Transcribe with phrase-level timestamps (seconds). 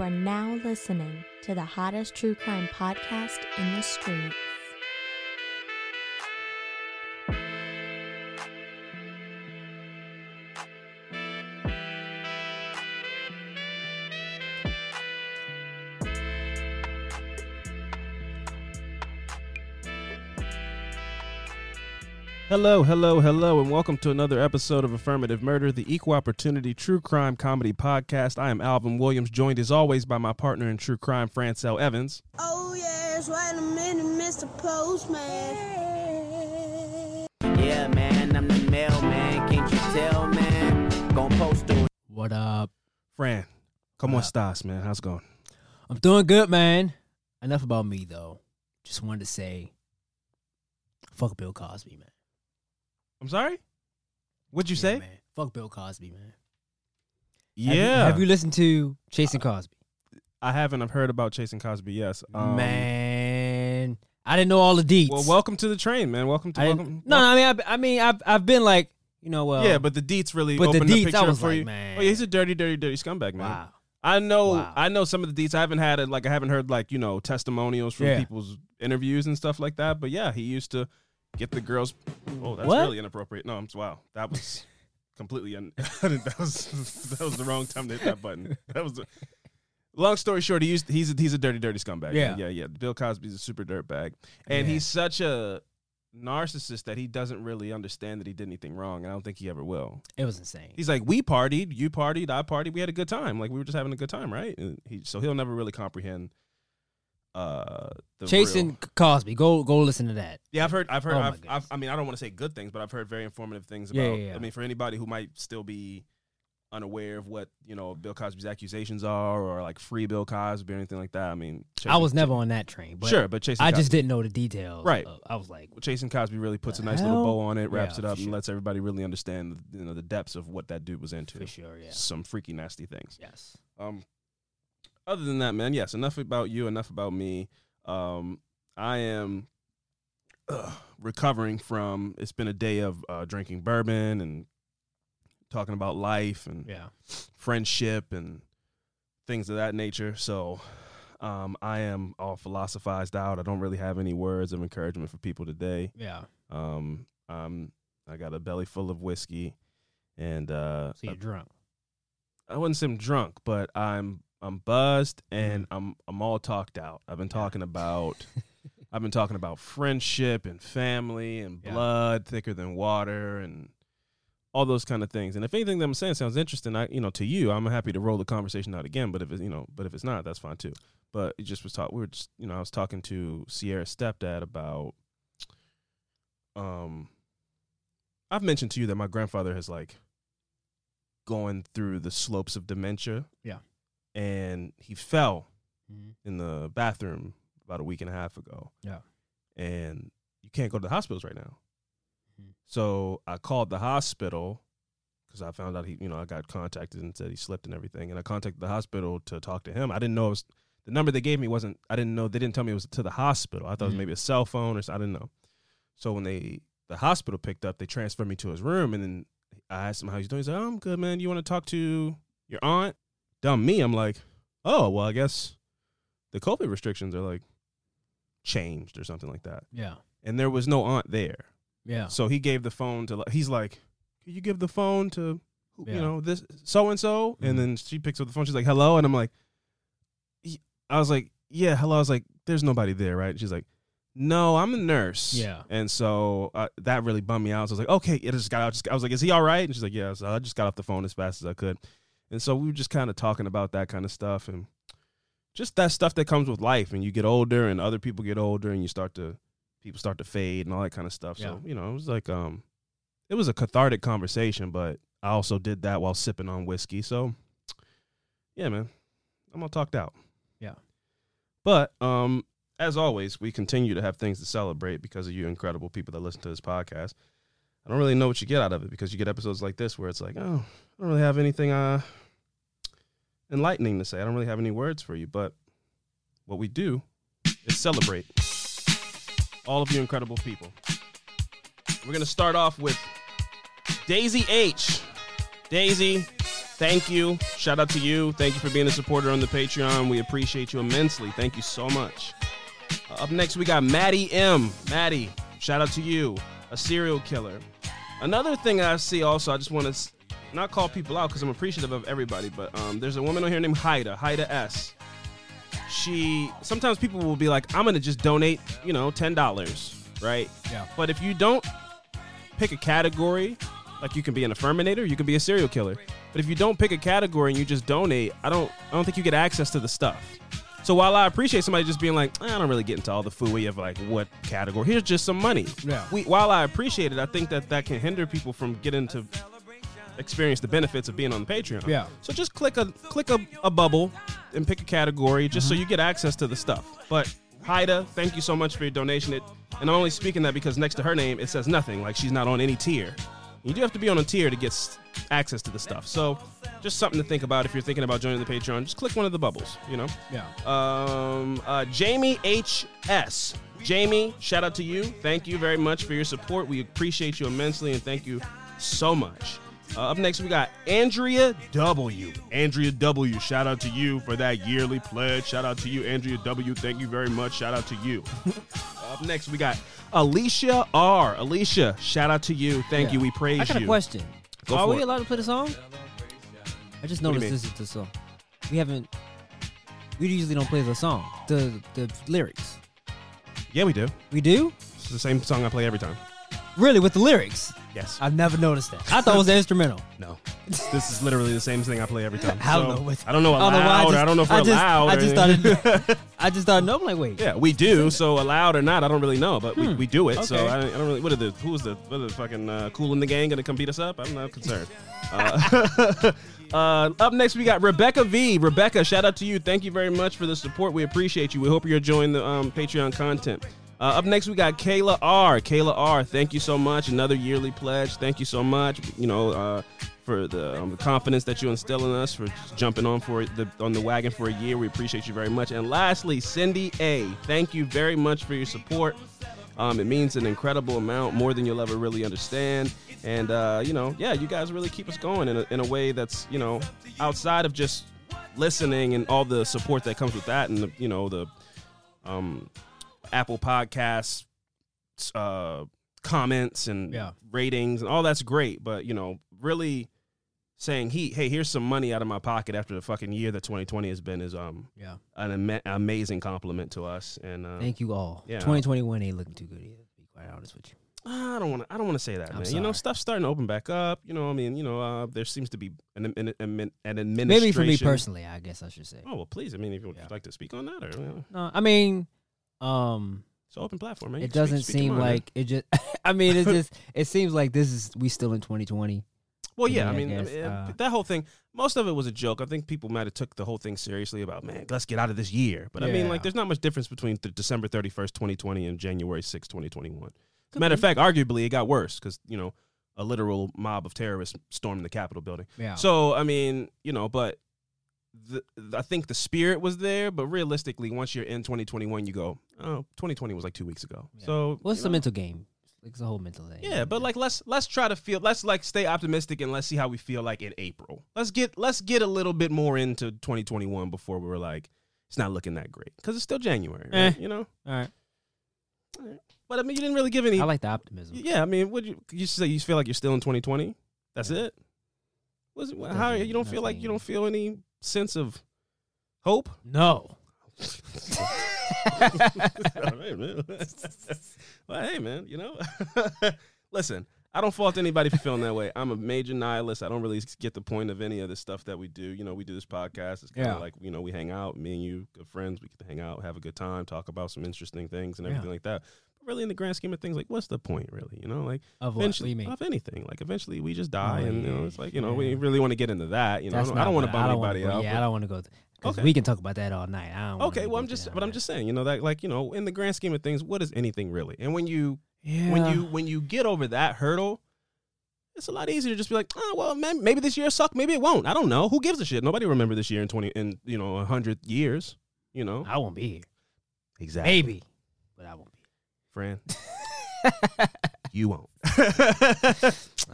[0.00, 4.34] You are now listening to the hottest true crime podcast in the streets.
[22.50, 27.00] Hello, hello, hello, and welcome to another episode of Affirmative Murder, the equal opportunity true
[27.00, 28.40] crime comedy podcast.
[28.40, 32.24] I am Alvin Williams, joined as always by my partner in true crime, Francel Evans.
[32.40, 34.48] Oh yes, wait a minute, Mr.
[34.58, 35.20] Postman.
[37.40, 39.48] Yeah, man, I'm the mailman.
[39.48, 41.14] Can't you tell, man?
[41.14, 42.70] Gonna post a What up?
[43.16, 43.46] Fran,
[43.96, 44.82] come on, Stas, man.
[44.82, 45.22] How's it going?
[45.88, 46.94] I'm doing good, man.
[47.42, 48.40] Enough about me though.
[48.84, 49.70] Just wanted to say,
[51.14, 52.09] fuck Bill Cosby, man.
[53.20, 53.58] I'm sorry?
[54.50, 54.98] What'd you Yeah, say?
[55.00, 55.08] man.
[55.36, 56.20] Fuck Bill Cosby, man.
[56.20, 56.34] Have
[57.54, 57.72] Yeah.
[57.74, 57.80] you-
[58.12, 59.74] Have you, listened to Chasing Cosby?
[60.42, 60.80] I haven't.
[60.80, 62.24] I've heard about Chasing Cosby, yes.
[62.32, 65.10] Um, man, I didn't know all the deets.
[65.10, 66.26] Well, welcome to the train, man.
[66.26, 67.02] Welcome to I didn't- welcome.
[67.04, 69.76] no, no, I mean, I, I mean, I've I've been like, you know, well, yeah,
[69.76, 71.64] but the deets really but the opened deets, I picture was for like, you.
[71.66, 71.98] man.
[71.98, 73.50] Oh, yeah, he's a dirty, dirty, dirty scumbag, man.
[73.50, 73.68] wow,
[74.02, 74.72] I know Wow.
[74.74, 75.54] I know some of the deets.
[75.54, 78.18] I haven't had it like I haven't heard like, you know, testimonials from Yeah.
[78.18, 80.00] people's interviews and stuff like that.
[80.00, 80.88] But yeah, he used to
[81.36, 81.94] get the girls
[82.42, 82.80] Oh, that's What?
[82.80, 83.46] really inappropriate.
[83.46, 84.00] No, I'm wow.
[84.14, 84.66] That was
[85.16, 86.66] completely un- that was
[87.10, 88.56] that was the wrong time to hit that button.
[88.74, 89.06] That was the
[89.96, 92.14] Long story short, he used he's a, he's a dirty, dirty scumbag.
[92.14, 92.36] Yeah.
[92.36, 92.66] yeah, yeah.
[92.68, 94.12] Bill Cosby's a super dirtbag,
[94.46, 94.72] and Yeah.
[94.74, 95.62] he's such a
[96.16, 98.98] narcissist that he doesn't really understand that he did anything wrong.
[99.04, 100.02] And I don't think he ever will.
[100.16, 100.72] it was insane.
[100.76, 103.38] He's like, we partied, you partied, I partied, we had a good time.
[103.40, 104.56] Like we were just having a good time, right?
[104.88, 106.30] He, so he'll never really comprehend.
[107.34, 109.34] Uh, the Chasing real- Cosby.
[109.34, 110.40] Go go listen to that.
[110.52, 111.66] Yeah, I've heard, I've heard, Oh I've, I've.
[111.70, 113.90] I mean, I don't want to say good things, but I've heard very informative things
[113.90, 114.00] about.
[114.02, 114.34] yeah, yeah.
[114.34, 116.04] I mean, for anybody who might still be
[116.72, 120.76] unaware of what you know Bill Cosby's accusations are, or like free Bill Cosby or
[120.76, 121.30] anything like that.
[121.30, 123.90] I mean, I was never on that train, but sure, but chasing, I Cosby, just
[123.92, 124.84] didn't know the details.
[124.84, 125.04] Right.
[125.04, 127.94] of- I was like, Chasing Cosby really puts a nice little bow on it, wraps
[127.98, 128.32] Yeah, it up, and sure.
[128.32, 131.38] lets everybody really understand you know the depths of what that dude was into.
[131.38, 133.18] for sure, yeah, Some freaky nasty things.
[133.20, 133.56] yes.
[133.78, 134.02] Um,
[135.10, 137.48] other than that, man, yes, enough about you, enough about me.
[137.84, 138.40] Um,
[138.76, 139.48] I am
[140.48, 142.14] ugh, recovering from.
[142.18, 144.46] It's been a day of uh, drinking bourbon and
[145.50, 146.90] talking about life and Yeah.
[147.36, 148.42] friendship and
[149.26, 150.14] things of that nature.
[150.14, 150.60] So,
[151.20, 153.38] um, I am all philosophized out.
[153.38, 155.90] I don't really have any words of encouragement for people today.
[155.96, 156.22] Yeah.
[156.50, 157.72] Um, um,
[158.08, 159.54] I got a belly full of whiskey,
[160.16, 161.48] and uh, So you're drunk.
[162.48, 167.02] I wouldn't say I'm drunk, but I'm I'm buzzed and I'm I'm all talked out.
[167.08, 168.26] I've been talking about
[168.92, 171.72] I've been talking about friendship and family and Yeah.
[171.72, 173.68] blood thicker than water and
[174.52, 175.36] all those kind of things.
[175.36, 177.92] And if anything that I'm saying sounds interesting, I you know to you, I'm happy
[177.92, 179.12] to roll the conversation out again.
[179.12, 180.72] But if it, you know, but if it's not, that's fine too.
[181.12, 181.92] But it just was talk.
[181.92, 184.94] We were just you know I was talking to Sierra's stepdad about
[186.56, 187.08] um.
[188.32, 189.96] I've mentioned to you that my grandfather has like
[191.26, 193.26] going through the slopes of dementia.
[193.42, 193.58] Yeah.
[194.14, 195.48] And he fell
[195.90, 196.14] Mhm.
[196.24, 197.34] in the bathroom
[197.64, 198.72] about a week and a half ago.
[198.82, 199.00] Yeah.
[199.56, 200.10] And
[200.42, 201.58] you can't go to the hospitals right now.
[202.40, 202.54] Mhm.
[202.66, 204.62] So I called the hospital
[205.28, 207.74] because I found out he, you know, I got contacted and said he slipped and
[207.74, 208.10] everything.
[208.10, 209.92] And I contacted the hospital to talk to him.
[209.92, 210.44] I didn't know it was
[210.86, 212.86] the number they gave me wasn't, I didn't know, they didn't tell me it was
[212.86, 213.68] to the hospital.
[213.68, 213.98] I thought it was Mhm.
[213.98, 215.02] maybe a cell phone or something.
[215.02, 215.30] I didn't know.
[215.94, 219.26] So when they, the hospital picked up, they transferred me to his room and then
[219.68, 220.38] I asked him how he's doing.
[220.40, 221.20] He's like, oh, I'm good, man.
[221.20, 222.16] You want to talk to
[222.48, 222.96] your aunt?
[223.42, 223.80] Dumb me.
[223.80, 224.16] I'm like,
[224.64, 225.56] oh, well, I guess
[226.32, 227.42] the COVID restrictions are like
[228.44, 229.64] changed or something like that.
[229.72, 229.94] Yeah.
[230.22, 231.46] And there was no aunt there.
[231.84, 232.08] Yeah.
[232.08, 233.78] So he gave the phone to, he's like,
[234.24, 235.40] can you give the phone to,
[235.86, 235.94] Yeah.
[235.94, 237.38] you know, this so and so?
[237.40, 237.48] Mhm.
[237.48, 238.44] And then she picks up the phone.
[238.44, 238.98] She's like, hello.
[238.98, 239.30] And I'm like,
[240.44, 240.58] "Y-
[240.90, 241.96] I was like, yeah, hello.
[241.96, 243.38] I was like, there's nobody there, right?
[243.38, 243.64] She's like,
[244.14, 245.32] no, I'm a nurse.
[245.34, 245.62] Yeah.
[245.70, 247.68] And so uh, that really bummed me out.
[247.68, 248.80] So I was like, okay, it just got out.
[248.90, 249.64] I was like, is he all right?
[249.64, 250.12] And she's like, yeah.
[250.14, 251.78] So I just got off the phone as fast as I could.
[252.30, 254.66] And so we were just kind of talking about that kind of stuff and
[255.54, 256.92] just that stuff that comes with life.
[256.92, 259.36] And you get older and other people get older and you start to,
[259.82, 261.38] people start to fade and all that kind of stuff.
[261.38, 262.62] So, you know, it was like, um,
[263.28, 267.02] it was a cathartic conversation, but I also did that while sipping on whiskey.
[267.02, 267.34] So,
[268.56, 268.88] yeah, man,
[269.52, 270.14] I'm all talked out.
[270.60, 270.74] Yeah.
[271.64, 272.44] But um,
[272.78, 276.20] as always, we continue to have things to celebrate because of you incredible people that
[276.20, 277.14] listen to this podcast.
[277.86, 279.76] I don't really know what you get out of it because you get episodes like
[279.76, 282.00] this where it's like, oh, I don't really have anything uh
[283.50, 284.20] enlightening to say.
[284.20, 285.54] I don't really have any words for you, but
[286.46, 287.02] what we do
[287.66, 288.26] is celebrate
[289.66, 290.72] all of you incredible people.
[292.06, 292.98] We're gonna start off with
[294.06, 295.00] Daisy H.
[295.68, 296.26] Daisy,
[296.78, 297.38] thank you.
[297.56, 298.32] Shout out to you.
[298.32, 300.10] Thank you for being a supporter on the Patreon.
[300.10, 301.30] We appreciate you immensely.
[301.32, 302.32] Thank you so much.
[303.10, 304.70] Uh, up next, we got Maddie M.
[304.90, 305.30] Maddie,
[305.60, 306.36] shout out to you.
[306.72, 307.60] A serial killer.
[308.22, 310.10] Another thing I see also, I just want to
[310.52, 313.50] not call people out because I'm appreciative of everybody, but um, there's a woman on
[313.50, 314.94] here named Haida, Haida S.
[315.88, 320.48] She sometimes people will be like, I'm gonna just donate, you know, ten dollars, right?
[320.70, 320.86] Yeah.
[320.96, 321.64] But if you don't
[322.58, 323.56] pick a category,
[324.02, 325.96] like you can be an affirminator, you can be a serial killer.
[326.32, 329.04] But if you don't pick a category and you just donate, I don't I don't
[329.04, 330.38] think you get access to the stuff.
[330.82, 333.22] So while I appreciate somebody just being like, "Eh, I don't really get into all
[333.22, 334.86] the fooey of like what category.
[334.86, 335.66] Here's just some money.
[335.84, 336.04] Yeah.
[336.10, 339.26] We, while I appreciate it, I think that that can hinder people from getting to
[340.20, 341.86] experience the benefits of being on the Patreon.
[341.86, 342.06] Yeah.
[342.22, 344.12] So just click a click a, a bubble
[344.54, 345.74] and pick a category just Mm-hmm.
[345.74, 346.84] so you get access to the stuff.
[347.08, 349.32] But Haida, thank you so much for your donation.
[349.34, 349.42] It
[349.80, 352.32] and I'm only speaking that because next to her name it says nothing, like she's
[352.32, 353.14] not on any tier.
[353.62, 354.72] You do have to be on a tier to get
[355.30, 356.06] access to the stuff.
[356.06, 356.38] So
[356.80, 358.84] just something to think about if you're thinking about joining the Patreon.
[358.84, 360.06] Just click one of the bubbles, you know.
[360.32, 360.46] Yeah.
[360.64, 363.54] Um, uh, Jamie H.S.
[363.82, 365.04] Jamie, shout out to you.
[365.04, 366.68] Thank you very much for your support.
[366.68, 368.40] We appreciate you immensely and thank you
[368.78, 369.58] so much.
[369.96, 372.32] Uh, up next, we got Andrea W.
[372.52, 373.40] Andrea W.
[373.40, 375.44] Shout out to you for that yearly pledge.
[375.46, 376.74] Shout out to you, Andrea W.
[376.74, 377.54] Thank you very much.
[377.54, 378.22] Shout out to you.
[379.10, 379.76] up next, we got
[380.12, 381.34] Alicia R.
[381.36, 382.82] Alicia, shout out to you.
[382.90, 383.14] Thank Yeah.
[383.14, 383.20] you.
[383.20, 383.62] We praise you.
[383.62, 383.86] I got you.
[383.86, 384.22] a question.
[384.66, 385.02] Go Are we it.
[385.02, 385.74] allowed to play the song?
[387.02, 388.08] I just What do you noticed this is the song.
[388.70, 389.08] We haven't.
[390.20, 391.24] We usually don't play the song.
[391.48, 392.76] The the lyrics.
[393.72, 394.06] Yeah, we do.
[394.32, 394.72] We do.
[394.96, 396.16] It's the same song I play every time.
[396.76, 397.72] Really with the lyrics.
[397.94, 398.18] Yes.
[398.20, 399.00] I've never noticed that.
[399.12, 400.00] I thought it was the instrumental.
[400.18, 400.38] No.
[400.68, 402.56] this is literally the same thing I play every time.
[402.64, 403.84] I don't know what- I don't know I don't know why
[404.18, 405.08] I I don't know if we're I just- allowed.
[405.08, 406.18] I just started.
[406.38, 406.86] I just started.
[406.86, 407.40] No, I'm like, wait.
[407.40, 408.08] yeah, we do.
[408.10, 409.96] So allowed or not, I don't really know, but we, Hmm.
[409.96, 410.44] we do it.
[410.44, 411.20] So I, I don't really.
[411.20, 413.62] What are the who's the what are the fucking uh, Kool and the Gang gonna
[413.62, 414.20] come beat us up?
[414.20, 414.86] I'm not concerned.
[415.32, 416.32] uh,
[416.72, 418.58] uh, up next, we got Rebecca V.
[418.58, 419.58] Rebecca, shout out to you.
[419.58, 420.92] Thank you very much for the support.
[420.92, 421.60] We appreciate you.
[421.60, 423.64] We hope you're enjoying the um, Patreon content.
[424.00, 425.60] Uh, up next, we got Kayla R.
[425.60, 426.24] Kayla R.
[426.24, 427.08] Thank you so much.
[427.08, 428.16] Another yearly pledge.
[428.16, 428.98] Thank you so much.
[429.18, 429.82] You know, uh,
[430.24, 433.68] for the, um, the confidence that you instill in us, for jumping on for the
[433.78, 434.78] on the wagon for a year.
[434.78, 435.70] We appreciate you very much.
[435.70, 437.26] And lastly, Cindy A.
[437.44, 439.16] Thank you very much for your support.
[439.76, 442.94] Um, it means an incredible amount, more than you'll ever really understand.
[443.22, 445.86] And uh, you know, yeah, you guys really keep us going in a, in a
[445.86, 446.80] way that's you know
[447.18, 448.04] outside of just
[448.56, 451.44] listening and all the support that comes with that, and the, you know the
[452.24, 452.70] um,
[453.32, 454.44] Apple Podcasts
[455.34, 455.84] uh,
[456.22, 457.32] comments and Yeah.
[457.50, 458.82] ratings and all that's great.
[458.82, 460.08] But you know, really
[460.78, 463.62] saying he, hey, here's some money out of my pocket after the fucking year that
[463.62, 465.16] 2020 has been is um Yeah.
[465.36, 467.38] an ama- amazing compliment to us.
[467.42, 468.44] And uh, Thank you all.
[468.46, 468.60] Yeah.
[468.60, 469.96] 2021 ain't looking too good either.
[469.96, 470.94] To be quite honest with you.
[471.22, 471.92] I don't want to.
[471.92, 472.64] I don't want to say that, man.
[472.72, 474.20] You know, stuff's starting to open back up.
[474.24, 477.18] You know, I mean, you know, uh, there seems to be an an, an, an
[477.18, 477.46] administration.
[477.46, 479.18] Maybe for me personally, I guess I should say.
[479.26, 479.74] Oh well, please.
[479.74, 480.28] I mean, if you would Yeah.
[480.30, 482.26] like to speak on that, or you know, No, I mean,
[482.80, 484.40] um, it's an open platform, man.
[484.40, 485.84] You it doesn't speak seem like it just.
[486.24, 486.92] I mean, it just.
[487.14, 489.22] It seems like this is we still in 2020.
[489.76, 491.46] Well, yeah, I me, I mean, I mean, uh, that whole thing.
[491.72, 492.60] Most of it was a joke.
[492.60, 495.30] I think people might have took the whole thing seriously about, man, let's get out
[495.30, 495.88] of this year.
[495.92, 499.40] But I mean, like, there's not much difference between th- December 31st, 2020, and January
[499.40, 500.32] 6th, 2021.
[500.72, 500.94] Could Matter be.
[500.94, 502.74] of fact, arguably, it got worse because you know
[503.16, 505.66] a literal mob of terrorists stormed the Capitol building.
[505.78, 505.94] Yeah.
[505.94, 507.58] So I mean, you know, but
[508.32, 508.62] the,
[508.96, 510.30] I think the spirit was there.
[510.30, 514.28] But realistically, once you're in 2021, you go, oh, 2020 was like two weeks ago.
[514.38, 514.46] Yeah.
[514.46, 515.66] So What's you the know, mental game?
[516.02, 516.78] It's a whole mental thing.
[516.82, 519.96] Yeah, but like let's let's try to feel let's like stay optimistic and let's see
[519.96, 521.24] how we feel like in April.
[521.36, 524.88] Let's get let's get a little bit more into 2021 before we're like
[525.28, 527.18] it's not looking that great because it's still January, right?
[527.18, 527.32] Eh.
[527.38, 527.66] you know.
[527.86, 528.08] all right.
[529.68, 530.58] But I mean, you didn't really give any.
[530.58, 531.36] I like the optimism.
[531.38, 533.94] yeah, I mean, would you you say you feel like you're still in 2020?
[534.34, 534.64] That's Yeah.
[534.64, 534.74] it.
[535.74, 538.62] Was it, how you don't feel like you don't feel any sense of
[539.44, 539.68] hope?
[539.84, 540.36] No,
[542.20, 543.62] All right, man.
[544.86, 545.78] well, hey, man, you know,
[546.92, 548.90] listen, I don't fault anybody for feeling that way.
[548.94, 550.02] I'm a major nihilist.
[550.02, 552.22] I don't really get the point of any of the stuff that we do.
[552.22, 553.42] You know, we do this podcast.
[553.42, 553.80] It's kind of Yeah.
[553.80, 555.80] like, you know, we hang out, me and you, good friends.
[555.82, 558.46] We get to hang out, have a good time, talk about some interesting things and
[558.46, 558.52] Yeah.
[558.52, 559.02] everything like that.
[559.46, 561.40] Really, in the grand scheme of things, like, what's the point, really?
[561.42, 562.18] You know, like, Of what?
[562.18, 563.24] What eventually, of anything.
[563.28, 565.36] Like, eventually, we just oh, die, Oh, and you know, it's like, you know, yeah.
[565.36, 566.62] we really want to get into that.
[566.62, 568.02] You know, I don't, I don't want to what- bum anybody out.
[568.04, 568.62] Yeah, I don't want to go.
[569.02, 569.22] Okay.
[569.22, 570.30] we can talk about that all night.
[570.36, 570.62] I don't.
[570.62, 572.84] Okay, well, I'm just, but I'm just saying, you know, that like, you know, in
[572.84, 574.56] the grand scheme of things, what is anything really?
[574.58, 575.70] And when you, Yeah.
[575.72, 577.62] when you, when you get over that hurdle,
[578.56, 580.94] it's a lot easier to just be like, oh, well, man, maybe this year sucked,
[580.94, 581.46] maybe it won't.
[581.46, 581.88] I don't know.
[581.88, 582.44] Who gives a shit?
[582.44, 585.16] Nobody will remember this year in twenty, in you know, a hundred years.
[585.54, 586.42] You know, I won't be here.
[587.20, 587.50] exactly.
[587.52, 587.82] Maybe,
[588.36, 588.78] but I won't be.
[589.32, 589.60] Fran,
[591.32, 591.68] you won't.
[591.84, 592.92] I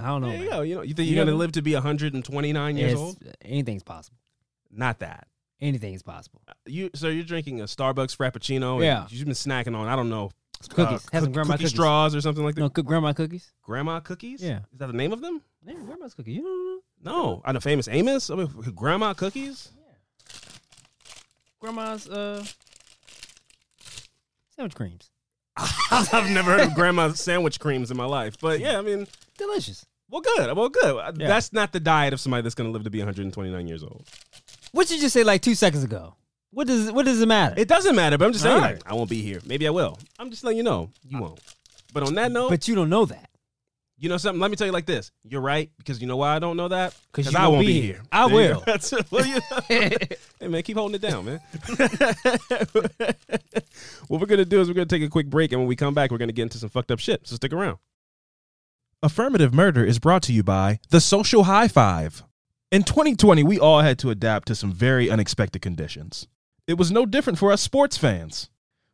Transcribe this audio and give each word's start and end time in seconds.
don't 0.08 0.20
know. 0.20 0.28
there 0.28 0.42
you 0.42 0.50
man. 0.50 0.66
You 0.66 0.74
know, 0.76 0.82
you 0.82 0.94
think 0.94 1.08
You 1.08 1.16
you're 1.16 1.24
gonna 1.24 1.36
live 1.36 1.52
to 1.52 1.62
be 1.62 1.72
129 1.74 2.76
years 2.76 2.94
old? 2.98 3.16
Anything's 3.42 3.82
possible. 3.82 4.18
Not 4.70 4.98
that. 5.00 5.26
Anything 5.60 5.94
is 5.94 6.02
possible. 6.02 6.42
You, 6.66 6.90
so 6.94 7.08
you're 7.08 7.24
drinking 7.24 7.60
a 7.62 7.64
Starbucks 7.64 8.14
Frappuccino. 8.16 8.74
and 8.74 8.84
Yeah. 8.84 9.06
You've 9.08 9.24
been 9.24 9.32
snacking 9.34 9.74
on, 9.74 9.88
I 9.88 9.96
don't 9.96 10.10
know, 10.10 10.30
Cookies. 10.68 10.78
uh, 10.78 10.90
Have 10.90 11.00
some 11.00 11.24
cook- 11.24 11.32
grandma 11.32 11.52
cookie 11.54 11.64
cookies. 11.64 11.70
straws 11.70 12.14
or 12.14 12.20
something 12.20 12.44
like 12.44 12.54
that. 12.56 12.60
No, 12.60 12.68
cook 12.68 12.84
grandma 12.84 13.12
cookies. 13.14 13.52
Grandma 13.62 14.00
cookies? 14.00 14.42
Yeah. 14.42 14.58
Is 14.72 14.78
that 14.78 14.88
the 14.88 14.92
name 14.92 15.12
of 15.14 15.22
them? 15.22 15.40
Yeah, 15.64 15.74
grandma's 15.84 16.12
cookies. 16.12 16.36
You 16.36 16.42
know, 17.02 17.10
No. 17.12 17.42
I 17.44 17.52
know 17.52 17.60
famous 17.60 17.88
Amos. 17.88 18.28
I 18.28 18.34
mean, 18.34 18.48
grandma 18.74 19.14
cookies? 19.14 19.70
grandma's 21.58 22.06
uh 22.08 22.44
sandwich 24.54 24.74
creams. 24.74 25.10
I've 25.90 26.30
never 26.30 26.52
heard 26.52 26.60
of 26.60 26.74
grandma 26.74 27.12
sandwich 27.12 27.60
creams 27.60 27.90
in 27.90 27.96
my 27.96 28.04
life. 28.04 28.36
But 28.40 28.60
yeah, 28.60 28.78
I 28.78 28.82
mean, 28.82 29.06
Delicious. 29.38 29.86
well, 30.10 30.20
good. 30.20 30.56
Well, 30.56 30.68
good. 30.68 30.96
Uh, 30.96 31.12
yeah. 31.16 31.28
That's 31.28 31.52
not 31.52 31.72
the 31.72 31.80
diet 31.80 32.12
of 32.12 32.20
somebody 32.20 32.42
that's 32.42 32.54
going 32.54 32.68
to 32.68 32.72
live 32.72 32.84
to 32.84 32.90
be 32.90 32.98
129 32.98 33.66
years 33.66 33.82
old. 33.82 34.04
What 34.72 34.86
did 34.88 34.96
you 34.96 35.00
just 35.02 35.14
say 35.14 35.24
like 35.24 35.42
two 35.42 35.54
seconds 35.54 35.84
ago? 35.84 36.14
What 36.50 36.66
does 36.66 36.92
what 36.92 37.04
does 37.04 37.20
it 37.20 37.26
matter? 37.26 37.54
It 37.58 37.68
doesn't 37.68 37.94
matter, 37.96 38.16
but 38.18 38.26
I'm 38.26 38.32
just 38.32 38.44
saying, 38.44 38.54
All 38.56 38.60
like. 38.62 38.80
I 38.90 38.94
won't 38.94 39.10
be 39.10 39.20
here. 39.20 39.40
Maybe 39.46 39.66
I 39.66 39.70
will. 39.70 39.98
I'm 40.18 40.30
just 40.30 40.44
letting 40.44 40.58
you 40.58 40.64
know, 40.64 40.90
you 41.08 41.18
uh, 41.18 41.22
won't. 41.22 41.40
But 41.92 42.02
on 42.04 42.14
that 42.14 42.32
note, 42.32 42.50
but 42.50 42.68
you 42.68 42.74
don't 42.74 42.88
know 42.88 43.04
that. 43.06 43.25
You 43.98 44.08
know 44.08 44.16
something? 44.18 44.40
Let 44.40 44.50
me 44.50 44.56
tell 44.56 44.66
you 44.66 44.72
like 44.72 44.86
this. 44.86 45.10
You're 45.24 45.40
right, 45.40 45.70
because 45.78 46.00
you 46.00 46.06
know 46.06 46.18
why 46.18 46.36
I 46.36 46.38
don't 46.38 46.56
know 46.56 46.68
that? 46.68 46.94
Because 47.12 47.34
I 47.34 47.42
won't 47.42 47.54
won't 47.54 47.66
be 47.66 47.72
be 47.72 47.80
here. 47.80 47.94
here. 47.94 48.02
I 48.12 48.26
will. 48.26 48.62
That's 48.66 48.92
it. 48.92 49.10
Well, 49.10 49.24
you 49.24 49.40
hey, 49.68 49.98
man, 50.42 50.62
keep 50.62 50.76
holding 50.76 50.96
it 50.96 51.00
down, 51.00 51.24
man. 51.24 51.40
what 54.08 54.20
we're 54.20 54.26
going 54.26 54.38
to 54.38 54.44
do 54.44 54.60
is 54.60 54.68
we're 54.68 54.74
going 54.74 54.88
to 54.88 54.94
take 54.94 55.06
a 55.06 55.10
quick 55.10 55.28
break, 55.28 55.52
and 55.52 55.60
when 55.60 55.68
we 55.68 55.76
come 55.76 55.94
back, 55.94 56.10
we're 56.10 56.18
going 56.18 56.28
to 56.28 56.34
get 56.34 56.42
into 56.42 56.58
some 56.58 56.68
fucked 56.68 56.90
up 56.90 56.98
shit. 56.98 57.26
So 57.26 57.36
stick 57.36 57.52
around. 57.52 57.78
Affirmative 59.02 59.54
Murder 59.54 59.84
is 59.84 59.98
brought 59.98 60.22
to 60.24 60.32
you 60.32 60.42
by 60.42 60.80
The 60.90 61.00
Social 61.00 61.44
High 61.44 61.68
Five. 61.68 62.22
In 62.72 62.82
2020, 62.82 63.44
we 63.44 63.58
all 63.58 63.80
had 63.80 63.98
to 64.00 64.10
adapt 64.10 64.48
to 64.48 64.54
some 64.54 64.72
very 64.72 65.08
unexpected 65.08 65.62
conditions. 65.62 66.26
It 66.66 66.76
was 66.76 66.90
no 66.90 67.06
different 67.06 67.38
for 67.38 67.52
us 67.52 67.62
sports 67.62 67.96
fans. 67.96 68.50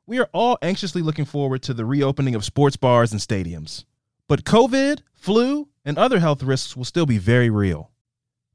We 0.06 0.18
are 0.18 0.28
all 0.32 0.58
anxiously 0.60 1.00
looking 1.00 1.24
forward 1.24 1.62
to 1.62 1.74
the 1.74 1.86
reopening 1.86 2.34
of 2.34 2.44
sports 2.44 2.76
bars 2.76 3.12
and 3.12 3.20
stadiums. 3.20 3.84
But 4.28 4.44
COVID, 4.44 5.00
flu, 5.14 5.68
and 5.84 5.98
other 5.98 6.20
health 6.20 6.42
risks 6.42 6.76
will 6.76 6.84
still 6.84 7.06
be 7.06 7.18
very 7.18 7.50
real. 7.50 7.90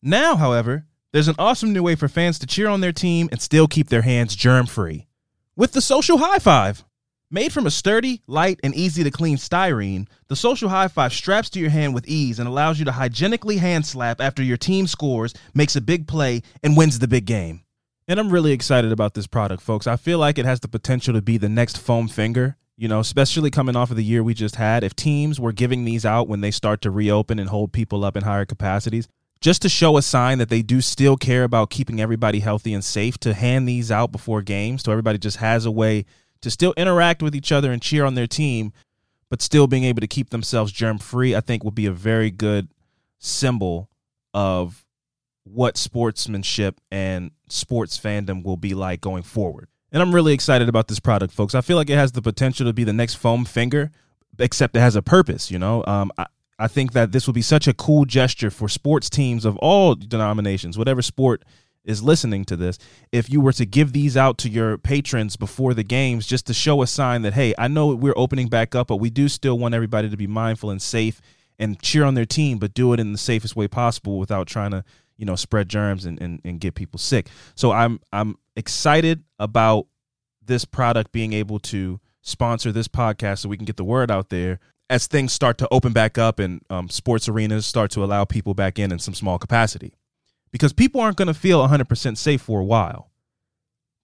Now, 0.01 0.36
however, 0.36 0.86
there's 1.12 1.27
an 1.27 1.36
awesome 1.39 1.74
new 1.74 1.83
way 1.83 1.95
for 1.95 2.07
fans 2.07 2.39
to 2.39 2.47
cheer 2.47 2.67
on 2.67 2.81
their 2.81 2.93
team 2.93 3.29
and 3.31 3.41
still 3.41 3.67
keep 3.67 3.89
their 3.89 4.01
hands 4.01 4.36
germ 4.36 4.65
free. 4.65 5.07
With 5.55 5.74
the 5.74 5.81
Social 5.81 6.17
High 6.17 6.39
Five. 6.39 6.83
Made 7.29 7.51
from 7.51 7.65
a 7.65 7.71
sturdy, 7.71 8.21
light, 8.25 8.57
and 8.63 8.74
easy 8.74 9.03
to 9.03 9.12
clean 9.12 9.36
styrene, 9.36 10.07
the 10.29 10.36
Social 10.38 10.69
High 10.69 10.88
Five 10.88 11.12
straps 11.12 11.50
to 11.50 11.59
your 11.59 11.69
hand 11.69 11.93
with 11.93 12.07
ease 12.07 12.39
and 12.39 12.47
allows 12.47 12.79
you 12.79 12.86
to 12.86 12.93
hygienically 12.93 13.57
hand 13.57 13.86
slap 13.86 14.21
after 14.21 14.41
your 14.41 14.55
team 14.55 14.88
scores, 14.88 15.33
makes 15.53 15.75
a 15.75 15.81
big 15.81 16.07
play, 16.07 16.41
and 16.63 16.77
wins 16.77 17.00
the 17.00 17.07
big 17.07 17.25
game. 17.25 17.63
And 18.07 18.17
I'm 18.17 18.29
really 18.29 18.53
excited 18.53 18.93
about 18.93 19.13
this 19.13 19.27
product, 19.27 19.62
folks. 19.62 19.88
I 19.88 19.97
feel 19.97 20.19
like 20.19 20.38
it 20.38 20.45
has 20.45 20.62
the 20.62 20.69
potential 20.69 21.13
to 21.15 21.21
be 21.21 21.38
the 21.38 21.50
next 21.50 21.77
foam 21.77 22.07
finger, 22.07 22.55
you 22.77 22.88
know, 22.88 23.00
especially 23.00 23.50
coming 23.50 23.75
off 23.75 23.89
of 23.89 23.98
the 23.98 24.03
year 24.03 24.24
we 24.24 24.34
just 24.34 24.55
had. 24.55 24.84
If 24.84 24.96
teams 24.96 25.39
were 25.39 25.51
giving 25.51 25.84
these 25.84 26.05
out 26.05 26.27
when 26.27 26.41
they 26.41 26.51
start 26.51 26.81
to 26.81 26.91
reopen 26.91 27.39
and 27.39 27.50
hold 27.50 27.74
people 27.74 28.05
up 28.05 28.15
in 28.15 28.24
higher 28.24 28.46
capacities, 28.46 29.07
just 29.41 29.62
to 29.63 29.69
show 29.69 29.98
a 29.98 30.01
sign 30.01 30.38
that 30.38 30.50
they 30.50 30.62
do 30.62 30.81
still 30.81 31.17
care 31.17 31.43
about 31.43 31.69
keeping 31.69 32.00
everybody 32.00 32.39
healthy 32.39 32.74
and 32.74 32.84
safe, 32.84 33.17
to 33.19 33.34
hand 33.34 33.67
these 33.67 33.91
out 33.91 34.12
before 34.12 34.41
games 34.41 34.84
so 34.84 34.91
everybody 34.91 35.17
just 35.17 35.38
has 35.38 35.65
a 35.65 35.72
way 35.72 36.05
to 36.41 36.51
still 36.51 36.74
interact 36.77 37.22
with 37.22 37.36
each 37.36 37.51
other 37.51 37.72
and 37.72 37.81
cheer 37.81 38.05
on 38.05 38.15
their 38.15 38.27
team, 38.27 38.72
but 39.29 39.41
still 39.41 39.67
being 39.67 39.84
able 39.84 40.01
to 40.01 40.07
keep 40.07 40.29
themselves 40.29 40.72
germ 40.72 41.00
free, 41.00 41.36
I 41.36 41.41
think 41.41 41.63
would 41.63 41.75
be 41.75 41.88
a 41.88 41.91
very 41.91 42.31
good 42.31 42.69
symbol 43.19 43.89
of 44.34 44.86
what 45.43 45.77
sportsmanship 45.77 46.79
and 46.91 47.31
sports 47.50 47.98
fandom 47.98 48.43
will 48.43 48.57
be 48.57 48.74
like 48.74 49.01
going 49.01 49.24
forward. 49.24 49.67
And 49.91 50.01
I'm 50.01 50.13
really 50.13 50.34
excited 50.34 50.67
about 50.67 50.88
this 50.88 51.00
product, 51.00 51.34
folks. 51.34 51.56
I 51.56 51.62
feel 51.62 51.77
like 51.77 51.89
it 51.89 51.96
has 51.96 52.12
the 52.12 52.22
potential 52.22 52.65
to 52.65 52.74
be 52.74 52.84
the 52.84 52.94
next 52.94 53.15
foam 53.15 53.46
finger, 53.46 53.91
except 54.38 54.75
it 54.75 54.79
has 54.79 54.96
a 54.96 55.01
purpose, 55.01 55.50
you 55.50 55.60
know? 55.60 55.84
Um, 55.88 56.12
I, 56.17 56.25
I 56.60 56.67
think 56.67 56.94
that 56.94 57.12
this 57.12 57.27
will 57.27 57.34
be 57.34 57.41
such 57.41 57.67
a 57.67 57.74
cool 57.74 58.06
gesture 58.06 58.50
for 58.50 58.67
sports 58.67 59.10
teams 59.10 59.46
of 59.46 59.58
all 59.58 59.96
denominations, 59.96 60.77
whatever 60.77 61.01
sport 61.01 61.44
is 61.86 62.03
listening 62.03 62.44
to 62.46 62.58
this. 62.58 62.77
If 63.13 63.29
you 63.29 63.39
were 63.39 63.53
to 63.53 63.65
give 63.65 63.94
these 63.94 64.17
out 64.17 64.38
to 64.39 64.50
your 64.50 64.77
patrons 64.77 65.38
before 65.38 65.74
the 65.74 65.84
games, 65.84 66.27
just 66.27 66.46
to 66.48 66.53
show 66.53 66.82
a 66.82 66.88
sign 66.88 67.22
that, 67.22 67.34
hey, 67.34 67.53
I 67.58 67.70
know 67.70 67.96
we're 67.96 68.13
opening 68.17 68.50
back 68.50 68.75
up, 68.75 68.88
but 68.88 68.98
we 68.98 69.10
do 69.10 69.29
still 69.29 69.58
want 69.58 69.74
everybody 69.74 70.10
to 70.10 70.17
be 70.17 70.27
mindful 70.27 70.70
and 70.70 70.82
safe 70.82 71.22
and 71.58 71.82
cheer 71.82 72.03
on 72.03 72.13
their 72.13 72.25
team, 72.25 72.58
but 72.58 72.74
do 72.74 72.91
it 72.91 73.00
in 73.00 73.13
the 73.13 73.17
safest 73.17 73.56
way 73.56 73.67
possible 73.67 74.20
without 74.20 74.48
trying 74.48 74.72
to, 74.72 74.84
you 75.15 75.25
know, 75.25 75.36
spread 75.36 75.70
germs 75.70 76.06
and, 76.06 76.22
and, 76.22 76.41
and 76.44 76.60
get 76.60 76.75
people 76.75 77.00
sick. 77.00 77.29
So 77.56 77.72
I'm 77.72 78.01
I'm 78.12 78.38
excited 78.57 79.23
about 79.39 79.87
this 80.43 80.65
product 80.65 81.11
being 81.11 81.31
able 81.31 81.59
to 81.59 81.99
sponsor 82.21 82.71
this 82.71 82.87
podcast 82.87 83.39
so 83.39 83.49
we 83.49 83.55
can 83.55 83.65
get 83.65 83.77
the 83.77 83.83
word 83.83 84.11
out 84.11 84.29
there 84.29 84.59
as 84.89 85.07
things 85.07 85.31
start 85.31 85.57
to 85.57 85.67
open 85.71 85.93
back 85.93 86.17
up 86.17 86.39
and 86.39 86.61
um, 86.69 86.89
sports 86.89 87.29
arenas 87.29 87.65
start 87.65 87.91
to 87.91 88.03
allow 88.03 88.25
people 88.25 88.53
back 88.53 88.79
in 88.79 88.91
in 88.91 88.99
some 88.99 89.13
small 89.13 89.37
capacity. 89.37 89.93
Because 90.51 90.73
people 90.73 91.01
aren't 91.01 91.17
going 91.17 91.27
to 91.27 91.33
feel 91.33 91.65
100% 91.65 92.17
safe 92.17 92.41
for 92.41 92.61
a 92.61 92.65
while. 92.65 93.11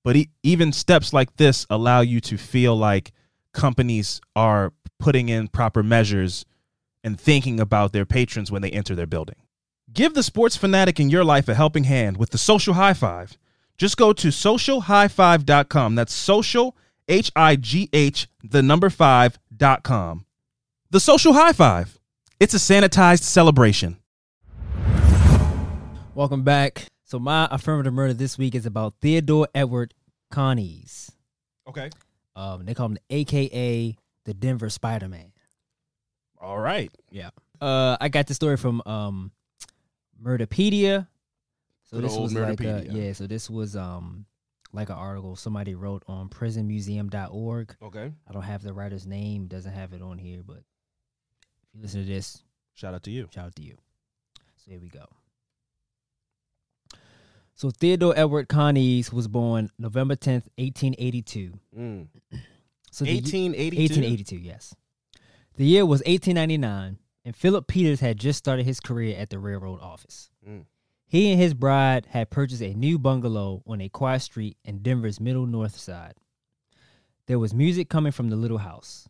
But 0.04 0.16
e- 0.18 0.30
even 0.44 0.74
steps 0.74 1.14
like 1.14 1.38
this 1.38 1.66
allow 1.70 2.02
you 2.02 2.20
to 2.22 2.38
feel 2.38 2.76
like 2.76 3.12
companies 3.54 4.20
are 4.36 4.74
putting 5.00 5.30
in 5.30 5.48
proper 5.48 5.82
measures 5.82 6.46
and 7.04 7.20
thinking 7.20 7.60
about 7.60 7.94
their 7.94 8.06
patrons 8.06 8.52
when 8.52 8.62
they 8.62 8.72
enter 8.72 8.94
their 8.94 9.08
building. 9.08 9.36
Give 9.92 10.14
the 10.14 10.24
sports 10.24 10.58
fanatic 10.58 11.00
in 11.00 11.10
your 11.10 11.24
life 11.24 11.48
a 11.48 11.54
helping 11.54 11.86
hand 11.86 12.18
with 12.18 12.32
the 12.32 12.38
social 12.38 12.74
high 12.74 12.94
five 12.94 13.38
just 13.78 13.98
go 13.98 14.14
to 14.14 14.28
socialhigh5.com 14.30 15.96
that's 15.96 16.14
social 16.14 16.76
h-i-g-h 17.08 18.28
the 18.44 18.64
number 18.64 18.90
5.com 18.90 20.26
the 20.90 21.00
social 21.00 21.34
high 21.34 21.54
five 21.54 22.00
it's 22.40 22.54
a 22.54 22.58
sanitized 22.58 23.24
celebration 23.24 23.98
Welcome 26.16 26.44
back. 26.44 26.86
So 27.06 27.18
my 27.18 27.48
affirmative 27.50 27.92
murder 27.92 28.14
this 28.14 28.38
week 28.38 28.54
is 28.54 28.68
about 28.68 28.94
Theodore 29.02 29.48
Edward 29.56 29.96
Coneys. 30.32 31.12
okay 31.68 31.90
Um, 32.36 32.66
they 32.66 32.76
call 32.76 32.86
him 32.88 32.94
the 32.96 33.16
AKA 33.16 33.98
the 34.26 34.34
Denver 34.36 34.70
Spider 34.70 35.08
Man. 35.10 35.32
all 36.40 36.60
right 36.60 36.92
Yeah. 37.10 37.32
Uh, 37.60 37.98
I 38.00 38.10
got 38.10 38.28
the 38.28 38.36
story 38.36 38.58
from 38.58 38.84
um, 38.86 39.32
Murderpedia. 40.24 41.08
So 41.94 42.00
Good 42.00 42.10
this 42.10 42.18
was 42.18 42.34
like 42.34 42.58
Murderpedia. 42.58 42.88
yeah. 42.92 43.14
So 43.14 43.28
this 43.28 43.52
was 43.52 43.76
um 43.76 44.26
like 44.72 44.90
an 44.90 44.96
article 44.96 45.36
somebody 45.36 45.76
wrote 45.76 46.02
on 46.08 46.28
prisonmuseum.org. 46.28 47.76
okay 47.84 48.12
I 48.28 48.34
don't 48.34 48.42
have 48.42 48.64
the 48.64 48.74
writer's 48.74 49.06
name. 49.06 49.46
Doesn't 49.46 49.74
have 49.74 49.94
it 49.94 50.02
on 50.02 50.18
here, 50.18 50.42
but 50.44 50.58
if 50.58 51.76
you 51.76 51.82
listen 51.84 52.02
to 52.02 52.12
this, 52.12 52.42
shout 52.74 52.96
out 52.96 53.04
to 53.04 53.12
you 53.12 53.30
Shout 53.32 53.46
out 53.46 53.56
to 53.58 53.62
you. 53.62 53.78
So 54.56 54.72
here 54.72 54.80
we 54.80 54.90
go. 54.90 55.06
So 57.54 57.70
Theodore 57.70 58.18
Edward 58.18 58.50
Coneys 58.50 59.14
was 59.14 59.28
born 59.28 59.70
November 59.78 60.16
10th, 60.16 60.50
1882. 60.58 61.54
mm. 61.78 62.08
So 62.92 63.06
the 63.06 63.14
1882 63.16 63.82
1882, 63.82 64.36
yes. 64.38 64.76
The 65.58 65.66
year 65.66 65.84
was 65.84 66.00
1899, 66.06 66.98
and 67.26 67.36
Philip 67.36 67.68
Peters 67.68 68.00
had 68.00 68.18
just 68.18 68.40
started 68.40 68.66
his 68.66 68.80
career 68.80 69.16
at 69.18 69.30
the 69.30 69.38
railroad 69.38 69.80
office. 69.82 70.32
Mm. 70.48 70.66
He 71.14 71.32
and 71.32 71.40
his 71.40 71.54
bride 71.54 72.08
had 72.10 72.32
purchased 72.32 72.64
a 72.64 72.74
new 72.74 72.98
bungalow 72.98 73.62
on 73.68 73.82
a 73.82 73.88
quiet 73.88 74.24
street 74.24 74.58
in 74.66 74.80
Denver's 74.80 75.20
middle 75.20 75.46
north 75.46 75.78
side. 75.78 76.16
There 77.28 77.38
was 77.38 77.54
music 77.54 77.88
coming 77.88 78.12
from 78.12 78.32
the 78.32 78.36
little 78.36 78.58
house. 78.58 79.08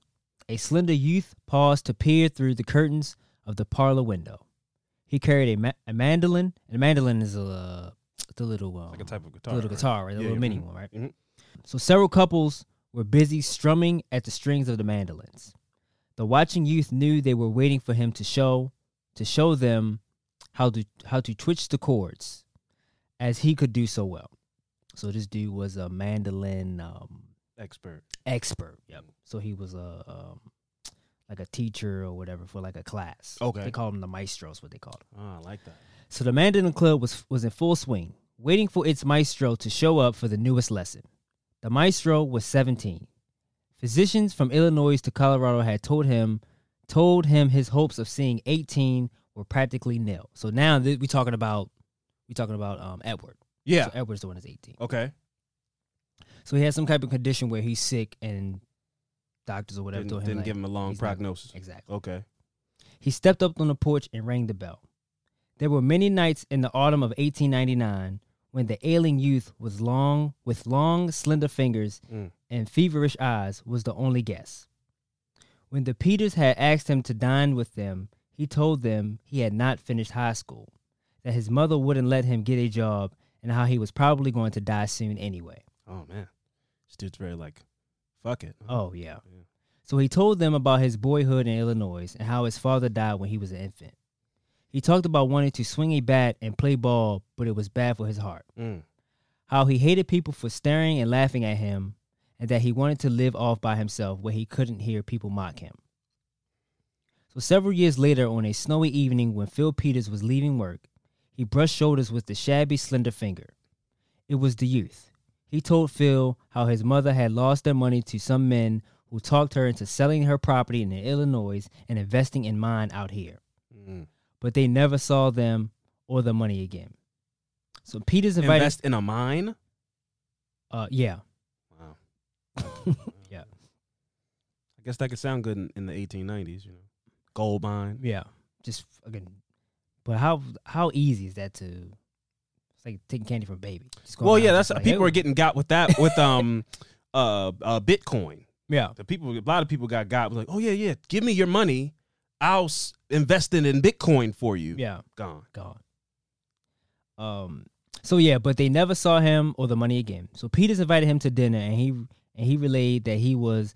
A 0.49 0.57
slender 0.57 0.91
youth 0.91 1.33
paused 1.47 1.85
to 1.85 1.93
peer 1.93 2.27
through 2.27 2.55
the 2.55 2.63
curtains 2.65 3.15
of 3.47 3.55
the 3.55 3.63
parlor 3.63 4.03
window. 4.03 4.45
He 5.05 5.17
carried 5.17 5.53
a, 5.53 5.55
ma- 5.55 5.71
a 5.87 5.93
mandolin, 5.93 6.51
and 6.67 6.75
a 6.75 6.77
mandolin 6.77 7.21
is 7.21 7.37
a 7.37 7.93
the 8.35 8.43
little 8.43 8.77
um, 8.77 8.91
Like 8.91 8.99
a 8.99 9.05
type 9.05 9.25
of 9.25 9.31
the 9.31 9.39
guitar. 9.39 9.53
little 9.55 9.69
guitar, 9.69 10.05
right? 10.07 10.15
The 10.17 10.23
Yeah, 10.23 10.29
little 10.31 10.35
yeah, 10.35 10.39
mini 10.41 10.57
mhm. 10.57 10.65
one, 10.65 10.75
right? 10.75 10.91
Mm-hmm. 10.91 11.07
So 11.65 11.77
several 11.77 12.09
couples 12.09 12.65
were 12.91 13.05
busy 13.05 13.39
strumming 13.39 14.03
at 14.11 14.25
the 14.25 14.31
strings 14.31 14.67
of 14.67 14.77
the 14.77 14.83
mandolins. 14.83 15.53
The 16.17 16.25
watching 16.25 16.65
youth 16.65 16.91
knew 16.91 17.21
they 17.21 17.33
were 17.33 17.47
waiting 17.47 17.79
for 17.79 17.93
him 17.93 18.11
to 18.11 18.25
show 18.25 18.73
to 19.15 19.23
show 19.23 19.55
them 19.55 20.01
how 20.53 20.69
to 20.71 20.85
how 21.05 21.19
to 21.19 21.33
twitch 21.33 21.67
the 21.69 21.77
chords, 21.77 22.45
as 23.19 23.39
he 23.39 23.55
could 23.55 23.73
do 23.73 23.85
so 23.87 24.05
well. 24.05 24.31
So 24.95 25.11
this 25.11 25.27
dude 25.27 25.53
was 25.53 25.75
a 25.77 25.89
mandolin 25.89 26.79
um, 26.79 27.23
Expert. 27.57 28.03
expert. 28.25 28.77
Yep. 28.87 29.05
So 29.25 29.39
he 29.39 29.53
was 29.53 29.73
a 29.73 30.03
um, 30.07 30.39
like 31.29 31.39
a 31.39 31.45
teacher 31.47 32.03
or 32.03 32.13
whatever 32.13 32.45
for 32.45 32.61
like 32.61 32.75
a 32.75 32.83
class. 32.83 33.37
Okay. 33.41 33.63
They 33.63 33.71
called 33.71 33.93
him 33.95 34.01
the 34.01 34.07
maestro. 34.07 34.51
Is 34.51 34.61
what 34.61 34.71
they 34.71 34.77
called 34.79 35.03
him. 35.11 35.19
Oh, 35.21 35.37
I 35.37 35.39
like 35.39 35.63
that. 35.65 35.75
So 36.09 36.23
the 36.23 36.31
mandolin 36.31 36.73
club 36.73 37.01
was 37.01 37.23
was 37.29 37.43
in 37.43 37.49
full 37.49 37.75
swing, 37.75 38.13
waiting 38.37 38.67
for 38.67 38.85
its 38.85 39.03
maestro 39.03 39.55
to 39.55 39.69
show 39.69 39.99
up 39.99 40.15
for 40.15 40.27
the 40.27 40.37
newest 40.37 40.69
lesson. 40.69 41.01
The 41.61 41.69
maestro 41.69 42.23
was 42.23 42.45
17. 42.45 43.07
Physicians 43.79 44.33
from 44.33 44.51
Illinois 44.51 44.97
to 45.01 45.11
Colorado 45.11 45.61
had 45.61 45.81
told 45.81 46.05
him 46.05 46.41
told 46.87 47.25
him 47.25 47.49
his 47.49 47.69
hopes 47.69 47.97
of 47.97 48.07
seeing 48.07 48.41
18 48.45 49.09
were 49.35 49.43
practically 49.43 49.99
nil. 49.99 50.29
So 50.33 50.49
now 50.49 50.79
th- 50.79 50.99
we 50.99 51.07
talking 51.07 51.33
about 51.33 51.69
we 52.27 52.33
talking 52.35 52.55
about 52.55 52.79
um, 52.79 53.01
Edward. 53.03 53.37
Yeah. 53.65 53.85
So 53.85 53.91
Edward's 53.95 54.21
the 54.21 54.27
one 54.27 54.35
that's 54.35 54.45
18. 54.45 54.75
Okay. 54.81 55.11
So 56.43 56.55
he 56.57 56.63
has 56.63 56.75
some 56.75 56.85
type 56.85 57.03
of 57.03 57.09
condition 57.09 57.49
where 57.49 57.61
he's 57.61 57.79
sick 57.79 58.17
and 58.21 58.59
doctors 59.47 59.77
or 59.77 59.83
whatever 59.83 60.03
Didn't, 60.03 60.11
told 60.11 60.21
him 60.23 60.27
didn't 60.27 60.37
like, 60.39 60.45
give 60.45 60.57
him 60.57 60.65
a 60.65 60.69
long 60.69 60.89
he's 60.91 61.01
not- 61.01 61.07
prognosis. 61.07 61.51
exactly. 61.53 61.95
Okay. 61.95 62.23
He 62.99 63.11
stepped 63.11 63.43
up 63.43 63.59
on 63.59 63.67
the 63.67 63.75
porch 63.75 64.07
and 64.13 64.25
rang 64.25 64.47
the 64.47 64.53
bell. 64.53 64.81
There 65.57 65.69
were 65.69 65.81
many 65.81 66.09
nights 66.09 66.45
in 66.49 66.61
the 66.61 66.71
autumn 66.73 67.03
of 67.03 67.09
1899 67.17 68.19
when 68.51 68.67
the 68.67 68.87
ailing 68.87 69.19
youth 69.19 69.51
was 69.59 69.81
long 69.81 70.33
with 70.45 70.65
long 70.67 71.11
slender 71.11 71.47
fingers 71.47 72.01
Mm. 72.11 72.31
and 72.49 72.69
feverish 72.69 73.17
eyes 73.19 73.61
was 73.65 73.83
the 73.83 73.93
only 73.93 74.21
guest. 74.21 74.67
When 75.69 75.83
the 75.85 75.93
Peters 75.95 76.35
had 76.35 76.57
asked 76.57 76.87
him 76.89 77.01
to 77.03 77.13
dine 77.13 77.55
with 77.55 77.75
them, 77.75 78.09
he 78.33 78.47
told 78.47 78.81
them 78.81 79.19
he 79.23 79.39
had 79.39 79.53
not 79.53 79.79
finished 79.79 80.11
high 80.11 80.33
school, 80.33 80.67
that 81.23 81.33
his 81.33 81.49
mother 81.49 81.77
wouldn't 81.77 82.07
let 82.07 82.25
him 82.25 82.43
get 82.43 82.57
a 82.57 82.67
job, 82.67 83.13
and 83.41 83.51
how 83.51 83.65
he 83.65 83.77
was 83.77 83.91
probably 83.91 84.31
going 84.31 84.51
to 84.51 84.61
die 84.61 84.85
soon 84.85 85.17
anyway. 85.17 85.63
Oh 85.87 86.05
man, 86.09 86.27
this 86.87 86.97
dude's 86.97 87.17
very 87.17 87.35
like, 87.35 87.61
fuck 88.23 88.43
it. 88.43 88.55
Oh, 88.67 88.93
yeah. 88.93 89.19
Yeah. 89.25 89.43
So 89.83 89.97
he 89.97 90.07
told 90.07 90.39
them 90.39 90.53
about 90.53 90.79
his 90.79 90.95
boyhood 90.97 91.45
in 91.45 91.59
Illinois 91.59 92.15
and 92.17 92.27
how 92.27 92.45
his 92.45 92.57
father 92.57 92.89
died 92.89 93.15
when 93.15 93.29
he 93.29 93.37
was 93.37 93.51
an 93.51 93.59
infant. 93.59 93.93
He 94.69 94.81
talked 94.81 95.05
about 95.05 95.29
wanting 95.29 95.51
to 95.51 95.65
swing 95.65 95.91
a 95.91 95.99
bat 95.99 96.37
and 96.41 96.57
play 96.57 96.75
ball, 96.75 97.21
but 97.37 97.47
it 97.47 97.55
was 97.55 97.69
bad 97.69 97.97
for 97.97 98.07
his 98.07 98.17
heart. 98.17 98.45
Mm. 98.59 98.83
How 99.47 99.65
he 99.65 99.77
hated 99.77 100.07
people 100.07 100.33
for 100.33 100.49
staring 100.49 100.99
and 100.99 101.11
laughing 101.11 101.43
at 101.43 101.57
him, 101.57 101.95
and 102.39 102.49
that 102.49 102.61
he 102.61 102.71
wanted 102.71 102.99
to 102.99 103.09
live 103.09 103.35
off 103.35 103.61
by 103.61 103.75
himself 103.75 104.19
where 104.19 104.33
he 104.33 104.45
couldn't 104.45 104.79
hear 104.79 105.03
people 105.03 105.29
mock 105.29 105.59
him. 105.59 105.75
So 107.33 107.39
several 107.39 107.73
years 107.73 107.97
later, 107.97 108.27
on 108.27 108.45
a 108.45 108.53
snowy 108.53 108.89
evening 108.89 109.33
when 109.33 109.47
Phil 109.47 109.73
Peters 109.73 110.09
was 110.09 110.23
leaving 110.23 110.59
work, 110.59 110.81
he 111.31 111.43
brushed 111.43 111.75
shoulders 111.75 112.11
with 112.11 112.27
the 112.27 112.35
shabby, 112.35 112.77
slender 112.77 113.09
finger. 113.11 113.55
It 114.27 114.35
was 114.35 114.55
the 114.57 114.67
youth. 114.67 115.09
He 115.47 115.59
told 115.61 115.91
Phil 115.91 116.37
how 116.49 116.65
his 116.67 116.83
mother 116.83 117.13
had 117.13 117.31
lost 117.31 117.63
their 117.63 117.73
money 117.73 118.01
to 118.03 118.19
some 118.19 118.49
men 118.49 118.83
who 119.09 119.19
talked 119.19 119.55
her 119.55 119.67
into 119.67 119.85
selling 119.85 120.23
her 120.23 120.37
property 120.37 120.81
in 120.81 120.91
Illinois 120.91 121.67
and 121.89 121.97
investing 121.97 122.45
in 122.45 122.59
mine 122.59 122.89
out 122.91 123.11
here. 123.11 123.39
Mm. 123.75 124.07
But 124.39 124.53
they 124.53 124.67
never 124.67 124.97
saw 124.97 125.29
them 125.31 125.71
or 126.07 126.21
the 126.21 126.33
money 126.33 126.63
again. 126.63 126.93
So 127.83 127.99
Peters 127.99 128.37
invited. 128.37 128.63
Invest 128.63 128.81
in 128.81 128.93
a 128.93 129.01
mine. 129.01 129.55
uh, 130.71 130.87
yeah, 130.91 131.17
Wow. 131.79 131.97
Yeah. 133.29 133.43
I 134.79 134.81
guess 134.85 134.97
that 134.97 135.09
could 135.09 135.19
sound 135.19 135.43
good 135.43 135.57
in, 135.57 135.69
in 135.75 135.85
the 135.87 135.93
1890s. 135.93 136.65
You 136.65 136.73
know, 136.73 136.77
gold 137.33 137.63
mine. 137.63 137.99
yeah. 138.01 138.23
Just 138.63 138.85
again, 139.05 139.27
but 140.05 140.17
how 140.17 140.41
how 140.65 140.89
easy 140.93 141.27
is 141.27 141.33
that 141.35 141.53
to? 141.55 141.65
It's 141.65 142.85
like 142.85 142.99
taking 143.09 143.25
candy 143.25 143.45
from 143.45 143.55
a 143.55 143.59
baby. 143.59 143.85
Well, 144.19 144.39
yeah, 144.39 144.51
that's 144.53 144.69
like, 144.69 144.83
people 144.83 145.03
"Hey." 145.03 145.07
are 145.07 145.11
getting 145.11 145.33
got 145.33 145.55
with 145.55 145.67
that 145.69 145.97
with 145.99 146.17
um, 146.17 146.63
uh, 147.13 147.49
uh, 147.61 147.79
Bitcoin. 147.81 148.45
Yeah, 148.69 148.89
The 148.95 149.03
people, 149.03 149.37
a 149.37 149.41
lot 149.45 149.61
of 149.61 149.67
people 149.69 149.87
got 149.87 150.07
got 150.09 150.29
was 150.29 150.37
like, 150.37 150.47
oh 150.49 150.57
yeah, 150.57 150.71
yeah, 150.71 150.95
give 151.09 151.23
me 151.23 151.33
your 151.33 151.47
money, 151.47 151.93
I'll 152.39 152.65
s- 152.65 152.93
invest 153.09 153.53
it 153.53 153.65
in 153.65 153.81
Bitcoin 153.81 154.33
for 154.33 154.55
you. 154.57 154.75
yeah, 154.77 155.01
gone. 155.15 155.43
gone. 155.53 155.79
Um. 157.17 157.65
So 158.01 158.17
yeah, 158.17 158.37
but 158.37 158.57
they 158.57 158.69
never 158.69 158.95
saw 158.95 159.19
him 159.19 159.53
or 159.57 159.67
the 159.67 159.75
money 159.75 159.97
again. 159.99 160.27
So 160.35 160.49
Peters 160.49 160.79
invited 160.79 161.07
him 161.07 161.19
to 161.19 161.29
dinner, 161.29 161.57
and 161.59 161.73
he 161.73 161.89
and 161.89 162.07
he 162.47 162.57
relayed 162.57 163.05
that 163.05 163.17
he 163.17 163.35
was 163.35 163.75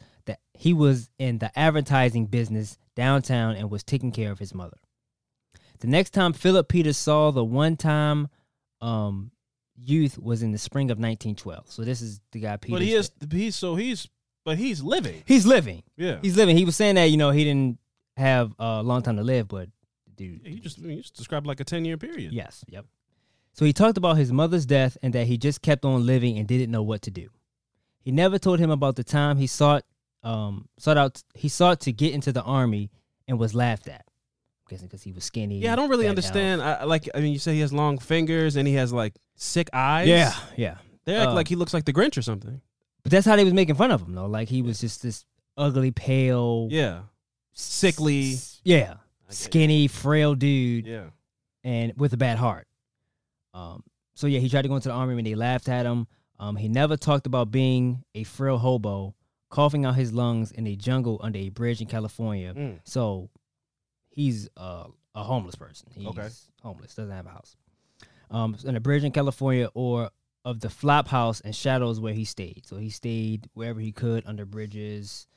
he 0.57 0.73
was 0.73 1.09
in 1.19 1.37
the 1.37 1.57
advertising 1.57 2.25
business 2.25 2.77
downtown 2.95 3.55
and 3.55 3.69
was 3.69 3.83
taking 3.83 4.11
care 4.11 4.31
of 4.31 4.39
his 4.39 4.53
mother. 4.53 4.77
The 5.79 5.87
next 5.87 6.09
time 6.09 6.33
Philip 6.33 6.67
Peters 6.67 6.97
saw 6.97 7.31
the 7.31 7.43
one-time 7.43 8.29
um, 8.81 9.31
youth 9.75 10.17
was 10.17 10.41
in 10.41 10.51
the 10.51 10.57
spring 10.57 10.89
of 10.89 10.97
1912. 10.97 11.71
So 11.71 11.83
this 11.83 12.01
is 12.01 12.19
the 12.31 12.39
guy 12.39 12.57
Peters. 12.57 12.79
But 12.79 12.81
he 12.81 12.93
is 12.93 13.11
he's 13.31 13.55
so 13.55 13.75
he's 13.75 14.07
but 14.43 14.57
he's 14.57 14.81
living. 14.81 15.23
He's 15.25 15.45
living. 15.45 15.83
Yeah, 15.97 16.19
He's 16.21 16.37
living. 16.37 16.57
He 16.57 16.65
was 16.65 16.75
saying 16.75 16.95
that 16.95 17.05
you 17.05 17.17
know 17.17 17.31
he 17.31 17.43
didn't 17.43 17.77
have 18.15 18.53
a 18.57 18.81
long 18.81 19.03
time 19.03 19.17
to 19.17 19.23
live, 19.23 19.47
but 19.47 19.69
dude, 20.15 20.41
he 20.43 20.59
just 20.59 20.79
he 20.79 20.97
just 20.97 21.15
described 21.15 21.45
like 21.45 21.59
a 21.59 21.63
ten 21.63 21.85
year 21.85 21.97
period. 21.97 22.33
Yes. 22.33 22.63
Yep. 22.69 22.85
So 23.53 23.65
he 23.65 23.73
talked 23.73 23.97
about 23.97 24.17
his 24.17 24.31
mother's 24.31 24.65
death 24.65 24.97
and 25.01 25.13
that 25.13 25.27
he 25.27 25.37
just 25.37 25.61
kept 25.61 25.83
on 25.83 26.05
living 26.05 26.37
and 26.37 26.47
didn't 26.47 26.71
know 26.71 26.83
what 26.83 27.01
to 27.03 27.11
do. 27.11 27.29
He 27.99 28.11
never 28.11 28.39
told 28.39 28.59
him 28.59 28.69
about 28.69 28.95
the 28.95 29.03
time 29.03 29.37
he 29.37 29.47
sought 29.47 29.83
um 30.27 30.67
sought 30.77 30.97
out 30.97 31.23
he 31.35 31.47
sought 31.49 31.79
to 31.81 31.91
get 31.93 32.13
into 32.13 32.31
the 32.31 32.43
army 32.43 32.91
and 33.27 33.39
was 33.39 33.53
laughed 33.55 33.87
at. 33.87 34.03
I'm 34.05 34.69
guessing 34.69 34.87
because 34.87 35.03
he 35.03 35.11
was 35.13 35.23
skinny. 35.23 35.59
Yeah, 35.59 35.73
I 35.73 35.75
don't 35.75 35.89
really 35.89 36.07
understand. 36.07 36.61
I, 36.61 36.83
like 36.83 37.07
I 37.15 37.19
mean, 37.21 37.31
you 37.33 37.39
say 37.39 37.53
he 37.53 37.61
has 37.61 37.71
long 37.71 37.97
fingers 37.99 38.55
and 38.57 38.67
he 38.67 38.73
has 38.75 38.91
like 38.91 39.13
sick 39.35 39.69
eyes. 39.73 40.07
Yeah, 40.07 40.33
yeah. 40.57 40.77
they 41.05 41.15
act 41.15 41.29
Uh, 41.29 41.33
like 41.33 41.47
he 41.47 41.55
looks 41.55 41.73
like 41.73 41.85
the 41.85 41.93
Grinch 41.93 42.17
or 42.17 42.21
something. 42.21 42.61
But 43.03 43.11
that's 43.11 43.25
how 43.25 43.35
they 43.37 43.45
was 43.45 43.53
making 43.53 43.75
fun 43.75 43.91
of 43.91 44.01
him 44.01 44.13
though. 44.15 44.25
Like 44.27 44.49
he 44.49 44.61
was 44.61 44.81
just 44.81 45.01
this 45.01 45.23
ugly, 45.55 45.91
pale, 45.91 46.67
Yeah, 46.69 47.01
sickly. 47.53 48.33
s- 48.33 48.59
yeah, 48.63 48.95
skinny, 49.29 49.87
frail 49.87 50.35
dude. 50.35 50.85
Yeah, 50.87 51.05
and 51.63 51.93
with 51.97 52.11
a 52.13 52.17
bad 52.17 52.37
heart. 52.37 52.67
Um, 53.53 53.83
so 54.15 54.27
yeah, 54.27 54.39
he 54.39 54.49
tried 54.49 54.63
to 54.63 54.67
go 54.67 54.75
into 54.75 54.89
the 54.89 54.95
army 54.95 55.17
and 55.17 55.25
they 55.25 55.35
laughed 55.35 55.69
at 55.69 55.85
him. 55.85 56.07
Um, 56.39 56.55
he 56.55 56.67
never 56.67 56.97
talked 56.97 57.25
about 57.25 57.49
being 57.51 58.03
a 58.13 58.23
frail 58.23 58.57
hobo, 58.57 59.15
coughing 59.49 59.85
out 59.85 59.95
his 59.95 60.13
lungs 60.13 60.51
in 60.51 60.67
a 60.67 60.75
jungle 60.75 61.19
under 61.23 61.39
a 61.39 61.49
bridge 61.49 61.81
in 61.81 61.87
California. 61.87 62.53
Mm. 62.53 62.79
So 62.83 63.29
he's 64.09 64.49
uh, 64.57 64.85
a 65.15 65.23
homeless 65.23 65.55
person. 65.55 65.89
He's 65.93 66.07
Okay. 66.07 66.27
homeless, 66.61 66.95
doesn't 66.95 67.11
have 67.15 67.25
a 67.25 67.29
house. 67.29 67.55
Um, 68.29 68.57
in 68.65 68.75
a 68.75 68.79
bridge 68.81 69.03
in 69.03 69.11
California 69.11 69.69
or 69.73 70.09
of 70.43 70.59
the 70.59 70.69
flop 70.69 71.07
house 71.07 71.39
and 71.41 71.55
shadows 71.55 71.99
where 71.99 72.13
he 72.13 72.25
stayed. 72.25 72.63
So 72.65 72.77
he 72.77 72.89
stayed 72.89 73.49
wherever 73.53 73.79
he 73.79 73.91
could 73.91 74.23
under 74.25 74.45
bridges. 74.45 75.27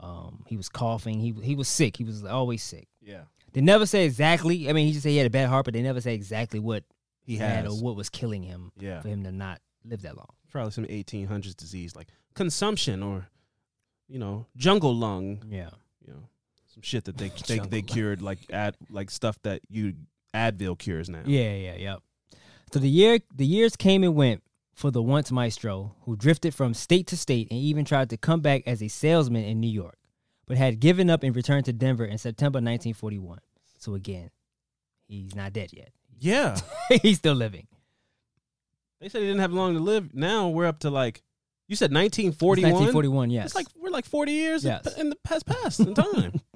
Um, 0.00 0.44
he 0.46 0.56
was 0.56 0.68
coughing. 0.68 1.20
He 1.20 1.34
he 1.42 1.54
was 1.54 1.68
sick. 1.68 1.96
He 1.96 2.04
was 2.04 2.24
always 2.24 2.62
sick. 2.62 2.88
yeah. 3.02 3.22
They 3.54 3.62
never 3.62 3.86
say 3.86 4.04
exactly. 4.04 4.68
I 4.68 4.74
mean, 4.74 4.86
he 4.86 4.92
just 4.92 5.02
said 5.04 5.08
he 5.10 5.16
had 5.16 5.26
a 5.26 5.30
bad 5.30 5.48
heart, 5.48 5.64
but 5.64 5.72
they 5.72 5.80
never 5.82 6.02
say 6.02 6.14
exactly 6.14 6.60
what 6.60 6.84
He 7.22 7.36
had 7.38 7.64
has. 7.64 7.72
or 7.80 7.82
what 7.84 7.96
was 7.96 8.10
killing 8.10 8.42
him 8.42 8.72
Yeah, 8.78 9.00
for 9.00 9.08
him 9.08 9.24
to 9.24 9.32
not 9.32 9.60
live 9.84 10.02
that 10.02 10.16
long. 10.18 10.28
probably 10.50 10.70
some 10.72 10.84
1800s 10.84 11.56
disease 11.56 11.96
like 11.96 12.08
consumption 12.34 13.02
or 13.02 13.26
you 14.08 14.18
know 14.18 14.46
jungle 14.56 14.94
lung. 14.94 15.42
Yeah. 15.48 15.70
You 16.04 16.14
know, 16.14 16.28
some 16.72 16.82
shit 16.82 17.04
that 17.04 17.18
they 17.18 17.30
they, 17.46 17.58
they 17.58 17.82
cured 17.82 18.22
like 18.22 18.38
ad 18.52 18.76
like 18.90 19.10
stuff 19.10 19.40
that 19.42 19.60
you 19.68 19.94
Advil 20.34 20.78
cures 20.78 21.08
now. 21.08 21.22
Yeah, 21.24 21.54
yeah, 21.54 21.74
yep. 21.74 22.02
So 22.72 22.78
the 22.78 22.88
year 22.88 23.18
the 23.34 23.46
years 23.46 23.76
came 23.76 24.02
and 24.02 24.14
went 24.14 24.42
for 24.74 24.90
the 24.90 25.02
once 25.02 25.32
maestro, 25.32 25.96
who 26.02 26.14
drifted 26.16 26.54
from 26.54 26.72
state 26.72 27.08
to 27.08 27.16
state 27.16 27.48
and 27.50 27.58
even 27.58 27.84
tried 27.84 28.10
to 28.10 28.16
come 28.16 28.40
back 28.40 28.62
as 28.66 28.80
a 28.80 28.88
salesman 28.88 29.44
in 29.44 29.58
New 29.58 29.70
York, 29.70 29.98
but 30.46 30.56
had 30.56 30.78
given 30.78 31.10
up 31.10 31.24
and 31.24 31.34
returned 31.34 31.64
to 31.64 31.72
Denver 31.72 32.04
in 32.04 32.16
September 32.16 32.58
1941. 32.58 33.40
So 33.78 33.94
again, 33.94 34.30
he's 35.08 35.34
not 35.34 35.52
dead 35.52 35.72
yet. 35.72 35.90
Yeah. 36.20 36.56
he's 37.02 37.18
still 37.18 37.34
living. 37.34 37.66
They 39.00 39.08
said 39.08 39.22
he 39.22 39.26
didn't 39.26 39.40
have 39.40 39.52
long 39.52 39.74
to 39.74 39.80
live. 39.80 40.14
Now 40.14 40.48
we're 40.48 40.66
up 40.66 40.80
to 40.80 40.90
like 40.90 41.22
you 41.68 41.76
said 41.76 41.92
1941. 41.92 42.72
1941, 42.72 43.30
yes. 43.30 43.46
It's 43.46 43.54
like 43.54 43.66
we're 43.76 43.90
like 43.90 44.04
40 44.06 44.32
years 44.32 44.64
in- 44.64 44.70
Yes. 44.72 44.96
in 44.98 45.10
the 45.10 45.16
past 45.16 45.46
past 45.46 45.80
in 45.80 45.94
time. 45.94 46.40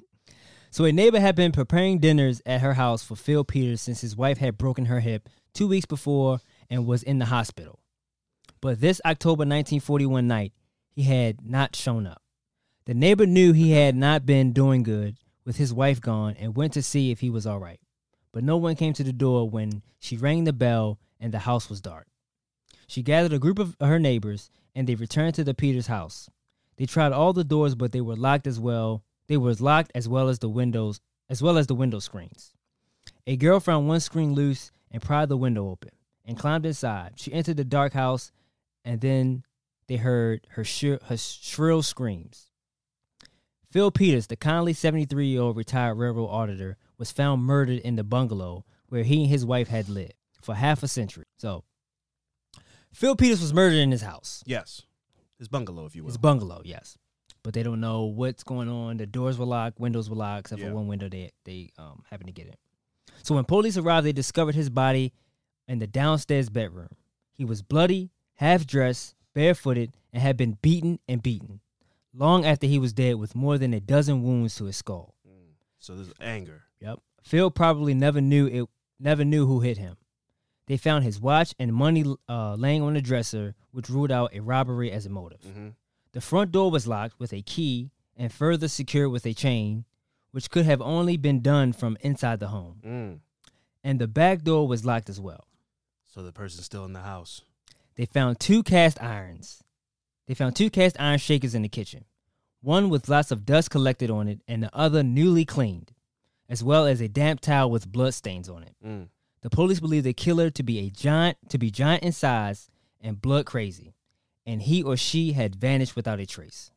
So 0.71 0.85
a 0.85 0.91
neighbor 0.91 1.19
had 1.19 1.35
been 1.35 1.51
preparing 1.51 1.99
dinners 1.99 2.41
at 2.47 2.61
her 2.61 2.73
house 2.73 3.03
for 3.03 3.15
Phil 3.15 3.43
Peters 3.43 3.79
since 3.79 4.01
his 4.01 4.17
wife 4.17 4.39
had 4.39 4.57
broken 4.57 4.85
her 4.85 5.01
hip 5.01 5.29
two 5.53 5.67
weeks 5.67 5.85
before 5.85 6.39
and 6.67 6.87
was 6.87 7.03
in 7.03 7.19
the 7.19 7.25
hospital. 7.25 7.77
But 8.59 8.81
this 8.81 8.99
October 9.05 9.41
1941 9.41 10.27
night, 10.27 10.51
he 10.89 11.03
had 11.03 11.45
not 11.45 11.75
shown 11.75 12.07
up. 12.07 12.23
The 12.85 12.95
neighbor 12.95 13.27
knew 13.27 13.53
he 13.53 13.69
had 13.73 13.95
not 13.95 14.25
been 14.25 14.51
doing 14.51 14.81
good 14.81 15.17
with 15.45 15.57
his 15.57 15.71
wife 15.71 16.01
gone 16.01 16.35
and 16.39 16.55
went 16.55 16.73
to 16.73 16.81
see 16.81 17.11
if 17.11 17.19
he 17.19 17.29
was 17.29 17.45
all 17.45 17.59
right. 17.59 17.79
But 18.31 18.43
no 18.43 18.57
one 18.57 18.75
came 18.75 18.93
to 18.93 19.03
the 19.03 19.13
door 19.13 19.47
when 19.47 19.83
she 19.99 20.17
rang 20.17 20.43
the 20.43 20.53
bell 20.53 20.97
and 21.19 21.31
the 21.31 21.37
house 21.37 21.69
was 21.69 21.81
dark. 21.81 22.07
She 22.87 23.01
gathered 23.01 23.33
a 23.33 23.39
group 23.39 23.59
of 23.59 23.75
her 23.79 23.99
neighbors 23.99 24.49
and 24.75 24.87
they 24.87 24.95
returned 24.95 25.35
to 25.35 25.43
the 25.43 25.53
Peters 25.53 25.87
house. 25.87 26.29
They 26.77 26.85
tried 26.85 27.11
all 27.11 27.33
the 27.33 27.43
doors, 27.43 27.75
but 27.75 27.91
they 27.91 28.01
were 28.01 28.15
locked 28.15 28.47
as 28.47 28.59
well. 28.59 29.03
They 29.27 29.37
were 29.37 29.53
locked 29.53 29.91
as 29.93 30.07
well 30.07 30.29
as 30.29 30.39
the 30.39 30.49
windows, 30.49 30.99
as 31.29 31.41
well 31.41 31.57
as 31.57 31.67
the 31.67 31.75
window 31.75 31.99
screens. 31.99 32.53
A 33.27 33.37
girl 33.37 33.59
found 33.59 33.87
one 33.87 33.99
screen 33.99 34.33
loose 34.33 34.71
and 34.91 35.01
pried 35.01 35.29
the 35.29 35.37
window 35.37 35.69
open 35.69 35.91
and 36.25 36.37
climbed 36.37 36.65
inside. 36.65 37.13
She 37.15 37.33
entered 37.33 37.57
the 37.57 37.63
dark 37.63 37.93
house, 37.93 38.31
and 38.83 39.01
then 39.01 39.43
they 39.87 39.97
heard 39.97 40.47
her, 40.51 40.63
shri- 40.63 40.99
her 41.07 41.17
shrill 41.17 41.83
screams. 41.83 42.49
Phil 43.71 43.91
Peters, 43.91 44.27
the 44.27 44.35
kindly 44.35 44.73
73 44.73 45.27
year 45.27 45.41
old 45.41 45.57
retired 45.57 45.95
railroad 45.95 46.27
auditor, 46.27 46.77
was 46.97 47.11
found 47.11 47.43
murdered 47.43 47.79
in 47.79 47.95
the 47.95 48.03
bungalow 48.03 48.65
where 48.89 49.03
he 49.03 49.23
and 49.23 49.29
his 49.29 49.45
wife 49.45 49.67
had 49.67 49.89
lived 49.89 50.13
for 50.41 50.55
half 50.55 50.83
a 50.83 50.87
century. 50.87 51.25
So, 51.37 51.63
Phil 52.93 53.15
Peters 53.15 53.41
was 53.41 53.53
murdered 53.53 53.77
in 53.79 53.91
his 53.91 54.01
house. 54.01 54.43
Yes. 54.45 54.83
His 55.39 55.47
bungalow, 55.47 55.85
if 55.85 55.95
you 55.95 56.03
will. 56.03 56.09
His 56.09 56.17
bungalow, 56.17 56.61
yes. 56.63 56.97
But 57.43 57.53
they 57.53 57.63
don't 57.63 57.81
know 57.81 58.03
what's 58.05 58.43
going 58.43 58.69
on. 58.69 58.97
The 58.97 59.05
doors 59.05 59.37
were 59.37 59.45
locked, 59.45 59.79
windows 59.79 60.09
were 60.09 60.15
locked, 60.15 60.41
except 60.47 60.61
Yeah. 60.61 60.69
for 60.69 60.75
one 60.75 60.87
window 60.87 61.09
they 61.09 61.31
they 61.43 61.71
um, 61.77 62.03
happened 62.09 62.27
to 62.27 62.33
get 62.33 62.47
in. 62.47 62.53
So 63.23 63.35
when 63.35 63.43
police 63.45 63.77
arrived, 63.77 64.05
they 64.05 64.13
discovered 64.13 64.55
his 64.55 64.69
body 64.69 65.11
in 65.67 65.79
the 65.79 65.87
downstairs 65.87 66.49
bedroom. 66.49 66.89
He 67.31 67.43
was 67.45 67.61
bloody, 67.61 68.11
half 68.35 68.65
dressed, 68.65 69.15
barefooted, 69.33 69.95
and 70.13 70.21
had 70.21 70.37
been 70.37 70.57
beaten 70.61 70.99
and 71.07 71.21
beaten. 71.21 71.59
Long 72.13 72.45
after 72.45 72.67
he 72.67 72.77
was 72.79 72.93
dead, 72.93 73.15
with 73.15 73.35
more 73.35 73.57
than 73.57 73.73
a 73.73 73.79
dozen 73.79 74.21
wounds 74.23 74.55
to 74.57 74.65
his 74.65 74.77
skull. 74.77 75.15
so 75.79 75.95
there's 75.95 76.13
anger. 76.21 76.61
Yep. 76.79 76.99
Phil 77.23 77.49
probably 77.51 77.93
never 77.93 78.21
knew 78.21 78.45
it. 78.47 78.69
Never 78.99 79.25
knew 79.25 79.45
who 79.47 79.59
hit 79.61 79.77
him. 79.77 79.97
They 80.67 80.77
found 80.77 81.03
his 81.03 81.19
watch 81.19 81.53
and 81.59 81.73
money 81.73 82.05
uh, 82.29 82.55
laying 82.55 82.81
on 82.81 82.93
the 82.93 83.01
dresser, 83.01 83.55
which 83.71 83.89
ruled 83.89 84.11
out 84.11 84.33
a 84.33 84.39
robbery 84.39 84.91
as 84.91 85.05
a 85.05 85.09
motive. 85.09 85.41
Mm-hmm. 85.41 85.69
The 86.13 86.21
front 86.21 86.51
door 86.51 86.71
was 86.71 86.87
locked 86.87 87.19
with 87.19 87.33
a 87.33 87.41
key 87.41 87.91
and 88.15 88.31
further 88.31 88.67
secured 88.67 89.11
with 89.11 89.25
a 89.25 89.33
chain, 89.33 89.85
which 90.31 90.49
could 90.49 90.65
have 90.65 90.81
only 90.81 91.17
been 91.17 91.41
done 91.41 91.73
from 91.73 91.97
inside 92.01 92.39
the 92.39 92.47
home. 92.47 92.81
Mm. 92.85 93.19
And 93.83 93.99
the 93.99 94.07
back 94.07 94.43
door 94.43 94.67
was 94.67 94.85
locked 94.85 95.09
as 95.09 95.19
well. 95.19 95.45
So 96.05 96.21
the 96.21 96.31
person's 96.31 96.65
still 96.65 96.85
in 96.85 96.93
the 96.93 97.01
house. 97.01 97.41
They 97.95 98.05
found 98.05 98.39
two 98.39 98.63
cast 98.63 99.01
irons. 99.01 99.63
They 100.27 100.33
found 100.33 100.55
two 100.55 100.69
cast 100.69 100.95
iron 100.99 101.19
shakers 101.19 101.53
in 101.53 101.63
the 101.63 101.69
kitchen, 101.69 102.05
one 102.61 102.89
with 102.89 103.09
lots 103.09 103.31
of 103.31 103.45
dust 103.45 103.69
collected 103.69 104.09
on 104.09 104.27
it, 104.27 104.39
and 104.47 104.63
the 104.63 104.73
other 104.73 105.03
newly 105.03 105.43
cleaned, 105.43 105.91
as 106.47 106.63
well 106.63 106.85
as 106.85 107.01
a 107.01 107.09
damp 107.09 107.41
towel 107.41 107.69
with 107.69 107.91
blood 107.91 108.13
stains 108.13 108.47
on 108.47 108.63
it. 108.63 108.75
Mm. 108.85 109.07
The 109.43 109.49
police 109.49 109.79
believe 109.79 110.03
the 110.03 110.13
killer 110.13 110.49
to 110.49 110.63
be 110.63 110.79
a 110.79 110.89
giant, 110.89 111.37
to 111.49 111.57
be 111.57 111.69
giant 111.69 112.03
in 112.03 112.11
size 112.11 112.69
and 113.01 113.21
blood 113.21 113.45
crazy, 113.45 113.93
and 114.45 114.61
he 114.61 114.81
or 114.81 114.97
she 114.97 115.33
had 115.33 115.55
vanished 115.55 115.95
without 115.95 116.19
a 116.19 116.25
trace. 116.25 116.71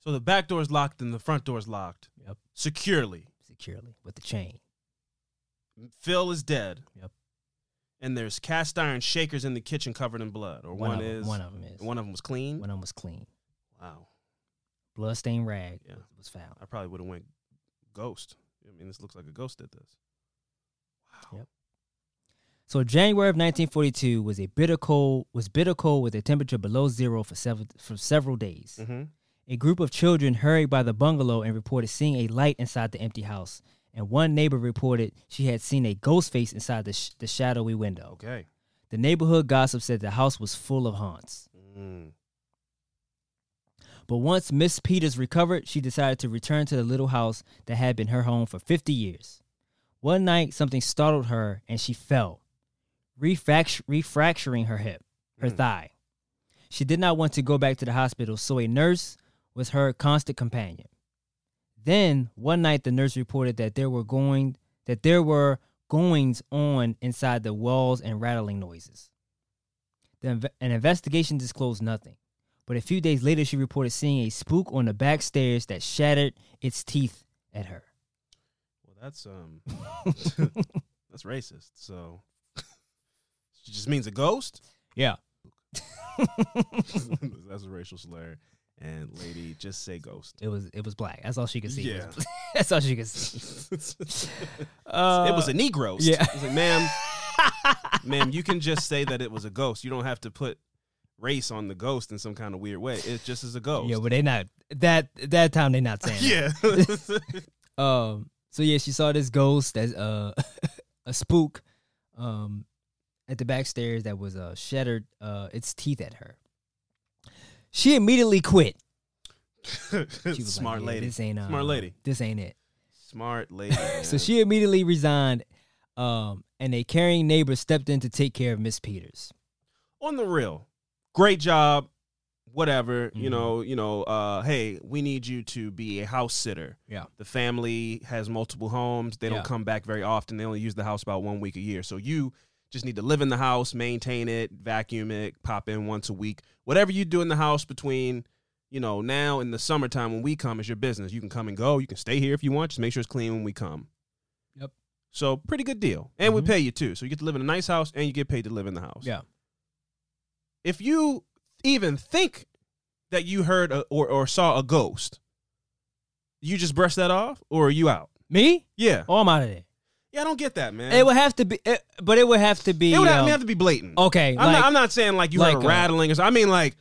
So 0.00 0.10
the 0.10 0.20
back 0.20 0.48
door 0.48 0.60
is 0.60 0.70
locked 0.70 1.00
and 1.00 1.14
the 1.14 1.18
front 1.20 1.44
door 1.44 1.58
is 1.58 1.68
locked. 1.68 2.08
Yep. 2.26 2.36
Securely. 2.54 3.26
Securely 3.46 3.94
with 4.04 4.14
the 4.16 4.20
chain. 4.22 4.58
Phil 6.00 6.30
is 6.30 6.42
dead. 6.42 6.80
Yep. 7.00 7.12
And 8.00 8.18
there's 8.18 8.38
cast 8.40 8.78
iron 8.78 9.00
shakers 9.00 9.44
in 9.44 9.54
the 9.54 9.60
kitchen 9.60 9.94
covered 9.94 10.20
in 10.20 10.30
blood. 10.30 10.64
Or 10.64 10.74
one, 10.74 10.92
of 10.94 11.00
'em- 11.00 11.06
is 11.06 11.26
one 11.26 11.40
of 11.40 11.52
them 11.52 11.62
is. 11.62 11.80
one 11.80 11.98
of 11.98 12.04
them 12.04 12.10
was 12.12 12.20
clean. 12.20 12.58
One 12.58 12.70
of 12.70 12.74
them 12.74 12.80
was 12.80 12.90
clean. 12.92 13.26
wow. 13.80 14.08
Bloodstained 14.96 15.46
rag 15.46 15.80
Yeah. 15.86 15.94
was 16.18 16.28
found. 16.28 16.54
I 16.60 16.64
probably 16.66 16.88
would 16.88 17.00
have 17.00 17.08
went 17.08 17.26
ghost. 17.94 18.36
I 18.68 18.72
mean, 18.76 18.88
this 18.88 19.00
looks 19.00 19.14
like 19.14 19.26
a 19.26 19.30
ghost 19.30 19.58
did 19.58 19.70
this. 19.70 19.96
Wow. 21.12 21.38
Yep. 21.38 21.48
So 22.72 22.82
January 22.82 23.28
of 23.28 23.34
1942 23.34 24.22
was 24.22 24.40
a 24.40 24.46
bitter 24.46 24.78
cold 24.78 25.26
was 25.34 25.50
bitter 25.50 25.74
cold 25.74 26.02
with 26.02 26.14
a 26.14 26.22
temperature 26.22 26.56
below 26.56 26.88
zero 26.88 27.22
for 27.22 27.34
several 27.34 27.66
for 27.76 27.98
several 27.98 28.34
days. 28.34 28.78
Mm-hmm. 28.80 29.02
A 29.48 29.56
group 29.58 29.78
of 29.78 29.90
children 29.90 30.32
hurried 30.32 30.70
by 30.70 30.82
the 30.82 30.94
bungalow 30.94 31.42
and 31.42 31.54
reported 31.54 31.88
seeing 31.88 32.16
a 32.16 32.28
light 32.28 32.56
inside 32.58 32.92
the 32.92 33.00
empty 33.02 33.20
house. 33.20 33.60
And 33.92 34.08
one 34.08 34.34
neighbor 34.34 34.56
reported 34.56 35.12
she 35.28 35.48
had 35.48 35.60
seen 35.60 35.84
a 35.84 35.92
ghost 35.92 36.32
face 36.32 36.50
inside 36.50 36.86
the, 36.86 36.94
sh- 36.94 37.10
the 37.18 37.26
shadowy 37.26 37.74
window. 37.74 38.12
Okay. 38.14 38.46
The 38.88 38.96
neighborhood 38.96 39.48
gossip 39.48 39.82
said 39.82 40.00
the 40.00 40.12
house 40.12 40.40
was 40.40 40.54
full 40.54 40.86
of 40.86 40.94
haunts. 40.94 41.50
Mm. 41.78 42.12
But 44.06 44.16
once 44.16 44.50
Miss 44.50 44.80
Peters 44.80 45.18
recovered, 45.18 45.68
she 45.68 45.82
decided 45.82 46.18
to 46.20 46.30
return 46.30 46.64
to 46.64 46.76
the 46.76 46.84
little 46.84 47.08
house 47.08 47.42
that 47.66 47.76
had 47.76 47.96
been 47.96 48.08
her 48.08 48.22
home 48.22 48.46
for 48.46 48.58
50 48.58 48.94
years. 48.94 49.42
One 50.00 50.24
night, 50.24 50.54
something 50.54 50.80
startled 50.80 51.26
her 51.26 51.60
and 51.68 51.78
she 51.78 51.92
fell, 51.92 52.41
refract- 53.22 53.86
refracturing 53.86 54.66
her 54.66 54.78
hip, 54.78 55.02
her 55.38 55.48
Mm. 55.48 55.56
thigh. 55.56 55.90
She 56.68 56.84
did 56.84 56.98
not 57.00 57.16
want 57.16 57.32
to 57.34 57.42
go 57.42 57.56
back 57.58 57.76
to 57.78 57.84
the 57.84 57.92
hospital, 57.92 58.36
so 58.36 58.58
a 58.58 58.66
nurse 58.66 59.16
was 59.54 59.70
her 59.70 59.92
constant 59.92 60.36
companion. 60.36 60.88
Then, 61.84 62.30
one 62.34 62.62
night, 62.62 62.84
the 62.84 62.92
nurse 62.92 63.16
reported 63.16 63.56
that 63.58 63.74
there 63.74 63.90
were 63.90 64.04
going 64.04 64.56
that 64.86 65.02
there 65.02 65.22
were 65.22 65.58
goings 65.88 66.42
on 66.50 66.96
inside 67.00 67.42
the 67.44 67.54
walls 67.54 68.00
and 68.00 68.20
rattling 68.20 68.58
noises. 68.58 69.10
The, 70.20 70.50
an 70.60 70.70
investigation 70.72 71.38
disclosed 71.38 71.82
nothing. 71.82 72.16
But 72.66 72.76
a 72.76 72.80
few 72.80 73.00
days 73.00 73.22
later, 73.22 73.44
she 73.44 73.56
reported 73.56 73.90
seeing 73.90 74.26
a 74.26 74.30
spook 74.30 74.72
on 74.72 74.86
the 74.86 74.94
back 74.94 75.22
stairs 75.22 75.66
that 75.66 75.82
shattered 75.82 76.34
its 76.60 76.82
teeth 76.84 77.24
at 77.52 77.66
her. 77.66 77.84
Well, 78.86 78.96
that's 79.00 79.26
um, 79.26 79.60
that's 81.10 81.24
racist. 81.24 81.70
So, 81.74 82.22
she 83.62 83.72
just 83.72 83.88
means 83.88 84.06
a 84.06 84.10
ghost. 84.10 84.60
Yeah. 84.94 85.16
that's 86.18 87.64
a 87.64 87.68
racial 87.68 87.98
slur. 87.98 88.36
And 88.80 89.08
lady, 89.20 89.54
just 89.58 89.84
say 89.84 89.98
ghost. 89.98 90.36
It 90.40 90.48
was 90.48 90.66
it 90.72 90.84
was 90.84 90.94
black. 90.96 91.20
That's 91.22 91.38
all 91.38 91.46
she 91.46 91.60
could 91.60 91.70
see. 91.72 91.82
Yeah. 91.82 92.06
That's 92.54 92.72
all 92.72 92.80
she 92.80 92.96
could 92.96 93.06
see. 93.06 93.38
it 93.74 94.28
Uh, 94.86 95.32
was 95.34 95.46
a 95.48 95.52
Negro. 95.54 95.96
yeah. 96.00 96.20
It's 96.34 96.42
like, 96.42 96.52
ma'am, 96.52 96.88
ma'am, 98.04 98.30
you 98.30 98.42
can 98.42 98.58
just 98.60 98.88
say 98.88 99.04
that 99.04 99.22
it 99.22 99.30
was 99.30 99.44
a 99.44 99.50
ghost. 99.50 99.84
You 99.84 99.90
don't 99.90 100.04
have 100.04 100.20
to 100.22 100.30
put 100.32 100.58
race 101.20 101.50
on 101.52 101.68
the 101.68 101.74
ghost 101.76 102.10
in 102.10 102.18
some 102.18 102.34
kind 102.34 102.54
of 102.54 102.60
weird 102.60 102.78
way. 102.78 102.96
It 102.96 103.22
just 103.24 103.44
is 103.44 103.54
a 103.54 103.60
ghost. 103.60 103.88
Yeah, 103.88 103.98
but 104.02 104.10
they 104.10 104.20
not 104.20 104.46
that 104.76 105.08
that 105.28 105.52
time 105.52 105.72
they 105.72 105.80
not 105.80 106.02
saying. 106.02 106.18
yeah. 106.20 106.50
Um. 107.78 108.28
So 108.50 108.62
yeah, 108.64 108.78
she 108.78 108.90
saw 108.90 109.12
this 109.12 109.30
ghost 109.30 109.78
as 109.78 109.94
uh 109.94 110.32
a 111.06 111.12
spook, 111.14 111.62
um, 112.18 112.64
at 113.28 113.38
the 113.38 113.44
back 113.44 113.66
stairs 113.66 114.02
that 114.04 114.18
was 114.18 114.36
uh 114.36 114.54
shattered 114.54 115.04
uh 115.20 115.48
its 115.52 115.74
teeth 115.74 116.00
at 116.00 116.14
her. 116.14 116.36
She 117.70 117.94
immediately 117.96 118.40
quit. 118.40 118.76
She 119.64 119.96
was 120.24 120.54
Smart 120.54 120.80
like, 120.82 120.86
yeah, 120.86 120.94
lady. 120.94 121.06
This 121.06 121.20
ain't 121.20 121.38
uh, 121.38 121.48
Smart 121.48 121.64
lady. 121.64 121.94
This 122.02 122.20
ain't 122.20 122.40
it. 122.40 122.56
Smart 122.92 123.50
lady. 123.52 123.74
So 124.02 124.12
man. 124.14 124.18
she 124.18 124.40
immediately 124.40 124.84
resigned, 124.84 125.44
um, 125.96 126.44
and 126.58 126.74
a 126.74 126.84
caring 126.84 127.26
neighbor 127.26 127.54
stepped 127.56 127.88
in 127.88 128.00
to 128.00 128.08
take 128.08 128.34
care 128.34 128.52
of 128.52 128.60
Miss 128.60 128.80
Peters. 128.80 129.32
on 130.00 130.16
the 130.16 130.26
real, 130.26 130.66
great 131.14 131.38
job. 131.38 131.88
Whatever, 132.54 133.10
you 133.14 133.28
Mhm. 133.28 133.30
know, 133.30 133.60
you 133.62 133.76
know, 133.76 134.02
uh, 134.02 134.42
hey, 134.42 134.78
we 134.82 135.00
need 135.00 135.26
you 135.26 135.42
to 135.44 135.70
be 135.70 136.00
a 136.00 136.06
house 136.06 136.34
sitter. 136.34 136.76
Yeah. 136.86 137.04
The 137.16 137.24
family 137.24 138.02
has 138.04 138.28
multiple 138.28 138.68
homes. 138.68 139.16
They 139.16 139.28
don't 139.30 139.38
Yeah. 139.38 139.42
come 139.44 139.64
back 139.64 139.86
very 139.86 140.02
often. 140.02 140.36
They 140.36 140.44
only 140.44 140.60
use 140.60 140.74
the 140.74 140.84
house 140.84 141.02
about 141.02 141.22
one 141.22 141.40
week 141.40 141.56
a 141.56 141.60
year. 141.60 141.82
So 141.82 141.96
you 141.96 142.34
just 142.72 142.84
need 142.84 142.96
to 142.96 143.02
live 143.02 143.20
in 143.20 143.28
the 143.28 143.36
house, 143.36 143.74
maintain 143.74 144.28
it, 144.28 144.50
vacuum 144.50 145.10
it, 145.12 145.40
pop 145.44 145.68
in 145.68 145.86
once 145.86 146.08
a 146.08 146.12
week. 146.12 146.40
Whatever 146.64 146.90
you 146.90 147.04
do 147.04 147.20
in 147.20 147.28
the 147.28 147.36
house 147.36 147.64
between, 147.64 148.24
you 148.70 148.80
know, 148.80 149.00
now 149.02 149.40
in 149.40 149.50
the 149.50 149.58
summertime 149.58 150.10
when 150.12 150.22
we 150.22 150.34
come 150.34 150.58
is 150.58 150.68
your 150.68 150.76
business. 150.76 151.12
You 151.12 151.20
can 151.20 151.28
come 151.28 151.48
and 151.48 151.56
go. 151.56 151.78
You 151.78 151.86
can 151.86 151.98
stay 151.98 152.18
here 152.18 152.32
if 152.34 152.42
you 152.42 152.50
want. 152.50 152.70
Just 152.70 152.80
make 152.80 152.92
sure 152.92 153.00
it's 153.02 153.06
clean 153.06 153.32
when 153.32 153.44
we 153.44 153.52
come. 153.52 153.88
Yep. 154.56 154.70
So 155.10 155.36
pretty 155.36 155.64
good 155.64 155.78
deal. 155.80 156.10
And 156.18 156.32
we 156.34 156.40
Mhm. 156.40 156.46
pay 156.46 156.58
you 156.60 156.70
too. 156.70 156.94
So 156.94 157.04
you 157.04 157.10
get 157.10 157.18
to 157.18 157.24
live 157.26 157.36
in 157.36 157.42
a 157.42 157.44
nice 157.44 157.66
house 157.66 157.92
and 157.94 158.06
you 158.06 158.12
get 158.12 158.28
paid 158.28 158.44
to 158.44 158.50
live 158.50 158.66
in 158.66 158.72
the 158.74 158.80
house 158.80 159.02
Yeah. 159.04 159.20
if 160.64 160.80
you 160.80 161.24
even 161.62 161.96
think 161.98 162.46
that 163.10 163.26
you 163.26 163.42
heard 163.42 163.70
a, 163.70 163.82
or, 163.90 164.08
or 164.08 164.26
saw 164.26 164.58
a 164.58 164.62
ghost, 164.62 165.20
you 166.40 166.56
just 166.56 166.74
brush 166.74 166.94
that 166.94 167.10
off 167.10 167.42
or 167.50 167.66
are 167.66 167.70
you 167.70 167.88
out? 167.90 168.08
Me? 168.30 168.64
Yeah. 168.76 169.04
Oh, 169.08 169.18
I'm 169.18 169.28
out 169.28 169.42
of 169.42 169.48
there. 169.50 169.64
Yeah, 170.12 170.20
I 170.20 170.24
don't 170.24 170.38
get 170.38 170.56
that, 170.56 170.74
man. 170.74 170.92
It 170.92 171.06
would 171.06 171.16
have 171.16 171.34
to 171.36 171.44
be, 171.46 171.58
it, 171.64 171.82
but 172.02 172.18
it 172.18 172.28
would 172.28 172.38
have 172.40 172.62
to 172.64 172.74
be. 172.74 172.92
It 172.92 172.98
would 172.98 173.08
have, 173.08 173.24
um, 173.24 173.28
have 173.30 173.40
to 173.40 173.46
be 173.46 173.54
blatant. 173.54 173.96
okay. 173.98 174.30
I'm, 174.30 174.36
like, 174.36 174.52
not, 174.58 174.64
I'm 174.64 174.72
not 174.74 174.92
saying 174.92 175.14
like 175.16 175.32
you 175.32 175.38
like, 175.38 175.54
heard 175.54 175.62
a 175.62 175.66
uh, 175.66 175.68
rattling 175.68 176.10
or 176.10 176.14
something. 176.14 176.26
I 176.26 176.34
mean 176.34 176.48
like 176.50 176.76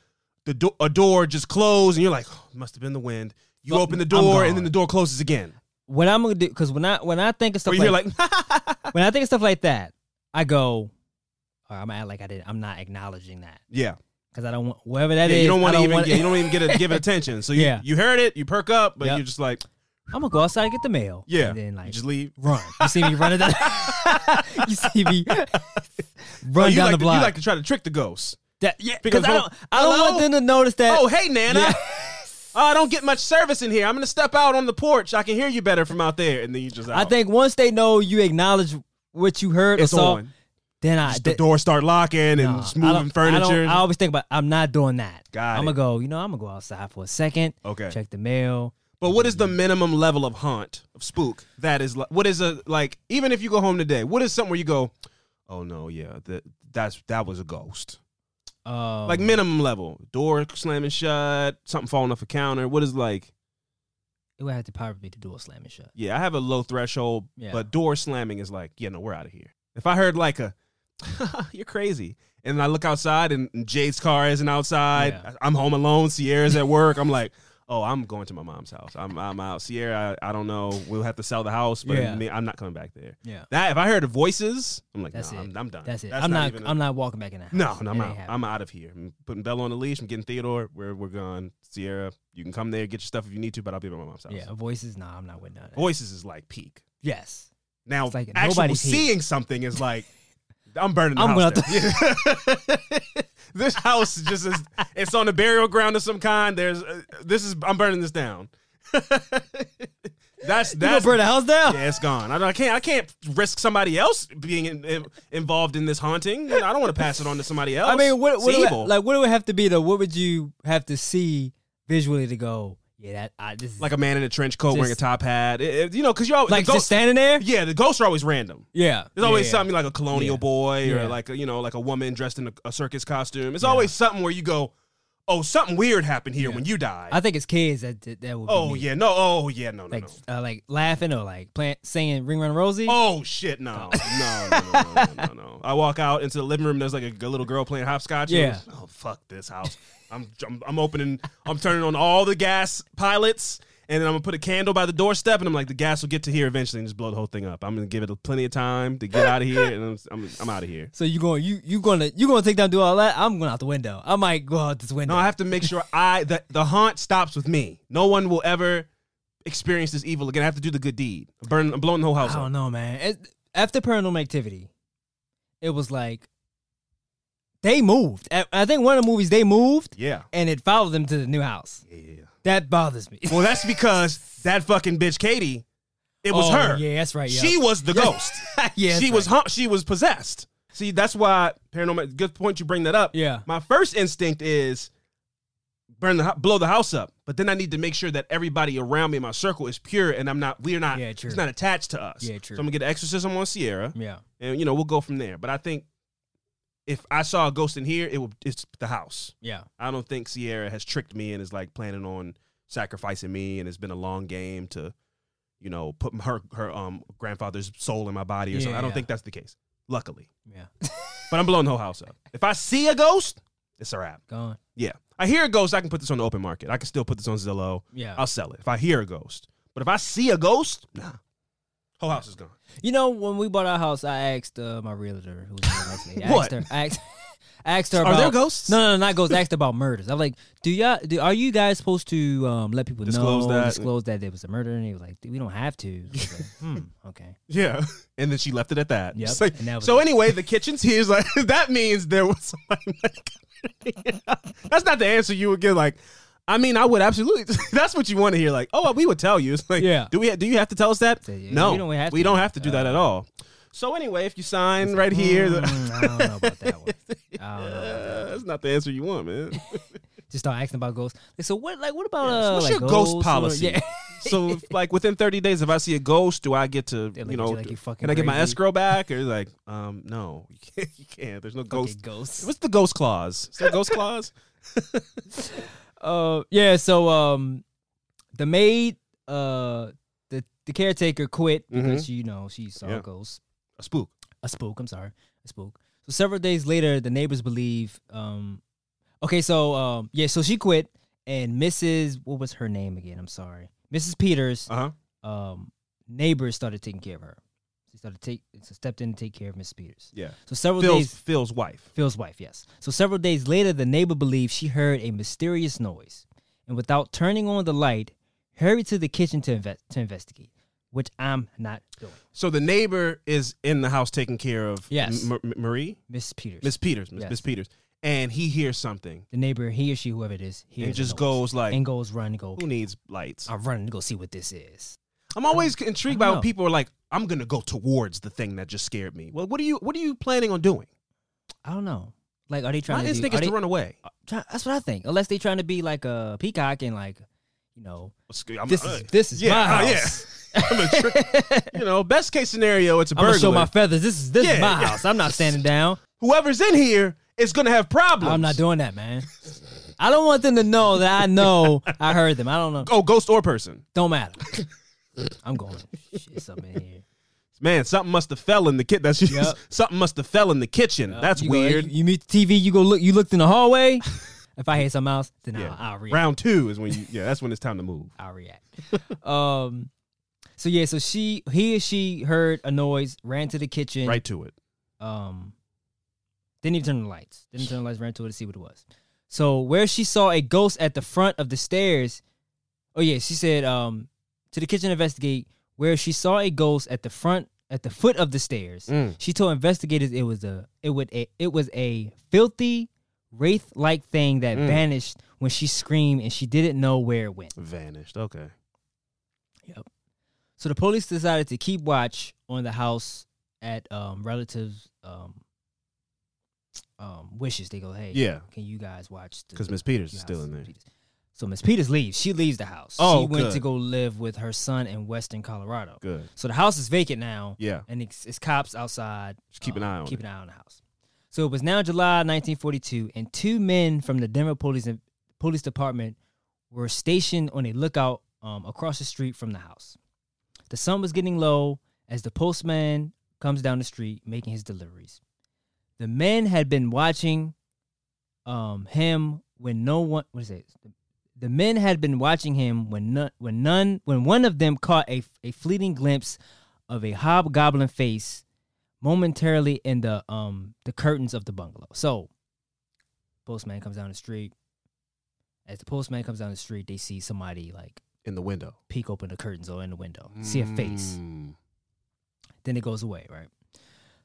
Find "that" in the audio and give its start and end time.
9.61-9.93, 13.41-13.61, 15.15-15.29, 28.61-28.75, 30.75-30.97, 44.97-45.23, 51.57-51.81, 56.25-56.43, 57.07-57.25, 83.49-83.71, 95.71-95.75, 123.13-123.33, 137.81-138.01, 138.01-138.21, 138.21-138.39, 162.95-163.17, 182.43-182.69, 184.43-184.63, 192.83-192.95, 198.11-198.25, 243.53-243.65, 244.05-244.19, 248.89-249.15, 249.67-249.75, 251.45-251.69, 260.99-261.27, 262.71-262.85, 266.59-266.77, 267.93-268.29, 338.57-338.67, 358.79-358.95, 360.97-361.21, 404.41-404.57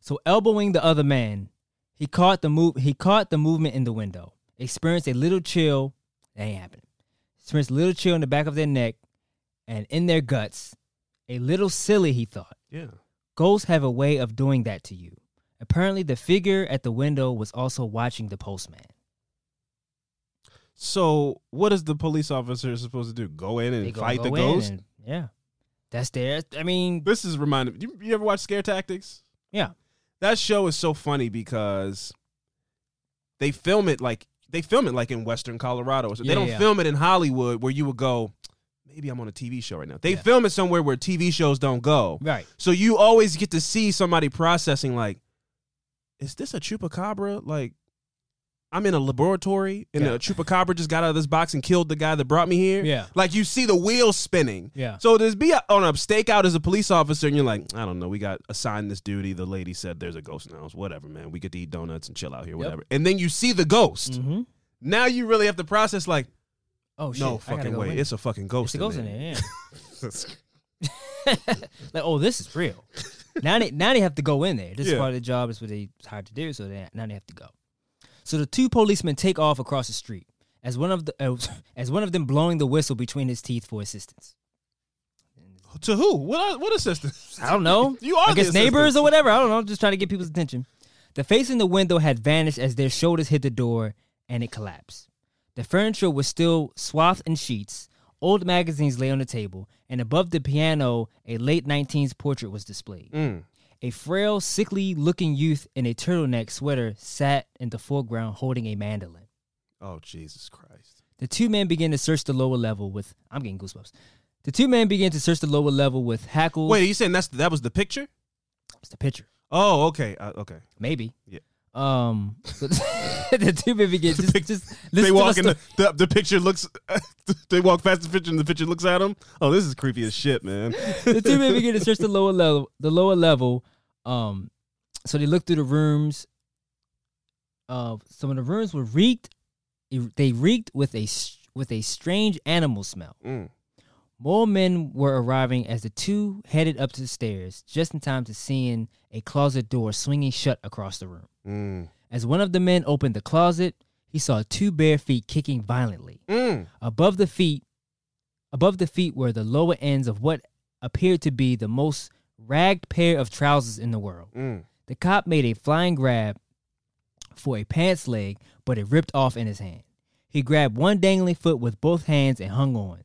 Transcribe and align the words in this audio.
So 0.01 0.21
elbowing 0.27 0.73
the 0.73 0.85
other 0.85 1.05
man, 1.05 1.49
he 1.95 2.07
caught 2.07 2.43
the 2.43 2.51
move. 2.51 2.77
He 2.77 2.93
caught 2.93 3.31
the 3.31 3.39
movement 3.39 3.75
in 3.75 3.85
the 3.85 3.93
window. 3.93 4.35
Experienced 4.59 5.09
a 5.09 5.15
little 5.15 5.41
chill. 5.41 5.95
That 6.35 6.43
ain't 6.43 6.61
happening. 6.61 6.86
Experienced 7.47 7.71
a 7.71 7.75
little 7.75 7.93
chill 7.93 8.17
in 8.17 8.21
the 8.21 8.27
back 8.27 8.47
of 8.49 8.57
their 8.57 8.67
neck 8.67 8.97
and 9.69 9.87
in 9.89 10.07
their 10.07 10.21
guts. 10.21 10.75
A 11.29 11.39
little 11.39 11.69
silly, 11.69 12.13
he 12.13 12.25
thought. 12.25 12.57
Yeah. 12.71 12.89
Ghosts 13.37 13.69
have 13.69 13.85
a 13.85 13.91
way 13.91 14.17
of 14.17 14.35
doing 14.35 14.65
that 14.65 14.83
to 14.85 14.97
you. 14.97 15.13
Apparently, 15.61 16.03
the 16.03 16.17
figure 16.17 16.67
at 16.69 16.83
the 16.83 16.91
window 16.91 17.31
was 17.33 17.53
also 17.53 17.85
watching 17.85 18.29
the 18.29 18.37
postman. 18.37 18.81
So 20.75 21.41
what 21.51 21.73
is 21.73 21.85
the 21.85 21.95
police 21.97 22.31
officer 22.31 22.77
supposed 22.77 23.15
to 23.17 23.23
do? 23.27 23.29
Go 23.29 23.59
in 23.61 23.73
They 23.73 23.79
and 23.87 23.95
go- 23.95 24.01
fight 24.01 24.23
the 24.23 24.31
go 24.31 24.35
in 24.37 24.43
ghost? 24.55 24.71
and- 24.71 24.85
yeah, 25.07 25.29
that's 25.91 26.11
there. 26.11 26.43
I 26.59 26.63
mean, 26.65 27.05
This 27.05 27.25
is 27.25 27.39
reminded. 27.39 27.83
You, 27.83 27.97
you 28.03 28.13
ever 28.15 28.25
watch 28.25 28.41
Scare 28.41 28.63
Tactics? 28.63 29.23
yeah, 29.53 29.71
That 30.21 30.39
show 30.39 30.67
is 30.67 30.77
so 30.77 30.93
funny 30.95 31.29
because 31.29 32.13
they 33.39 33.53
film 33.53 33.89
it 33.89 34.01
like 34.01 34.27
they 34.49 34.63
film 34.63 34.87
it 34.87 34.95
like 34.95 35.11
in 35.11 35.25
Western 35.25 35.59
Colorado. 35.59 36.15
So 36.15 36.23
they 36.23 36.35
don't 36.35 36.49
yeah. 36.49 36.59
film 36.59 36.81
it 36.81 36.87
in 36.87 36.95
Hollywood 36.95 37.63
where 37.63 37.73
you 37.73 37.85
would 37.87 37.97
go. 37.97 38.33
Maybe 38.87 39.09
I'm 39.09 39.21
on 39.21 39.29
a 39.29 39.33
TV 39.33 39.63
show 39.63 39.79
right 39.79 39.89
now. 39.89 39.99
They 40.01 40.13
Yeah. 40.13 40.23
film 40.23 40.47
it 40.47 40.51
somewhere 40.51 40.83
where 40.83 40.97
TV 40.97 41.31
shows 41.33 41.59
don't 41.59 41.81
go. 41.83 42.19
right. 42.23 42.47
So 42.57 42.71
you 42.71 42.97
always 42.97 43.37
get 43.37 43.51
to 43.51 43.61
see 43.61 43.91
somebody 43.93 44.29
processing 44.29 44.95
like, 44.97 45.19
is 46.19 46.35
this 46.35 46.55
a 46.55 46.61
chupacabra? 46.61 47.43
Like, 47.45 47.75
I'm 48.73 48.85
in 48.85 48.95
a 48.95 48.99
laboratory 48.99 49.87
and 49.95 50.05
Yeah. 50.05 50.11
a 50.13 50.19
chupacabra 50.19 50.75
just 50.75 50.91
got 50.91 51.05
out 51.05 51.11
of 51.11 51.15
this 51.15 51.27
box 51.27 51.55
and 51.55 51.63
killed 51.63 51.89
the 51.89 51.97
guy 51.97 52.15
that 52.15 52.25
brought 52.25 52.49
me 52.49 52.57
here. 52.57 52.85
Yeah. 52.85 53.07
Like 53.15 53.33
you 53.35 53.45
see 53.45 53.65
the 53.65 53.77
wheels 53.77 54.17
spinning. 54.17 54.73
Yeah. 54.75 54.99
So 54.99 55.17
there's 55.17 55.35
be 55.37 55.55
on 55.55 55.85
a 55.85 55.93
stakeout 55.95 56.45
as 56.45 56.55
a 56.55 56.61
police 56.61 56.91
officer, 56.91 57.27
and 57.29 57.37
you're 57.37 57.45
like, 57.45 57.63
I 57.75 57.85
don't 57.85 57.99
know, 57.99 58.09
we 58.09 58.19
got 58.19 58.41
assigned 58.49 58.91
this 58.91 59.01
duty. 59.01 59.33
The 59.33 59.47
lady 59.47 59.73
said 59.73 60.01
there's 60.01 60.17
a 60.17 60.23
ghost 60.23 60.47
in 60.47 60.53
the 60.55 60.59
house. 60.61 60.75
Whatever, 60.75 61.09
man. 61.09 61.31
We 61.31 61.39
get 61.39 61.53
to 61.53 61.59
eat 61.59 61.71
donuts 61.71 62.09
and 62.09 62.17
chill 62.17 62.35
out 62.35 62.45
here, 62.45 62.57
whatever. 62.57 62.83
And 62.91 63.07
then 63.07 63.19
you 63.19 63.29
see 63.29 63.53
the 63.53 63.65
ghost. 63.65 64.13
Mm-hmm. 64.15 64.43
Now 64.81 65.07
you 65.07 65.27
really 65.27 65.47
have 65.47 65.57
to 65.57 65.65
process 65.65 66.07
like, 66.09 66.27
Oh 66.99 67.13
shit! 67.13 67.21
no 67.21 67.39
fucking 67.39 67.73
go 67.73 67.81
way, 67.81 67.91
in. 67.91 67.99
it's 67.99 68.13
a 68.13 68.19
fucking 68.19 68.49
ghost. 68.49 68.75
It's 68.75 68.75
a 68.75 68.79
ghost 68.79 68.99
in 68.99 69.05
there. 69.05 69.35
Yeah. 70.83 70.87
like, 71.93 72.03
oh, 72.05 72.19
this 72.19 72.41
is 72.41 72.55
real. 72.57 72.85
now 73.43 73.59
they 73.59 73.71
now 73.71 73.93
they 73.93 74.01
have 74.01 74.15
to 74.17 74.23
go 74.23 74.45
in 74.45 74.57
there. 74.57 74.75
This 74.75 74.87
is 74.89 74.95
part 74.95 75.11
of 75.11 75.15
the 75.15 75.21
job. 75.21 75.51
It's 75.51 75.61
what 75.61 75.71
they 75.71 75.89
hired 76.07 76.27
to 76.27 76.35
do. 76.35 76.53
So 76.53 76.69
they, 76.69 76.87
now 76.95 77.07
they 77.07 77.15
have 77.15 77.27
to 77.27 77.35
go. 77.35 77.47
So 78.27 78.39
the 78.39 78.47
two 78.47 78.69
policemen 78.69 79.15
take 79.15 79.39
off 79.39 79.59
across 79.61 79.87
the 79.87 79.93
street 79.93 80.27
as 80.65 80.77
one 80.77 80.91
of 80.91 81.05
the 81.07 81.15
as, 81.23 81.49
as 81.77 81.91
one 81.93 82.03
of 82.03 82.11
them 82.13 82.25
blowing 82.25 82.59
the 82.59 82.67
whistle 82.67 82.97
between 82.97 83.29
his 83.29 83.41
teeth 83.41 83.65
for 83.67 83.81
assistance. 83.81 84.35
to 85.83 85.95
who? 85.95 86.17
What? 86.17 86.61
What 86.61 86.75
assistant? 86.75 87.15
I 87.43 87.51
don't 87.53 87.63
know. 87.63 87.97
You 88.01 88.17
are 88.17 88.31
I 88.31 88.35
the 88.35 88.43
guess 88.43 88.53
neighbors 88.53 88.81
assistant. 88.97 89.01
or 89.01 89.03
whatever. 89.05 89.31
I 89.31 89.39
don't 89.39 89.49
know. 89.51 89.59
I'm 89.59 89.67
Just 89.67 89.81
trying 89.81 89.93
to 89.93 89.97
get 89.97 90.09
people's 90.09 90.29
attention. 90.31 90.67
The 91.15 91.25
face 91.25 91.51
in 91.51 91.59
the 91.59 91.67
window 91.67 91.99
had 91.99 92.19
vanished 92.19 92.59
as 92.59 92.75
their 92.75 92.91
shoulders 92.91 93.29
hit 93.29 93.43
the 93.43 93.51
door 93.51 93.95
and 94.29 94.43
it 94.43 94.51
collapsed. 94.51 95.09
The 95.55 95.65
furniture 95.65 96.11
was 96.11 96.27
still 96.27 96.73
swathed 96.77 97.23
in 97.27 97.37
sheets. 97.37 97.89
Old 98.21 98.45
magazines 98.45 98.99
lay 98.99 99.11
on 99.11 99.19
the 99.19 99.25
table, 99.25 99.69
and 99.89 100.01
above 100.01 100.31
the 100.31 100.41
piano, 100.41 101.09
a 101.27 101.37
late 101.39 101.67
19th 101.67 102.17
portrait 102.19 102.51
was 102.51 102.65
displayed. 102.65 103.11
Mm. 103.13 103.45
A 103.83 103.91
frail, 103.91 104.41
sickly 104.41 104.95
looking 104.95 105.35
youth 105.35 105.67
in 105.75 105.87
a 105.87 105.95
turtleneck 105.95 106.51
sweater 106.51 106.95
sat 106.97 107.47
in 107.61 107.71
the 107.71 107.79
foreground 107.79 108.37
holding 108.37 108.67
a 108.67 108.75
mandolin. 108.75 109.29
Oh 109.81 109.99
Jesus 110.01 110.49
Christ! 110.49 111.03
The 111.19 111.27
two 111.27 111.49
men 111.49 111.67
began 111.67 111.91
to 111.91 111.99
search 111.99 112.25
the 112.25 112.33
lower 112.33 112.57
level 112.57 112.91
with. 112.91 113.15
I'm 113.31 113.43
getting 113.43 113.59
goosebumps. 113.59 113.93
The 114.45 114.53
two 114.53 114.69
men 114.69 114.89
began 114.89 115.11
to 115.11 115.21
search 115.21 115.41
the 115.41 115.47
lower 115.47 115.71
level 115.71 116.05
with 116.05 116.27
hackles. 116.27 116.71
Wait, 116.71 116.83
are 116.83 116.87
you 116.87 116.95
saying 116.95 117.13
that's 117.13 117.29
that 117.29 117.51
was 117.51 117.61
the 117.61 117.71
picture? 117.71 118.07
it's 118.81 118.89
the 118.89 118.97
picture. 118.97 119.27
Oh, 119.51 119.87
okay, 119.89 120.17
uh, 120.17 120.33
okay. 120.37 120.59
Maybe. 120.79 121.13
Yeah. 121.27 121.41
Um, 121.77 122.37
so 122.45 122.67
the 122.69 123.53
two 123.65 123.75
men 123.75 123.91
begin 123.91 124.15
just, 124.15 124.33
pic- 124.33 124.47
just 124.47 124.71
they 124.93 125.03
listen 125.03 125.15
walk 125.15 125.35
to 125.35 125.41
in 125.41 125.47
the 125.47 125.59
the, 125.77 125.83
the 125.85 125.93
the 125.93 126.09
picture 126.09 126.41
looks. 126.41 126.67
they 127.51 127.61
walk 127.61 127.85
past 127.85 128.01
the 128.01 128.09
picture 128.09 128.31
and 128.31 128.41
the 128.41 128.47
picture 128.47 128.65
looks 128.65 128.87
at 128.87 128.99
them. 128.99 129.15
Oh, 129.43 129.51
this 129.51 129.65
is 129.65 129.75
creepy 129.75 130.03
as 130.05 130.15
shit, 130.15 130.43
man. 130.43 130.71
the 131.05 131.21
two 131.23 131.39
men 131.39 131.53
begin 131.53 131.75
to 131.75 131.81
search 131.81 131.99
the 131.99 132.09
lower 132.09 132.33
level. 132.33 132.71
The 132.81 132.91
lower 132.91 133.15
level. 133.15 133.63
Um, 134.07 134.51
so 135.05 135.19
they 135.19 135.27
look 135.27 135.45
through 135.45 135.57
the 135.57 135.65
rooms. 135.65 136.27
Uh, 137.69 137.99
some 138.09 138.31
of 138.31 138.37
the 138.37 138.43
rooms 138.43 138.73
were 138.73 138.85
reeked. 138.85 139.29
They 139.91 140.33
reeked 140.33 140.71
with 140.73 140.95
a 140.95 141.07
with 141.55 141.71
a 141.71 141.83
strange 141.83 142.41
animal 142.47 142.85
smell. 142.85 143.17
Mm. 143.23 143.51
More 144.19 144.47
men 144.47 144.93
were 144.95 145.21
arriving 145.23 145.67
as 145.67 145.83
the 145.83 145.91
two 145.91 146.43
headed 146.47 146.79
up 146.79 146.93
to 146.93 147.03
the 147.03 147.07
stairs, 147.07 147.63
just 147.67 147.93
in 147.93 148.01
time 148.01 148.25
to 148.25 148.35
seeing 148.35 148.89
a 149.13 149.21
closet 149.21 149.69
door 149.69 149.93
swinging 149.93 150.31
shut 150.31 150.59
across 150.65 150.99
the 150.99 151.07
room. 151.07 151.29
Mm. 151.47 151.89
As 152.11 152.25
one 152.25 152.41
of 152.41 152.53
the 152.53 152.61
men 152.61 152.83
opened 152.87 153.15
the 153.15 153.21
closet, 153.21 153.75
he 154.09 154.19
saw 154.19 154.43
two 154.49 154.71
bare 154.71 154.97
feet 154.97 155.27
kicking 155.27 155.61
violently. 155.63 156.21
Mm. 156.29 156.67
Above 156.81 157.19
the 157.19 157.27
feet, 157.27 157.65
above 158.53 158.79
the 158.79 158.87
feet 158.87 159.15
were 159.15 159.33
the 159.33 159.45
lower 159.45 159.77
ends 159.81 160.09
of 160.09 160.23
what 160.23 160.41
appeared 160.81 161.21
to 161.23 161.31
be 161.31 161.57
the 161.57 161.69
most 161.69 162.11
ragged 162.39 162.89
pair 162.89 163.19
of 163.19 163.29
trousers 163.29 163.79
in 163.79 163.91
the 163.91 163.99
world. 163.99 164.29
Mm. 164.35 164.65
The 164.87 164.95
cop 164.95 165.27
made 165.27 165.45
a 165.45 165.53
flying 165.53 165.95
grab 165.95 166.39
for 167.35 167.59
a 167.59 167.65
pants 167.65 168.09
leg, 168.09 168.39
but 168.65 168.79
it 168.79 168.91
ripped 168.91 169.11
off 169.15 169.37
in 169.37 169.47
his 169.47 169.59
hand. 169.59 169.83
He 170.31 170.43
grabbed 170.43 170.77
one 170.77 170.99
dangling 170.99 171.35
foot 171.35 171.59
with 171.59 171.81
both 171.81 172.07
hands 172.07 172.41
and 172.41 172.53
hung 172.53 172.77
on. 172.77 173.03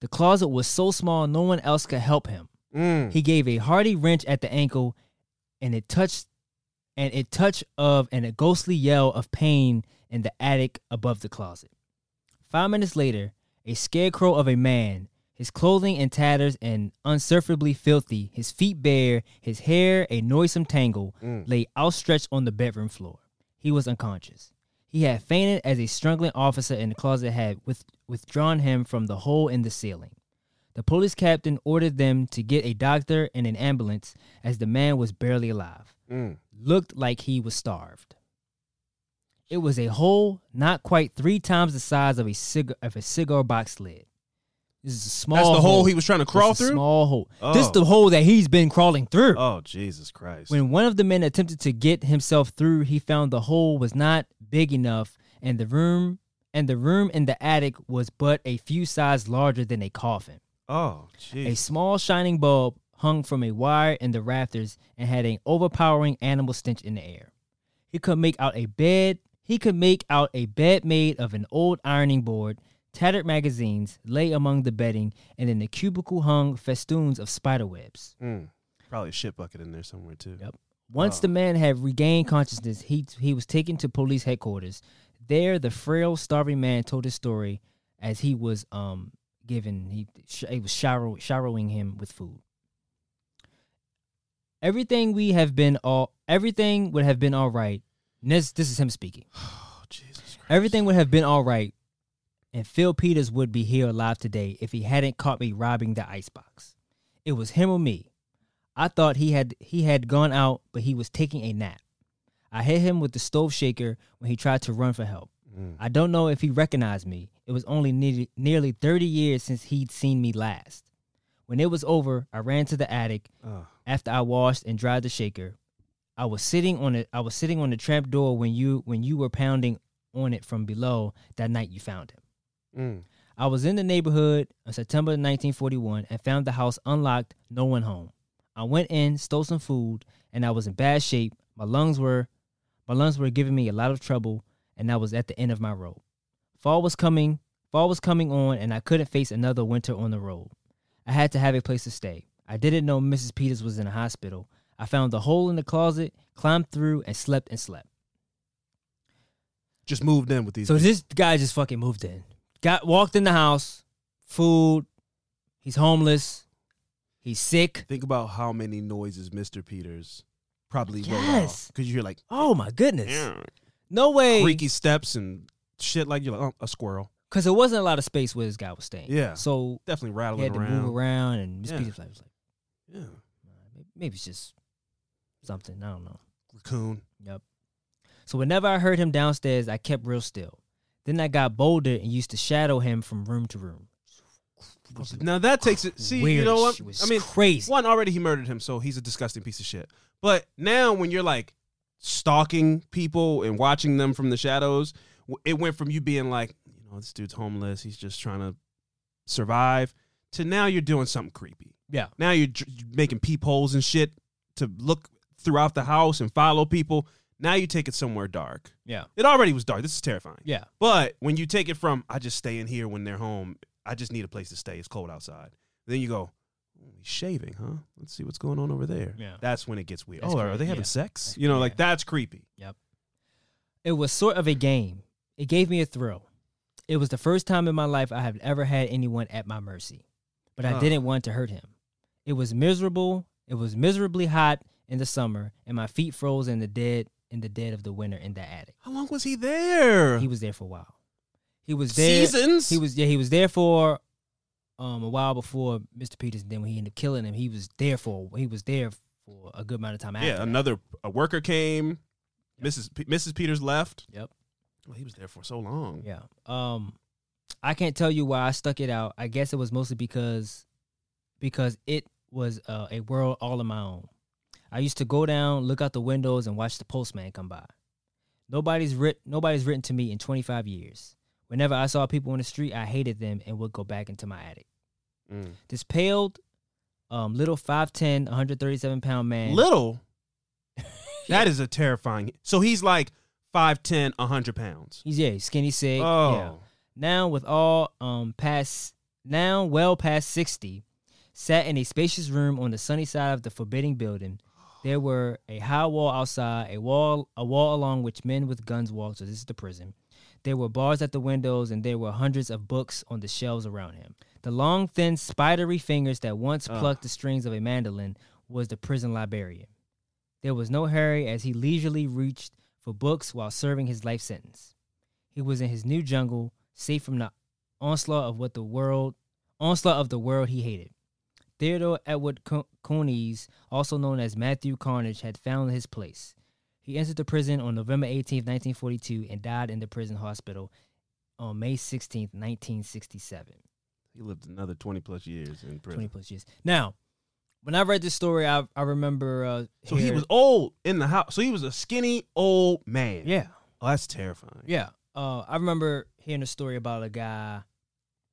The 0.00 0.08
closet 0.08 0.48
was 0.48 0.66
so 0.66 0.90
small 0.90 1.26
no 1.26 1.42
one 1.42 1.60
else 1.60 1.86
could 1.86 2.00
help 2.00 2.26
him. 2.26 2.48
Mm. 2.74 3.12
He 3.12 3.22
gave 3.22 3.46
a 3.48 3.56
hearty 3.58 3.94
wrench 3.96 4.24
at 4.24 4.40
the 4.40 4.52
ankle, 4.52 4.96
and 5.60 5.74
it 5.74 5.88
touched, 5.88 6.26
and 6.96 7.12
it 7.12 7.30
touched 7.30 7.64
of 7.76 8.08
and 8.12 8.24
a 8.24 8.32
ghostly 8.32 8.74
yell 8.74 9.08
of 9.12 9.30
pain 9.30 9.84
in 10.08 10.22
the 10.22 10.32
attic 10.40 10.80
above 10.90 11.20
the 11.20 11.28
closet. 11.28 11.70
Five 12.50 12.70
minutes 12.70 12.96
later, 12.96 13.32
a 13.66 13.74
scarecrow 13.74 14.34
of 14.34 14.48
a 14.48 14.56
man, 14.56 15.08
his 15.34 15.50
clothing 15.50 15.96
in 15.96 16.10
tatters 16.10 16.56
and 16.60 16.92
unsufferably 17.04 17.72
filthy, 17.74 18.30
his 18.32 18.50
feet 18.50 18.82
bare, 18.82 19.22
his 19.40 19.60
hair 19.60 20.06
a 20.10 20.20
noisome 20.20 20.64
tangle, 20.64 21.14
Mm. 21.22 21.48
lay 21.48 21.66
outstretched 21.76 22.28
on 22.32 22.44
the 22.44 22.52
bedroom 22.52 22.88
floor. 22.88 23.18
He 23.58 23.70
was 23.70 23.86
unconscious. 23.86 24.52
He 24.90 25.04
had 25.04 25.22
fainted 25.22 25.62
as 25.64 25.78
a 25.78 25.86
struggling 25.86 26.32
officer 26.34 26.74
in 26.74 26.88
the 26.88 26.96
closet 26.96 27.30
had 27.30 27.60
with, 27.64 27.84
withdrawn 28.08 28.58
him 28.58 28.84
from 28.84 29.06
the 29.06 29.18
hole 29.18 29.46
in 29.46 29.62
the 29.62 29.70
ceiling. 29.70 30.10
The 30.74 30.82
police 30.82 31.14
captain 31.14 31.60
ordered 31.64 31.96
them 31.96 32.26
to 32.28 32.42
get 32.42 32.64
a 32.64 32.74
doctor 32.74 33.30
and 33.32 33.46
an 33.46 33.54
ambulance 33.54 34.14
as 34.42 34.58
the 34.58 34.66
man 34.66 34.96
was 34.96 35.12
barely 35.12 35.50
alive. 35.50 35.94
Mm. 36.10 36.38
Looked 36.60 36.96
like 36.96 37.22
he 37.22 37.40
was 37.40 37.54
starved. 37.54 38.16
It 39.48 39.58
was 39.58 39.78
a 39.78 39.86
hole 39.86 40.40
not 40.52 40.82
quite 40.82 41.14
three 41.14 41.38
times 41.38 41.72
the 41.72 41.80
size 41.80 42.18
of 42.18 42.26
a 42.26 42.32
cigar 42.32 42.76
of 42.82 42.96
a 42.96 43.02
cigar 43.02 43.44
box 43.44 43.78
lid. 43.78 44.06
This 44.82 44.94
is 44.94 45.06
a 45.06 45.10
small. 45.10 45.36
That's 45.36 45.48
the 45.48 45.60
hole 45.60 45.72
hole 45.72 45.84
he 45.84 45.94
was 45.94 46.06
trying 46.06 46.20
to 46.20 46.24
crawl 46.26 46.54
through. 46.54 46.68
Small 46.68 47.06
hole. 47.06 47.30
Oh. 47.42 47.52
This 47.52 47.62
is 47.62 47.68
Oh. 47.68 47.72
the 47.72 47.84
hole 47.84 48.10
that 48.10 48.22
he's 48.22 48.48
been 48.48 48.68
crawling 48.70 49.06
through. 49.06 49.36
Oh 49.38 49.60
Jesus 49.62 50.10
Christ! 50.10 50.50
When 50.50 50.70
one 50.70 50.86
of 50.86 50.96
the 50.96 51.04
men 51.04 51.22
attempted 51.22 51.60
to 51.60 51.72
get 51.72 52.04
himself 52.04 52.50
through, 52.50 52.82
he 52.82 52.98
found 52.98 53.30
the 53.30 53.42
hole 53.42 53.78
was 53.78 53.94
not 53.94 54.26
big 54.48 54.72
enough, 54.72 55.18
and 55.42 55.58
the 55.58 55.66
room 55.66 56.18
and 56.54 56.66
the 56.68 56.76
room 56.78 57.10
in 57.12 57.26
the 57.26 57.40
attic 57.42 57.74
was 57.88 58.08
but 58.10 58.40
a 58.44 58.56
few 58.56 58.86
sizes 58.86 59.28
larger 59.28 59.64
than 59.64 59.82
a 59.82 59.90
coffin. 59.90 60.40
oh 60.68 61.08
A 61.34 61.54
small 61.54 61.98
shining 61.98 62.38
bulb 62.38 62.76
hung 62.96 63.22
from 63.22 63.42
a 63.44 63.50
wire 63.52 63.94
in 64.00 64.10
the 64.12 64.20
rafters 64.22 64.78
and 64.98 65.08
had 65.08 65.24
an 65.26 65.38
overpowering 65.46 66.16
animal 66.20 66.52
stench 66.54 66.82
in 66.82 66.94
the 66.96 67.04
air. 67.04 67.32
He 67.88 67.98
could 67.98 68.18
make 68.18 68.36
out 68.38 68.56
a 68.56 68.66
bed. 68.66 69.18
He 69.42 69.58
could 69.58 69.74
make 69.74 70.04
out 70.08 70.30
a 70.32 70.46
bed 70.46 70.84
made 70.84 71.18
of 71.18 71.34
an 71.34 71.44
old 71.50 71.80
ironing 71.84 72.22
board. 72.22 72.58
Tattered 72.92 73.24
magazines 73.26 73.98
lay 74.04 74.32
among 74.32 74.64
the 74.64 74.72
bedding, 74.72 75.12
and 75.38 75.48
in 75.48 75.60
the 75.60 75.68
cubicle 75.68 76.22
hung 76.22 76.56
festoons 76.56 77.18
of 77.18 77.28
spiderwebs. 77.28 78.16
Mm. 78.22 78.48
Probably 78.88 79.10
a 79.10 79.12
shit 79.12 79.36
bucket 79.36 79.60
in 79.60 79.70
there 79.72 79.84
somewhere 79.84 80.16
too. 80.16 80.36
Yep. 80.40 80.56
Once 80.92 81.20
the 81.20 81.28
man 81.28 81.54
had 81.54 81.78
regained 81.78 82.26
consciousness, 82.26 82.80
he 82.82 83.06
he 83.20 83.32
was 83.32 83.46
taken 83.46 83.76
to 83.76 83.88
police 83.88 84.24
headquarters. 84.24 84.82
There, 85.28 85.58
the 85.60 85.70
frail, 85.70 86.16
starving 86.16 86.60
man 86.60 86.82
told 86.82 87.04
his 87.04 87.14
story 87.14 87.60
as 88.00 88.20
he 88.20 88.34
was 88.34 88.66
um 88.72 89.12
given 89.46 89.90
he 89.90 90.08
sh- 90.26 90.44
he 90.48 90.58
was 90.58 90.72
shower, 90.72 91.18
showering 91.20 91.68
him 91.68 91.96
with 91.98 92.10
food. 92.10 92.40
Everything 94.62 95.12
we 95.12 95.32
have 95.32 95.54
been 95.54 95.78
all 95.84 96.12
everything 96.28 96.90
would 96.92 97.04
have 97.04 97.18
been 97.18 97.34
all 97.34 97.50
right. 97.50 97.82
This 98.22 98.52
this 98.52 98.70
is 98.70 98.80
him 98.80 98.90
speaking. 98.90 99.24
Oh 99.82 99.84
Jesus 99.88 100.36
Christ. 100.36 100.50
Everything 100.50 100.84
would 100.84 100.94
have 100.94 101.10
been 101.10 101.24
all 101.24 101.42
right, 101.42 101.74
and 102.52 102.66
Phil 102.66 102.94
Peters 102.94 103.30
would 103.30 103.52
be 103.52 103.62
here 103.64 103.88
alive 103.88 104.18
today 104.18 104.56
if 104.60 104.72
he 104.72 104.82
hadn't 104.82 105.16
caught 105.16 105.40
me 105.40 105.52
robbing 105.52 105.94
the 105.94 106.08
icebox. 106.08 106.74
It 107.24 107.32
was 107.32 107.50
him 107.50 107.70
or 107.70 107.78
me. 107.78 108.12
I 108.76 108.88
thought 108.88 109.16
he 109.16 109.32
had 109.32 109.54
he 109.60 109.82
had 109.82 110.08
gone 110.08 110.32
out, 110.32 110.62
but 110.72 110.82
he 110.82 110.94
was 110.94 111.10
taking 111.10 111.42
a 111.44 111.52
nap. 111.52 111.80
I 112.52 112.62
hit 112.62 112.80
him 112.80 112.98
with 113.00 113.12
the 113.12 113.18
stove 113.18 113.52
shaker 113.52 113.96
when 114.18 114.30
he 114.30 114.36
tried 114.36 114.62
to 114.62 114.72
run 114.72 114.92
for 114.92 115.04
help. 115.04 115.30
Mm. 115.56 115.74
I 115.78 115.88
don't 115.88 116.10
know 116.12 116.28
if 116.28 116.40
he 116.40 116.50
recognized 116.50 117.06
me. 117.06 117.30
It 117.46 117.52
was 117.52 117.64
only 117.64 117.92
nearly, 117.92 118.30
nearly 118.36 118.72
30 118.72 119.04
years 119.04 119.42
since 119.42 119.64
he'd 119.64 119.90
seen 119.90 120.20
me 120.22 120.32
last. 120.32 120.90
When 121.46 121.60
it 121.60 121.70
was 121.70 121.84
over, 121.84 122.26
I 122.32 122.38
ran 122.38 122.64
to 122.66 122.76
the 122.76 122.90
attic 122.92 123.28
Oh. 123.44 123.66
after 123.86 124.10
I 124.10 124.20
washed 124.20 124.64
and 124.64 124.78
dried 124.78 125.02
the 125.02 125.08
shaker. 125.08 125.56
I 126.16 126.26
was 126.26 126.42
sitting 126.42 126.78
on 126.78 126.94
it. 126.94 127.08
I 127.12 127.20
was 127.20 127.34
sitting 127.34 127.60
on 127.60 127.70
the 127.70 127.76
trap 127.76 128.08
door 128.08 128.36
when 128.38 128.52
you 128.54 128.82
when 128.84 129.02
you 129.02 129.16
were 129.16 129.30
pounding 129.30 129.78
on 130.14 130.32
it 130.32 130.44
from 130.44 130.64
below 130.64 131.12
that 131.36 131.50
night 131.50 131.70
you 131.70 131.80
found 131.80 132.12
him. 132.12 132.19
Mm. 132.76 133.02
I 133.36 133.46
was 133.46 133.64
in 133.64 133.76
the 133.76 133.84
neighborhood 133.84 134.48
on 134.66 134.72
September 134.72 135.10
1941 135.12 136.06
and 136.10 136.20
found 136.20 136.46
the 136.46 136.52
house 136.52 136.78
unlocked, 136.84 137.34
no 137.50 137.64
one 137.64 137.82
home. 137.82 138.10
I 138.54 138.64
went 138.64 138.90
in, 138.90 139.16
stole 139.16 139.44
some 139.44 139.58
food, 139.58 140.04
and 140.32 140.44
I 140.44 140.50
was 140.50 140.66
in 140.66 140.74
bad 140.74 141.02
shape. 141.02 141.34
My 141.56 141.64
lungs 141.64 141.98
were 141.98 142.28
my 142.86 142.94
lungs 142.94 143.18
were 143.18 143.30
giving 143.30 143.54
me 143.54 143.68
a 143.68 143.72
lot 143.72 143.92
of 143.92 144.00
trouble, 144.00 144.44
and 144.76 144.90
I 144.90 144.96
was 144.96 145.14
at 145.14 145.28
the 145.28 145.38
end 145.38 145.52
of 145.52 145.60
my 145.60 145.72
rope. 145.72 146.02
Fall 146.58 146.82
was 146.82 146.96
coming, 146.96 147.38
fall 147.70 147.88
was 147.88 148.00
coming 148.00 148.32
on, 148.32 148.58
and 148.58 148.74
I 148.74 148.80
couldn't 148.80 149.06
face 149.06 149.30
another 149.30 149.64
winter 149.64 149.96
on 149.96 150.10
the 150.10 150.18
road. 150.18 150.50
I 151.06 151.12
had 151.12 151.32
to 151.32 151.38
have 151.38 151.54
a 151.54 151.62
place 151.62 151.84
to 151.84 151.90
stay. 151.90 152.26
I 152.48 152.56
didn't 152.56 152.84
know 152.84 153.00
Mrs. 153.00 153.34
Peters 153.34 153.62
was 153.62 153.78
in 153.78 153.86
a 153.86 153.92
hospital. 153.92 154.48
I 154.78 154.86
found 154.86 155.12
the 155.12 155.20
hole 155.20 155.50
in 155.50 155.56
the 155.56 155.62
closet, 155.62 156.12
climbed 156.34 156.70
through, 156.70 157.04
and 157.06 157.16
slept 157.16 157.48
and 157.48 157.60
slept. 157.60 157.86
Just 159.86 160.02
moved 160.02 160.30
in 160.30 160.44
with 160.44 160.54
these. 160.54 160.68
So 160.68 160.74
people. 160.74 160.88
this 160.88 161.04
guy 161.14 161.36
just 161.36 161.54
fucking 161.54 161.78
moved 161.78 162.04
in. 162.04 162.24
Got 162.62 162.86
walked 162.86 163.16
in 163.16 163.24
the 163.24 163.32
house, 163.32 163.84
food. 164.26 164.86
He's 165.60 165.76
homeless. 165.76 166.44
He's 167.22 167.38
sick. 167.40 167.84
Think 167.88 168.02
about 168.02 168.26
how 168.28 168.52
many 168.52 168.80
noises 168.80 169.30
Mr. 169.30 169.64
Peters 169.64 170.24
probably 170.70 171.00
Yes. 171.00 171.66
because 171.68 171.86
you 171.88 171.94
hear 171.94 172.02
like 172.02 172.18
Oh 172.30 172.54
my 172.54 172.70
goodness. 172.70 173.34
No 173.90 174.10
way. 174.10 174.42
creaky 174.42 174.68
steps 174.68 175.16
and 175.16 175.48
shit 175.80 176.06
like 176.08 176.22
you're 176.24 176.36
like 176.36 176.42
oh, 176.42 176.54
a 176.60 176.68
squirrel. 176.68 177.10
Because 177.28 177.44
there 177.44 177.52
wasn't 177.52 177.80
a 177.80 177.82
lot 177.84 177.98
of 177.98 178.04
space 178.04 178.34
where 178.34 178.46
this 178.46 178.56
guy 178.56 178.72
was 178.72 178.84
staying. 178.84 179.06
Yeah. 179.08 179.34
So 179.34 179.80
Definitely 179.86 180.16
rattling. 180.16 180.42
he 180.42 180.48
rattling 180.48 180.66
had 180.66 180.68
to 180.68 180.74
around. 180.74 180.86
move 180.86 180.96
around, 180.96 181.38
and 181.40 181.64
Mr. 181.64 181.70
Yeah. 181.72 181.78
Peters 181.78 181.88
was 181.88 181.98
like, 181.98 182.10
Yeah, 182.88 183.00
maybe, 183.74 183.86
maybe 183.96 184.14
it's 184.14 184.24
just 184.24 184.54
something. 185.44 185.82
I 185.82 185.90
don't 185.90 186.04
know. 186.04 186.20
raccoon. 186.54 187.02
Yep. 187.24 187.42
So 188.26 188.38
whenever 188.38 188.66
I 188.66 188.78
heard 188.78 188.98
him 188.98 189.10
downstairs, 189.10 189.68
I 189.68 189.76
kept 189.76 190.06
real 190.06 190.20
still. 190.20 190.58
Then 191.06 191.20
I 191.20 191.28
got 191.28 191.56
bolder 191.56 191.90
and 191.90 192.06
used 192.06 192.30
to 192.30 192.36
shadow 192.36 192.78
him 192.78 193.02
from 193.02 193.24
room 193.24 193.46
to 193.48 193.58
room. 193.58 193.88
Now 195.20 195.38
that 195.38 195.62
takes 195.62 195.84
it. 195.84 195.98
See, 196.00 196.18
you 196.18 196.44
know 196.44 196.60
what? 196.60 196.80
I 197.02 197.06
mean, 197.06 197.20
crazy. 197.20 197.70
one 197.70 197.86
already 197.86 198.10
he 198.10 198.18
murdered 198.18 198.48
him, 198.48 198.60
so 198.60 198.80
he's 198.80 198.96
a 198.96 199.00
disgusting 199.00 199.42
piece 199.42 199.60
of 199.60 199.66
shit. 199.66 199.88
But 200.20 200.46
now 200.58 200.92
when 200.92 201.10
you're 201.10 201.22
like 201.22 201.54
stalking 201.98 202.82
people 202.90 203.42
and 203.42 203.58
watching 203.58 203.96
them 203.98 204.14
from 204.14 204.30
the 204.30 204.36
shadows, 204.36 204.92
it 205.44 205.58
went 205.58 205.76
from 205.76 205.90
you 205.90 206.00
being 206.00 206.28
like, 206.30 206.56
you 206.66 206.90
know, 206.90 206.96
this 206.96 207.12
dude's 207.12 207.34
homeless, 207.34 207.82
he's 207.82 207.96
just 207.96 208.20
trying 208.20 208.40
to 208.40 208.56
survive, 209.26 209.94
to 210.32 210.44
now 210.44 210.66
you're 210.66 210.82
doing 210.82 211.06
something 211.06 211.30
creepy. 211.30 211.74
Yeah. 211.90 212.06
Now 212.18 212.32
you're 212.32 212.48
dr- 212.48 212.68
making 212.92 213.20
peepholes 213.20 213.74
and 213.74 213.84
shit 213.84 214.12
to 214.56 214.70
look 214.78 215.08
throughout 215.38 215.74
the 215.74 215.84
house 215.84 216.20
and 216.20 216.32
follow 216.32 216.64
people. 216.64 217.06
Now 217.40 217.54
you 217.54 217.66
take 217.66 217.88
it 217.88 217.94
somewhere 217.94 218.28
dark. 218.28 218.70
Yeah. 218.84 219.04
It 219.16 219.24
already 219.24 219.52
was 219.52 219.64
dark. 219.64 219.82
This 219.82 219.94
is 219.94 220.00
terrifying. 220.00 220.38
Yeah. 220.44 220.64
But 220.78 221.14
when 221.20 221.36
you 221.36 221.46
take 221.46 221.68
it 221.68 221.76
from 221.76 222.04
I 222.08 222.18
just 222.18 222.36
stay 222.36 222.58
in 222.58 222.66
here 222.66 222.86
when 222.86 223.04
they're 223.04 223.16
home, 223.16 223.56
I 223.86 223.94
just 223.94 224.12
need 224.12 224.24
a 224.24 224.28
place 224.28 224.50
to 224.50 224.56
stay. 224.56 224.78
It's 224.78 224.88
cold 224.88 225.10
outside. 225.10 225.50
Then 225.86 226.00
you 226.00 226.08
go, 226.08 226.30
"Oh, 226.82 226.88
shaving, 227.02 227.54
huh? 227.58 227.78
Let's 227.98 228.12
see 228.14 228.24
what's 228.24 228.38
going 228.38 228.58
on 228.58 228.70
over 228.70 228.86
there. 228.86 229.14
Yeah. 229.18 229.36
That's 229.40 229.66
when 229.66 229.78
it 229.78 229.84
gets 229.84 230.06
weird. 230.06 230.22
That's 230.22 230.34
oh, 230.34 230.38
are 230.38 230.56
they 230.58 230.66
having 230.66 230.80
yeah. 230.80 230.84
sex? 230.84 231.28
That's- 231.28 231.38
you 231.42 231.48
know, 231.48 231.58
like 231.58 231.76
that's 231.76 232.04
creepy. 232.04 232.46
Yep. 232.58 232.76
It 233.84 233.92
was 233.92 234.12
sort 234.12 234.36
of 234.36 234.46
a 234.46 234.54
game. 234.54 235.02
It 235.38 235.46
gave 235.46 235.70
me 235.70 235.80
a 235.80 235.86
thrill. 235.86 236.26
It 236.86 236.98
was 236.98 237.08
the 237.08 237.18
first 237.18 237.46
time 237.46 237.66
in 237.68 237.74
my 237.74 237.86
life 237.86 238.12
I 238.12 238.20
have 238.20 238.36
ever 238.42 238.64
had 238.64 238.88
anyone 238.88 239.26
at 239.30 239.46
my 239.46 239.60
mercy. 239.60 240.04
But 240.56 240.64
I 240.66 240.72
Huh. 240.72 240.80
didn't 240.80 241.04
want 241.04 241.24
to 241.24 241.32
hurt 241.32 241.48
him. 241.48 241.74
It 242.26 242.34
was 242.34 242.52
miserable. 242.52 243.26
It 243.46 243.54
was 243.54 243.74
miserably 243.74 244.26
hot 244.26 244.60
in 244.88 244.98
the 244.98 245.06
summer, 245.06 245.52
and 245.66 245.74
my 245.74 245.86
feet 245.86 246.14
froze 246.14 246.48
in 246.48 246.58
the 246.58 246.66
dead 246.68 247.08
in 247.30 247.40
the 247.40 247.48
dead 247.48 247.72
of 247.72 247.82
the 247.82 247.92
winter 247.92 248.16
in 248.16 248.34
that 248.34 248.48
attic. 248.50 248.74
How 248.80 248.90
long 248.92 249.08
was 249.10 249.22
he 249.22 249.36
there? 249.36 250.18
He 250.18 250.28
was 250.28 250.40
there 250.40 250.52
for 250.52 250.64
a 250.64 250.68
while. 250.68 250.94
He 251.62 251.74
was 251.74 251.94
there. 251.94 252.26
Seasons. 252.26 252.68
He 252.68 252.78
was 252.78 252.96
yeah. 252.96 253.06
He 253.06 253.16
was 253.16 253.30
there 253.30 253.48
for 253.48 254.00
um 254.78 255.02
a 255.02 255.08
while 255.08 255.34
before 255.34 255.80
Mr. 255.96 256.18
Peters. 256.18 256.42
And 256.42 256.50
then 256.50 256.62
when 256.62 256.70
he 256.70 256.78
ended 256.78 256.92
up 256.92 256.94
killing 256.96 257.24
him, 257.24 257.34
he 257.34 257.48
was 257.48 257.68
there 257.78 257.96
for 257.96 258.28
he 258.36 258.46
was 258.46 258.62
there 258.64 258.90
for 259.24 259.50
a 259.54 259.64
good 259.64 259.78
amount 259.78 259.94
of 259.94 260.00
time. 260.00 260.16
After 260.16 260.28
Yeah, 260.28 260.42
another 260.42 260.78
a 261.04 261.10
worker 261.10 261.40
came. 261.40 261.98
Mrs. 262.62 262.92
P- 262.94 263.04
Mrs. 263.04 263.34
Peters 263.34 263.62
left. 263.62 264.06
Yep. 264.12 264.30
Well, 264.86 264.96
he 264.96 265.04
was 265.04 265.14
there 265.14 265.28
for 265.28 265.42
so 265.44 265.58
long. 265.60 266.02
Yeah. 266.04 266.20
Um, 266.46 266.94
I 267.62 267.74
can't 267.74 267.94
tell 267.96 268.10
you 268.10 268.24
why 268.24 268.40
I 268.40 268.50
stuck 268.50 268.80
it 268.80 268.90
out. 268.90 269.14
I 269.16 269.28
guess 269.28 269.52
it 269.52 269.56
was 269.56 269.70
mostly 269.72 269.96
because 269.96 270.66
because 271.38 271.78
it 271.86 272.06
was 272.30 272.60
uh, 272.66 272.86
a 272.90 273.00
world 273.00 273.36
all 273.40 273.60
of 273.60 273.66
my 273.66 273.80
own. 273.80 274.08
I 274.72 274.78
used 274.78 274.98
to 274.98 275.04
go 275.04 275.26
down, 275.26 275.64
look 275.64 275.80
out 275.80 275.92
the 275.92 276.00
windows, 276.00 276.46
and 276.46 276.56
watch 276.56 276.78
the 276.78 276.84
postman 276.84 277.32
come 277.32 277.48
by. 277.48 277.64
Nobody's 278.48 278.94
writ 278.94 279.20
nobody's 279.24 279.64
written 279.64 279.82
to 279.82 279.92
me 279.92 280.10
in 280.10 280.18
25 280.18 280.66
years. 280.66 281.16
Whenever 281.48 281.74
I 281.74 281.86
saw 281.86 282.06
people 282.06 282.32
on 282.32 282.38
the 282.38 282.44
street, 282.44 282.72
I 282.72 282.84
hated 282.84 283.18
them 283.18 283.40
and 283.46 283.58
would 283.58 283.72
go 283.72 283.84
back 283.84 284.08
into 284.08 284.26
my 284.26 284.40
attic. 284.42 284.66
Mm. 285.32 285.52
This 285.68 285.82
paled, 285.82 286.38
um, 287.10 287.34
little 287.34 287.56
5'10", 287.56 288.24
137 288.26 289.00
pound 289.00 289.28
man. 289.28 289.54
Little. 289.54 290.00
That 291.28 291.46
is 291.46 291.60
a 291.60 291.68
terrifying. 291.68 292.32
So 292.42 292.58
he's 292.58 292.82
like 292.82 293.12
5'10", 293.54 294.14
100 294.16 294.56
pounds. 294.56 295.00
He's 295.04 295.16
yeah, 295.16 295.38
skinny, 295.38 295.70
sick. 295.70 296.00
Oh. 296.02 296.32
Yeah. 296.32 296.52
Now 296.96 297.28
with 297.28 297.44
all 297.44 297.94
um 298.00 298.34
past 298.36 298.94
now 299.24 299.64
well 299.64 299.96
past 299.96 300.30
sixty, 300.30 300.84
sat 301.32 301.66
in 301.66 301.76
a 301.76 301.84
spacious 301.84 302.30
room 302.30 302.58
on 302.58 302.72
the 302.72 302.78
sunny 302.78 303.04
side 303.04 303.32
of 303.32 303.42
the 303.42 303.50
forbidding 303.50 303.94
building. 303.94 304.40
There 304.82 305.00
were 305.00 305.38
a 305.48 305.58
high 305.58 305.86
wall 305.86 306.10
outside, 306.10 306.68
a 306.70 306.80
wall 306.80 307.28
a 307.36 307.44
wall 307.44 307.74
along 307.74 308.02
which 308.02 308.24
men 308.24 308.46
with 308.46 308.64
guns 308.64 308.90
walked, 308.90 309.18
so 309.18 309.24
this 309.24 309.34
is 309.34 309.44
the 309.44 309.54
prison. 309.54 309.94
There 310.42 310.56
were 310.56 310.70
bars 310.70 311.02
at 311.02 311.12
the 311.12 311.20
windows 311.20 311.70
and 311.70 311.84
there 311.84 311.98
were 311.98 312.12
hundreds 312.12 312.48
of 312.48 312.66
books 312.66 313.04
on 313.08 313.20
the 313.20 313.28
shelves 313.28 313.66
around 313.66 313.94
him. 313.94 314.14
The 314.42 314.50
long, 314.50 314.88
thin, 314.88 315.18
spidery 315.18 315.76
fingers 315.76 316.20
that 316.20 316.38
once 316.38 316.68
Ugh. 316.68 316.80
plucked 316.80 317.02
the 317.02 317.10
strings 317.10 317.44
of 317.44 317.52
a 317.52 317.60
mandolin 317.60 318.16
was 318.48 318.68
the 318.68 318.78
prison 318.78 319.12
librarian. 319.12 319.66
There 320.42 320.54
was 320.54 320.70
no 320.70 320.86
hurry 320.86 321.28
as 321.28 321.42
he 321.42 321.52
leisurely 321.52 322.06
reached 322.06 322.52
for 322.80 322.94
books 322.94 323.34
while 323.34 323.50
serving 323.50 323.86
his 323.86 324.04
life 324.04 324.22
sentence. 324.22 324.74
He 325.28 325.42
was 325.42 325.60
in 325.60 325.68
his 325.68 325.84
new 325.84 326.02
jungle, 326.02 326.54
safe 326.74 327.02
from 327.02 327.18
the 327.18 327.32
onslaught 327.80 328.24
of 328.24 328.38
what 328.38 328.54
the 328.54 328.62
world 328.62 329.14
onslaught 329.60 329.96
of 329.96 330.08
the 330.08 330.18
world 330.18 330.48
he 330.48 330.62
hated. 330.62 330.90
Theodore 331.60 332.00
Edward 332.06 332.42
Co- 332.44 332.66
Coneys, 332.82 333.46
also 333.70 333.96
known 333.98 334.18
as 334.18 334.36
Matthew 334.36 334.76
Carnage, 334.76 335.20
had 335.20 335.38
found 335.38 335.70
his 335.70 335.86
place. 335.86 336.34
He 336.80 336.98
entered 336.98 337.16
the 337.16 337.24
prison 337.24 337.60
on 337.60 337.74
November 337.76 338.06
18, 338.06 338.38
1942, 338.38 339.26
and 339.30 339.40
died 339.42 339.70
in 339.70 339.78
the 339.78 339.86
prison 339.86 340.16
hospital 340.16 340.72
on 341.38 341.58
May 341.58 341.76
16, 341.76 342.30
1967. 342.32 343.54
He 344.14 344.22
lived 344.22 344.48
another 344.48 344.74
20 344.74 345.00
plus 345.00 345.26
years 345.26 345.62
in 345.62 345.78
prison. 345.78 345.80
20 345.80 346.08
prison. 346.08 346.08
plus 346.08 346.30
years. 346.30 346.44
Now, 346.64 346.94
when 347.62 347.74
I 347.74 347.82
read 347.82 348.02
this 348.02 348.14
story, 348.14 348.46
I 348.46 348.66
I 348.74 348.82
remember. 348.82 349.44
Uh, 349.44 349.64
So 349.84 349.96
he 349.96 350.10
was 350.10 350.24
old 350.30 350.72
in 350.84 350.98
the 350.98 351.06
house. 351.06 351.34
So 351.34 351.42
he 351.42 351.50
was 351.52 351.62
a 351.62 351.70
skinny 351.70 352.24
old 352.34 352.82
man. 352.86 353.22
yeah, 353.26 353.48
Oh, 353.80 353.88
that's 353.88 354.06
terrifying. 354.06 354.62
yeah. 354.66 354.88
Uh, 355.14 355.40
I 355.40 355.54
remember 355.56 356.06
hearing 356.16 356.42
a 356.42 356.46
story 356.46 356.76
about 356.76 357.02
a 357.02 357.10
guy 357.10 357.60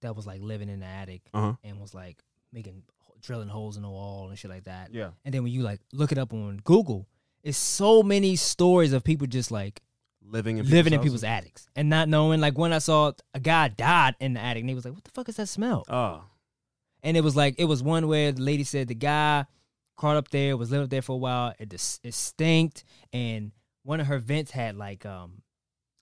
that 0.02 0.16
was 0.16 0.26
like 0.26 0.42
living 0.42 0.70
in 0.70 0.80
the 0.80 0.86
attic 0.86 1.24
Uh-huh. 1.34 1.54
and 1.64 1.80
was 1.80 1.94
like 1.94 2.24
making 2.54 2.84
drilling 3.22 3.50
holes 3.50 3.78
in 3.78 3.84
the 3.84 3.90
wall 3.90 4.30
and 4.30 4.38
shit 4.38 4.52
like 4.52 4.66
that. 4.66 4.94
Yeah. 4.94 5.12
And 5.26 5.34
then 5.34 5.44
when 5.44 5.52
you 5.52 5.64
like 5.64 5.82
look 5.94 6.12
it 6.12 6.18
up 6.18 6.34
on 6.34 6.62
Google, 6.64 7.08
it's 7.44 7.58
so 7.58 8.04
many 8.04 8.36
stories 8.36 8.94
of 8.94 9.04
people 9.04 9.28
just 9.28 9.52
like 9.52 9.82
Living 10.30 10.58
in 10.58 10.70
living 10.70 10.92
in 10.92 11.00
houses. 11.00 11.06
people's 11.06 11.24
attics 11.24 11.70
and 11.74 11.90
not 11.90 12.10
knowing. 12.10 12.42
Like 12.42 12.58
when 12.58 12.74
I 12.74 12.80
saw 12.80 13.14
a 13.34 13.40
guy 13.40 13.70
died 13.70 14.16
in 14.20 14.34
the 14.34 14.42
attic, 14.42 14.62
and 14.62 14.70
he 14.70 14.76
was 14.76 14.84
like, 14.84 14.94
"What 14.94 15.06
the 15.06 15.12
fuck 15.12 15.30
is 15.30 15.38
that 15.38 15.48
smell?" 15.48 15.86
Oh. 15.88 16.24
And 17.02 17.16
it 17.16 17.22
was 17.22 17.34
like 17.36 17.56
it 17.58 17.64
was 17.66 17.82
one 17.82 18.08
where 18.10 18.34
the 18.34 18.42
lady 18.42 18.66
said 18.66 18.90
the 18.90 18.96
guy 18.96 19.46
crawled 19.96 20.18
up 20.18 20.30
there, 20.30 20.58
was 20.58 20.70
living 20.70 20.84
up 20.84 20.90
there 20.90 21.02
for 21.02 21.14
a 21.14 21.18
while. 21.18 21.54
It 21.60 21.70
just 21.70 22.06
it 22.06 22.14
stinked, 22.14 22.84
and 23.14 23.54
one 23.84 24.02
of 24.02 24.08
her 24.08 24.20
vents 24.20 24.52
had 24.52 24.76
like 24.76 25.06
um, 25.06 25.44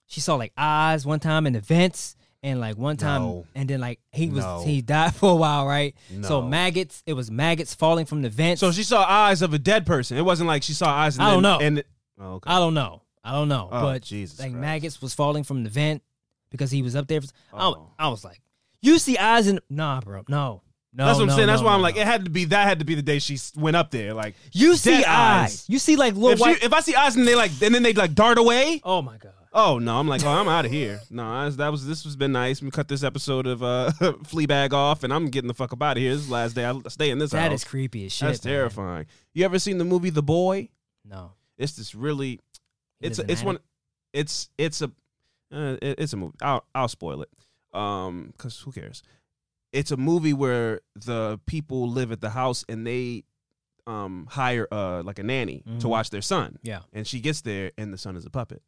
she 0.08 0.22
saw 0.22 0.36
like 0.36 0.54
eyes 0.58 1.06
one 1.06 1.20
time 1.20 1.46
in 1.46 1.54
the 1.54 1.62
vents, 1.62 2.16
and 2.46 2.60
like 2.62 2.78
one 2.78 2.96
time, 2.96 3.22
No. 3.24 3.46
and 3.56 3.68
then 3.70 3.82
like 3.82 4.00
he 4.12 4.30
was 4.30 4.44
No. 4.46 4.64
he 4.64 4.82
died 4.82 5.16
for 5.16 5.32
a 5.32 5.36
while, 5.36 5.66
right? 5.66 5.96
No. 6.12 6.28
So 6.28 6.42
maggots, 6.44 7.04
it 7.06 7.14
was 7.14 7.30
maggots 7.32 7.74
falling 7.74 8.06
from 8.06 8.22
the 8.22 8.30
vents. 8.30 8.60
So 8.62 8.72
she 8.72 8.84
saw 8.84 9.04
eyes 9.04 9.42
of 9.42 9.54
a 9.54 9.60
dead 9.60 9.86
person. 9.86 10.18
It 10.18 10.24
wasn't 10.24 10.48
like 10.48 10.64
she 10.64 10.74
saw 10.74 10.88
eyes. 10.90 11.18
And 11.18 11.24
I 11.26 11.32
don't 11.32 11.44
then- 11.44 11.52
know. 11.60 11.66
And 11.66 11.78
it- 11.80 11.88
oh, 12.20 12.34
okay. 12.36 12.50
I 12.52 12.60
don't 12.60 12.74
know, 12.76 13.02
I 13.24 13.32
don't 13.34 13.50
know, 13.50 13.68
Oh, 13.72 13.82
but 13.82 14.04
Jesus 14.04 14.40
like 14.40 14.52
Christ. 14.52 14.62
maggots 14.62 15.02
was 15.02 15.14
falling 15.14 15.44
from 15.44 15.64
the 15.64 15.70
vent 15.70 16.04
because 16.52 16.72
he 16.72 16.82
was 16.84 16.96
up 16.96 17.08
there. 17.08 17.20
For, 17.22 17.28
Oh. 17.54 17.90
I, 18.00 18.06
I 18.06 18.08
was 18.10 18.24
like, 18.24 18.40
you 18.82 19.00
see 19.00 19.18
eyes 19.18 19.48
in 19.48 19.60
nah, 19.70 20.00
bro, 20.02 20.24
no. 20.30 20.62
No, 20.98 21.08
That's 21.08 21.18
what 21.18 21.24
I'm 21.24 21.28
no, 21.30 21.36
saying. 21.36 21.48
That's 21.48 21.62
no, 21.62 21.68
why 21.68 21.74
I'm 21.74 21.80
no, 21.80 21.84
like, 21.84 21.96
no. 21.96 22.02
it 22.04 22.08
had 22.08 22.24
to 22.24 22.32
be. 22.32 22.46
That 22.46 22.66
had 22.70 22.80
to 22.80 22.86
be 22.86 22.96
the 22.96 23.02
day 23.02 23.20
she 23.20 23.38
went 23.58 23.76
up 23.76 23.92
there. 23.92 24.14
Like 24.14 24.36
You 24.54 24.78
see 24.78 24.94
eyes. 24.96 25.06
eyes. 25.06 25.66
You 25.68 25.78
see 25.78 25.98
like 25.98 26.14
little 26.14 26.30
if, 26.30 26.38
she, 26.38 26.44
white. 26.44 26.64
if 26.64 26.72
I 26.72 26.80
see 26.80 26.96
eyes 26.96 27.18
and 27.18 27.28
they 27.28 27.36
like, 27.36 27.52
and 27.62 27.76
then 27.76 27.84
they 27.84 27.92
like 27.92 28.14
dart 28.16 28.38
away. 28.38 28.80
oh 28.82 29.02
my 29.02 29.18
god. 29.18 29.34
Oh 29.58 29.80
no, 29.80 29.98
I'm 29.98 30.08
like, 30.08 30.22
oh, 30.26 30.30
I'm 30.30 30.50
out 30.50 30.66
of 30.66 30.72
here. 30.72 31.00
No, 31.10 31.24
I- 31.26 31.50
that 31.50 31.70
was 31.72 31.88
this 31.88 32.04
has 32.04 32.16
been 32.18 32.34
nice. 32.34 32.62
We 32.62 32.70
cut 32.72 32.90
this 32.90 33.04
episode 33.04 33.48
of 33.48 33.64
uh, 33.64 33.92
Fleabag 34.00 34.74
off, 34.74 35.04
and 35.04 35.14
I'm 35.14 35.28
getting 35.30 35.48
the 35.48 35.54
fuck 35.54 35.72
up 35.72 35.82
out 35.82 35.96
of 35.96 36.04
here. 36.04 36.12
This 36.12 36.22
is 36.24 36.28
the 36.28 36.34
last 36.34 36.56
day 36.56 36.66
I 36.66 36.74
stay 36.90 37.10
in 37.10 37.20
this 37.20 37.32
That 37.32 37.52
house. 37.52 37.62
is 37.62 37.64
creepy 37.64 38.06
as 38.06 38.12
shit. 38.12 38.28
That's 38.28 38.44
man. 38.44 38.54
terrifying. 38.54 39.06
You 39.34 39.46
ever 39.46 39.58
seen 39.58 39.78
the 39.78 39.86
movie 39.86 40.10
The 40.10 40.22
Boy? 40.24 40.68
No. 41.06 41.32
It's 41.58 41.74
this 41.78 41.96
really, 41.96 42.42
He 43.00 43.08
it's 43.08 43.18
a, 43.20 43.32
it's 43.32 43.44
one, 43.44 43.60
it's 44.14 44.50
it's 44.58 44.82
a, 44.82 44.92
uh, 45.54 45.78
it- 45.82 46.00
it's 46.00 46.12
a 46.12 46.18
movie. 46.18 46.36
I'll 46.42 46.66
I'll 46.76 46.90
spoil 46.90 47.22
it, 47.22 47.30
um, 47.74 48.34
because 48.36 48.60
who 48.60 48.74
cares? 48.74 49.04
It's 49.72 49.92
a 49.92 49.98
movie 49.98 50.34
where 50.34 50.82
the 50.96 51.40
people 51.46 51.90
live 51.90 52.12
at 52.12 52.20
the 52.20 52.30
house 52.32 52.66
and 52.68 52.86
they, 52.86 53.24
um, 53.88 54.28
hire 54.30 54.68
uh 54.72 55.02
like 55.04 55.20
a 55.20 55.24
nanny 55.24 55.64
to 55.80 55.86
Mhm. 55.88 55.90
watch 55.90 56.10
their 56.10 56.22
son, 56.22 56.60
Yeah. 56.62 56.80
and 56.92 57.08
she 57.08 57.22
gets 57.22 57.40
there 57.42 57.72
and 57.78 57.94
the 57.94 57.98
son 57.98 58.18
is 58.18 58.26
a 58.26 58.30
puppet. 58.30 58.62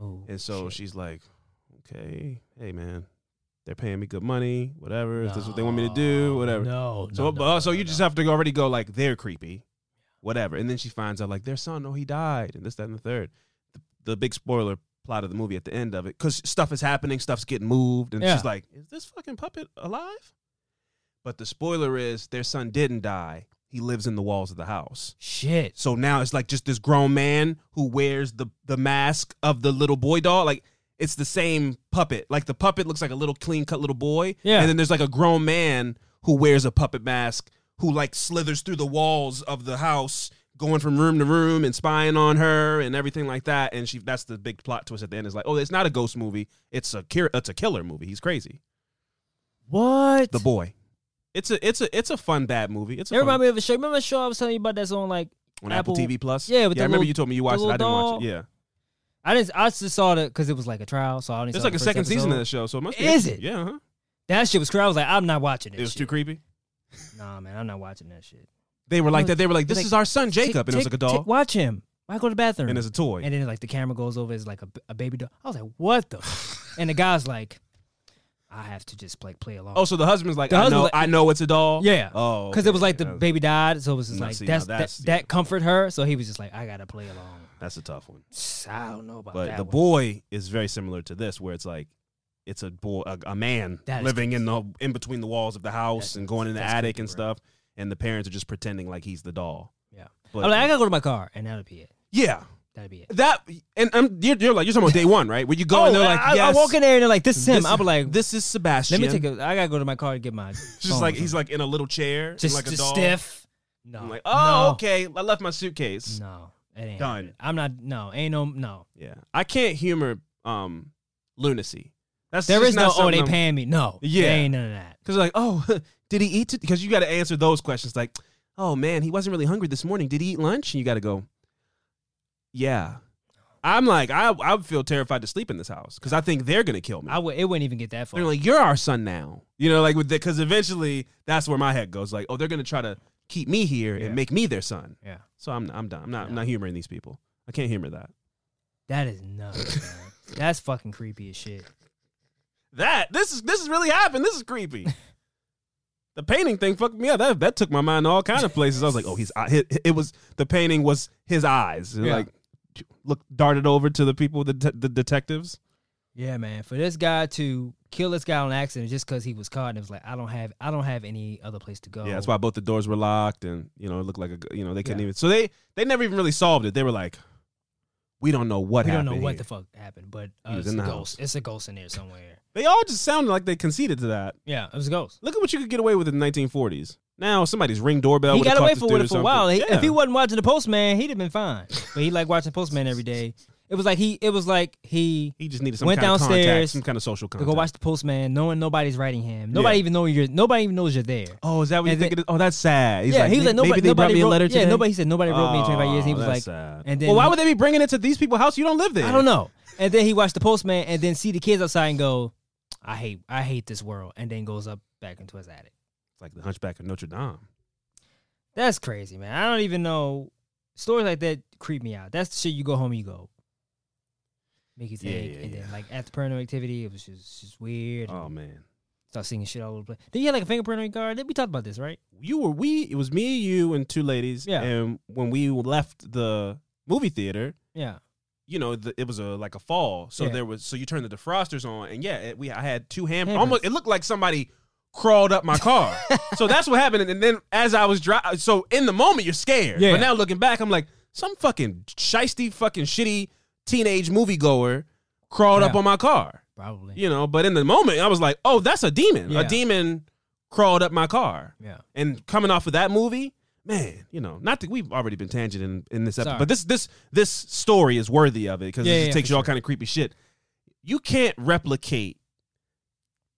Oh. 0.00 0.24
And 0.28 0.40
so 0.40 0.64
shit. 0.68 0.72
she's 0.74 0.94
like, 0.94 1.20
okay, 1.80 2.40
hey 2.58 2.72
man, 2.72 3.06
they're 3.66 3.74
paying 3.74 4.00
me 4.00 4.06
good 4.06 4.22
money, 4.22 4.72
whatever. 4.78 5.22
If 5.22 5.34
this 5.34 5.42
is 5.42 5.48
what 5.48 5.56
they 5.56 5.62
want 5.62 5.76
me 5.76 5.88
to 5.88 5.94
do, 5.94 6.36
whatever. 6.36 6.64
No. 6.64 7.08
So, 7.12 7.24
no, 7.24 7.32
but 7.32 7.44
no, 7.44 7.50
also 7.50 7.70
you 7.72 7.78
no. 7.78 7.84
just 7.84 7.98
have 8.00 8.14
to 8.14 8.26
already 8.28 8.52
go 8.52 8.68
like 8.68 8.94
they're 8.94 9.16
creepy, 9.16 9.64
whatever. 10.20 10.56
And 10.56 10.68
then 10.70 10.76
she 10.76 10.88
finds 10.88 11.20
out 11.20 11.28
like 11.28 11.44
their 11.44 11.56
son, 11.56 11.84
oh 11.86 11.92
he 11.92 12.04
died, 12.04 12.52
and 12.54 12.64
this, 12.64 12.76
that, 12.76 12.84
and 12.84 12.94
the 12.94 12.98
third. 13.00 13.30
The, 13.74 13.80
the 14.04 14.16
big 14.16 14.34
spoiler 14.34 14.76
plot 15.04 15.24
of 15.24 15.30
the 15.30 15.36
movie 15.36 15.56
at 15.56 15.64
the 15.64 15.72
end 15.72 15.94
of 15.94 16.06
it, 16.06 16.16
because 16.18 16.40
stuff 16.44 16.70
is 16.72 16.80
happening, 16.80 17.18
stuff's 17.18 17.44
getting 17.44 17.66
moved, 17.68 18.14
and 18.14 18.22
Yeah. 18.22 18.36
she's 18.36 18.44
like, 18.44 18.64
is 18.72 18.86
this 18.88 19.04
fucking 19.06 19.36
puppet 19.36 19.68
alive? 19.76 20.32
But 21.24 21.38
the 21.38 21.46
spoiler 21.46 21.98
is 21.98 22.28
their 22.28 22.44
son 22.44 22.70
didn't 22.70 23.00
die. 23.02 23.46
He 23.70 23.80
lives 23.80 24.06
in 24.06 24.14
the 24.14 24.22
walls 24.22 24.50
of 24.50 24.56
the 24.56 24.64
house. 24.64 25.14
Shit. 25.18 25.78
So 25.78 25.94
now 25.94 26.22
it's 26.22 26.32
like 26.32 26.48
just 26.48 26.64
this 26.64 26.78
grown 26.78 27.12
man 27.14 27.58
who 27.72 27.88
wears 27.88 28.32
the 28.32 28.46
the 28.64 28.76
mask 28.76 29.34
of 29.42 29.62
the 29.62 29.72
little 29.72 29.96
boy 29.96 30.20
doll. 30.20 30.46
Like 30.46 30.64
it's 30.98 31.14
the 31.14 31.24
same 31.24 31.76
puppet. 31.92 32.26
Like 32.30 32.46
the 32.46 32.54
puppet 32.54 32.86
looks 32.86 33.02
like 33.02 33.10
a 33.10 33.16
little 33.16 33.34
clean 33.34 33.64
cut 33.64 33.80
little 33.80 33.94
boy. 33.94 34.36
Yeah. 34.42 34.60
And 34.60 34.68
then 34.68 34.76
there's 34.76 34.90
like 34.90 35.00
a 35.00 35.08
grown 35.08 35.44
man 35.44 35.98
who 36.24 36.34
wears 36.36 36.64
a 36.64 36.72
puppet 36.72 37.04
mask 37.04 37.50
who 37.78 37.92
like 37.92 38.14
slithers 38.14 38.62
through 38.62 38.76
the 38.76 38.86
walls 38.86 39.42
of 39.42 39.64
the 39.64 39.76
house, 39.76 40.30
going 40.56 40.80
from 40.80 40.98
room 40.98 41.18
to 41.18 41.24
room 41.24 41.64
and 41.64 41.74
spying 41.74 42.16
on 42.16 42.36
her 42.36 42.80
and 42.80 42.96
everything 42.96 43.26
like 43.26 43.44
that. 43.44 43.74
And 43.74 43.88
she 43.88 43.98
that's 43.98 44.24
the 44.24 44.38
big 44.38 44.62
plot 44.64 44.86
twist 44.86 45.04
at 45.04 45.10
the 45.10 45.16
end 45.16 45.26
is 45.26 45.34
like, 45.34 45.46
oh, 45.46 45.56
it's 45.56 45.70
not 45.70 45.86
a 45.86 45.90
ghost 45.90 46.16
movie. 46.16 46.48
It's 46.70 46.94
a 46.94 47.04
it's 47.14 47.48
a 47.48 47.54
killer 47.54 47.84
movie. 47.84 48.06
He's 48.06 48.20
crazy. 48.20 48.62
What? 49.68 50.32
The 50.32 50.38
boy. 50.38 50.72
It's 51.34 51.50
a 51.50 51.66
it's 51.66 51.80
a 51.80 51.96
it's 51.96 52.10
a 52.10 52.16
fun 52.16 52.46
bad 52.46 52.70
movie. 52.70 52.94
It's 52.98 53.10
a 53.10 53.14
It 53.14 53.18
fun, 53.18 53.26
reminded 53.26 53.44
me 53.44 53.48
of 53.50 53.56
a 53.56 53.60
show. 53.60 53.74
Remember 53.74 53.96
a 53.98 54.00
show 54.00 54.20
I 54.22 54.26
was 54.26 54.38
telling 54.38 54.54
you 54.54 54.60
about 54.60 54.74
that's 54.74 54.92
on 54.92 55.08
like 55.08 55.28
on 55.62 55.72
Apple, 55.72 55.94
TV 55.96 56.20
Plus. 56.20 56.48
Yeah, 56.48 56.66
with 56.68 56.76
yeah. 56.76 56.84
I 56.84 56.86
the 56.86 56.88
remember 56.88 56.98
little- 56.98 57.08
you 57.08 57.14
told 57.14 57.28
me 57.28 57.34
you 57.36 57.44
watched 57.44 57.62
it. 57.62 57.66
I 57.68 57.72
didn't 57.76 57.86
little 57.92 58.12
watch 58.14 58.22
it. 58.24 58.26
Yeah. 58.28 58.42
I 59.24 59.34
didn't 59.34 59.50
I 59.54 59.68
just 59.70 59.90
saw 59.94 60.14
it 60.14 60.28
because 60.28 60.48
it 60.48 60.56
was 60.56 60.66
like 60.66 60.80
a 60.80 60.86
trial, 60.86 61.20
so 61.20 61.34
I 61.34 61.40
only 61.40 61.50
It's 61.50 61.58
saw 61.58 61.64
like 61.64 61.72
the 61.72 61.76
a 61.76 61.78
first 61.78 61.84
second 61.84 62.04
season 62.06 62.30
of 62.32 62.38
episode. 62.38 62.40
the 62.40 62.44
show, 62.44 62.66
so 62.66 62.78
it 62.78 62.80
must 62.82 62.98
be. 62.98 63.04
Is 63.06 63.26
it? 63.26 63.40
Yeah, 63.40 63.64
huh? 63.64 63.78
That 64.28 64.48
shit 64.48 64.58
was 64.60 64.70
crazy. 64.70 64.82
I 64.82 64.86
was 64.86 64.96
like, 64.96 65.06
I'm 65.08 65.26
not 65.26 65.40
watching 65.42 65.74
it. 65.74 65.78
It 65.78 65.82
was 65.82 65.94
too 65.94 66.06
creepy. 66.06 66.40
Nah, 67.18 67.38
man, 67.40 67.54
I'm 67.54 67.66
not 67.66 67.78
watching 67.80 68.08
that 68.08 68.24
shit. 68.24 68.48
They 68.88 69.02
were 69.02 69.10
like 69.10 69.26
that. 69.26 69.36
They 69.36 69.46
were 69.46 69.52
like, 69.52 69.66
"This 69.66 69.84
is 69.84 69.92
our 69.92 70.06
son 70.06 70.30
Jacob," 70.30 70.66
and 70.68 70.74
it 70.74 70.78
was 70.78 70.86
like 70.86 70.94
a 70.94 70.96
doll, 70.96 71.18
tick, 71.18 71.26
watch 71.26 71.52
him. 71.52 71.82
Why 72.06 72.16
go 72.16 72.28
to 72.28 72.30
the 72.30 72.36
bathroom? 72.36 72.70
and 72.70 72.78
it's 72.78 72.86
a 72.88 72.90
toy. 72.90 73.20
And 73.22 73.34
then 73.34 73.46
like 73.46 73.60
the 73.60 73.66
camera 73.66 73.94
goes 73.94 74.16
over 74.16 74.32
as 74.32 74.46
like 74.46 74.62
a, 74.62 74.68
a 74.88 74.94
baby 74.94 75.18
doll. 75.18 75.28
I 75.44 75.48
was 75.48 75.60
like, 75.60 75.70
what 75.76 76.08
the? 76.08 76.26
and 76.78 76.88
the 76.88 76.94
guy's 76.94 77.26
like, 77.26 77.60
I 78.50 78.62
have 78.62 78.84
to 78.86 78.96
just 78.96 79.22
like 79.22 79.38
play 79.40 79.56
along. 79.56 79.74
oh, 79.76 79.84
so 79.84 79.96
the 79.96 80.06
husband's 80.06 80.38
like, 80.38 80.50
The 80.50 80.56
"I 80.56 80.60
husband's 80.60 80.78
know, 80.78 80.82
like- 80.84 80.94
I 80.94 81.06
know 81.06 81.28
it's 81.30 81.40
a 81.42 81.46
doll." 81.46 81.84
yeah. 81.84 82.10
Oh, 82.14 82.50
Because 82.50 82.66
it 82.66 82.72
was 82.72 82.80
okay. 82.80 82.88
like 82.88 82.96
the 82.98 83.04
That's- 83.04 83.20
baby 83.20 83.40
died, 83.40 83.82
so 83.82 83.92
it 83.92 83.96
was 83.96 84.08
just 84.08 84.20
No, 84.20 84.26
like 84.26 84.34
see, 84.36 84.46
now 84.46 84.52
that's, 84.54 84.66
that's- 84.66 84.96
that, 84.98 85.06
that 85.06 85.28
comfort 85.28 85.62
her. 85.62 85.90
So 85.90 86.04
he 86.04 86.16
was 86.16 86.26
just 86.26 86.38
like, 86.38 86.54
I 86.54 86.64
gotta 86.66 86.86
play 86.86 87.08
along. 87.08 87.40
That's 87.60 87.76
a 87.76 87.82
tough 87.82 88.08
one. 88.08 88.22
I 88.70 88.90
don't 88.90 89.06
know 89.06 89.18
about 89.18 89.34
But 89.34 89.46
that. 89.48 89.56
the 89.58 89.64
one. 89.64 89.70
boy 89.70 90.22
is 90.30 90.48
very 90.48 90.68
similar 90.68 91.02
to 91.02 91.14
this, 91.14 91.40
where 91.40 91.52
it's 91.54 91.66
like, 91.66 91.88
it's 92.46 92.62
a 92.62 92.70
boy, 92.70 93.02
a, 93.04 93.18
a 93.26 93.34
man 93.34 93.80
That 93.84 94.00
is 94.00 94.04
living 94.04 94.32
in 94.32 94.46
the 94.46 94.62
in 94.80 94.92
between 94.92 95.20
the 95.20 95.26
walls 95.26 95.54
of 95.56 95.62
the 95.62 95.70
house 95.70 96.12
That's- 96.12 96.16
and 96.16 96.26
going 96.28 96.48
in 96.48 96.54
the 96.54 96.60
that's 96.60 96.72
attic 96.72 96.96
creepy, 96.96 97.00
and 97.02 97.08
bro. 97.16 97.24
stuff, 97.26 97.38
and 97.76 97.92
the 97.92 97.96
parents 97.96 98.26
are 98.28 98.32
just 98.32 98.46
pretending 98.46 98.88
like 98.88 99.04
he's 99.04 99.20
the 99.22 99.32
doll. 99.32 99.74
Yeah. 99.94 100.06
But 100.32 100.44
I'm 100.44 100.50
like, 100.52 100.60
I 100.60 100.66
gotta 100.68 100.78
go 100.78 100.84
to 100.84 100.90
my 100.90 101.00
car, 101.00 101.30
and 101.34 101.46
that'll 101.46 101.64
be 101.64 101.82
it. 101.82 101.90
yeah, 102.12 102.44
That'd 102.78 102.90
be 102.92 102.98
it. 103.08 103.16
That 103.16 103.42
and 103.76 103.92
um, 103.94 104.18
you're, 104.20 104.36
you're 104.36 104.54
like 104.54 104.66
you're 104.66 104.72
talking 104.72 104.88
about 104.88 104.94
day 104.94 105.04
one, 105.04 105.26
right? 105.28 105.46
Where 105.48 105.58
you 105.58 105.64
go 105.64 105.86
and 105.86 105.94
they're 105.96 106.04
like, 106.04 106.20
Oh, 106.20 106.22
I, 106.22 106.34
yes, 106.34 106.54
I 106.56 106.58
walk 106.58 106.74
in 106.74 106.80
there 106.82 106.94
and 106.94 107.02
they're 107.02 107.08
like, 107.08 107.24
"This 107.24 107.36
is 107.36 107.48
him." 107.48 107.56
this- 107.56 107.64
I'll 107.64 107.76
be 107.76 107.82
like, 107.84 108.12
this 108.12 108.32
is 108.34 108.44
Sebastian. 108.44 109.00
"Let 109.02 109.12
me 109.12 109.20
take 109.20 109.24
a. 109.38 109.42
I 109.44 109.54
gotta 109.56 109.68
go 109.68 109.78
to 109.80 109.84
my 109.84 109.96
car 109.96 110.12
to 110.12 110.18
get 110.20 110.32
my." 110.32 110.52
Just 110.78 111.00
like 111.00 111.16
he's 111.16 111.34
like 111.34 111.50
in 111.50 111.60
a 111.60 111.66
little 111.66 111.86
chair, 111.88 112.34
just, 112.36 112.54
like 112.54 112.66
a 112.66 112.70
just 112.70 112.80
doll. 112.82 112.94
stiff. 112.94 113.46
No, 113.84 113.98
I'm 114.00 114.10
like, 114.10 114.22
oh, 114.24 114.64
no, 114.66 114.70
okay. 114.72 115.06
I 115.06 115.20
left 115.22 115.40
my 115.40 115.50
suitcase. 115.50 116.20
No, 116.20 116.50
it 116.76 116.82
ain't 116.82 116.98
Done. 116.98 117.14
happening. 117.16 117.34
I'm 117.40 117.56
not. 117.56 117.72
No, 117.82 118.12
ain't 118.14 118.32
no. 118.32 118.44
No, 118.44 118.86
Yeah, 118.94 119.14
I 119.34 119.42
can't 119.44 119.74
humor 119.76 120.18
um 120.44 120.90
lunacy. 121.36 121.92
That's 122.30 122.46
there 122.46 122.58
just 122.60 122.70
is 122.70 122.76
no. 122.76 122.84
Oh, 122.84 122.86
they 122.86 122.92
something 122.92 123.20
I'm- 123.22 123.28
paying 123.28 123.54
me. 123.54 123.64
No, 123.64 123.98
Yeah. 124.02 124.22
there 124.26 124.36
ain't 124.38 124.52
none 124.52 124.64
of 124.66 124.70
that. 124.72 124.98
Because 125.00 125.16
like, 125.16 125.32
oh, 125.34 125.64
did 126.10 126.20
he 126.20 126.28
eat? 126.28 126.54
Because 126.60 126.84
you 126.84 126.90
got 126.90 127.00
to 127.00 127.10
answer 127.10 127.36
those 127.36 127.60
questions. 127.60 127.96
Like, 127.96 128.14
oh 128.58 128.76
man, 128.76 129.02
he 129.02 129.10
wasn't 129.10 129.32
really 129.32 129.46
hungry 129.46 129.68
this 129.68 129.84
morning. 129.84 130.08
Did 130.08 130.20
he 130.20 130.32
eat 130.32 130.38
lunch? 130.38 130.74
And 130.74 130.78
you 130.78 130.84
got 130.84 130.94
to 130.94 131.00
go, 131.00 131.24
yeah. 132.58 132.96
I'm 133.64 133.86
like, 133.86 134.10
I 134.10 134.28
I 134.30 134.54
would 134.54 134.64
feel 134.64 134.84
terrified 134.84 135.20
to 135.22 135.26
sleep 135.26 135.50
in 135.50 135.56
this 135.58 135.66
house 135.68 135.98
because 135.98 136.12
I 136.12 136.20
think 136.20 136.46
they're 136.46 136.62
gonna 136.62 136.80
kill 136.80 137.02
me. 137.02 137.10
I 137.10 137.18
would. 137.18 137.36
It 137.36 137.44
wouldn't 137.44 137.64
even 137.64 137.76
get 137.76 137.90
that 137.90 138.06
far. 138.08 138.18
they're 138.20 138.26
like, 138.26 138.44
you're 138.44 138.58
our 138.58 138.76
son 138.76 139.02
now. 139.04 139.42
You 139.58 139.68
know, 139.68 139.82
like 139.82 139.96
with 139.96 140.08
because 140.08 140.38
eventually 140.38 141.06
that's 141.26 141.48
where 141.48 141.58
my 141.58 141.72
head 141.72 141.90
goes. 141.90 142.12
Like, 142.12 142.26
oh, 142.28 142.36
they're 142.36 142.46
gonna 142.48 142.62
try 142.62 142.80
to 142.82 142.96
keep 143.28 143.48
me 143.48 143.66
here 143.66 143.96
Yeah. 143.98 144.06
and 144.06 144.14
make 144.14 144.30
me 144.30 144.46
their 144.46 144.62
son. 144.62 144.96
yeah, 145.04 145.18
So 145.38 145.50
I'm 145.52 145.70
I'm 145.74 145.88
done. 145.88 146.04
I'm 146.04 146.10
not 146.10 146.28
I'm 146.28 146.34
not 146.36 146.46
humoring 146.46 146.72
these 146.72 146.86
people. 146.86 147.20
I 147.48 147.52
can't 147.52 147.68
humor 147.68 147.90
that. 147.90 148.10
that 148.88 149.08
is 149.08 149.20
nuts. 149.22 149.76
man. 149.76 150.12
That's 150.36 150.60
fucking 150.60 150.92
creepy 150.92 151.30
as 151.30 151.36
shit. 151.36 151.64
That 152.74 153.12
this 153.12 153.32
is 153.32 153.42
this 153.42 153.60
is 153.60 153.68
really 153.68 153.90
happened. 153.90 154.24
This 154.24 154.36
is 154.36 154.44
creepy. 154.44 154.86
the 156.14 156.22
painting 156.22 156.58
thing 156.58 156.76
fucked 156.76 156.94
me 156.94 157.08
up. 157.08 157.18
That 157.18 157.40
that 157.40 157.56
took 157.56 157.70
my 157.70 157.80
mind 157.80 158.04
to 158.04 158.10
all 158.10 158.22
kind 158.22 158.44
of 158.44 158.54
places. 158.54 158.82
I 158.82 158.86
was 158.86 158.94
like, 158.94 159.06
oh, 159.06 159.16
he's 159.16 159.32
it, 159.50 159.78
it 159.84 159.90
was 159.92 160.12
the 160.36 160.46
painting 160.46 160.82
was 160.84 161.10
his 161.26 161.44
eyes. 161.44 161.98
Yeah. 161.98 162.14
Like 162.14 162.28
look 163.04 163.20
darted 163.34 163.66
over 163.66 163.90
to 163.90 164.04
the 164.04 164.14
people 164.14 164.44
the 164.44 164.54
de- 164.54 164.72
the 164.72 164.88
detectives. 164.88 165.58
Yeah, 166.14 166.36
man. 166.36 166.64
For 166.64 166.76
this 166.76 166.96
guy 166.96 167.26
to 167.26 167.72
kill 167.92 168.10
this 168.10 168.24
guy 168.24 168.38
on 168.38 168.50
accident 168.52 168.90
just 168.90 169.06
because 169.06 169.22
he 169.22 169.34
was 169.34 169.48
caught 169.48 169.68
and 169.68 169.78
it 169.78 169.80
was 169.82 169.90
like, 169.90 170.02
I 170.04 170.16
don't 170.16 170.26
have, 170.28 170.52
I 170.60 170.72
don't 170.72 170.82
have 170.82 171.04
any 171.04 171.38
other 171.44 171.60
place 171.60 171.78
to 171.80 171.90
go. 171.90 172.04
Yeah, 172.06 172.14
that's 172.14 172.26
why 172.26 172.36
both 172.38 172.54
the 172.54 172.60
doors 172.60 172.88
were 172.88 172.96
locked 172.96 173.44
and 173.44 173.70
you 173.78 173.88
know 173.88 174.00
it 174.00 174.02
looked 174.02 174.18
like 174.18 174.32
a 174.32 174.56
you 174.56 174.64
know 174.64 174.74
they 174.74 174.82
couldn't 174.82 174.98
Yeah. 174.98 175.04
even 175.04 175.14
so 175.14 175.28
they 175.28 175.50
they 175.76 175.84
never 175.84 176.02
even 176.02 176.16
really 176.16 176.32
solved 176.32 176.66
it. 176.66 176.74
They 176.74 176.82
were 176.82 176.90
like, 176.90 177.18
we 178.20 178.32
don't 178.32 178.48
know 178.48 178.58
what 178.58 178.86
we 178.86 178.90
don't 178.92 179.04
know 179.04 179.14
what 179.14 179.30
here. 179.34 179.38
the 179.38 179.44
fuck 179.44 179.64
happened, 179.76 180.10
but 180.10 180.30
uh, 180.44 180.56
it's 180.58 180.66
a 180.68 180.72
the 180.72 180.82
ghost. 180.82 181.20
It's 181.20 181.36
a 181.36 181.40
ghost 181.40 181.68
in 181.68 181.76
there 181.76 181.88
somewhere. 181.88 182.38
They 182.54 182.64
all 182.66 182.82
just 182.88 183.02
sounded 183.02 183.30
like 183.30 183.44
they 183.44 183.54
conceded 183.54 183.98
to 184.00 184.08
that. 184.08 184.34
Yeah, 184.44 184.66
it 184.66 184.74
was 184.74 184.88
a 184.88 184.90
ghost. 184.90 185.20
Look 185.22 185.36
at 185.36 185.40
what 185.40 185.52
you 185.52 185.60
could 185.60 185.70
get 185.70 185.78
away 185.78 185.94
with 185.94 186.08
in 186.08 186.18
the 186.18 186.26
1940s. 186.32 186.96
Now 187.18 187.44
somebody's 187.44 187.80
ring 187.80 188.00
doorbell. 188.00 188.36
he 188.36 188.42
got 188.42 188.56
away 188.58 188.68
caught 188.68 188.74
this 188.74 188.78
for 188.78 188.92
with 188.92 189.02
it 189.02 189.08
for 189.08 189.18
a 189.18 189.22
while. 189.22 189.48
He- 189.48 189.58
Yeah. 189.58 189.74
If 189.76 189.82
he 189.82 189.90
wasn't 189.90 190.12
watching 190.12 190.36
the 190.36 190.42
Postman, 190.42 191.00
he'd 191.00 191.10
have 191.10 191.18
been 191.18 191.30
fine. 191.30 191.66
But 191.94 192.02
he 192.02 192.10
like 192.10 192.28
watching 192.28 192.52
Postman 192.52 192.86
every 192.86 193.02
day. 193.02 193.34
It 193.70 193.74
was 193.74 193.84
like 193.84 193.98
he. 193.98 194.18
It 194.22 194.30
was 194.30 194.46
like 194.46 194.78
he 194.82 195.34
He 195.36 195.48
just 195.48 195.62
needed 195.62 195.76
some 195.76 195.86
Went 195.88 196.00
kind 196.00 196.14
of 196.14 196.20
contact, 196.26 196.70
some 196.70 196.80
kind 196.80 196.96
of 196.96 197.02
social 197.02 197.28
contact. 197.28 197.46
to 197.46 197.52
go 197.52 197.54
watch 197.54 197.72
the 197.72 197.78
Postman, 197.78 198.32
knowing 198.32 198.58
nobody's 198.58 198.96
writing 198.96 199.20
him. 199.22 199.52
Nobody 199.52 199.76
Yeah. 199.76 199.80
even 199.80 199.92
know 199.92 200.06
you're. 200.06 200.26
Nobody 200.26 200.62
even 200.64 200.74
knows 200.74 200.94
you're 200.94 201.02
there. 201.02 201.26
Oh, 201.42 201.60
is 201.60 201.68
that 201.68 201.82
what 201.82 201.90
you 201.90 201.96
think 201.98 202.12
then- 202.12 202.18
it 202.20 202.22
is? 202.22 202.24
Oh, 202.28 202.38
that's 202.38 202.56
sad. 202.56 203.04
He's 203.04 203.12
yeah, 203.14 203.22
like, 203.24 203.30
he 203.32 203.36
was 203.36 203.44
like 203.46 203.56
maybe 203.56 203.68
nobody. 203.68 203.80
brought 203.82 203.88
nobody 204.04 204.14
me 204.14 204.20
a 204.20 204.24
wrote, 204.24 204.30
letter 204.30 204.44
Yeah, 204.46 204.58
today. 204.60 204.70
nobody 204.70 204.92
said 204.94 205.06
nobody 205.06 205.32
wrote 205.32 205.52
me 205.52 205.58
in 205.58 205.64
25 205.66 205.86
years. 205.92 206.04
And 206.04 206.08
he 206.08 206.14
Oh, 206.14 206.16
was 206.16 206.26
like, 206.28 206.42
sad. 206.44 206.82
and 206.86 206.98
then 207.00 207.08
well, 207.08 207.16
why 207.16 207.24
he- 207.24 207.28
would 207.30 207.38
they 207.40 207.44
be 207.44 207.52
bringing 207.54 207.82
it 207.82 207.90
to 207.90 207.98
these 207.98 208.16
people's 208.16 208.40
house? 208.40 208.56
You 208.56 208.64
don't 208.64 208.78
live 208.78 208.94
there. 208.94 209.04
I 209.06 209.12
don't 209.12 209.26
know. 209.26 209.50
And 209.78 209.92
then 209.92 210.06
he 210.06 210.14
watched 210.14 210.32
the 210.34 210.40
Postman, 210.40 210.84
and 210.86 211.02
then 211.02 211.14
see 211.14 211.32
the 211.32 211.38
kids 211.40 211.60
outside 211.60 211.88
and 211.88 211.98
go, 211.98 212.32
I 212.82 212.96
hate, 212.96 213.20
I 213.28 213.42
hate 213.42 213.66
this 213.66 213.82
world, 213.82 214.12
and 214.16 214.30
then 214.30 214.46
goes 214.46 214.66
up 214.66 214.80
back 215.02 215.20
into 215.20 215.36
his 215.36 215.46
attic. 215.46 215.72
It's 216.18 216.22
like 216.22 216.34
the 216.34 216.42
Hunchback 216.42 216.80
of 216.80 216.86
Notre 216.86 217.06
Dame. 217.06 217.38
That's 218.56 218.80
crazy, 218.80 219.16
man. 219.18 219.32
I 219.32 219.48
don't 219.48 219.60
even 219.60 219.84
know 219.84 220.32
stories 220.74 221.04
like 221.04 221.20
that 221.20 221.40
creep 221.60 221.80
me 221.84 221.94
out. 221.94 222.10
That's 222.10 222.30
the 222.30 222.36
shit 222.36 222.54
you 222.56 222.64
go 222.64 222.74
home 222.74 222.90
and 222.90 222.98
you 222.98 223.04
go. 223.04 223.30
Make 224.76 224.90
you 224.90 224.98
Yeah, 225.00 225.12
think, 225.12 225.32
yeah, 225.34 225.38
and 225.42 225.54
yeah. 225.54 225.60
then 225.62 225.70
like 225.72 225.84
after 225.92 226.10
paranormal 226.10 226.42
activity, 226.42 226.84
it 226.84 226.90
was 226.92 227.04
just 227.04 227.40
just 227.40 227.60
weird. 227.60 228.10
Oh 228.10 228.28
man, 228.28 228.64
Start 229.12 229.26
seeing 229.26 229.44
shit 229.44 229.62
all 229.62 229.72
over 229.74 229.80
the 229.82 229.84
place. 229.86 229.98
Then 230.10 230.22
you 230.22 230.26
had 230.28 230.34
like 230.34 230.42
a 230.42 230.46
fingerprint 230.46 230.80
on 230.80 230.86
your 230.86 230.92
car. 230.92 231.14
Did 231.14 231.28
we 231.28 231.34
talked 231.34 231.50
about 231.50 231.62
this, 231.64 231.78
right? 231.78 232.00
you 232.20 232.38
were 232.38 232.50
we. 232.50 232.82
It 232.82 232.96
was 232.96 233.12
me, 233.12 233.36
you, 233.38 233.74
and 233.74 233.88
two 233.88 234.02
ladies. 234.02 234.44
Yeah. 234.44 234.62
And 234.62 234.98
when 235.06 235.30
we 235.30 235.50
left 235.50 236.10
the 236.10 236.58
movie 236.88 237.10
theater, 237.10 237.54
Yeah. 237.74 237.98
you 238.48 238.58
know, 238.58 238.74
the, 238.74 238.92
it 238.96 239.06
was 239.06 239.20
a 239.20 239.36
like 239.36 239.54
a 239.54 239.60
fall. 239.60 240.10
So 240.10 240.24
Yeah. 240.24 240.30
there 240.32 240.44
was 240.44 240.64
so 240.64 240.74
you 240.74 240.84
turned 240.84 241.04
the 241.04 241.16
defrosters 241.16 241.64
on, 241.64 241.88
and 241.90 242.02
yeah, 242.02 242.16
it, 242.18 242.38
we 242.38 242.50
I 242.50 242.60
had 242.62 242.90
two. 242.90 243.06
Handprints. 243.06 243.36
Almost, 243.38 243.64
it 243.64 243.70
looked 243.70 243.86
like 243.86 244.02
somebody 244.02 244.50
crawled 244.92 245.32
up 245.32 245.44
my 245.44 245.58
car. 245.58 245.96
so 246.36 246.46
that's 246.46 246.66
what 246.68 246.80
happened. 246.80 247.08
And 247.08 247.22
then 247.22 247.38
as 247.52 247.74
I 247.74 247.84
was 247.86 248.00
driving, 248.00 248.38
so 248.38 248.66
in 248.70 248.86
the 248.86 248.92
moment 248.92 249.24
you're 249.24 249.34
scared, 249.34 249.80
Yeah. 249.80 249.92
but 249.92 250.00
now 250.00 250.12
looking 250.14 250.38
back, 250.38 250.60
I'm 250.60 250.70
like 250.70 250.86
some 251.12 251.34
fucking 251.36 251.84
shisty, 251.88 252.52
fucking 252.52 252.84
shitty 252.84 253.28
teenage 253.66 254.10
moviegoer 254.10 254.84
crawled 255.30 255.62
up 255.62 255.74
on 255.74 255.84
my 255.84 255.96
car. 255.96 256.42
Probably. 256.56 256.94
You 256.96 257.08
know, 257.08 257.26
but 257.26 257.44
in 257.46 257.54
the 257.54 257.64
moment 257.64 257.98
I 258.00 258.08
was 258.08 258.20
like, 258.20 258.38
oh, 258.44 258.60
that's 258.60 258.82
a 258.82 258.90
demon. 258.90 259.30
Yeah. 259.30 259.40
A 259.40 259.44
demon 259.48 260.04
crawled 260.50 260.82
up 260.82 260.90
my 260.90 261.06
car. 261.06 261.54
Yeah. 261.60 261.78
And 261.94 262.26
coming 262.26 262.50
off 262.50 262.66
of 262.66 262.72
that 262.72 262.90
movie, 262.90 263.34
man, 263.64 264.06
you 264.10 264.20
know, 264.20 264.38
not 264.42 264.60
that 264.60 264.70
we've 264.70 264.90
already 264.92 265.14
been 265.16 265.28
tangent 265.28 265.62
in, 265.62 265.84
in 265.90 266.04
this 266.04 266.18
episode, 266.18 266.30
Sorry. 266.30 266.38
but 266.40 266.48
this 266.48 266.64
this 266.64 266.88
this 267.12 267.30
story 267.30 267.96
is 267.98 268.08
worthy 268.10 268.48
of 268.48 268.62
it 268.62 268.66
because 268.66 268.86
Yeah, 268.86 268.94
it 268.94 268.96
just 268.98 269.06
yeah, 269.08 269.12
takes 269.12 269.30
you 269.30 269.36
all 269.36 269.42
kind 269.44 269.58
of 269.58 269.62
creepy 269.64 269.84
shit. 269.86 270.14
You 270.82 270.98
can't 270.98 271.34
replicate 271.36 272.16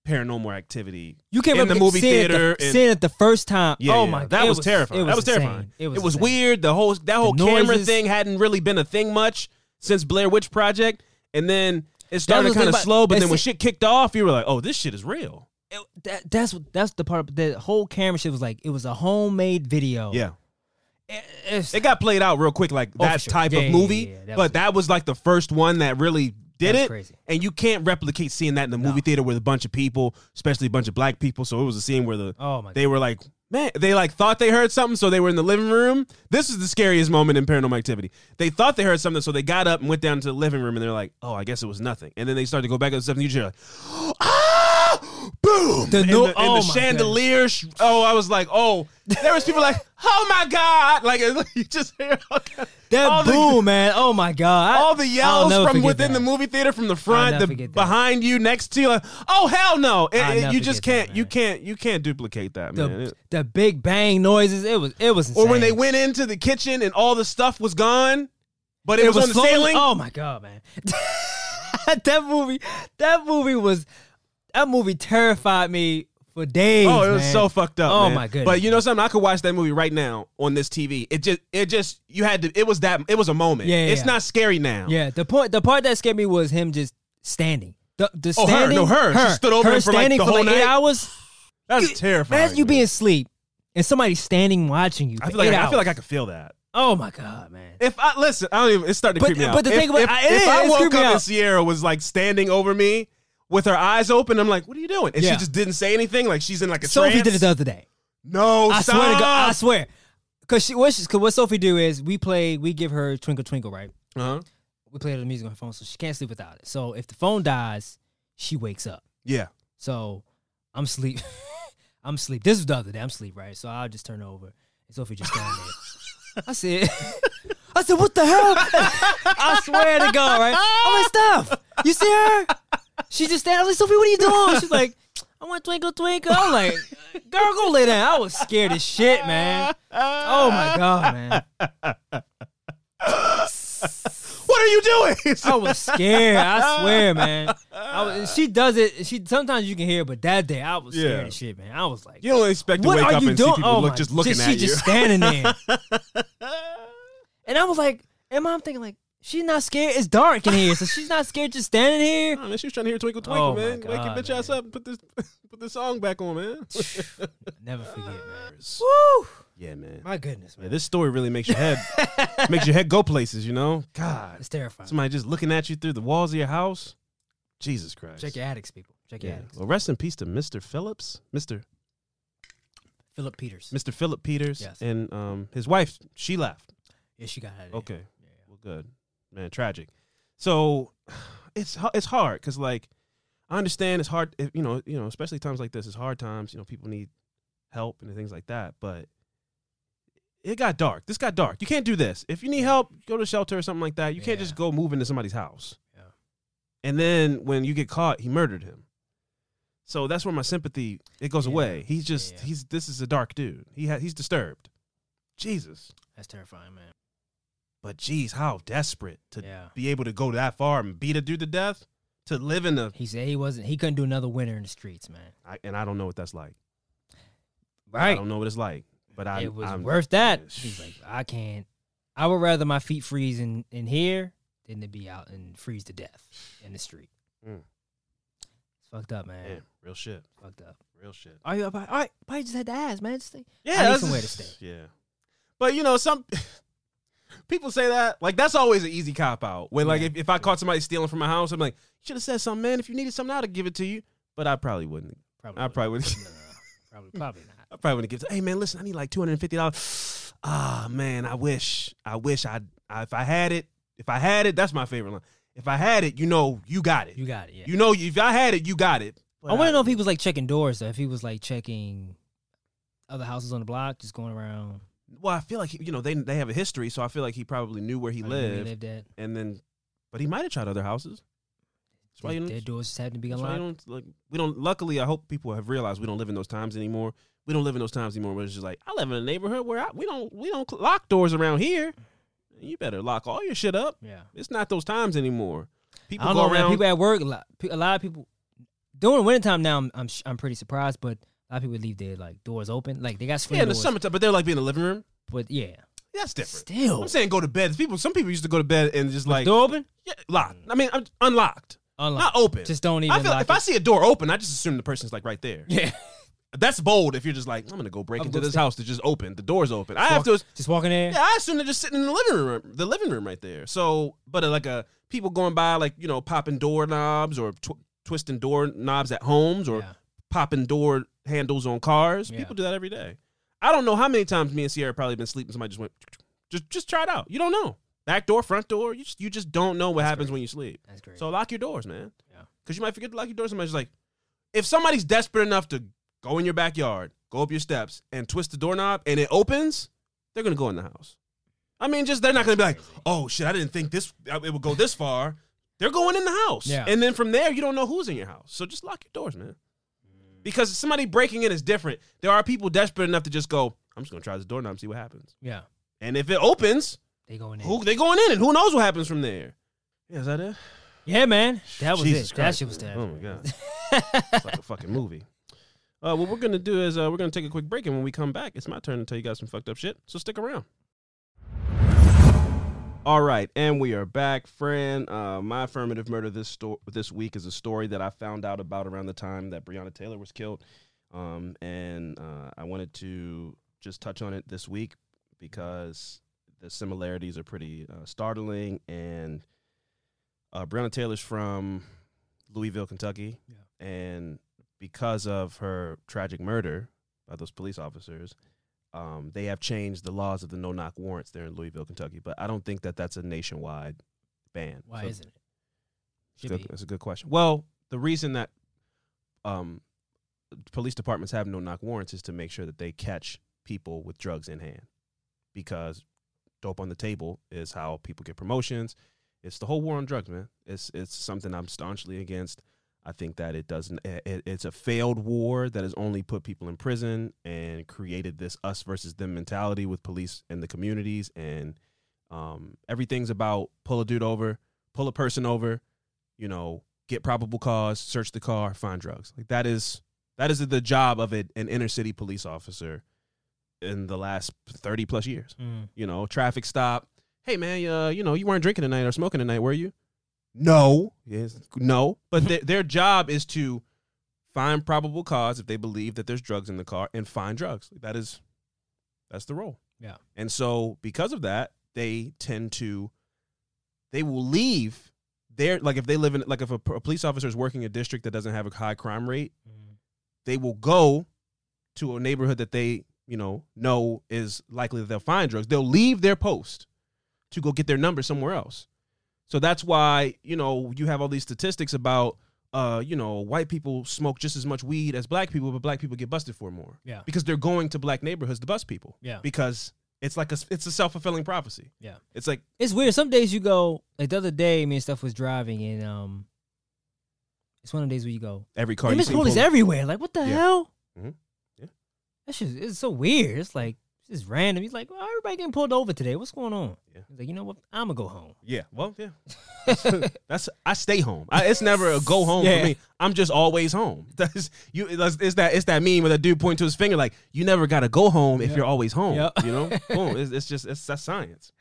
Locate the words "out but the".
99.45-99.73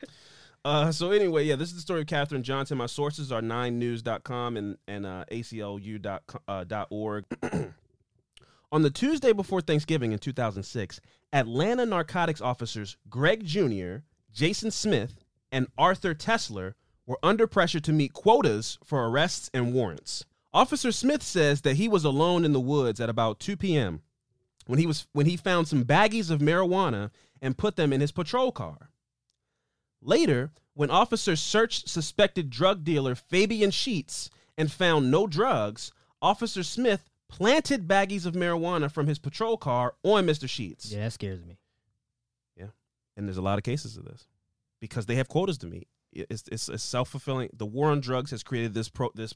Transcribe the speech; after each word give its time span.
Uh, 0.66 0.92
so 0.92 1.12
anyway, 1.12 1.46
yeah, 1.46 1.56
this 1.56 1.70
is 1.70 1.76
the 1.76 1.82
story 1.82 2.02
of 2.02 2.08
Kathryn 2.08 2.42
Johnston. 2.42 2.78
My 2.78 2.86
sources 2.88 3.32
are 3.32 3.42
9news.com 3.42 4.58
and 4.58 4.78
and 4.88 5.06
uh, 5.06 5.24
aclu 5.32 6.02
dot 6.02 6.24
co- 6.28 6.40
uh, 6.48 6.64
dot 6.66 6.88
org. 6.90 7.24
On 8.72 8.84
the 8.84 8.92
Tuesday 8.92 9.34
before 9.34 9.62
Thanksgiving 9.62 10.12
in 10.12 10.20
2006, 10.20 11.02
Atlanta 11.34 11.86
narcotics 11.88 12.40
officers 12.40 12.98
Gregg 13.10 13.44
Junnier, 13.44 14.04
Jason 14.32 14.70
Smith, 14.70 15.26
and 15.52 15.68
Arthur 15.76 16.14
Tesler 16.14 16.76
were 17.08 17.18
under 17.24 17.48
pressure 17.48 17.80
to 17.80 17.92
meet 17.92 18.14
quotas 18.14 18.78
for 18.84 19.08
arrests 19.08 19.50
and 19.56 19.74
warrants. 19.74 20.24
Officer 20.54 20.92
Smith 20.92 21.24
says 21.24 21.62
that 21.62 21.78
he 21.78 21.88
was 21.88 22.04
alone 22.04 22.46
in 22.46 22.54
the 22.54 22.60
woods 22.60 23.00
at 23.00 23.10
about 23.10 23.40
2 23.40 23.58
p.m. 23.58 24.04
when 24.68 24.78
he 24.78 24.86
was 24.86 25.08
when 25.14 25.26
he 25.26 25.36
found 25.36 25.68
some 25.68 25.84
baggies 25.84 26.30
of 26.30 26.40
marijuana 26.40 27.10
and 27.42 27.58
put 27.58 27.76
them 27.76 27.92
in 27.92 28.02
his 28.02 28.12
patrol 28.12 28.52
car. 28.52 28.92
Later, 30.00 30.52
when 30.76 30.92
officers 30.92 31.42
searched 31.42 31.90
suspected 31.90 32.52
drug 32.52 32.84
dealer 32.84 33.16
Fabian 33.16 33.72
Sheats 33.72 34.30
and 34.58 34.72
found 34.72 35.10
no 35.10 35.26
drugs, 35.26 35.92
Officer 36.22 36.64
Smith 36.64 37.09
planted 37.30 37.88
baggies 37.88 38.26
of 38.26 38.34
marijuana 38.34 38.92
from 38.92 39.08
his 39.08 39.20
patrol 39.20 39.56
car 39.58 39.94
on 40.04 40.26
Mr. 40.26 40.50
Sheats. 40.50 40.92
Yeah, 40.92 41.02
that 41.06 41.14
scares 41.14 41.44
me. 41.46 41.58
Yeah. 42.58 42.68
And 43.16 43.28
there's 43.28 43.38
a 43.38 43.42
lot 43.42 43.58
of 43.58 43.64
cases 43.64 43.96
of 43.98 44.06
this 44.06 44.28
because 44.82 45.06
they 45.06 45.16
have 45.16 45.28
quotas 45.28 45.58
to 45.60 45.68
meet. 45.68 45.88
It's 46.12 46.44
it's, 46.52 46.68
it's 46.70 46.84
self 46.84 47.10
fulfilling. 47.10 47.50
The 47.54 47.66
war 47.66 47.90
on 47.92 48.02
drugs 48.02 48.32
has 48.32 48.42
created 48.44 48.74
this 48.74 48.90
pro 48.90 49.10
this 49.14 49.34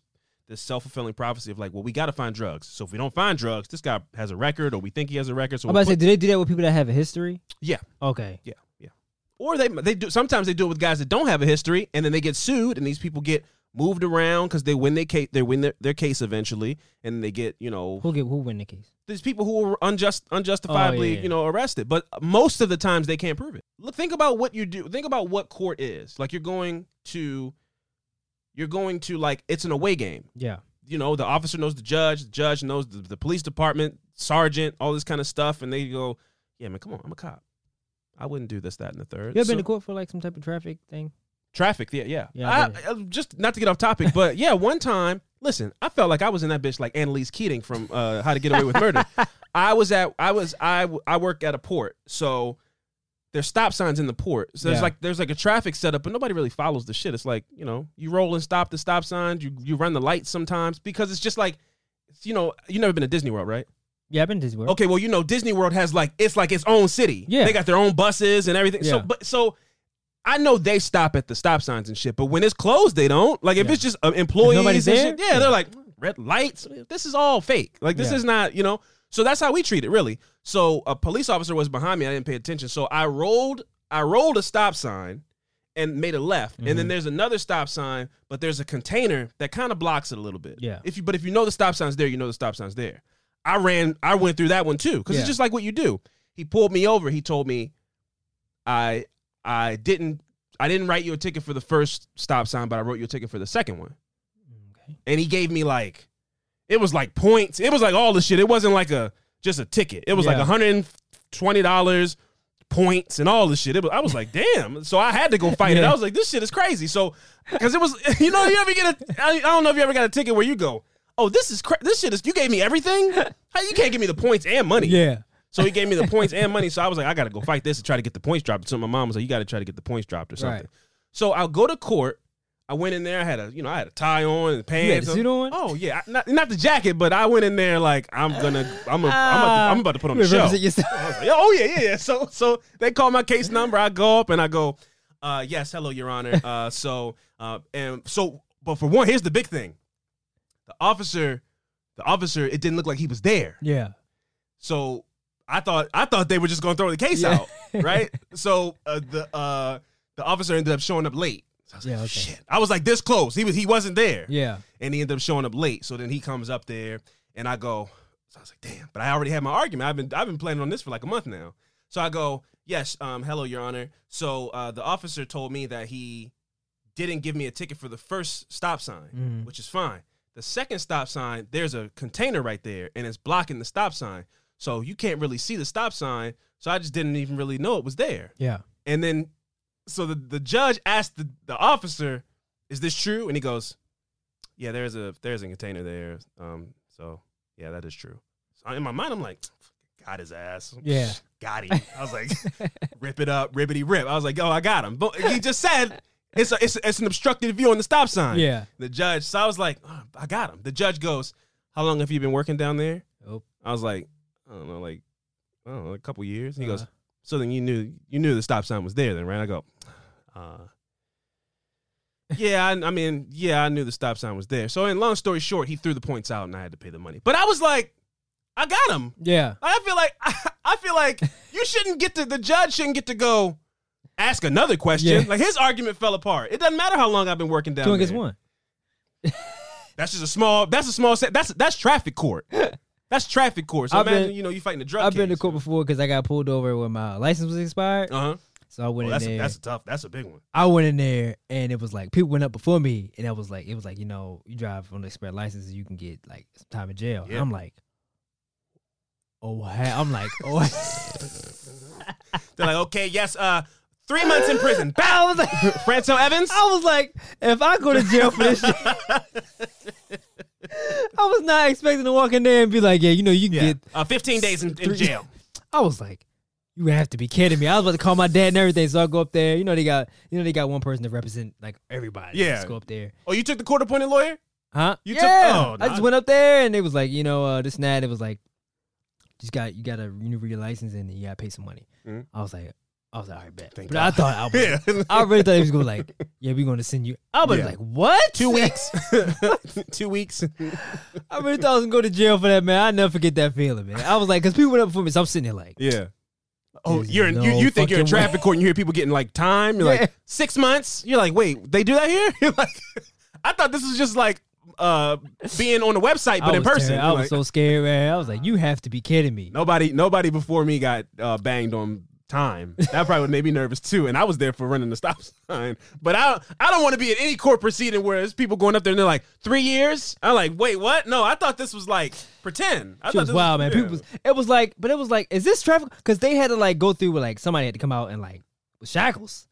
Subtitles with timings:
[0.50, 2.68] this self fulfilling prophecy of like, well, we got to find drugs.
[2.68, 5.18] So if we don't find drugs, this guy has a record, or we think he
[5.18, 5.60] has a record.
[5.62, 6.94] So I'm we'll about to say, do they do that with people that have a
[6.94, 7.42] history?
[7.62, 8.40] yeah, Okay.
[8.44, 8.90] yeah, yeah.
[9.38, 11.90] Or they they do sometimes they do it with guys that don't have a history,
[11.94, 13.46] and then they get sued, and these people get
[13.76, 15.30] moved around because they win their case.
[15.32, 18.58] They win their, their case eventually, and they get you know Who get who win
[18.60, 18.92] the case?
[19.08, 21.24] There's people who were unjust unjustifiably Oh, yeah, yeah.
[21.24, 24.38] you know arrested but most of the times they can't prove it look think about
[24.38, 27.54] what you do think about what court is like you're going to
[28.56, 30.58] you're going to like it's an away game Yeah.
[30.86, 34.76] you know the officer knows the judge the judge knows the, the police department sergeant
[34.80, 36.18] all this kind of stuff and they go
[36.60, 37.44] yeah man come on i'm a cop
[38.18, 39.94] i wouldn't do this that and the third You ever been So- to court for
[39.94, 41.12] like some type of traffic thing?
[41.54, 42.28] Traffic, yeah, yeah.
[42.34, 42.50] Yeah,
[42.88, 46.10] I, I just not to get off topic, but yeah, one time, listen, I felt
[46.10, 48.64] like I was in that bitch like Annalise Keating from uh, How to Get Away
[48.64, 49.04] with Murder.
[49.56, 52.58] I was at, I was, I, I work at a port, so
[53.34, 54.50] there's stop signs in the port.
[54.56, 54.84] So there's Yeah.
[54.84, 57.14] like, there's like a traffic setup, but nobody really follows the shit.
[57.14, 60.02] It's like, you know, you roll and stop the stop signs, you you run the
[60.02, 61.58] lights sometimes because it's just like,
[62.10, 63.68] it's, you know, you never been to Disney World, right?
[64.10, 64.72] Yeah, I've been to Disney World.
[64.72, 67.26] Okay, well, you know, Disney World has like it's like its own city.
[67.28, 67.44] Yeah.
[67.46, 68.84] they got their own buses and everything.
[68.84, 69.02] So, Yeah.
[69.04, 69.56] but so
[70.26, 73.08] I know they stop at the stop signs and shit, but when it's closed, they
[73.08, 73.44] don't.
[73.44, 73.74] Like if Yeah.
[73.74, 75.40] it's just uh, employees, and shit, yeah, Yeah.
[75.40, 75.68] they're like
[76.00, 76.68] red lights.
[76.90, 77.76] This is all fake.
[77.82, 78.18] Like this Yeah.
[78.18, 78.80] is not, you know.
[79.10, 80.20] So that's how we treat it, really.
[80.44, 82.08] So a police officer was behind me.
[82.08, 83.64] I didn't pay attention, so I rolled.
[83.92, 85.24] I rolled a stop sign
[85.76, 86.90] and made a left, and then Mhm.
[86.90, 90.40] there's another stop sign, but there's a container that kind of blocks it a little
[90.40, 90.60] bit.
[90.62, 90.80] Yeah.
[90.84, 92.76] If you, but if you know the stop sign's there, you know the stop sign's
[92.76, 93.02] there.
[93.46, 96.00] I ran, I went through that one too, because it's just like what you do.
[96.34, 97.10] He pulled me over.
[97.10, 97.72] He told me,
[98.66, 99.06] I,
[99.46, 100.22] I didn't,
[100.60, 103.06] I didn't write you a ticket for the first stop sign, but I wrote you
[103.06, 103.94] a ticket for the second one.
[104.78, 104.98] Okay.
[105.08, 106.08] And he gave me like,
[106.70, 107.60] it was like points.
[107.60, 108.40] It was like all the shit.
[108.40, 110.06] It wasn't like a just a ticket.
[110.08, 110.40] It was like Yeah.
[110.40, 110.86] like hundred and
[111.32, 112.16] twenty dollars
[112.70, 113.76] points and all the shit.
[113.76, 114.84] It was, I was like, damn.
[114.84, 115.84] So I had to go fight it.
[115.84, 116.88] I was like, this shit is crazy.
[116.88, 117.14] So
[117.52, 119.84] because it was, you know, you ever get a, I, I don't know if you
[119.84, 120.84] ever got a ticket where you go,
[121.18, 122.22] oh, this is cra- this shit is.
[122.26, 123.12] You gave me everything.
[123.50, 124.88] How you can't give me the points and money?
[124.88, 125.20] Yeah.
[125.54, 126.68] So he gave me the points and money.
[126.70, 128.20] So I was like, I got to go fight this and try to get the
[128.20, 128.68] points dropped.
[128.68, 130.36] So my mom was like, you got to try to get the points dropped or
[130.36, 130.62] something.
[130.62, 130.70] Right.
[131.12, 132.20] So I'll go to court.
[132.68, 133.20] I went in there.
[133.22, 135.12] I had a, you know, I had a tie on and pants.
[135.12, 135.52] suit on?
[135.54, 138.62] Oh yeah, I- not, not the jacket, but I went in there like I'm gonna,
[138.88, 139.72] I'm, a, I'm, about, to.
[139.72, 140.46] I'm about to put on the show.
[140.46, 141.96] Like, oh yeah, yeah, yeah.
[141.98, 143.78] So, so they call my case number.
[143.78, 144.78] I go up and I go,
[145.22, 146.40] Uh, yes, hello, Your Honor.
[146.44, 149.76] Uh, so, uh, and so, but for one, here's the big thing:
[150.68, 151.44] the officer,
[151.98, 153.58] the officer, it didn't look like he was there.
[153.62, 153.90] Yeah.
[154.60, 155.04] So
[155.54, 157.34] I thought, I thought they were just going to throw the case Yeah.
[157.40, 158.10] out, right?
[158.34, 159.80] so uh, the uh,
[160.18, 161.46] the officer ended up showing up late.
[161.66, 162.08] So I was Yeah, like, okay.
[162.08, 162.40] shit.
[162.50, 163.36] I was like this close.
[163.36, 164.58] He was, he wasn't there, Yeah.
[164.82, 165.86] and he ended up showing up late.
[165.86, 167.00] So then he comes up there,
[167.36, 167.90] and I go,
[168.30, 168.90] so I was like, damn.
[168.94, 169.88] But I already had my argument.
[169.90, 171.54] I've been, I've been planning on this for like a month now.
[171.90, 173.90] So I go, yes, um, hello, Your Honor.
[174.08, 176.32] So uh, the officer told me that he
[176.96, 179.46] didn't give me a ticket for the first stop sign, Mhm.
[179.46, 180.02] which is fine.
[180.36, 184.26] The second stop sign, there's a container right there, and it's blocking the stop sign.
[184.64, 186.36] So you can't really see the stop sign.
[186.60, 188.32] So I just didn't even really know it was there.
[188.38, 188.60] Yeah.
[188.86, 189.28] And then,
[189.88, 192.24] so the, the judge asked the, the officer,
[192.70, 193.76] "Is this true?" And he goes,
[194.56, 196.20] "Yeah, there's a there's a container there.
[196.40, 197.20] Um, so
[197.58, 198.18] yeah, that is true."
[198.54, 199.40] So in my mind, I'm like,
[200.06, 201.12] "Got his ass." Yeah.
[201.42, 201.82] got him.
[201.98, 202.32] I was like,
[203.02, 205.60] "Rip it up, ribbity rip." I was like, "Oh, I got him." But he just
[205.60, 206.02] said
[206.38, 208.40] it's a, it's it's an obstructed view on the stop sign.
[208.40, 208.64] Yeah.
[208.80, 209.24] The judge.
[209.24, 211.34] So I was like, oh, "I got him." The judge goes,
[211.72, 213.44] "How long have you been working down there?" Oh.
[213.66, 214.08] I was like,
[214.54, 215.02] "I don't know, like
[215.66, 216.92] I don't know, a couple years." He goes, Uh-huh.
[217.24, 219.42] so then you knew you knew the stop sign was there then, right?
[219.42, 219.66] I go,
[220.36, 220.58] uh,
[222.38, 224.70] yeah, I, I mean, yeah, I knew the stop sign was there.
[224.70, 226.90] So, in long story short, he threw the points out, and I had to pay
[226.90, 227.22] the money.
[227.24, 227.94] But I was like,
[228.56, 229.14] I got him.
[229.22, 229.56] Yeah.
[229.62, 230.14] I feel like
[230.64, 233.58] I feel like you shouldn't get to the judge shouldn't get to go
[234.18, 235.24] ask another question.
[235.24, 235.28] Yeah.
[235.28, 236.52] Like his argument fell apart.
[236.52, 238.36] It doesn't matter how long I've been working down Two against one.
[239.96, 240.66] That's just a small.
[240.66, 241.34] That's a small set.
[241.34, 242.46] That's that's traffic court.
[243.14, 243.92] That's traffic court.
[243.92, 245.06] So I've imagine been- you know you fighting a drug.
[245.06, 248.12] I've been to court before because I got pulled over when my license was expired.
[248.12, 248.36] Uh huh.
[248.70, 249.42] So I went that's in a, there.
[249.44, 249.84] that's a tough.
[249.86, 250.42] That's a big one.
[250.52, 253.36] I went in there and it was like people went up before me and it
[253.38, 255.96] was like it was like you know you drive on the expired license you can
[255.96, 257.28] get like some time in jail.
[257.30, 257.40] Yeah.
[257.40, 257.76] I'm like,
[259.44, 260.60] oh, ha- I'm like, oh,
[262.56, 263.62] They're like, okay, yes, uh,
[264.08, 264.92] three months in prison.
[264.98, 265.28] I Bow.
[265.28, 265.50] was like,
[265.86, 266.50] Franco Evans.
[266.52, 268.60] I was like, if I go to jail for this
[270.10, 270.22] shit,
[271.18, 273.50] I was not expecting to walk in there and be like, yeah, you know, you
[273.50, 273.74] can Yeah.
[273.74, 273.78] get.
[273.94, 275.28] Uh, 15 days in, in jail.
[275.74, 276.26] I was like,
[276.76, 277.68] you have to be kidding me.
[277.68, 279.58] I was about to call my dad and everything, so I go up there.
[279.58, 282.40] You know, they got, you know, they got one person to represent like everybody.
[282.40, 282.56] Yeah.
[282.56, 283.12] just go up there.
[283.28, 284.38] Oh, you took the court appointed lawyer?
[284.74, 284.96] Huh?
[285.04, 285.52] You took- yeah.
[285.56, 287.84] oh, I just went up there and it was like, you know, uh, this and
[287.84, 288.04] that.
[288.04, 288.40] It was like,
[289.40, 291.86] just got you got to renew your license and you got to pay some money.
[292.08, 292.26] Mhm.
[292.34, 292.72] I was like,
[293.14, 293.74] I was like, all right, bet.
[293.76, 294.08] Thank but God.
[294.08, 294.54] I thought
[294.88, 295.04] Yeah.
[295.08, 297.16] I really thought he was going to like, yeah, we're going to send you.
[297.34, 297.66] I was Yeah.
[297.68, 298.34] like, what?
[298.34, 298.90] Two weeks.
[299.92, 300.44] Two weeks.
[301.30, 302.82] I really thought I was going to go to jail for that, man.
[302.82, 304.00] I never forget that feeling, man.
[304.02, 306.06] I was like, because people went up before me, so I'm sitting there like, Yeah.
[306.86, 308.24] Oh, you're in, you, you think you're in fucking way.
[308.26, 309.78] traffic court and you hear people getting like time.
[309.80, 310.02] You're Yeah.
[310.02, 311.04] like six months.
[311.06, 312.32] You're like, wait, they do that here?
[312.42, 312.68] You're like,
[313.44, 314.42] I thought this was just like
[314.80, 315.18] uh
[315.58, 316.98] being on the website, but in person.
[316.98, 318.12] I was like, so scared, man.
[318.12, 319.52] I was like, you have to be kidding me.
[319.54, 322.04] nobody, nobody before me got uh, banged on
[322.34, 322.76] time.
[322.92, 324.08] That probably would make me nervous too.
[324.08, 325.18] And I was there for running the stop
[325.50, 325.78] sign.
[326.02, 328.76] But I, I don't want to be at any court proceeding where there's people going
[328.76, 330.16] up there and they're like three years.
[330.24, 331.08] I'm like, wait, what?
[331.08, 332.98] No, I thought this was like pretend.
[333.02, 333.72] I She thought was this wild, man.
[333.72, 333.76] yeah.
[333.78, 335.90] People, was, it was like, but it was like, is this traffic?
[335.98, 338.22] Because they had to like go through with like somebody had to come out and
[338.22, 338.42] like
[338.80, 339.48] with shackles.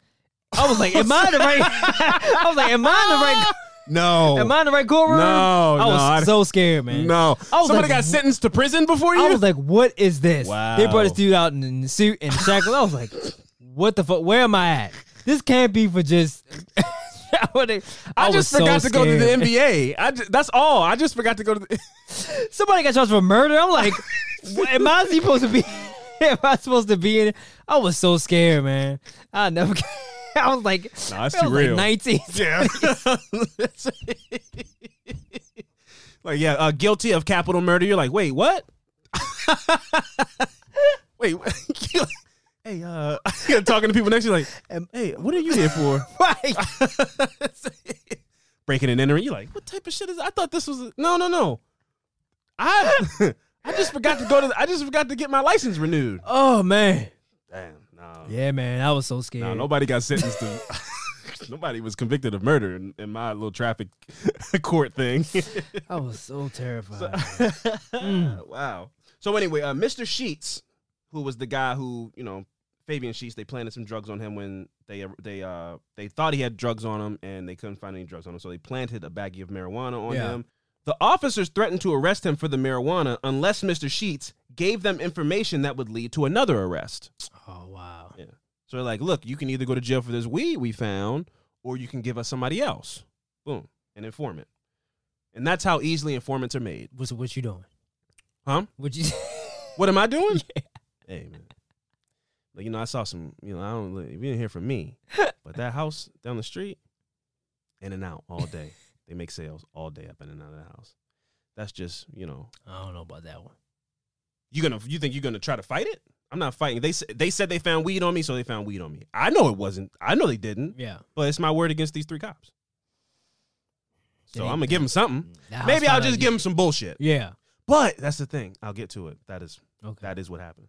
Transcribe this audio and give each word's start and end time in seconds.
I 0.51 0.67
was 0.67 0.79
like, 0.79 0.95
am 0.95 1.11
I 1.11 1.29
the 1.31 1.37
right? 1.39 1.61
I 1.61 2.43
was 2.47 2.57
like, 2.57 2.71
am 2.71 2.85
I 2.85 2.89
the 3.09 3.15
right? 3.15 3.51
no, 3.91 4.37
Am 4.37 4.51
I 4.51 4.61
in 4.61 4.65
the 4.65 4.71
right 4.71 4.87
courtroom? 4.87 5.19
No, 5.19 5.75
I 5.75 5.77
no, 5.79 5.87
was 5.87 6.01
I- 6.01 6.23
so 6.23 6.43
scared, 6.45 6.85
man. 6.85 7.07
no. 7.07 7.37
I 7.51 7.59
was 7.59 7.67
Somebody 7.67 7.89
like, 7.89 7.89
got 7.89 8.03
sentenced 8.05 8.41
to 8.43 8.49
prison 8.49 8.85
before 8.85 9.15
you. 9.15 9.25
I 9.25 9.29
was 9.29 9.41
like, 9.41 9.55
what 9.55 9.93
is 9.97 10.21
this? 10.21 10.47
Wow. 10.47 10.77
They 10.77 10.87
brought 10.87 11.03
this 11.03 11.11
dude 11.11 11.33
out 11.33 11.51
in, 11.51 11.87
suit 11.87 12.17
and 12.21 12.33
shackles. 12.33 12.73
I 12.73 12.81
was 12.81 12.93
like, 12.93 13.11
what 13.59 13.95
the 13.95 14.03
fuck? 14.03 14.23
Where 14.23 14.41
am 14.41 14.55
I 14.55 14.69
at? 14.69 14.93
This 15.25 15.41
can't 15.41 15.73
be 15.73 15.87
for 15.87 16.01
just. 16.01 16.45
I, 17.33 17.81
I, 18.17 18.31
just 18.31 18.49
so 18.49 18.59
forgot 18.59 18.81
to 18.81 18.89
go 18.89 19.05
to 19.05 19.17
the. 19.17 19.25
NBA. 19.25 19.95
I 19.97 20.11
ju- 20.11 20.25
that's 20.29 20.49
all. 20.53 20.83
I 20.83 20.95
just 20.95 21.15
forgot 21.15 21.37
to 21.37 21.43
go 21.43 21.53
to 21.53 21.59
the. 21.59 21.79
Somebody 22.51 22.83
got 22.83 22.93
charged 22.93 23.11
for 23.11 23.21
murder. 23.21 23.57
I'm 23.57 23.71
like, 23.71 23.93
am 24.69 24.87
I 24.87 25.05
supposed 25.05 25.43
to 25.43 25.49
be? 25.49 25.63
am 26.21 26.37
I 26.43 26.55
supposed 26.57 26.87
to 26.89 26.97
be 26.97 27.19
in 27.19 27.27
it? 27.29 27.35
I 27.67 27.77
was 27.77 27.97
so 27.97 28.17
scared, 28.17 28.63
man. 28.63 28.99
I 29.33 29.49
never. 29.49 29.73
I 30.35 30.55
was 30.55 30.63
like, 30.63 30.83
Nah, 30.83 31.25
it's 31.25 31.35
I 31.35 31.39
too 31.41 31.49
was 31.49 31.51
like 31.51 31.51
real. 31.51 31.75
19. 31.75 32.19
Yeah. 32.33 32.67
like 36.23 36.39
yeah, 36.39 36.53
uh, 36.53 36.71
guilty 36.71 37.11
of 37.11 37.25
capital 37.25 37.61
murder. 37.61 37.85
You're 37.85 37.97
like, 37.97 38.11
wait, 38.11 38.31
what? 38.31 38.65
wait, 41.17 41.35
hey, 42.63 42.83
uh, 42.83 43.17
you're 43.47 43.61
talking 43.61 43.89
to 43.89 43.93
people 43.93 44.09
next 44.09 44.25
to 44.25 44.29
you, 44.29 44.37
like, 44.37 44.47
um, 44.69 44.87
hey, 44.93 45.13
what 45.13 45.33
are 45.33 45.39
you 45.39 45.53
here 45.53 45.69
for? 45.69 46.05
right. 46.19 46.55
Breaking 48.65 48.89
and 48.89 49.01
entering. 49.01 49.23
You're 49.23 49.33
like, 49.33 49.53
what 49.53 49.65
type 49.65 49.87
of 49.87 49.93
shit 49.93 50.09
is? 50.09 50.19
I 50.19 50.29
thought 50.29 50.51
this 50.51 50.67
was 50.67 50.79
a, 50.79 50.93
no, 50.97 51.17
no, 51.17 51.27
no. 51.27 51.59
I 52.57 53.33
I 53.65 53.71
just 53.73 53.91
forgot 53.91 54.19
to 54.19 54.25
go 54.25 54.41
to. 54.41 54.53
I 54.57 54.65
just 54.65 54.85
forgot 54.85 55.09
to 55.09 55.15
get 55.15 55.29
my 55.29 55.41
license 55.41 55.77
renewed. 55.77 56.21
Oh 56.25 56.63
man. 56.63 57.07
Damn, 57.51 57.73
no. 58.01 58.25
Yeah, 58.27 58.51
man. 58.51 58.81
I 58.81 58.91
was 58.91 59.05
so 59.05 59.21
scared. 59.21 59.43
No, 59.43 59.53
nobody 59.53 59.85
got 59.85 60.03
sentenced 60.03 60.39
to. 60.39 60.59
nobody 61.49 61.81
was 61.81 61.95
convicted 61.95 62.33
of 62.33 62.43
murder 62.43 62.75
in, 62.75 62.93
in 62.97 63.11
my 63.11 63.33
little 63.33 63.51
traffic 63.51 63.87
court 64.61 64.93
thing. 64.93 65.25
I 65.89 65.95
was 65.97 66.19
so 66.19 66.49
terrified. 66.49 67.21
Wow. 68.47 68.89
So 69.19 69.35
anyway, 69.37 69.61
uh, 69.61 69.73
Mr. 69.73 70.05
Sheats, 70.07 70.63
who 71.11 71.21
was 71.21 71.37
the 71.37 71.45
guy 71.45 71.75
who 71.75 72.11
you 72.15 72.23
know, 72.23 72.45
Fabian 72.87 73.13
Sheats, 73.13 73.35
they 73.35 73.43
planted 73.43 73.71
some 73.71 73.85
drugs 73.85 74.09
on 74.09 74.19
him 74.19 74.35
when 74.35 74.67
they 74.87 75.05
they 75.21 75.43
uh 75.43 75.77
they 75.95 76.07
thought 76.07 76.33
he 76.33 76.41
had 76.41 76.57
drugs 76.57 76.83
on 76.85 76.99
him 77.01 77.19
and 77.21 77.47
they 77.47 77.55
couldn't 77.55 77.77
find 77.77 77.95
any 77.95 78.05
drugs 78.05 78.27
on 78.27 78.33
him, 78.33 78.39
so 78.39 78.49
they 78.49 78.57
planted 78.57 79.03
a 79.03 79.09
baggie 79.09 79.41
of 79.43 79.49
marijuana 79.49 79.99
on 80.01 80.13
Yeah. 80.13 80.31
him. 80.31 80.45
The 80.85 80.95
officers 80.99 81.49
threatened 81.49 81.81
to 81.81 81.93
arrest 81.93 82.25
him 82.25 82.35
for 82.35 82.47
the 82.47 82.57
marijuana 82.57 83.17
unless 83.23 83.61
Mr. 83.61 83.89
Sheats 83.89 84.33
gave 84.55 84.81
them 84.81 84.99
information 84.99 85.61
that 85.61 85.77
would 85.77 85.89
lead 85.89 86.11
to 86.13 86.25
another 86.25 86.59
arrest. 86.61 87.11
oh 87.47 87.67
wow. 87.67 88.13
So 88.65 88.77
they're 88.77 88.85
like, 88.85 89.01
look, 89.01 89.25
you 89.25 89.35
can 89.35 89.49
either 89.49 89.65
go 89.65 89.75
to 89.75 89.81
jail 89.81 90.01
for 90.01 90.13
this 90.13 90.25
weed 90.25 90.55
we 90.55 90.71
found, 90.71 91.29
or 91.61 91.75
you 91.75 91.89
can 91.89 91.99
give 92.01 92.17
us 92.17 92.29
somebody 92.29 92.61
else. 92.61 93.03
Boom. 93.45 93.67
An 93.97 94.05
informant. 94.05 94.47
And 95.33 95.45
that's 95.45 95.65
how 95.65 95.81
easily 95.81 96.15
informants 96.15 96.55
are 96.55 96.61
made. 96.61 96.87
What's 96.95 97.11
what 97.11 97.35
you 97.35 97.41
doing? 97.41 97.65
Huh? 98.47 98.65
What 98.77 98.95
you? 98.95 99.05
What 99.77 99.87
am 99.87 99.97
I 99.97 100.05
doing? 100.05 100.41
Hey 101.07 101.27
man. 101.31 101.43
Like, 102.53 102.65
you 102.65 102.69
know, 102.71 102.79
I 102.79 102.83
saw 102.85 103.03
some. 103.03 103.33
You 103.41 103.55
know, 103.55 103.61
I 103.61 103.71
don't. 103.71 103.95
You 104.11 104.17
didn't 104.17 104.37
hear 104.37 104.49
from 104.49 104.67
me, 104.67 104.97
but 105.43 105.55
that 105.55 105.73
house 105.73 106.09
down 106.23 106.35
the 106.37 106.43
street, 106.43 106.77
in 107.79 107.93
and 107.93 108.03
out 108.03 108.23
all 108.29 108.45
day. 108.45 108.71
They 109.11 109.15
make 109.17 109.29
sales 109.29 109.65
all 109.73 109.89
day 109.89 110.07
up 110.07 110.21
in 110.21 110.29
and 110.29 110.41
out 110.41 110.53
of 110.53 110.55
that 110.55 110.67
house. 110.75 110.95
That's 111.57 111.73
just 111.73 112.05
you 112.15 112.25
know. 112.25 112.47
I 112.65 112.81
don't 112.83 112.93
know 112.93 113.01
about 113.01 113.23
that 113.25 113.43
one. 113.43 113.55
You 114.51 114.61
gonna 114.63 114.79
you 114.87 114.99
think 114.99 115.13
you're 115.13 115.21
gonna 115.21 115.37
try 115.37 115.57
to 115.57 115.61
fight 115.61 115.85
it? 115.85 116.01
I'm 116.31 116.39
not 116.39 116.55
fighting. 116.55 116.79
They 116.81 116.93
they 117.13 117.29
said 117.29 117.49
they 117.49 117.59
found 117.59 117.83
weed 117.83 118.03
on 118.03 118.13
me, 118.13 118.21
so 118.21 118.35
they 118.35 118.43
found 118.43 118.65
weed 118.65 118.79
on 118.79 118.93
me. 118.93 119.03
I 119.13 119.29
know 119.31 119.49
it 119.49 119.57
wasn't. 119.57 119.91
I 119.99 120.15
know 120.15 120.27
they 120.27 120.37
didn't, 120.37 120.75
Yeah. 120.79 120.99
but 121.13 121.27
it's 121.27 121.39
my 121.39 121.51
word 121.51 121.71
against 121.71 121.93
these 121.93 122.05
three 122.05 122.19
cops. 122.19 122.51
So 124.33 124.43
I'm 124.45 124.51
gonna 124.55 124.67
give 124.67 124.79
them 124.79 124.87
something. 124.87 125.29
Maybe 125.65 125.87
I'll 125.87 125.99
just 125.99 126.19
give 126.21 126.31
them 126.31 126.39
some 126.39 126.53
bullshit. 126.55 126.95
Yeah. 127.01 127.31
But 127.67 127.97
that's 127.97 128.17
the 128.17 128.25
thing. 128.25 128.55
I'll 128.61 128.71
get 128.73 128.89
to 128.91 129.09
it. 129.09 129.17
That 129.27 129.43
is 129.43 129.59
Okay. 129.83 129.99
that 130.03 130.17
is 130.17 130.29
what 130.29 130.39
happened. 130.39 130.67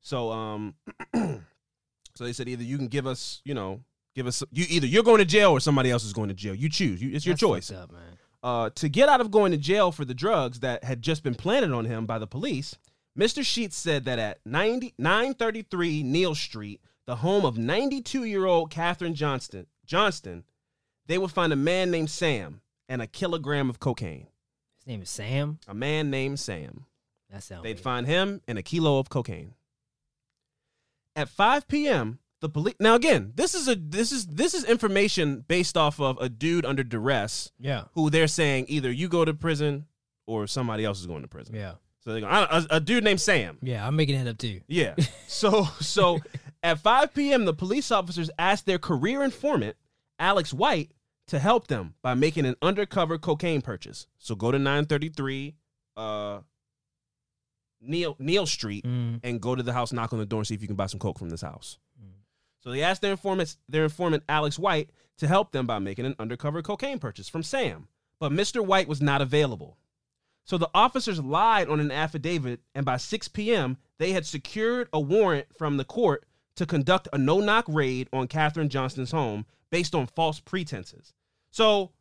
So 0.00 0.32
um, 0.32 0.74
so 1.14 2.24
they 2.24 2.32
said 2.32 2.48
either 2.48 2.64
you 2.64 2.76
can 2.76 2.88
give 2.88 3.06
us, 3.06 3.40
you 3.44 3.54
know, 3.54 3.82
give 4.14 4.26
us 4.26 4.42
you 4.52 4.64
either 4.68 4.86
you're 4.86 5.02
going 5.02 5.18
to 5.18 5.24
jail 5.24 5.50
or 5.52 5.60
somebody 5.60 5.90
else 5.90 6.04
is 6.04 6.12
going 6.12 6.28
to 6.28 6.34
jail. 6.34 6.54
You 6.54 6.68
choose. 6.68 7.02
You, 7.02 7.14
it's 7.14 7.26
your 7.26 7.34
That's 7.34 7.40
choice. 7.40 7.70
Up, 7.70 7.92
man. 7.92 8.18
Uh, 8.42 8.70
to 8.74 8.88
get 8.88 9.08
out 9.08 9.20
of 9.20 9.30
going 9.30 9.52
to 9.52 9.58
jail 9.58 9.90
for 9.90 10.04
the 10.04 10.14
drugs 10.14 10.60
that 10.60 10.84
had 10.84 11.00
just 11.00 11.22
been 11.22 11.34
planted 11.34 11.72
on 11.72 11.86
him 11.86 12.04
by 12.04 12.18
the 12.18 12.26
police, 12.26 12.76
Mr. 13.18 13.44
Sheats 13.44 13.76
said 13.76 14.04
that 14.04 14.18
at 14.18 14.38
90, 14.44 14.94
933 14.98 16.02
Neal 16.02 16.34
Street, 16.34 16.80
the 17.06 17.16
home 17.16 17.44
of 17.44 17.56
92 17.56 18.24
year 18.24 18.44
old 18.44 18.70
Kathryn 18.70 19.14
Johnston, 19.14 19.66
Johnston, 19.86 20.44
they 21.06 21.18
would 21.18 21.30
find 21.30 21.52
a 21.52 21.56
man 21.56 21.90
named 21.90 22.10
Sam 22.10 22.60
and 22.88 23.00
a 23.00 23.06
kilogram 23.06 23.70
of 23.70 23.80
cocaine. 23.80 24.26
His 24.78 24.86
name 24.86 25.02
is 25.02 25.10
Sam. 25.10 25.58
A 25.66 25.74
man 25.74 26.10
named 26.10 26.40
Sam. 26.40 26.84
That 27.30 27.42
sounds. 27.42 27.62
They'd 27.62 27.76
weird. 27.76 27.80
find 27.80 28.06
him 28.06 28.42
and 28.46 28.58
a 28.58 28.62
kilo 28.62 28.98
of 28.98 29.08
cocaine. 29.08 29.54
At 31.16 31.28
5 31.28 31.68
p.m., 31.68 32.18
the 32.44 32.48
police. 32.50 32.74
Now 32.78 32.94
again, 32.94 33.32
this 33.34 33.54
is 33.54 33.66
a 33.68 33.74
this 33.74 34.12
is 34.12 34.26
this 34.26 34.54
is 34.54 34.64
information 34.64 35.44
based 35.48 35.76
off 35.76 35.98
of 36.00 36.18
a 36.20 36.28
dude 36.28 36.64
under 36.64 36.84
duress 36.84 37.50
Yeah. 37.58 37.84
who 37.94 38.10
they're 38.10 38.28
saying 38.28 38.66
either 38.68 38.92
you 38.92 39.08
go 39.08 39.24
to 39.24 39.34
prison 39.34 39.86
or 40.26 40.46
somebody 40.46 40.84
else 40.84 41.00
is 41.00 41.06
going 41.06 41.22
to 41.22 41.28
prison. 41.28 41.54
Yeah. 41.54 41.72
So 42.00 42.12
they 42.12 42.20
go 42.20 42.28
a, 42.28 42.66
a 42.70 42.80
dude 42.80 43.02
named 43.02 43.20
Sam. 43.20 43.58
Yeah. 43.62 43.86
I'm 43.86 43.96
making 43.96 44.14
it 44.20 44.28
up 44.28 44.38
too. 44.38 44.60
Yeah. 44.68 44.94
So 45.26 45.64
so 45.80 46.20
at 46.62 46.78
5 46.78 47.14
p.m., 47.14 47.44
the 47.46 47.54
police 47.54 47.90
officers 47.90 48.30
asked 48.38 48.66
their 48.66 48.78
career 48.78 49.22
informant 49.24 49.76
Alex 50.18 50.52
White 50.54 50.90
to 51.28 51.38
help 51.38 51.66
them 51.68 51.94
by 52.02 52.12
making 52.14 52.44
an 52.46 52.56
undercover 52.60 53.16
cocaine 53.18 53.62
purchase. 53.62 54.06
So 54.18 54.34
go 54.34 54.50
to 54.52 54.58
933 54.58 55.54
uh 55.96 56.40
Neal 57.80 58.16
Neal 58.18 58.46
Street 58.46 58.84
Mm. 58.84 59.20
and 59.22 59.40
go 59.40 59.54
to 59.54 59.62
the 59.62 59.72
house, 59.72 59.92
knock 59.92 60.12
on 60.12 60.18
the 60.18 60.26
door, 60.26 60.40
and 60.40 60.46
see 60.46 60.54
if 60.54 60.62
you 60.62 60.66
can 60.68 60.76
buy 60.76 60.86
some 60.86 60.98
coke 61.00 61.18
from 61.18 61.28
this 61.30 61.42
house. 61.42 61.78
Mm. 62.02 62.13
So 62.64 62.70
they 62.70 62.82
asked 62.82 63.02
their 63.02 63.10
informant, 63.10 63.56
their 63.68 63.84
informant 63.84 64.24
Alex 64.26 64.58
White, 64.58 64.90
to 65.18 65.28
help 65.28 65.52
them 65.52 65.66
by 65.66 65.78
making 65.78 66.06
an 66.06 66.16
undercover 66.18 66.62
cocaine 66.62 66.98
purchase 66.98 67.28
from 67.28 67.42
Sam, 67.42 67.88
but 68.18 68.32
Mr. 68.32 68.64
White 68.64 68.88
was 68.88 69.02
not 69.02 69.20
available. 69.20 69.76
So 70.44 70.58
the 70.58 70.70
officers 70.74 71.20
lied 71.20 71.68
on 71.68 71.78
an 71.78 71.90
affidavit, 71.90 72.60
and 72.74 72.84
by 72.84 72.96
6 72.96 73.28
p.m., 73.28 73.76
they 73.98 74.12
had 74.12 74.26
secured 74.26 74.88
a 74.92 75.00
warrant 75.00 75.46
from 75.56 75.76
the 75.76 75.84
court 75.84 76.24
to 76.56 76.66
conduct 76.66 77.06
a 77.12 77.18
no-knock 77.18 77.66
raid 77.68 78.08
on 78.12 78.28
Kathryn 78.28 78.68
Johnston's 78.68 79.10
home 79.10 79.44
based 79.70 79.94
on 79.94 80.06
false 80.06 80.40
pretenses. 80.40 81.12
So 81.50 81.92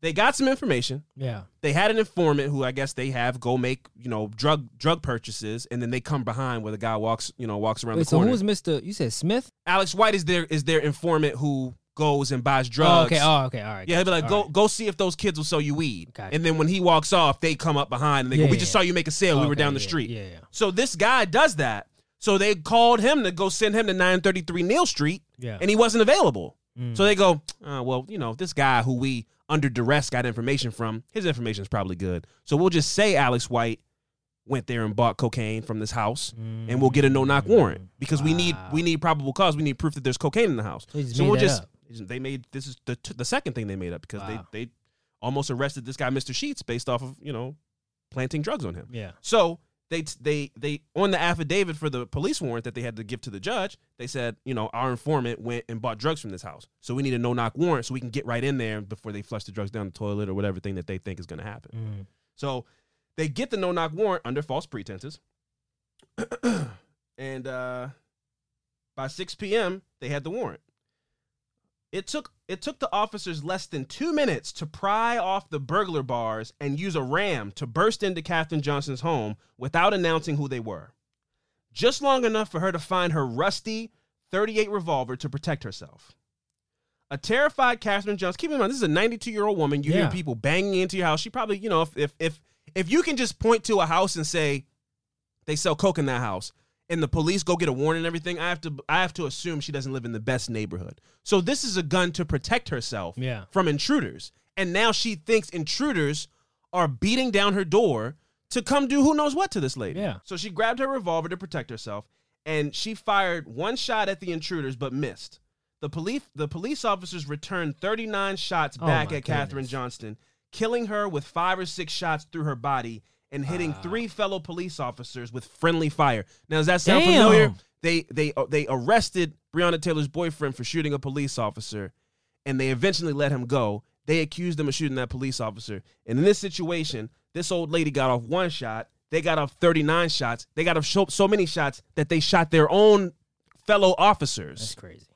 they 0.00 0.12
got 0.12 0.36
some 0.36 0.46
information 0.48 1.02
Yeah. 1.16 1.42
they 1.60 1.72
had 1.72 1.90
an 1.90 1.98
informant 1.98 2.50
who 2.50 2.62
I 2.64 2.72
guess 2.72 2.92
they 2.92 3.10
have 3.10 3.40
go 3.40 3.56
make 3.58 3.86
you 3.96 4.08
know 4.08 4.28
drug 4.36 4.68
drug 4.78 5.02
purchases, 5.02 5.66
and 5.70 5.80
then 5.82 5.90
they 5.90 6.00
come 6.00 6.24
behind 6.24 6.62
where 6.62 6.72
the 6.72 6.78
guy 6.78 6.96
walks 6.96 7.32
you 7.36 7.46
know 7.46 7.58
walks 7.58 7.82
around 7.84 7.96
Wait. 7.98 8.06
the 8.06 8.10
corner. 8.16 8.26
So 8.26 8.30
who's 8.32 8.44
Mister? 8.44 8.78
You 8.78 8.92
said 8.92 9.12
Smith? 9.12 9.50
Alex 9.66 9.94
White 9.94 10.14
is 10.14 10.24
their 10.24 10.44
is 10.44 10.64
their 10.64 10.78
informant 10.80 11.36
who 11.36 11.74
goes 11.96 12.30
and 12.30 12.44
buys 12.44 12.68
Oh, 12.68 12.70
drugs. 12.70 13.12
okay. 13.12 13.20
Oh, 13.20 13.46
okay. 13.46 13.60
All 13.60 13.74
right. 13.74 13.88
yeah, 13.88 13.96
he'll 13.96 14.04
be 14.04 14.12
like, 14.12 14.22
All 14.24 14.30
go 14.30 14.42
right. 14.44 14.52
go 14.52 14.66
see 14.68 14.86
if 14.86 14.96
those 14.96 15.16
kids 15.16 15.36
will 15.36 15.44
sell 15.44 15.60
you 15.60 15.74
weed. 15.74 16.14
Gotcha. 16.14 16.32
And 16.32 16.44
then 16.44 16.56
when 16.56 16.68
he 16.68 16.78
walks 16.78 17.12
off, 17.12 17.40
they 17.40 17.56
come 17.56 17.76
up 17.76 17.88
behind 17.88 18.26
and 18.26 18.32
they 18.32 18.36
Yeah, 18.36 18.46
go, 18.46 18.50
"We 18.52 18.56
just 18.56 18.70
saw 18.70 18.80
you 18.82 18.94
make 18.94 19.08
a 19.08 19.10
sale. 19.10 19.40
we 19.40 19.46
were 19.46 19.52
Okay, 19.52 19.58
down 19.58 19.74
the 19.74 19.80
yeah, 19.80 19.86
street." 19.88 20.10
Yeah. 20.10 20.22
Yeah. 20.22 20.38
So 20.52 20.70
this 20.70 20.94
guy 20.94 21.24
does 21.24 21.56
that. 21.56 21.88
So 22.20 22.38
they 22.38 22.54
called 22.54 23.00
him 23.00 23.24
to 23.24 23.32
go 23.32 23.48
send 23.48 23.74
him 23.74 23.86
to 23.88 23.92
933 23.94 24.62
Neal 24.62 24.86
Street, 24.86 25.22
Yeah. 25.38 25.58
and 25.60 25.68
he 25.70 25.74
wasn't 25.76 26.02
available. 26.02 26.56
Mm. 26.78 26.96
So 26.96 27.04
they 27.04 27.14
go, 27.16 27.42
oh, 27.64 27.82
well, 27.82 28.06
you 28.08 28.18
know, 28.18 28.34
this 28.34 28.52
guy 28.52 28.82
who 28.82 28.94
we 28.94 29.26
under 29.48 29.68
duress 29.68 30.10
got 30.10 30.26
information 30.26 30.70
from, 30.70 31.02
his 31.12 31.24
information 31.26 31.62
is 31.62 31.68
probably 31.68 31.96
good. 31.96 32.26
So 32.44 32.56
we'll 32.56 32.68
just 32.70 32.92
say 32.92 33.16
Alex 33.16 33.48
White 33.48 33.80
went 34.46 34.66
there 34.66 34.84
and 34.84 34.96
bought 34.96 35.16
cocaine 35.18 35.62
from 35.62 35.78
this 35.78 35.90
house, 35.90 36.32
and 36.38 36.80
we'll 36.80 36.90
get 36.90 37.04
a 37.04 37.10
no 37.10 37.24
knock 37.24 37.46
warrant 37.46 37.88
because 37.98 38.22
we 38.22 38.34
need 38.34 38.56
we 38.72 38.82
need 38.82 39.00
probable 39.00 39.32
cause. 39.32 39.56
We 39.56 39.62
need 39.62 39.74
proof 39.78 39.94
that 39.94 40.04
there's 40.04 40.18
cocaine 40.18 40.50
in 40.50 40.56
the 40.56 40.62
house. 40.62 40.86
So 40.90 40.98
they 40.98 41.04
so 41.04 41.24
we'll 41.24 41.40
just 41.40 41.62
up. 41.62 41.68
they 42.08 42.18
made 42.18 42.46
this 42.52 42.66
is 42.66 42.76
the 42.86 42.98
the 43.16 43.24
second 43.24 43.52
thing 43.54 43.66
they 43.66 43.76
made 43.76 43.92
up 43.92 44.00
because 44.02 44.20
Wow. 44.20 44.46
they 44.52 44.64
they 44.64 44.70
almost 45.20 45.50
arrested 45.50 45.84
this 45.84 45.96
guy, 45.96 46.08
Mr. 46.10 46.34
Sheats, 46.34 46.62
based 46.62 46.88
off 46.88 47.02
of 47.02 47.16
you 47.20 47.32
know 47.32 47.56
planting 48.10 48.40
drugs 48.42 48.64
on 48.64 48.74
him. 48.74 48.88
Yeah. 48.90 49.10
So 49.20 49.58
they 49.90 50.02
they 50.20 50.50
they 50.56 50.82
on 50.94 51.10
the 51.10 51.20
affidavit 51.20 51.76
for 51.76 51.88
the 51.88 52.06
police 52.06 52.40
warrant 52.40 52.64
that 52.64 52.74
they 52.74 52.82
had 52.82 52.96
to 52.96 53.04
give 53.04 53.20
to 53.22 53.30
the 53.30 53.40
judge, 53.40 53.78
they 53.98 54.06
said, 54.06 54.36
you 54.44 54.54
know, 54.54 54.68
our 54.72 54.90
informant 54.90 55.40
went 55.40 55.64
and 55.68 55.80
bought 55.80 55.98
drugs 55.98 56.20
from 56.20 56.30
this 56.30 56.42
house. 56.42 56.66
So 56.80 56.94
we 56.94 57.02
need 57.02 57.14
a 57.14 57.18
no 57.18 57.32
knock 57.32 57.56
warrant 57.56 57.86
so 57.86 57.94
we 57.94 58.00
can 58.00 58.10
get 58.10 58.26
right 58.26 58.44
in 58.44 58.58
there 58.58 58.80
before 58.80 59.12
they 59.12 59.22
flush 59.22 59.44
the 59.44 59.52
drugs 59.52 59.70
down 59.70 59.86
the 59.86 59.92
toilet 59.92 60.28
or 60.28 60.34
whatever 60.34 60.60
thing 60.60 60.74
that 60.74 60.86
they 60.86 60.98
think 60.98 61.18
is 61.18 61.26
going 61.26 61.40
to 61.40 61.46
happen. 61.46 61.70
Mm. 61.74 62.06
So 62.36 62.66
they 63.16 63.28
get 63.28 63.50
the 63.50 63.56
no 63.56 63.72
knock 63.72 63.92
warrant 63.94 64.22
under 64.24 64.42
false 64.42 64.66
pretenses. 64.66 65.20
and 67.18 67.46
uh 67.46 67.88
by 68.96 69.06
6 69.06 69.36
p.m., 69.36 69.82
they 70.00 70.08
had 70.08 70.24
the 70.24 70.30
warrant. 70.30 70.60
It 71.92 72.08
took 72.08 72.32
it 72.48 72.62
took 72.62 72.78
the 72.78 72.88
officers 72.92 73.44
less 73.44 73.66
than 73.66 73.84
two 73.84 74.12
minutes 74.12 74.52
to 74.54 74.66
pry 74.66 75.18
off 75.18 75.50
the 75.50 75.60
burglar 75.60 76.02
bars 76.02 76.52
and 76.60 76.80
use 76.80 76.96
a 76.96 77.02
ram 77.02 77.52
to 77.52 77.66
burst 77.66 78.02
into 78.02 78.22
Kathryn 78.22 78.62
Johnson's 78.62 79.02
home 79.02 79.36
without 79.58 79.92
announcing 79.94 80.36
who 80.36 80.48
they 80.48 80.60
were. 80.60 80.92
Just 81.72 82.00
long 82.02 82.24
enough 82.24 82.50
for 82.50 82.60
her 82.60 82.72
to 82.72 82.78
find 82.78 83.12
her 83.12 83.26
rusty 83.26 83.92
38 84.32 84.70
revolver 84.70 85.14
to 85.16 85.28
protect 85.28 85.62
herself. 85.64 86.12
A 87.10 87.16
terrified 87.18 87.80
Kathryn 87.80 88.16
Johnson. 88.16 88.38
Keep 88.38 88.50
in 88.52 88.58
mind, 88.58 88.70
this 88.70 88.76
is 88.78 88.82
a 88.82 88.88
92 88.88 89.30
year 89.30 89.46
old 89.46 89.56
woman. 89.58 89.82
You 89.82 89.92
Yeah. 89.92 90.00
hear 90.02 90.10
people 90.10 90.34
banging 90.34 90.74
into 90.74 90.96
your 90.96 91.06
house. 91.06 91.20
She 91.20 91.30
probably, 91.30 91.58
you 91.58 91.68
know, 91.68 91.82
if 91.82 91.96
if 91.96 92.14
if 92.18 92.40
if 92.74 92.90
you 92.90 93.02
can 93.02 93.16
just 93.16 93.38
point 93.38 93.64
to 93.64 93.80
a 93.80 93.86
house 93.86 94.16
and 94.16 94.26
say 94.26 94.66
they 95.46 95.56
sell 95.56 95.74
coke 95.76 95.98
in 95.98 96.06
that 96.06 96.20
house, 96.20 96.52
and 96.90 97.02
the 97.02 97.08
police 97.08 97.42
go 97.42 97.56
get 97.56 97.68
a 97.68 97.72
warrant 97.72 97.98
and 97.98 98.06
everything, 98.06 98.38
I 98.38 98.48
have 98.48 98.60
to 98.62 98.76
I 98.88 99.02
have 99.02 99.12
to 99.14 99.26
assume 99.26 99.60
she 99.60 99.72
doesn't 99.72 99.92
live 99.92 100.04
in 100.04 100.12
the 100.12 100.20
best 100.20 100.48
neighborhood. 100.50 101.00
So 101.22 101.40
this 101.40 101.64
is 101.64 101.76
a 101.76 101.82
gun 101.82 102.12
to 102.12 102.24
protect 102.24 102.68
herself 102.70 103.16
Yeah. 103.18 103.44
from 103.50 103.68
intruders. 103.68 104.32
And 104.56 104.72
now 104.72 104.92
she 104.92 105.14
thinks 105.14 105.48
intruders 105.50 106.28
are 106.72 106.88
beating 106.88 107.30
down 107.30 107.54
her 107.54 107.64
door 107.64 108.16
to 108.50 108.62
come 108.62 108.88
do 108.88 109.02
who 109.02 109.14
knows 109.14 109.34
what 109.34 109.50
to 109.52 109.60
this 109.60 109.76
lady. 109.76 110.00
Yeah. 110.00 110.18
So 110.24 110.36
she 110.36 110.50
grabbed 110.50 110.78
her 110.80 110.88
revolver 110.88 111.28
to 111.28 111.36
protect 111.36 111.70
herself 111.70 112.06
and 112.46 112.74
she 112.74 112.94
fired 112.94 113.46
one 113.46 113.76
shot 113.76 114.08
at 114.08 114.20
the 114.20 114.32
intruders 114.32 114.74
but 114.76 114.92
missed. 114.92 115.40
The 115.80 115.88
police 115.90 116.22
the 116.34 116.48
police 116.48 116.84
officers 116.84 117.28
returned 117.28 117.76
39 117.78 118.36
shots 118.36 118.78
Oh 118.80 118.86
back 118.86 119.10
my 119.10 119.18
at 119.18 119.24
Kathryn 119.24 119.48
goodness. 119.50 119.68
Johnston, 119.70 120.16
killing 120.50 120.86
her 120.86 121.08
with 121.08 121.24
5 121.24 121.58
or 121.60 121.66
6 121.66 121.92
shots 121.92 122.24
through 122.32 122.44
her 122.44 122.56
body 122.56 123.02
and 123.30 123.44
hitting 123.44 123.72
Wow. 123.72 123.80
three 123.82 124.06
fellow 124.08 124.40
police 124.40 124.80
officers 124.80 125.32
with 125.32 125.44
friendly 125.44 125.88
fire. 125.88 126.24
Now 126.48 126.58
does 126.58 126.66
that 126.66 126.80
sound 126.80 127.04
Damn. 127.04 127.22
familiar? 127.28 127.54
They 127.82 128.06
they 128.10 128.32
uh, 128.36 128.46
they 128.46 128.66
arrested 128.68 129.34
Breonna 129.54 129.80
Taylor's 129.80 130.08
boyfriend 130.08 130.56
for 130.56 130.64
shooting 130.64 130.92
a 130.92 130.98
police 130.98 131.38
officer 131.38 131.92
and 132.46 132.58
they 132.60 132.70
eventually 132.70 133.12
let 133.12 133.30
him 133.32 133.46
go. 133.46 133.82
They 134.06 134.20
accused 134.20 134.58
him 134.58 134.68
of 134.68 134.74
shooting 134.74 134.96
that 134.96 135.10
police 135.10 135.38
officer. 135.40 135.82
And 136.06 136.18
in 136.18 136.24
this 136.24 136.38
situation, 136.38 137.10
this 137.34 137.52
old 137.52 137.70
lady 137.70 137.90
got 137.90 138.10
off 138.10 138.22
one 138.22 138.48
shot. 138.50 138.88
They 139.10 139.20
got 139.20 139.38
off 139.38 139.52
39 139.60 140.08
shots. 140.08 140.46
They 140.54 140.64
got 140.64 140.76
off 140.76 140.86
so, 140.86 141.06
so 141.08 141.28
many 141.28 141.44
shots 141.46 141.82
that 141.94 142.08
they 142.08 142.20
shot 142.20 142.50
their 142.50 142.70
own 142.70 143.12
fellow 143.66 143.94
officers. 143.98 144.60
That's 144.60 144.74
crazy. 144.74 145.06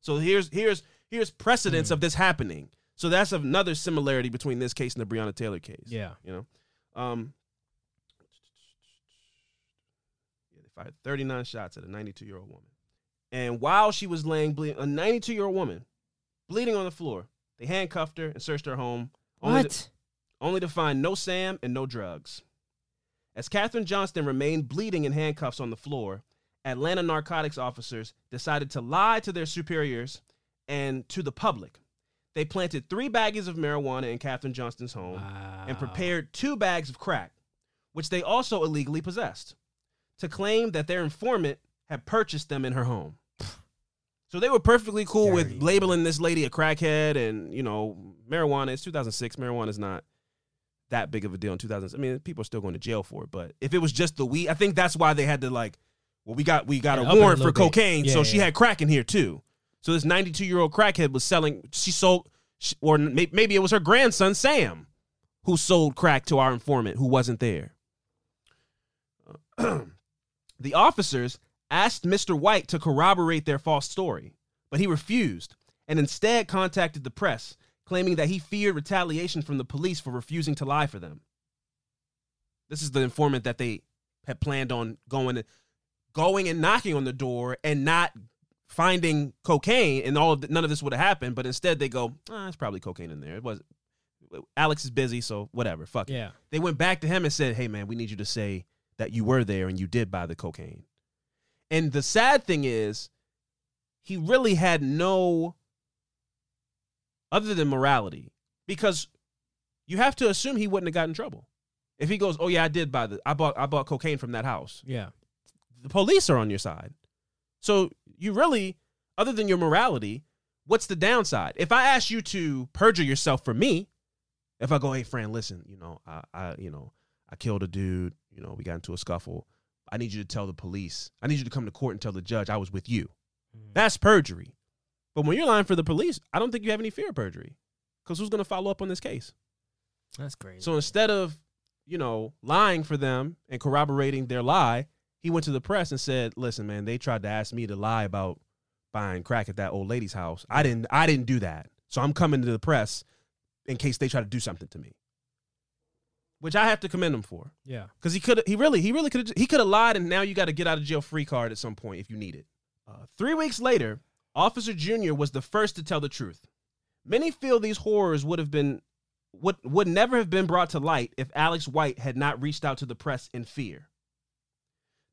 So 0.00 0.16
here's 0.16 0.48
here's 0.48 0.82
here's 1.08 1.30
precedence 1.30 1.90
of 1.92 2.00
this 2.00 2.14
happening. 2.14 2.68
So 2.96 3.08
that's 3.08 3.32
another 3.32 3.74
similarity 3.76 4.28
between 4.28 4.58
this 4.58 4.74
case 4.74 4.94
and 4.94 5.00
the 5.08 5.14
Breonna 5.14 5.34
Taylor 5.34 5.60
case. 5.60 5.84
Yeah. 5.86 6.10
You 6.24 6.32
know? 6.32 6.46
Um 7.00 7.32
yeah, 10.50 10.56
they 10.56 10.60
fired 10.74 10.94
39 11.04 11.44
shots 11.44 11.76
at 11.76 11.84
a 11.84 11.90
92 11.90 12.24
year 12.24 12.36
old 12.38 12.48
woman. 12.48 12.66
And 13.30 13.60
while 13.60 13.92
she 13.92 14.06
was 14.06 14.26
laying 14.26 14.52
bleeding, 14.52 14.78
a 14.78 14.86
92 14.86 15.32
year 15.34 15.44
old 15.44 15.54
woman 15.54 15.84
bleeding 16.48 16.76
on 16.76 16.84
the 16.84 16.90
floor, 16.90 17.26
they 17.58 17.66
handcuffed 17.66 18.18
her 18.18 18.26
and 18.28 18.42
searched 18.42 18.66
her 18.66 18.76
home. 18.76 19.10
Only 19.42 19.62
to- 19.62 19.68
What? 19.68 19.88
only 20.40 20.60
to 20.60 20.68
find 20.68 21.00
no 21.00 21.14
Sam 21.14 21.58
and 21.62 21.72
no 21.72 21.86
drugs. 21.86 22.42
As 23.36 23.48
Kathryn 23.48 23.84
Johnston 23.84 24.26
remained 24.26 24.68
bleeding 24.68 25.04
in 25.04 25.12
handcuffs 25.12 25.60
on 25.60 25.70
the 25.70 25.76
floor, 25.76 26.22
Atlanta 26.64 27.02
narcotics 27.02 27.56
officers 27.58 28.12
decided 28.30 28.70
to 28.72 28.80
lie 28.80 29.20
to 29.20 29.32
their 29.32 29.46
superiors 29.46 30.20
and 30.68 31.08
to 31.08 31.22
the 31.22 31.32
public. 31.32 31.78
They 32.34 32.44
planted 32.44 32.88
three 32.88 33.08
baggies 33.08 33.46
of 33.48 33.56
marijuana 33.56 34.10
in 34.12 34.18
Kathryn 34.18 34.52
Johnston's 34.52 34.94
home 34.94 35.18
and 35.68 35.78
prepared 35.78 36.32
two 36.32 36.56
bags 36.56 36.88
of 36.90 36.98
crack, 36.98 37.32
which 37.92 38.10
they 38.10 38.22
also 38.22 38.64
illegally 38.64 39.00
possessed. 39.00 39.54
To 40.18 40.28
claim 40.28 40.70
that 40.72 40.86
their 40.86 41.02
informant 41.02 41.58
had 41.88 42.04
purchased 42.06 42.48
them 42.48 42.64
in 42.64 42.72
her 42.74 42.84
home. 42.84 43.16
So 44.28 44.40
they 44.40 44.48
were 44.48 44.60
perfectly 44.60 45.04
cool 45.04 45.26
Dirty. 45.26 45.54
with 45.54 45.62
labeling 45.62 46.04
this 46.04 46.18
lady 46.20 46.44
a 46.46 46.50
crackhead 46.50 47.16
and, 47.16 47.52
you 47.52 47.62
know, 47.62 48.14
marijuana. 48.30 48.68
It's 48.72 48.82
2006. 48.82 49.36
Marijuana 49.36 49.68
is 49.68 49.78
not 49.78 50.04
that 50.88 51.10
big 51.10 51.24
of 51.26 51.34
a 51.34 51.38
deal 51.38 51.52
in 51.52 51.58
2000. 51.58 51.98
I 51.98 52.00
mean, 52.00 52.18
people 52.20 52.40
are 52.40 52.44
still 52.44 52.60
going 52.62 52.72
to 52.72 52.78
jail 52.78 53.02
for 53.02 53.24
it, 53.24 53.30
but 53.30 53.52
if 53.60 53.74
it 53.74 53.78
was 53.78 53.92
just 53.92 54.16
the 54.16 54.24
weed, 54.24 54.48
I 54.48 54.54
think 54.54 54.74
that's 54.74 54.96
why 54.96 55.12
they 55.12 55.26
had 55.26 55.42
to 55.42 55.50
like, 55.50 55.76
well, 56.24 56.34
we 56.34 56.44
got 56.44 56.66
we 56.66 56.80
got 56.80 56.98
Yeah, 56.98 57.08
a 57.10 57.12
it 57.14 57.18
a 57.18 57.20
warrant 57.20 57.40
for 57.42 57.48
bit. 57.52 57.56
cocaine, 57.56 58.04
Yeah, 58.06 58.12
so 58.14 58.24
she 58.24 58.38
had 58.38 58.54
crack 58.54 58.80
in 58.80 58.88
here 58.88 59.02
too. 59.02 59.42
So 59.82 59.92
this 59.92 60.04
92 60.04 60.44
year 60.46 60.60
old 60.60 60.72
crackhead 60.72 61.12
was 61.12 61.24
selling. 61.24 61.68
She 61.72 61.90
sold, 61.90 62.28
she, 62.58 62.74
or 62.80 62.96
maybe 62.96 63.54
it 63.54 63.58
was 63.60 63.72
her 63.72 63.80
grandson 63.80 64.34
Sam, 64.34 64.86
who 65.44 65.56
sold 65.58 65.94
crack 65.96 66.24
to 66.26 66.38
our 66.38 66.52
informant 66.54 66.96
who 66.96 67.06
wasn't 67.08 67.40
there. 67.40 67.74
the 70.62 70.74
officers 70.74 71.38
asked 71.70 72.04
Mr. 72.04 72.38
White 72.38 72.68
to 72.68 72.78
corroborate 72.78 73.46
their 73.46 73.58
false 73.58 73.88
story, 73.88 74.34
but 74.70 74.80
he 74.80 74.86
refused 74.86 75.54
and 75.88 75.98
instead 75.98 76.48
contacted 76.48 77.04
the 77.04 77.10
press, 77.10 77.56
claiming 77.86 78.16
that 78.16 78.28
he 78.28 78.38
feared 78.38 78.74
retaliation 78.74 79.42
from 79.42 79.58
the 79.58 79.64
police 79.64 80.00
for 80.00 80.10
refusing 80.10 80.54
to 80.56 80.64
lie 80.64 80.86
for 80.86 80.98
them. 80.98 81.20
This 82.68 82.82
is 82.82 82.92
the 82.92 83.00
informant 83.00 83.44
that 83.44 83.58
they 83.58 83.82
had 84.26 84.40
planned 84.40 84.72
on 84.72 84.98
going 85.08 85.42
going 86.12 86.48
and 86.48 86.60
knocking 86.60 86.94
on 86.94 87.04
the 87.04 87.12
door 87.12 87.56
and 87.64 87.84
not 87.84 88.12
finding 88.68 89.32
cocaine 89.44 90.02
and 90.04 90.16
all 90.16 90.32
of 90.32 90.42
the, 90.42 90.48
none 90.48 90.64
of 90.64 90.70
this 90.70 90.82
would 90.82 90.92
have 90.94 91.00
happened 91.00 91.34
but 91.34 91.44
instead 91.44 91.78
they 91.78 91.88
go 91.88 92.14
ah, 92.30 92.46
it's 92.48 92.56
probably 92.56 92.80
cocaine 92.80 93.10
in 93.10 93.20
there 93.20 93.36
it 93.36 93.42
was 93.42 93.60
alex 94.56 94.84
is 94.84 94.90
busy 94.90 95.20
so 95.20 95.48
whatever 95.52 95.84
fuck 95.84 96.08
it 96.08 96.14
they 96.50 96.58
went 96.58 96.78
back 96.78 97.00
to 97.00 97.06
him 97.06 97.24
and 97.24 97.32
said, 97.32 97.54
"Hey 97.54 97.68
man, 97.68 97.86
we 97.86 97.96
need 97.96 98.10
you 98.10 98.16
to 98.16 98.24
say 98.24 98.64
that 99.02 99.12
you 99.12 99.24
were 99.24 99.42
there 99.44 99.66
and 99.66 99.78
you 99.80 99.86
did 99.86 100.10
buy 100.10 100.26
the 100.26 100.36
cocaine." 100.36 100.84
And 101.70 101.90
the 101.90 102.02
sad 102.02 102.44
thing 102.44 102.64
is, 102.64 103.10
he 104.02 104.16
really 104.16 104.54
had 104.54 104.82
no 104.82 105.56
other 107.32 107.54
than 107.54 107.68
morality 107.68 108.32
because 108.66 109.08
you 109.86 109.96
have 109.96 110.14
to 110.16 110.28
assume 110.28 110.56
he 110.56 110.68
wouldn't 110.68 110.88
have 110.88 110.94
gotten 110.94 111.10
in 111.10 111.14
trouble. 111.14 111.48
If 111.98 112.08
he 112.08 112.18
goes, 112.18 112.36
"Oh 112.38 112.48
yeah, 112.48 112.64
I 112.64 112.68
did 112.68 112.92
buy 112.92 113.06
the 113.08 113.20
I 113.26 113.34
bought 113.34 113.58
I 113.58 113.66
bought 113.66 113.86
cocaine 113.86 114.18
from 114.18 114.32
that 114.32 114.44
house." 114.44 114.82
Yeah. 114.86 115.08
The 115.82 115.88
police 115.88 116.30
are 116.30 116.38
on 116.38 116.48
your 116.48 116.60
side. 116.60 116.94
So, 117.60 117.90
you 118.18 118.32
really 118.32 118.76
other 119.18 119.32
than 119.32 119.48
your 119.48 119.58
morality, 119.58 120.24
what's 120.66 120.86
the 120.86 120.96
downside? 120.96 121.54
If 121.56 121.72
I 121.72 121.84
ask 121.84 122.10
you 122.10 122.22
to 122.22 122.68
perjure 122.72 123.02
yourself 123.02 123.44
for 123.44 123.54
me, 123.54 123.88
if 124.60 124.70
I 124.70 124.78
go, 124.78 124.92
hey, 124.92 125.02
friend, 125.02 125.32
listen, 125.32 125.64
you 125.66 125.76
know, 125.76 126.00
I, 126.06 126.22
I, 126.32 126.54
you 126.58 126.70
know, 126.70 126.92
I 127.32 127.36
killed 127.36 127.62
a 127.62 127.66
dude. 127.66 128.14
You 128.30 128.42
know, 128.42 128.54
we 128.56 128.62
got 128.62 128.74
into 128.74 128.92
a 128.92 128.98
scuffle. 128.98 129.46
I 129.90 129.96
need 129.96 130.12
you 130.12 130.22
to 130.22 130.28
tell 130.28 130.46
the 130.46 130.52
police. 130.52 131.10
I 131.20 131.26
need 131.26 131.38
you 131.38 131.44
to 131.44 131.50
come 131.50 131.64
to 131.64 131.70
court 131.70 131.94
and 131.94 132.00
tell 132.00 132.12
the 132.12 132.22
judge 132.22 132.50
I 132.50 132.58
was 132.58 132.72
with 132.72 132.88
you. 132.88 133.08
Mm. 133.56 133.74
That's 133.74 133.96
perjury. 133.96 134.54
But 135.14 135.24
when 135.26 135.36
you're 135.36 135.46
lying 135.46 135.64
for 135.64 135.76
the 135.76 135.84
police, 135.84 136.20
I 136.32 136.38
don't 136.38 136.50
think 136.50 136.64
you 136.64 136.70
have 136.70 136.80
any 136.80 136.90
fear 136.90 137.10
of 137.10 137.14
perjury, 137.14 137.56
because 138.02 138.18
who's 138.18 138.30
going 138.30 138.38
to 138.38 138.44
follow 138.44 138.70
up 138.70 138.80
on 138.80 138.88
this 138.88 139.00
case? 139.00 139.32
That's 140.18 140.34
crazy. 140.34 140.60
So 140.60 140.76
instead 140.76 141.10
of, 141.10 141.38
you 141.86 141.98
know, 141.98 142.32
lying 142.42 142.84
for 142.84 142.96
them 142.96 143.36
and 143.48 143.60
corroborating 143.60 144.26
their 144.26 144.42
lie, 144.42 144.86
he 145.20 145.30
went 145.30 145.44
to 145.44 145.50
the 145.52 145.60
press 145.60 145.90
and 145.90 146.00
said, 146.00 146.32
"Listen, 146.36 146.66
man, 146.66 146.84
they 146.84 146.96
tried 146.96 147.22
to 147.22 147.28
ask 147.28 147.52
me 147.52 147.66
to 147.66 147.76
lie 147.76 148.04
about 148.04 148.40
buying 148.92 149.22
crack 149.22 149.48
at 149.48 149.56
that 149.56 149.72
old 149.72 149.88
lady's 149.88 150.12
house. 150.12 150.46
I 150.48 150.62
didn't. 150.62 150.86
I 150.90 151.06
didn't 151.06 151.26
do 151.26 151.38
that. 151.40 151.68
So 151.88 152.00
I'm 152.00 152.12
coming 152.14 152.40
to 152.42 152.50
the 152.50 152.58
press 152.58 153.04
in 153.66 153.76
case 153.76 153.98
they 153.98 154.08
try 154.08 154.20
to 154.20 154.26
do 154.26 154.40
something 154.40 154.68
to 154.68 154.78
me." 154.78 154.92
Which 156.42 156.56
I 156.56 156.66
have 156.66 156.80
to 156.80 156.88
commend 156.88 157.14
him 157.14 157.22
for, 157.22 157.52
yeah. 157.64 157.84
because 158.00 158.14
he 158.14 158.18
could. 158.18 158.42
He 158.48 158.56
really. 158.56 158.80
He 158.80 158.90
really 158.90 159.10
could. 159.10 159.32
He 159.36 159.46
could 159.46 159.60
have 159.60 159.68
lied, 159.68 159.96
and 159.96 160.08
now 160.08 160.22
you 160.22 160.34
got 160.34 160.46
to 160.46 160.52
get 160.52 160.66
out 160.66 160.76
of 160.76 160.82
jail 160.82 161.00
free 161.00 161.24
card 161.24 161.52
at 161.52 161.58
some 161.58 161.76
point 161.76 162.00
if 162.00 162.10
you 162.10 162.16
need 162.16 162.34
it. 162.34 162.46
Uh, 162.88 163.06
three 163.16 163.32
weeks 163.32 163.60
later, 163.60 164.00
Officer 164.34 164.72
Junnier 164.72 165.16
was 165.16 165.30
the 165.30 165.40
first 165.40 165.76
to 165.76 165.84
tell 165.84 166.00
the 166.00 166.08
truth. 166.08 166.48
Many 167.06 167.30
feel 167.30 167.60
these 167.60 167.76
horrors 167.76 168.24
would 168.24 168.40
have 168.40 168.50
been 168.50 168.82
would 169.32 169.54
would 169.62 169.86
never 169.86 170.16
have 170.16 170.30
been 170.30 170.46
brought 170.46 170.70
to 170.70 170.80
light 170.80 171.14
if 171.16 171.30
Alex 171.36 171.68
White 171.68 172.00
had 172.00 172.16
not 172.16 172.42
reached 172.42 172.64
out 172.64 172.78
to 172.78 172.86
the 172.86 172.96
press 172.96 173.30
in 173.32 173.44
fear. 173.44 173.88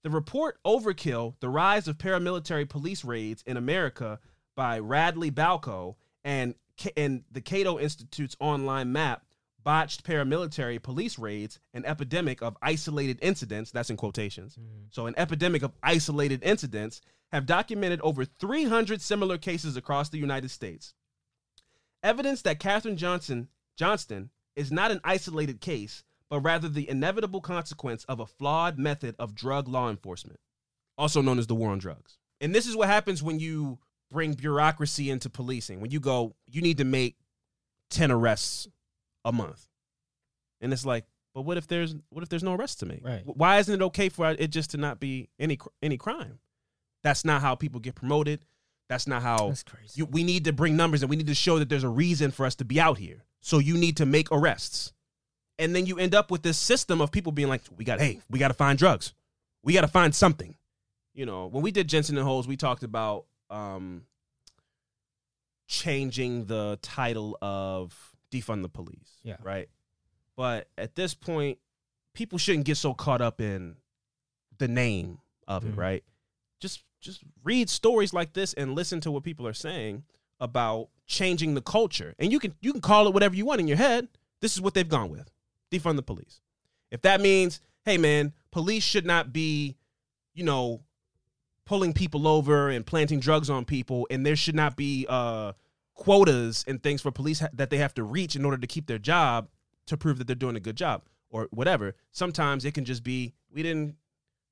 The 0.04 0.10
report 0.10 0.58
Overkill, 0.66 1.36
the 1.42 1.50
rise 1.50 1.88
of 1.88 2.00
paramilitary 2.00 2.68
police 2.68 3.06
raids 3.06 3.44
in 3.46 3.56
America 3.56 4.20
by 4.56 4.80
Radley 4.80 5.30
Balko 5.30 5.96
and 6.24 6.56
and 6.98 7.24
the 7.32 7.42
Cato 7.42 7.78
Institute's 7.78 8.36
online 8.40 8.92
map 8.92 9.26
botched 9.70 10.04
paramilitary 10.04 10.82
police 10.82 11.20
raids, 11.20 11.60
an 11.76 11.86
epidemic 11.86 12.42
of 12.42 12.58
isolated 12.60 13.20
incidents, 13.22 13.70
that's 13.70 13.92
in 13.92 13.98
quotations. 13.98 14.56
Mm. 14.56 14.88
So 14.90 15.06
an 15.06 15.14
epidemic 15.16 15.62
of 15.62 15.74
isolated 15.84 16.42
incidents 16.44 17.02
have 17.32 17.46
documented 17.46 18.02
over 18.02 18.26
300 18.26 19.00
similar 19.00 19.38
cases 19.38 19.78
across 19.78 20.10
the 20.10 20.18
United 20.18 20.50
States. 20.50 20.96
Evidence 22.02 22.42
that 22.42 22.60
Kathryn 22.60 22.96
Johnson 22.96 23.48
Johnston 23.78 24.32
is 24.56 24.72
not 24.72 24.90
an 24.90 25.02
isolated 25.04 25.62
case, 25.62 26.04
but 26.32 26.40
rather 26.40 26.68
the 26.68 26.90
inevitable 26.90 27.40
consequence 27.40 28.06
of 28.06 28.20
a 28.20 28.26
flawed 28.26 28.80
method 28.80 29.14
of 29.20 29.36
drug 29.36 29.68
law 29.68 29.88
enforcement, 29.88 30.40
also 30.98 31.22
known 31.22 31.38
as 31.38 31.46
the 31.46 31.54
war 31.54 31.70
on 31.70 31.78
drugs. 31.78 32.18
And 32.42 32.56
this 32.56 32.66
is 32.66 32.76
what 32.76 32.88
happens 32.88 33.22
when 33.22 33.40
you 33.40 33.78
bring 34.10 34.34
bureaucracy 34.34 35.12
into 35.12 35.30
policing. 35.30 35.80
When 35.80 35.92
you 35.92 36.00
go, 36.00 36.34
you 36.48 36.64
need 36.64 36.80
to 36.80 36.86
make 36.86 37.18
10 37.92 38.10
arrests 38.10 38.68
a 39.30 39.32
month. 39.32 39.68
And 40.62 40.74
it's 40.74 40.86
like, 40.86 41.06
but 41.34 41.44
what 41.44 41.58
if 41.58 41.68
there's 41.68 41.96
what 42.10 42.24
if 42.24 42.30
there's 42.30 42.44
no 42.44 42.54
arrests 42.54 42.78
to 42.78 42.86
make? 42.86 43.06
Right. 43.06 43.22
Why 43.26 43.60
isn't 43.60 43.74
it 43.74 43.84
okay 43.86 44.10
for 44.10 44.30
it 44.32 44.48
just 44.48 44.72
to 44.72 44.78
not 44.78 45.00
be 45.00 45.30
any 45.40 45.58
any 45.82 45.98
crime? 45.98 46.40
That's 47.04 47.24
not 47.24 47.42
how 47.42 47.56
people 47.56 47.80
get 47.80 47.96
promoted. 47.96 48.42
That's 48.90 49.08
not 49.08 49.22
how 49.22 49.50
That's 49.50 49.64
crazy. 49.64 49.94
you, 49.96 50.06
we 50.06 50.24
need 50.24 50.46
to 50.46 50.54
bring 50.54 50.76
numbers 50.76 51.04
and 51.04 51.10
we 51.10 51.16
need 51.16 51.28
to 51.28 51.36
show 51.36 51.60
that 51.60 51.70
there's 51.70 51.84
a 51.84 51.90
reason 51.90 52.32
for 52.32 52.46
us 52.46 52.56
to 52.56 52.66
be 52.66 52.82
out 52.82 52.98
here. 52.98 53.24
So 53.40 53.60
you 53.60 53.78
need 53.78 53.98
to 53.98 54.06
make 54.06 54.32
arrests. 54.32 54.94
And 55.60 55.76
then 55.76 55.86
you 55.86 56.00
end 56.00 56.16
up 56.16 56.32
with 56.32 56.42
this 56.42 56.58
system 56.58 57.00
of 57.00 57.12
people 57.12 57.32
being 57.32 57.50
like, 57.50 57.62
we 57.78 57.86
got, 57.86 58.00
hey, 58.00 58.20
we 58.30 58.40
got 58.40 58.48
to 58.48 58.54
find 58.54 58.80
drugs. 58.80 59.14
We 59.64 59.74
got 59.74 59.82
to 59.82 59.88
find 59.88 60.16
something. 60.16 60.56
You 61.14 61.26
know, 61.26 61.48
when 61.48 61.62
we 61.62 61.72
did 61.72 61.88
Jensen 61.88 62.18
and 62.18 62.26
Holes, 62.26 62.48
we 62.48 62.58
talked 62.58 62.84
about 62.84 63.26
um, 63.50 64.04
changing 65.68 66.46
the 66.46 66.80
title 66.82 67.38
of 67.42 68.09
defund 68.32 68.62
the 68.62 68.70
police. 68.70 69.18
Yeah. 69.24 69.38
Right. 69.42 69.70
But 70.36 70.70
at 70.78 70.96
this 70.96 71.14
point, 71.14 71.60
people 72.14 72.38
shouldn't 72.38 72.66
get 72.66 72.78
so 72.78 72.94
caught 72.94 73.22
up 73.22 73.42
in 73.42 73.76
the 74.58 74.68
name 74.68 75.20
of 75.48 75.66
it, 75.66 75.74
Mhm. 75.76 75.78
right? 75.78 76.04
Just 76.60 76.84
just 77.02 77.24
read 77.46 77.70
stories 77.70 78.12
like 78.14 78.34
this 78.34 78.54
and 78.54 78.76
listen 78.76 79.00
to 79.02 79.10
what 79.12 79.24
people 79.24 79.48
are 79.48 79.54
saying 79.54 80.04
about 80.42 80.90
changing 81.08 81.54
the 81.54 81.62
culture. 81.62 82.14
And 82.20 82.32
you 82.32 82.40
can 82.40 82.54
you 82.62 82.72
can 82.74 82.82
call 82.82 83.08
it 83.08 83.14
whatever 83.14 83.36
you 83.36 83.46
want 83.46 83.62
in 83.62 83.68
your 83.68 83.78
head. 83.78 84.10
This 84.42 84.54
is 84.54 84.62
what 84.62 84.74
they've 84.74 84.88
gone 84.88 85.10
with. 85.10 85.30
Defund 85.72 85.96
the 85.96 86.04
police. 86.04 86.42
If 86.92 87.02
that 87.04 87.22
means, 87.22 87.62
hey 87.86 87.98
man, 87.98 88.34
police 88.52 88.84
should 88.84 89.06
not 89.06 89.32
be, 89.32 89.78
you 90.34 90.44
know, 90.44 90.84
pulling 91.66 91.94
people 91.94 92.28
over 92.28 92.70
and 92.70 92.86
planting 92.86 93.20
drugs 93.20 93.50
on 93.50 93.64
people 93.64 94.08
and 94.10 94.26
there 94.26 94.36
should 94.36 94.56
not 94.56 94.76
be 94.76 95.06
uh 95.08 95.54
quotas 96.00 96.64
and 96.68 96.82
things 96.82 97.02
for 97.02 97.12
police 97.12 97.42
ha- 97.42 97.50
that 97.54 97.70
they 97.70 97.78
have 97.78 97.94
to 97.94 98.04
reach 98.04 98.36
in 98.36 98.46
order 98.46 98.58
to 98.58 98.68
keep 98.68 98.88
their 98.88 98.98
job 98.98 99.50
to 99.88 99.98
prove 99.98 100.18
that 100.18 100.28
they're 100.28 100.36
doing 100.36 100.56
a 100.56 100.60
good 100.62 100.78
job 100.78 101.02
or 101.30 101.48
whatever. 101.52 101.94
Sometimes 102.12 102.64
it 102.64 102.74
can 102.74 102.86
just 102.86 103.04
be 103.04 103.34
we 103.52 103.62
didn't 103.64 103.96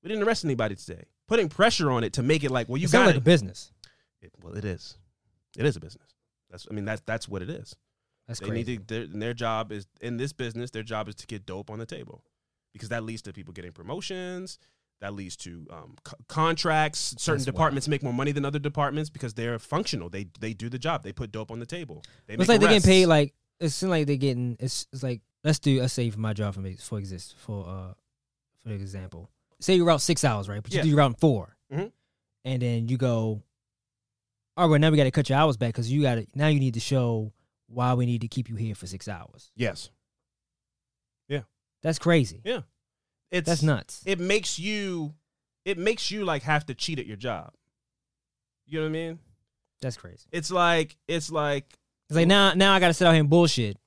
we 0.03 0.09
didn't 0.09 0.23
arrest 0.23 0.43
anybody 0.43 0.75
today. 0.75 1.03
Putting 1.27 1.47
pressure 1.49 1.89
on 1.91 2.03
it 2.03 2.13
to 2.13 2.23
make 2.23 2.43
it 2.43 2.51
like, 2.51 2.67
well, 2.67 2.77
you 2.77 2.85
it 2.87 2.91
got 2.91 3.05
like 3.05 3.15
it. 3.15 3.19
a 3.19 3.21
business. 3.21 3.71
It- 4.21 4.31
Well, 4.43 4.55
it 4.57 4.65
is. 4.65 4.97
It 5.57 5.65
is 5.65 5.75
a 5.75 5.79
business. 5.79 6.09
That's 6.49 6.67
I 6.69 6.73
mean 6.73 6.85
that's 6.85 7.01
that's 7.05 7.27
what 7.29 7.41
it 7.41 7.49
is. 7.49 7.75
That's 8.27 8.39
they 8.41 8.47
crazy. 8.47 8.71
need 8.77 8.87
to 8.89 8.93
their, 8.93 9.03
and 9.03 9.21
their 9.21 9.33
job 9.33 9.71
is 9.71 9.87
in 10.01 10.17
this 10.17 10.33
business. 10.33 10.71
Their 10.71 10.83
job 10.83 11.07
is 11.07 11.15
to 11.15 11.27
get 11.27 11.45
dope 11.45 11.69
on 11.69 11.79
the 11.79 11.85
table 11.85 12.23
because 12.73 12.89
that 12.89 13.03
leads 13.03 13.21
to 13.23 13.31
people 13.33 13.53
getting 13.53 13.71
promotions. 13.71 14.59
That 14.99 15.13
leads 15.13 15.35
to 15.37 15.67
um, 15.69 15.95
co- 16.03 16.15
contracts. 16.27 17.13
Certain 17.19 17.37
That's 17.37 17.45
departments 17.45 17.87
make 17.87 18.01
more 18.01 18.13
money 18.13 18.31
than 18.31 18.45
other 18.45 18.57
departments 18.57 19.09
because 19.11 19.33
they're 19.35 19.59
functional. 19.59 20.09
They 20.09 20.27
they 20.39 20.53
do 20.53 20.69
the 20.69 20.79
job. 20.79 21.03
They 21.03 21.13
put 21.13 21.31
dope 21.31 21.51
on 21.51 21.59
the 21.59 21.67
table. 21.67 22.03
They 22.25 22.33
it's 22.33 22.49
like 22.49 22.59
they're 22.59 22.69
getting 22.69 22.81
paid 22.89 23.05
like 23.05 23.33
it 23.59 23.69
seems 23.69 23.89
like 23.91 24.07
they're 24.07 24.15
getting 24.17 24.57
it's, 24.59 24.87
it's 24.91 25.03
like 25.03 25.21
let's 25.43 25.59
do 25.59 25.79
let's 25.81 25.93
say 25.93 26.09
for 26.09 26.19
my 26.19 26.33
job 26.33 26.53
for 26.55 26.61
me 26.61 26.75
for 26.75 26.97
exist 26.97 27.35
for 27.37 27.67
uh 27.67 27.93
for 28.63 28.71
example 28.71 29.29
say 29.59 29.75
you're 29.75 29.89
out 29.91 30.01
six 30.01 30.23
hours 30.23 30.49
right 30.49 30.61
but 30.63 30.71
you 30.71 30.77
Yeah. 30.77 30.83
do 30.83 30.89
your 30.89 30.97
route 30.97 31.11
in 31.11 31.15
4 31.15 31.57
Mhm. 31.73 31.91
and 32.45 32.61
then 32.61 32.87
you 32.87 32.97
go 32.97 33.41
all 34.55 34.65
right 34.65 34.69
well 34.71 34.79
now 34.79 34.89
we 34.91 34.97
got 34.97 35.05
to 35.05 35.11
cut 35.11 35.29
your 35.29 35.37
hours 35.39 35.57
back 35.57 35.69
because 35.69 35.91
you 35.91 36.01
got 36.03 36.15
to 36.15 36.27
now 36.35 36.47
you 36.47 36.59
need 36.59 36.73
to 36.75 36.79
show 36.79 37.31
why 37.67 37.93
we 37.95 38.05
need 38.05 38.21
to 38.21 38.27
keep 38.27 38.49
you 38.49 38.55
here 38.55 38.75
for 38.75 38.85
six 38.87 39.07
hours 39.07 39.51
yes. 39.55 39.89
Yeah 41.27 41.41
that's 41.81 41.99
crazy 41.99 42.41
Yeah. 42.43 42.61
It's 43.31 43.47
that's 43.47 43.63
nuts 43.63 44.03
It 44.05 44.19
makes 44.19 44.57
you. 44.59 45.13
It 45.65 45.77
makes 45.77 46.09
you 46.11 46.23
like 46.23 46.43
have 46.43 46.65
to 46.67 46.73
cheat 46.73 46.97
at 46.99 47.05
your 47.05 47.17
job. 47.17 47.51
You 48.65 48.79
know 48.79 48.85
what 48.85 48.89
I 48.89 48.91
mean? 48.91 49.19
that's 49.79 49.95
crazy 49.95 50.25
It's 50.31 50.49
like 50.49 50.97
it's 51.07 51.29
like 51.31 51.65
it's 52.09 52.15
like 52.15 52.25
now 52.27 52.53
now 52.55 52.73
I 52.73 52.79
got 52.79 52.87
to 52.87 52.93
sit 52.95 53.05
out 53.05 53.11
here 53.11 53.19
and 53.21 53.29
bullshit 53.29 53.77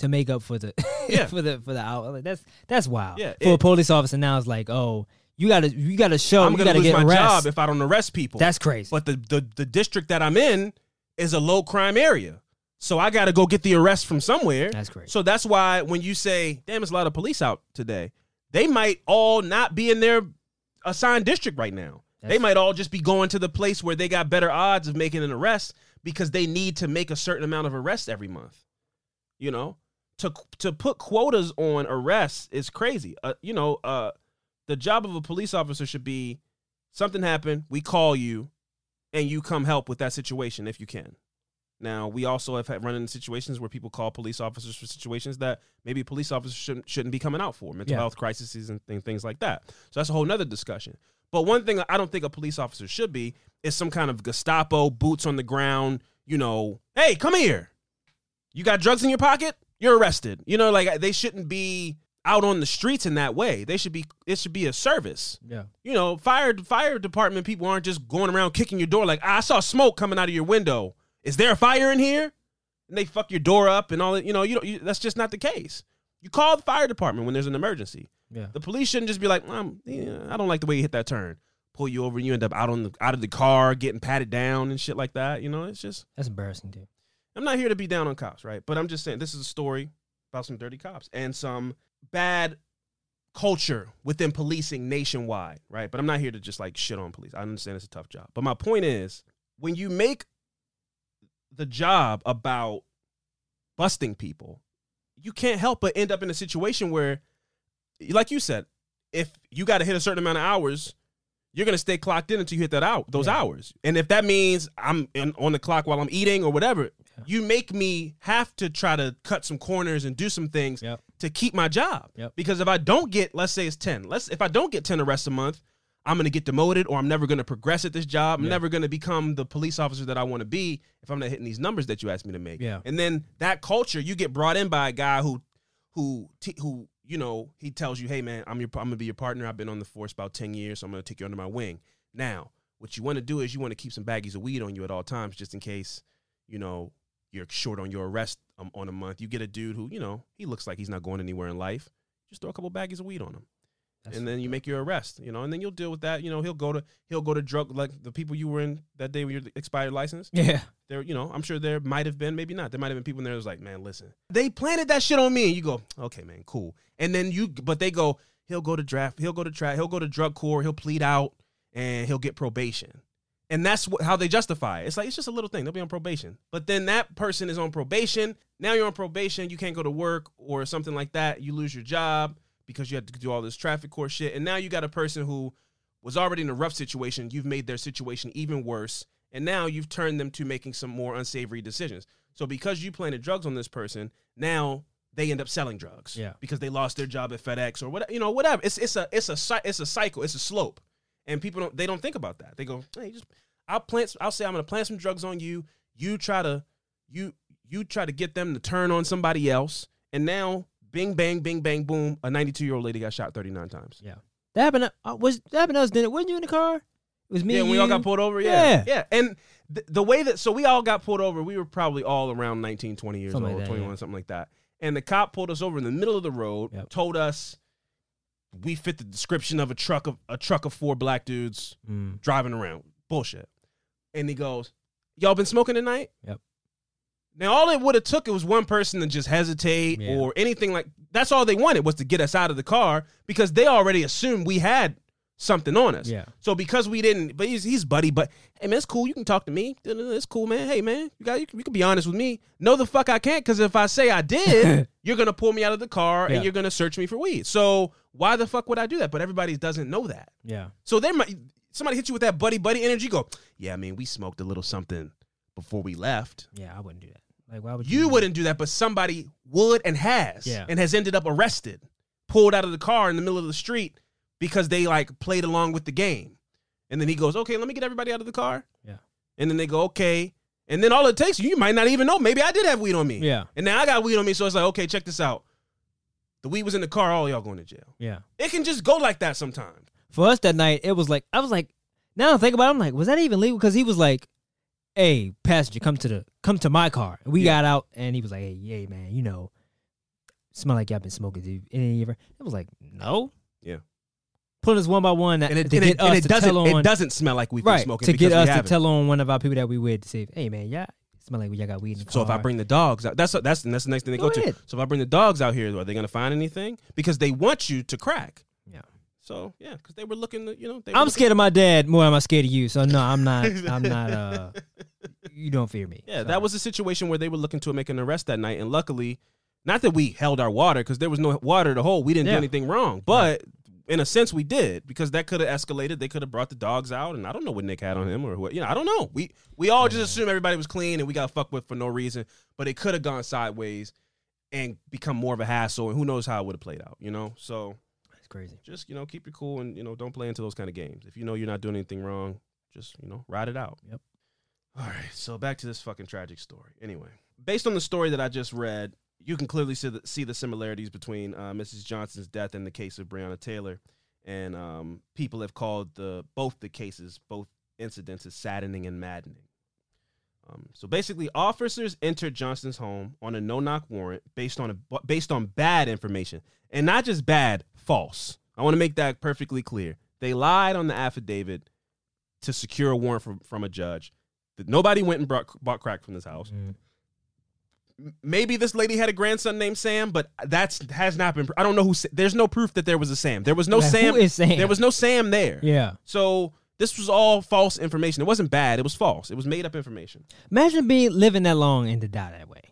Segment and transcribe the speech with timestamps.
[0.00, 0.74] to make up for the
[1.08, 1.24] Yeah.
[1.26, 4.36] for the for the hour like that's that's wild Yeah, for a police officer now
[4.38, 5.06] it's like oh
[5.38, 7.16] You gotta you gotta show I'm you gonna lose get my arrested.
[7.24, 8.38] job if I don't arrest people.
[8.38, 8.88] That's crazy.
[8.90, 10.72] but the, the the district that I'm in
[11.16, 12.42] is a low crime area.
[12.80, 14.70] So I got to go get the arrest from somewhere.
[14.70, 15.08] That's crazy.
[15.10, 18.12] So that's why when you say, "Damn, it's a lot of police out today,"
[18.50, 20.22] they might all not be in their
[20.84, 22.02] assigned district right now.
[22.22, 24.96] they might all just be going to the place where they got better odds of
[24.96, 28.64] making an arrest because they need to make a certain amount of arrests every month.
[29.38, 29.76] You know,
[30.18, 33.14] to to put quotas on arrests is crazy.
[33.22, 34.10] Uh, you know, uh,
[34.66, 36.40] the job of a police officer should be
[36.92, 38.50] something happened, we call you,
[39.12, 41.14] and you come help with that situation if you can.
[41.80, 45.38] Now, we also have had run into situations where people call police officers for situations
[45.38, 47.98] that maybe police officers shouldn't shouldn't be coming out for, mental Yeah.
[48.00, 49.62] health crises and th- things like that.
[49.90, 50.96] So that's a whole nother discussion.
[51.30, 54.22] But one thing I don't think a police officer should be is some kind of
[54.22, 56.02] Gestapo boots on the ground.
[56.26, 57.70] You know, hey, come here.
[58.52, 59.54] You got drugs in your pocket?
[59.78, 60.42] You're arrested.
[60.46, 63.62] You know, like they shouldn't be out on the streets in that way.
[63.64, 64.04] They should be.
[64.26, 65.62] It should be a service yeah.
[65.84, 69.36] you know, fire fire department people aren't just going around kicking your door like "Ah,
[69.36, 70.94] I saw smoke coming out of your window.
[71.28, 72.32] Is there a fire in here?
[72.88, 74.24] And they fuck your door up and all that.
[74.24, 75.84] You know, you, don't, you that's just not the case.
[76.22, 78.08] You call the fire department when there's an emergency.
[78.30, 78.46] Yeah.
[78.52, 80.92] The police shouldn't just be like, um, yeah, I don't like the way you hit
[80.92, 81.36] that turn.
[81.74, 84.00] Pull you over and you end up out on the out of the car, getting
[84.00, 85.42] patted down and shit like that.
[85.42, 86.88] You know, it's just That's embarrassing, dude.
[87.36, 88.62] I'm not here to be down on cops, right?
[88.64, 89.90] But I'm just saying this is a story
[90.32, 91.76] about some dirty cops and some
[92.10, 92.56] bad
[93.34, 95.90] culture within policing nationwide, right?
[95.90, 97.34] But I'm not here to just like shit on police.
[97.34, 98.28] I understand it's a tough job.
[98.34, 99.22] But my point is
[99.60, 100.24] when you make
[101.54, 102.82] the job about
[103.76, 104.60] busting people,
[105.16, 107.20] you can't help but end up in a situation where
[108.10, 108.66] like you said,
[109.12, 110.94] if you got to hit a certain amount of hours,
[111.52, 113.38] you're gonna stay clocked in until you hit that out those Yeah.
[113.38, 113.72] hours.
[113.82, 116.90] And if that means I'm in, on the clock while I'm eating or whatever,
[117.26, 121.02] you make me have to try to cut some corners and do some things Yep.
[121.18, 122.10] to keep my job.
[122.16, 122.34] Yep.
[122.36, 125.00] Because if I don't get, let's say it's ten, let's if I don't get ten
[125.00, 125.60] arrests a month,
[126.08, 128.40] I'm gonna get demoted or I'm never gonna progress at this job.
[128.40, 128.50] I'm Yeah.
[128.50, 131.44] never gonna become the police officer that I want to be if I'm not hitting
[131.44, 132.60] these numbers that you asked me to make.
[132.60, 132.80] Yeah.
[132.84, 135.42] And then that culture, you get brought in by a guy who,
[135.92, 136.30] who,
[136.60, 139.46] who, you know, he tells you, hey man, I'm your, I'm gonna be your partner.
[139.46, 141.46] I've been on the force about ten years, so I'm gonna take you under my
[141.46, 141.80] wing.
[142.14, 144.62] Now, what you want to do is you want to keep some baggies of weed
[144.62, 146.00] on you at all times, just in case,
[146.46, 146.92] you know,
[147.32, 149.20] you're short on your arrest um, on a month.
[149.20, 151.58] You get a dude who, you know, he looks like he's not going anywhere in
[151.58, 151.90] life.
[152.30, 153.42] Just throw a couple baggies of weed on him
[154.04, 156.22] That's and then you make your arrest, you know, and then you'll deal with that.
[156.22, 158.82] You know, he'll go to he'll go to drug like the people you were in
[158.96, 160.30] that day with your expired license.
[160.32, 160.60] Yeah.
[160.88, 162.70] There, you know, I'm sure there might have been, maybe not.
[162.70, 165.02] There might have been people in there that was like, man, listen, they planted that
[165.02, 166.74] shit on me, and you go, okay, man, cool.
[166.98, 169.88] And then you, but they go, he'll go to draft, he'll go to track, he'll
[169.88, 171.34] go to drug court, he'll plead out,
[171.74, 173.02] and he'll get probation.
[173.50, 174.86] And that's what, how they justify it.
[174.86, 175.64] It's like it's just a little thing.
[175.64, 178.36] They'll be on probation, but then that person is on probation.
[178.60, 179.50] Now you're on probation.
[179.50, 181.42] You can't go to work or something like that.
[181.42, 182.36] You lose your job
[182.68, 184.34] because you had to do all this traffic court shit.
[184.34, 185.52] And now you got a person who
[186.02, 187.30] was already in a rough situation.
[187.32, 189.04] You've made their situation even worse.
[189.32, 192.06] And now you've turned them to making some more unsavory decisions.
[192.34, 194.84] So because you planted drugs on this person, now
[195.14, 196.14] they end up selling drugs.
[196.14, 196.34] Yeah.
[196.40, 198.12] Because they lost their job at FedEx or whatever.
[198.12, 198.60] You know, whatever.
[198.62, 200.22] It's it's a it's a it's a cycle.
[200.22, 200.80] It's a slope.
[201.26, 202.56] And people don't they don't think about that.
[202.56, 203.24] They go, hey, just
[203.66, 204.14] I'll plant.
[204.20, 205.64] I'll say I'm gonna plant some drugs on you.
[205.96, 206.64] You try to
[207.08, 207.32] you
[207.66, 209.88] you try to get them to turn on somebody else.
[210.12, 212.18] And now, bing bang, bing bang, boom.
[212.22, 214.00] A 92 year old lady got shot 39 times.
[214.04, 214.14] Yeah.
[214.54, 214.90] That happened.
[215.04, 215.90] Uh, was that happened to us?
[215.90, 216.12] Didn't it?
[216.12, 216.76] Wasn't you in the car?
[216.76, 216.82] It
[217.32, 217.54] was me.
[217.54, 218.40] yeah, and we all got pulled over.
[218.40, 218.84] Yeah, Yeah.
[218.86, 219.04] yeah.
[219.12, 219.36] And
[219.74, 222.62] th- the way that so we all got pulled over, we were probably all around
[222.62, 223.96] 19, 20 years Something old, like that, 21, yeah.
[223.96, 224.48] something like that.
[224.80, 226.88] And the cop pulled us over in the middle of the road, Yep.
[226.88, 227.58] told us
[228.64, 232.20] we fit the description of a truck of a truck of four black dudes Mm.
[232.22, 232.84] driving around.
[233.10, 233.48] Bullshit.
[234.14, 234.72] And he goes,
[235.18, 236.40] "Y'all been smoking tonight?" Yep.
[237.38, 240.16] Now all it would have took it was one person to just hesitate Yeah.
[240.16, 240.86] or anything like.
[241.12, 244.02] That's all they wanted was to get us out of the car because they already
[244.02, 244.96] assumed we had
[245.38, 246.08] something on us.
[246.08, 246.24] Yeah.
[246.40, 249.06] So because we didn't, but he's, he's buddy, but hey man, it's cool.
[249.06, 249.76] You can talk to me.
[249.84, 250.66] It's cool, man.
[250.68, 252.40] Hey man, you got you, can- you can be honest with me.
[252.58, 255.62] No, the fuck I can't, because if I say I did, you're gonna pull me
[255.64, 256.34] out of the car Yeah.
[256.36, 257.46] and you're gonna search me for weed.
[257.46, 259.10] So why the fuck would I do that?
[259.12, 260.28] But everybody doesn't know that.
[260.44, 260.70] Yeah.
[260.84, 261.36] So they might
[261.70, 263.08] somebody hit you with that buddy buddy energy.
[263.08, 263.28] Go,
[263.58, 265.10] yeah, I mean, we smoked a little something
[265.54, 266.48] before we left.
[266.54, 266.74] Yeah.
[266.76, 267.20] I wouldn't do that.
[267.50, 270.66] Like, why would You wouldn't do that, but somebody would and has, Yeah.
[270.68, 271.80] and has ended up arrested,
[272.28, 273.98] pulled out of the car in the middle of the street
[274.38, 276.36] because they like played along with the game.
[276.90, 278.96] And then he goes, "Okay, let me get everybody out of the car." Yeah.
[279.38, 280.32] And then they go, "Okay."
[280.68, 282.18] And then all it takes, you might not even know.
[282.18, 283.18] Maybe I did have weed on me.
[283.18, 283.44] Yeah.
[283.56, 285.42] And now I got weed on me, so it's like, okay, check this out.
[286.42, 287.10] The weed was in the car.
[287.10, 287.94] All y'all going to jail.
[287.98, 288.18] Yeah.
[288.38, 289.88] It can just go like that sometimes.
[290.10, 291.70] For us that night, it was like I was like,
[292.16, 293.58] now I think about, it, I'm like, was that even legal?
[293.58, 294.28] Because he was like,
[294.98, 297.58] "Hey, passenger, come to the come to my car." And we Yeah.
[297.58, 299.50] got out, and he was like, "Hey, yeah, man, you know,
[300.52, 303.32] smell like y'all been smoking, dude." And he ever, it was like, no.
[303.62, 303.76] Yeah.
[304.60, 306.28] pulling us one by one and it, to and get it, us and it to
[306.28, 308.68] doesn't tell on it doesn't smell like we've been right smoking to get us to
[308.68, 310.86] tell on one of our people that we with to say, hey man, yeah,
[311.24, 313.32] smell like y'all got weed in the So if I bring the dogs out, that's
[313.32, 314.52] that's that's the next thing they go, Go to.
[314.66, 316.76] So if I bring the dogs out here, are they going to find anything?
[316.96, 318.44] Because they want you to crack.
[319.28, 319.36] Yeah.
[319.36, 321.88] So yeah, because they were looking, to, you know, they I'm scared of my dad
[321.88, 322.68] more than I'm scared of you.
[322.68, 323.46] So no, I'm not.
[323.46, 324.10] I'm not.
[324.10, 324.50] Uh,
[325.32, 326.02] you don't fear me.
[326.06, 328.38] Yeah, So, that was a situation where they were looking to make an arrest that
[328.38, 329.18] night, and luckily,
[329.64, 332.04] not that we held our water because there was no water to hold.
[332.04, 333.42] We didn't do anything wrong, but
[333.88, 335.98] in a sense, we did because that could have escalated.
[335.98, 338.08] They could have brought the dogs out, and I don't know what Nick had on
[338.08, 338.52] him or what.
[338.52, 339.10] You know, I don't know.
[339.12, 341.86] We we all just assume everybody was clean and we got fucked with for no
[341.86, 342.26] reason,
[342.56, 343.92] but it could have gone sideways
[344.52, 346.96] and become more of a hassle, and who knows how it would have played out.
[347.00, 347.76] You know, so
[348.28, 348.58] That's crazy.
[348.62, 350.74] just you know keep your cool and you know don't play into those kind of
[350.74, 351.04] games.
[351.06, 352.40] If you know you're not doing anything wrong,
[352.72, 353.78] just you know ride it out.
[353.90, 354.00] Yep.
[354.78, 356.72] All right, so back to this fucking tragic story.
[356.80, 357.08] Anyway,
[357.44, 358.94] based on the story that I just read,
[359.24, 361.84] you can clearly see the, see the similarities between uh, Mrs.
[361.84, 363.80] Johnson's death and the case of Breonna Taylor,
[364.24, 367.48] and um, people have called the both the cases, both
[367.78, 369.42] incidents, as saddening and maddening.
[370.48, 375.32] Um, so basically, officers entered Johnson's home on a no-knock warrant based on a based
[375.32, 378.38] on bad information, and not just bad, false.
[378.56, 379.96] I want to make that perfectly clear.
[380.20, 381.70] They lied on the affidavit
[382.42, 384.12] to secure a warrant from, from a judge.
[384.56, 386.50] That nobody went and brought, bought crack from this house.
[386.50, 386.74] Mm.
[388.22, 391.48] Maybe this lady had a grandson named Sam, but that's has not been.
[391.56, 391.94] I don't know who.
[392.12, 393.42] There's no proof that there was a Sam.
[393.42, 394.14] There was no Like, Sam.
[394.14, 394.56] Who is Sam?
[394.56, 395.58] There was no Sam there.
[395.62, 395.94] Yeah.
[396.04, 398.22] So this was all false information.
[398.22, 398.78] It wasn't bad.
[398.78, 399.32] It was false.
[399.32, 400.24] It was made up information.
[400.50, 402.62] Imagine being living that long and to die that way.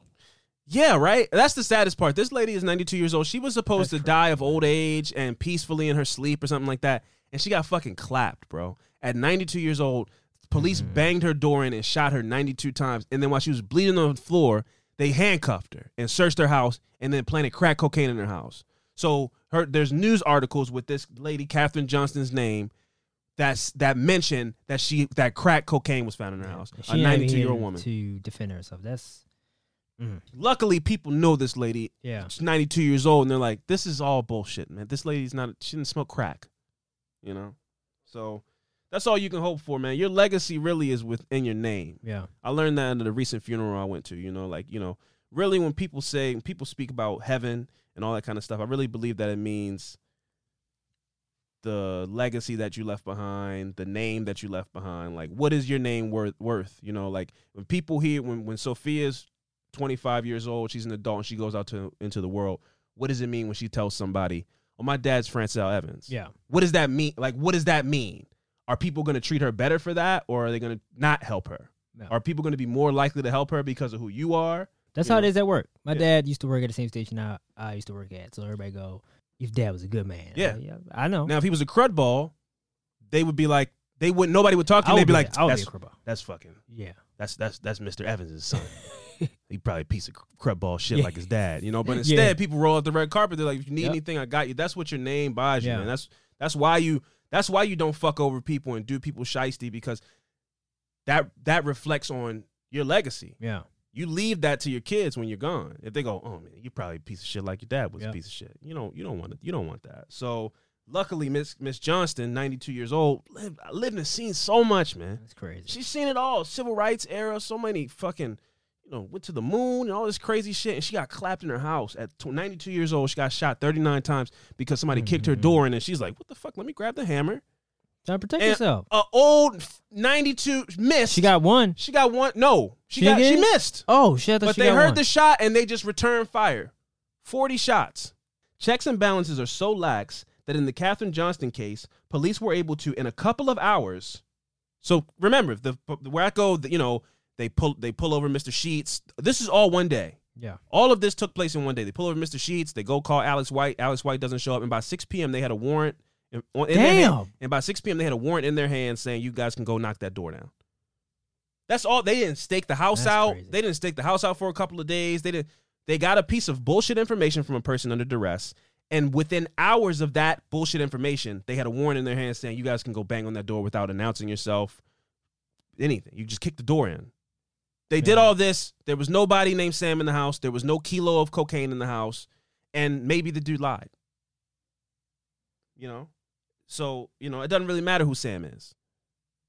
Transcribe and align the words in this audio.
Yeah, 0.69 0.97
right. 0.97 1.29
That's 1.31 1.55
the 1.55 1.63
saddest 1.65 1.97
part. 1.97 2.17
This 2.17 2.33
lady 2.33 2.55
is 2.55 2.65
92 2.65 2.97
years 2.97 3.15
old. 3.15 3.27
She 3.27 3.39
was 3.39 3.55
supposed 3.55 3.93
That's 3.93 4.03
to 4.03 4.07
die 4.07 4.29
of 4.31 4.43
old 4.43 4.65
age 4.65 5.13
and 5.17 5.39
peacefully 5.39 5.89
in 5.89 5.97
her 5.97 6.05
sleep 6.05 6.43
or 6.43 6.47
something 6.49 6.67
like 6.67 6.81
that, 6.81 7.05
and 7.33 7.41
she 7.41 7.51
got 7.51 7.67
fucking 7.67 7.95
clapped, 7.97 8.49
bro. 8.49 8.77
At 9.03 9.15
92 9.15 9.61
years 9.61 9.81
old, 9.81 10.11
police 10.51 10.81
Mm-hmm. 10.81 10.95
banged 10.95 11.23
her 11.23 11.35
door 11.35 11.65
in 11.65 11.73
and 11.73 11.85
shot 11.85 12.13
her 12.13 12.23
92 12.23 12.73
times, 12.73 13.07
and 13.13 13.23
then 13.23 13.31
while 13.31 13.41
she 13.41 13.51
was 13.51 13.63
bleeding 13.63 13.97
on 13.99 14.15
the 14.15 14.21
floor, 14.21 14.65
they 14.99 15.11
handcuffed 15.13 15.75
her 15.75 15.91
and 15.99 16.11
searched 16.11 16.39
her 16.39 16.49
house 16.49 16.81
and 17.01 17.13
then 17.13 17.25
planted 17.25 17.51
crack 17.51 17.77
cocaine 17.77 18.11
in 18.11 18.17
her 18.17 18.27
house. 18.27 18.65
So 18.97 19.31
her 19.53 19.67
there's 19.67 19.93
news 19.93 20.23
articles 20.23 20.71
with 20.73 20.87
this 20.87 21.07
lady 21.19 21.47
Kathryn 21.47 21.87
Johnston's 21.87 22.33
name 22.33 22.71
that's 23.37 23.71
that 23.73 23.99
mention 23.99 24.55
that 24.69 24.81
she 24.81 25.07
that 25.17 25.35
crack 25.35 25.67
cocaine 25.67 26.07
was 26.07 26.15
found 26.15 26.35
in 26.35 26.41
her 26.41 26.49
house. 26.49 26.73
She 26.83 27.01
a 27.01 27.03
92 27.03 27.37
year 27.37 27.51
old 27.51 27.61
woman. 27.61 27.81
to 27.83 28.19
defend 28.21 28.53
herself. 28.53 28.81
That's 28.83 29.26
Mm-hmm. 30.01 30.19
Luckily, 30.35 30.81
people 30.81 31.11
know 31.13 31.37
this 31.37 31.57
lady. 31.57 31.93
Yeah. 32.03 32.29
she's 32.29 32.43
92 32.43 32.83
years 32.83 33.07
old 33.07 33.23
and 33.23 33.31
they're 33.31 33.39
like 33.39 33.67
this 33.67 33.87
is 33.87 34.01
all 34.01 34.23
bullshit 34.23 34.71
man. 34.71 34.87
This 34.89 35.05
lady's 35.05 35.35
not 35.35 35.51
she 35.61 35.77
didn't 35.77 35.89
smoke 35.89 36.09
crack 36.09 36.49
you 37.23 37.35
know? 37.35 37.55
So 38.05 38.43
that's 38.93 39.07
all 39.07 39.19
you 39.19 39.29
can 39.31 39.41
hope 39.41 39.61
for 39.61 39.79
man. 39.79 39.97
Your 39.97 40.09
legacy 40.09 40.59
really 40.59 40.91
is 40.91 41.03
within 41.03 41.45
your 41.45 41.55
name. 41.55 41.99
Yeah. 42.03 42.27
i 42.45 42.51
learned 42.51 42.79
that 42.79 43.01
at 43.01 43.07
a 43.07 43.13
recent 43.13 43.43
funeral 43.43 43.81
i 43.81 43.85
went 43.85 44.05
to 44.07 44.17
you 44.17 44.31
know? 44.31 44.47
Like 44.47 44.67
you 44.71 44.81
know 44.81 44.99
really 45.33 45.59
when 45.59 45.73
people 45.73 46.01
say 46.01 46.35
when 46.35 46.43
people 46.43 46.67
speak 46.67 46.91
about 46.91 47.23
heaven 47.23 47.69
and 47.95 48.05
all 48.05 48.15
that 48.15 48.23
kind 48.23 48.39
of 48.39 48.45
stuff 48.45 48.61
i 48.61 48.63
really 48.63 48.87
believe 48.87 49.17
that 49.17 49.29
it 49.29 49.37
means 49.37 49.99
the 51.67 52.07
legacy 52.09 52.55
that 52.55 52.77
you 52.77 52.85
left 52.85 53.05
behind 53.05 53.75
the 53.75 53.85
name 53.85 54.27
that 54.27 54.41
you 54.41 54.49
left 54.49 54.73
behind. 54.73 55.17
Like 55.17 55.31
what 55.31 55.53
is 55.53 55.69
your 55.69 55.81
name 55.81 56.13
worth 56.13 56.35
worth? 56.39 56.79
You 56.81 56.93
know 56.93 57.11
like 57.11 57.33
when 57.53 57.65
people 57.65 57.99
hear 57.99 58.23
when 58.23 58.45
when 58.45 58.57
sophia's 58.57 59.27
25 59.77 60.25
years 60.27 60.47
old 60.49 60.71
she's 60.71 60.87
an 60.87 60.93
adult 60.93 61.19
and 61.19 61.27
she 61.27 61.37
goes 61.37 61.55
out 61.55 61.67
to 61.69 61.93
into 62.01 62.21
the 62.21 62.29
world 62.29 62.61
what 62.95 63.09
does 63.09 63.21
it 63.21 63.27
mean 63.29 63.47
when 63.47 63.55
she 63.55 63.69
tells 63.69 63.95
somebody 63.95 64.47
oh 64.79 64.83
my 64.83 64.97
dad's 64.97 65.29
francel 65.29 65.69
evans 65.69 66.09
Yeah. 66.09 66.29
what 66.49 66.61
does 66.63 66.73
that 66.73 66.89
mean 66.91 67.13
like 67.17 67.35
what 67.35 67.53
does 67.53 67.65
that 67.67 67.85
mean 67.85 68.27
are 68.69 68.77
people 68.77 69.03
going 69.03 69.15
to 69.15 69.21
treat 69.21 69.43
her 69.43 69.53
better 69.53 69.79
for 69.79 69.93
that 69.95 70.25
or 70.29 70.47
are 70.47 70.51
they 70.51 70.59
going 70.59 70.77
to 70.77 70.81
not 70.97 71.23
help 71.23 71.49
her 71.49 71.69
No. 71.95 72.07
are 72.11 72.21
people 72.21 72.43
going 72.43 72.53
to 72.53 72.57
be 72.59 72.67
more 72.67 72.91
likely 72.93 73.23
to 73.23 73.31
help 73.31 73.51
her 73.51 73.63
because 73.63 73.93
of 73.93 74.01
who 74.01 74.09
you 74.09 74.33
are 74.35 74.69
That's 74.95 75.09
You 75.09 75.15
how 75.15 75.21
know? 75.21 75.27
it 75.27 75.31
is 75.31 75.37
at 75.37 75.47
work. 75.47 75.69
My 75.85 75.93
Yeah. 75.93 75.99
dad 75.99 76.29
used 76.29 76.41
to 76.41 76.47
work 76.49 76.63
at 76.65 76.69
the 76.69 76.75
same 76.75 76.89
station 76.89 77.19
I, 77.19 77.37
I 77.57 77.75
used 77.75 77.87
to 77.89 77.95
work 77.95 78.13
at. 78.13 78.35
So 78.35 78.43
everybody 78.43 78.71
go, 78.71 79.03
your 79.39 79.51
dad 79.51 79.73
was 79.73 79.83
a 79.85 79.89
good 79.89 80.07
man. 80.07 80.33
Yeah. 80.35 80.55
Like, 80.55 80.65
yeah 80.65 80.77
I 80.91 81.09
know. 81.09 81.27
now 81.27 81.37
if 81.37 81.45
he 81.45 81.51
was 81.51 81.61
a 81.61 81.67
crud 81.67 81.95
ball 81.95 82.35
they 83.11 83.23
would 83.23 83.37
be 83.37 83.47
like 83.47 83.71
they 83.99 84.11
wouldn't. 84.11 84.33
nobody 84.33 84.57
would 84.57 84.67
talk 84.67 84.85
to 84.87 84.91
him 84.91 84.97
they'd 84.97 85.05
be 85.05 85.09
be 85.09 85.13
like 85.13 85.39
I 85.39 85.43
be 85.45 85.49
that's, 85.51 85.63
a 85.63 85.67
crud 85.67 85.81
ball. 85.83 85.93
that's 86.05 86.23
fucking 86.23 86.55
Yeah. 86.75 86.93
that's 87.19 87.37
that's 87.37 87.59
that's 87.61 87.79
mr 87.79 88.05
evans's 88.05 88.45
son 88.45 88.61
he 89.49 89.59
probably 89.59 89.83
a 89.83 89.85
piece 89.85 90.09
of 90.09 90.15
crud 90.39 90.59
ball 90.61 90.79
shit 90.79 90.99
Yeah. 90.99 91.05
like 91.05 91.17
his 91.17 91.27
dad 91.39 91.63
you 91.63 91.71
know 91.73 91.83
but 91.85 91.93
Yeah. 91.93 91.99
instead 91.99 92.39
people 92.39 92.59
roll 92.59 92.77
out 92.77 92.85
the 92.85 92.93
red 92.93 93.11
carpet 93.11 93.39
they're 93.39 93.47
like 93.47 93.61
if 93.61 93.67
you 93.69 93.75
need 93.75 93.83
Yep. 93.83 93.91
anything 93.91 94.19
i 94.19 94.27
got 94.27 94.49
you 94.49 94.55
that's 94.55 94.75
what 94.77 94.91
your 94.91 95.01
name 95.01 95.33
buys 95.35 95.65
you 95.65 95.71
Yeah. 95.71 95.79
man 95.79 95.87
that's 95.87 96.09
that's 96.39 96.57
why 96.57 96.79
you 96.79 97.03
that's 97.31 97.49
why 97.51 97.63
you 97.65 97.77
don't 97.77 97.95
fuck 97.95 98.21
over 98.21 98.41
people 98.41 98.75
and 98.75 98.85
do 98.87 98.99
people 99.01 99.25
shisty 99.25 99.71
because 99.73 100.01
that 101.07 101.31
that 101.45 101.65
reflects 101.65 102.11
on 102.11 102.45
your 102.71 102.85
legacy 102.85 103.37
Yeah. 103.41 103.63
you 103.93 104.07
leave 104.07 104.41
that 104.43 104.61
to 104.61 104.71
your 104.71 104.81
kids 104.81 105.17
when 105.17 105.29
you're 105.29 105.39
gone. 105.39 105.77
If 105.83 105.93
they 105.95 106.03
go, 106.03 106.21
oh 106.25 106.41
man, 106.41 106.53
you're 106.61 106.71
probably 106.71 106.97
a 106.97 107.01
piece 107.01 107.21
of 107.21 107.27
shit 107.27 107.45
like 107.45 107.63
your 107.63 107.69
dad 107.69 107.93
was 107.93 108.03
Yeah. 108.03 108.11
a 108.11 108.13
piece 108.13 108.27
of 108.27 108.33
shit. 108.33 108.53
You 108.63 108.75
don't 108.75 108.95
you 108.97 109.05
don't 109.05 109.19
want 109.19 109.33
it. 109.33 109.39
You 109.41 109.53
don't 109.53 109.67
want 109.67 109.83
that. 109.85 110.07
So 110.09 110.53
luckily, 110.89 111.31
Miss 111.31 111.57
Miss 111.61 111.79
Johnston, 111.79 112.35
92 112.35 112.73
years 112.73 112.93
old, 112.93 113.23
lived 113.31 113.59
lived 113.73 113.97
and 113.97 114.07
seen 114.07 114.35
so 114.35 114.65
much, 114.65 114.97
man. 114.97 115.19
That's 115.23 115.35
crazy. 115.35 115.63
She's 115.67 115.87
seen 115.87 116.09
it 116.09 116.17
all. 116.17 116.45
Civil 116.45 116.75
rights 116.75 117.07
era, 117.09 117.41
so 117.41 117.57
many 117.57 117.87
fucking, 117.87 118.39
you 118.87 118.93
know, 118.93 119.01
went 119.11 119.25
to 119.25 119.33
the 119.33 119.43
moon 119.43 119.83
and 119.89 119.93
all 119.93 120.07
this 120.07 120.17
crazy 120.19 120.53
shit. 120.53 120.75
And 120.77 120.85
she 120.85 120.93
got 120.93 121.09
clapped 121.09 121.43
in 121.43 121.49
her 121.49 121.59
house 121.59 121.97
at 121.99 122.11
92 122.25 122.71
years 122.71 122.93
old. 122.93 123.11
She 123.11 123.17
got 123.17 123.33
shot 123.33 123.61
39 123.61 124.03
times 124.03 124.31
because 124.57 124.79
somebody 124.81 125.03
kicked 125.03 125.27
her 125.27 125.35
Mhm. 125.37 125.41
door 125.41 125.67
in. 125.67 125.75
And 125.75 125.83
she's 125.83 126.01
like, 126.01 126.19
what 126.19 126.29
the 126.29 126.35
fuck? 126.37 126.57
Let 126.57 126.67
me 126.67 126.73
grab 126.73 126.95
the 126.95 127.05
hammer. 127.05 127.43
Try 128.05 128.15
to 128.15 128.19
protect 128.21 128.43
And 128.43 128.51
yourself. 128.51 128.87
A 128.93 129.03
old 129.13 129.67
92 129.91 130.67
missed. 130.79 131.15
She 131.15 131.21
got 131.21 131.43
one. 131.43 131.75
She 131.77 131.91
got 131.91 132.13
one. 132.13 132.31
No, 132.37 132.77
she, 132.87 133.01
She 133.01 133.05
got. 133.07 133.19
She 133.21 133.35
missed. 133.37 133.85
Oh 133.89 134.17
shit! 134.17 134.37
I 134.37 134.39
thought 134.39 134.47
But 134.47 134.55
she 134.55 134.61
they 134.63 134.69
heard 134.71 134.85
one. 134.87 134.95
the 134.95 135.03
shot 135.05 135.39
and 135.41 135.57
they 135.57 135.67
just 135.67 135.85
returned 135.85 136.29
fire. 136.31 136.73
40 137.25 137.57
shots. 137.57 138.15
Checks 138.61 138.87
and 138.87 138.99
balances 139.01 139.41
are 139.41 139.47
so 139.47 139.73
lax 139.73 140.25
that 140.47 140.55
in 140.55 140.67
the 140.67 140.73
Kathryn 140.73 141.11
Johnston 141.11 141.51
case, 141.51 141.89
police 142.09 142.41
were 142.41 142.53
able 142.53 142.77
to, 142.77 142.93
in 142.95 143.07
a 143.07 143.13
couple 143.13 143.51
of 143.51 143.59
hours. 143.59 144.23
So 144.81 145.05
remember, 145.19 145.57
the 145.57 145.77
where 146.09 146.25
I 146.25 146.31
go, 146.31 146.57
you 146.63 146.79
know, 146.79 147.03
they 147.39 147.49
pull 147.49 147.75
they 147.79 147.93
pull 147.93 148.15
over 148.15 148.29
Mr. 148.29 148.53
Sheats. 148.53 149.03
This 149.19 149.41
is 149.41 149.49
all 149.49 149.71
one 149.71 149.89
day. 149.89 150.17
Yeah. 150.39 150.57
All 150.71 150.93
of 150.93 151.01
this 151.01 151.15
took 151.15 151.35
place 151.35 151.55
in 151.55 151.65
one 151.65 151.75
day. 151.75 151.85
They 151.85 151.93
pull 151.93 152.07
over 152.07 152.19
Mr. 152.21 152.39
Sheats. 152.39 152.73
They 152.75 152.83
go 152.83 153.01
call 153.01 153.23
Alex 153.23 153.51
White. 153.51 153.77
Alex 153.79 154.05
White 154.05 154.21
doesn't 154.21 154.39
show 154.39 154.55
up, 154.55 154.61
and 154.63 154.69
by 154.69 154.81
6 154.81 155.05
p.m. 155.07 155.33
they 155.33 155.41
had 155.41 155.51
a 155.51 155.55
warrant. 155.55 155.97
In, 156.33 156.43
in 156.55 156.77
Damn. 156.77 157.33
and 157.41 157.51
by 157.51 157.61
6 157.61 157.81
p.m. 157.81 157.99
they 157.99 158.05
had 158.05 158.13
a 158.13 158.17
warrant 158.17 158.45
in 158.47 158.55
their 158.55 158.69
hand 158.69 158.99
saying 158.99 159.23
you 159.23 159.31
guys 159.33 159.55
can 159.55 159.65
go 159.65 159.79
knock 159.79 160.01
that 160.01 160.13
door 160.13 160.33
down. 160.33 160.51
That's 161.69 161.85
all. 161.85 162.03
They 162.03 162.17
didn't 162.17 162.39
stake 162.39 162.67
the 162.67 162.75
house 162.75 163.05
That's 163.05 163.15
out. 163.15 163.33
crazy. 163.33 163.49
They 163.51 163.63
didn't 163.63 163.77
stake 163.77 163.97
the 163.97 164.03
house 164.03 164.25
out 164.25 164.37
for 164.37 164.49
a 164.49 164.53
couple 164.53 164.81
of 164.81 164.87
days. 164.87 165.23
They 165.23 165.31
didn't. 165.31 165.49
They 165.87 165.99
got 165.99 166.19
a 166.19 166.23
piece 166.23 166.49
of 166.49 166.65
bullshit 166.65 166.99
information 166.99 167.43
from 167.43 167.55
a 167.55 167.61
person 167.61 167.93
under 167.93 168.05
duress, 168.05 168.55
and 168.91 169.15
within 169.15 169.49
hours 169.57 170.01
of 170.01 170.15
that 170.15 170.43
bullshit 170.51 170.81
information, 170.81 171.45
they 171.47 171.55
had 171.57 171.67
a 171.67 171.71
warrant 171.71 171.99
in 171.99 172.05
their 172.05 172.17
hand 172.17 172.37
saying 172.37 172.59
you 172.59 172.65
guys 172.65 172.83
can 172.83 172.93
go 172.93 173.05
bang 173.05 173.27
on 173.27 173.33
that 173.35 173.47
door 173.47 173.63
without 173.63 173.91
announcing 173.91 174.29
yourself. 174.29 174.83
Anything. 175.79 176.13
You 176.17 176.25
just 176.25 176.41
kick 176.41 176.57
the 176.57 176.63
door 176.63 176.89
in. 176.89 177.11
They 177.89 178.01
did 178.01 178.19
all 178.19 178.35
this. 178.35 178.73
There 178.85 178.97
was 178.97 179.09
nobody 179.09 179.55
named 179.55 179.75
Sam 179.75 180.01
in 180.01 180.07
the 180.07 180.13
house. 180.13 180.39
There 180.41 180.51
was 180.51 180.65
no 180.65 180.79
kilo 180.79 181.21
of 181.21 181.31
cocaine 181.31 181.71
in 181.73 181.79
the 181.79 181.87
house, 181.87 182.27
and 182.75 183.07
maybe 183.07 183.31
the 183.31 183.41
dude 183.41 183.61
lied. 183.61 183.91
You 185.77 185.89
know, 185.89 186.09
so 186.67 187.11
you 187.21 187.29
know 187.31 187.43
it 187.43 187.49
doesn't 187.49 187.67
really 187.67 187.83
matter 187.83 188.05
who 188.05 188.15
Sam 188.15 188.45
is. 188.45 188.75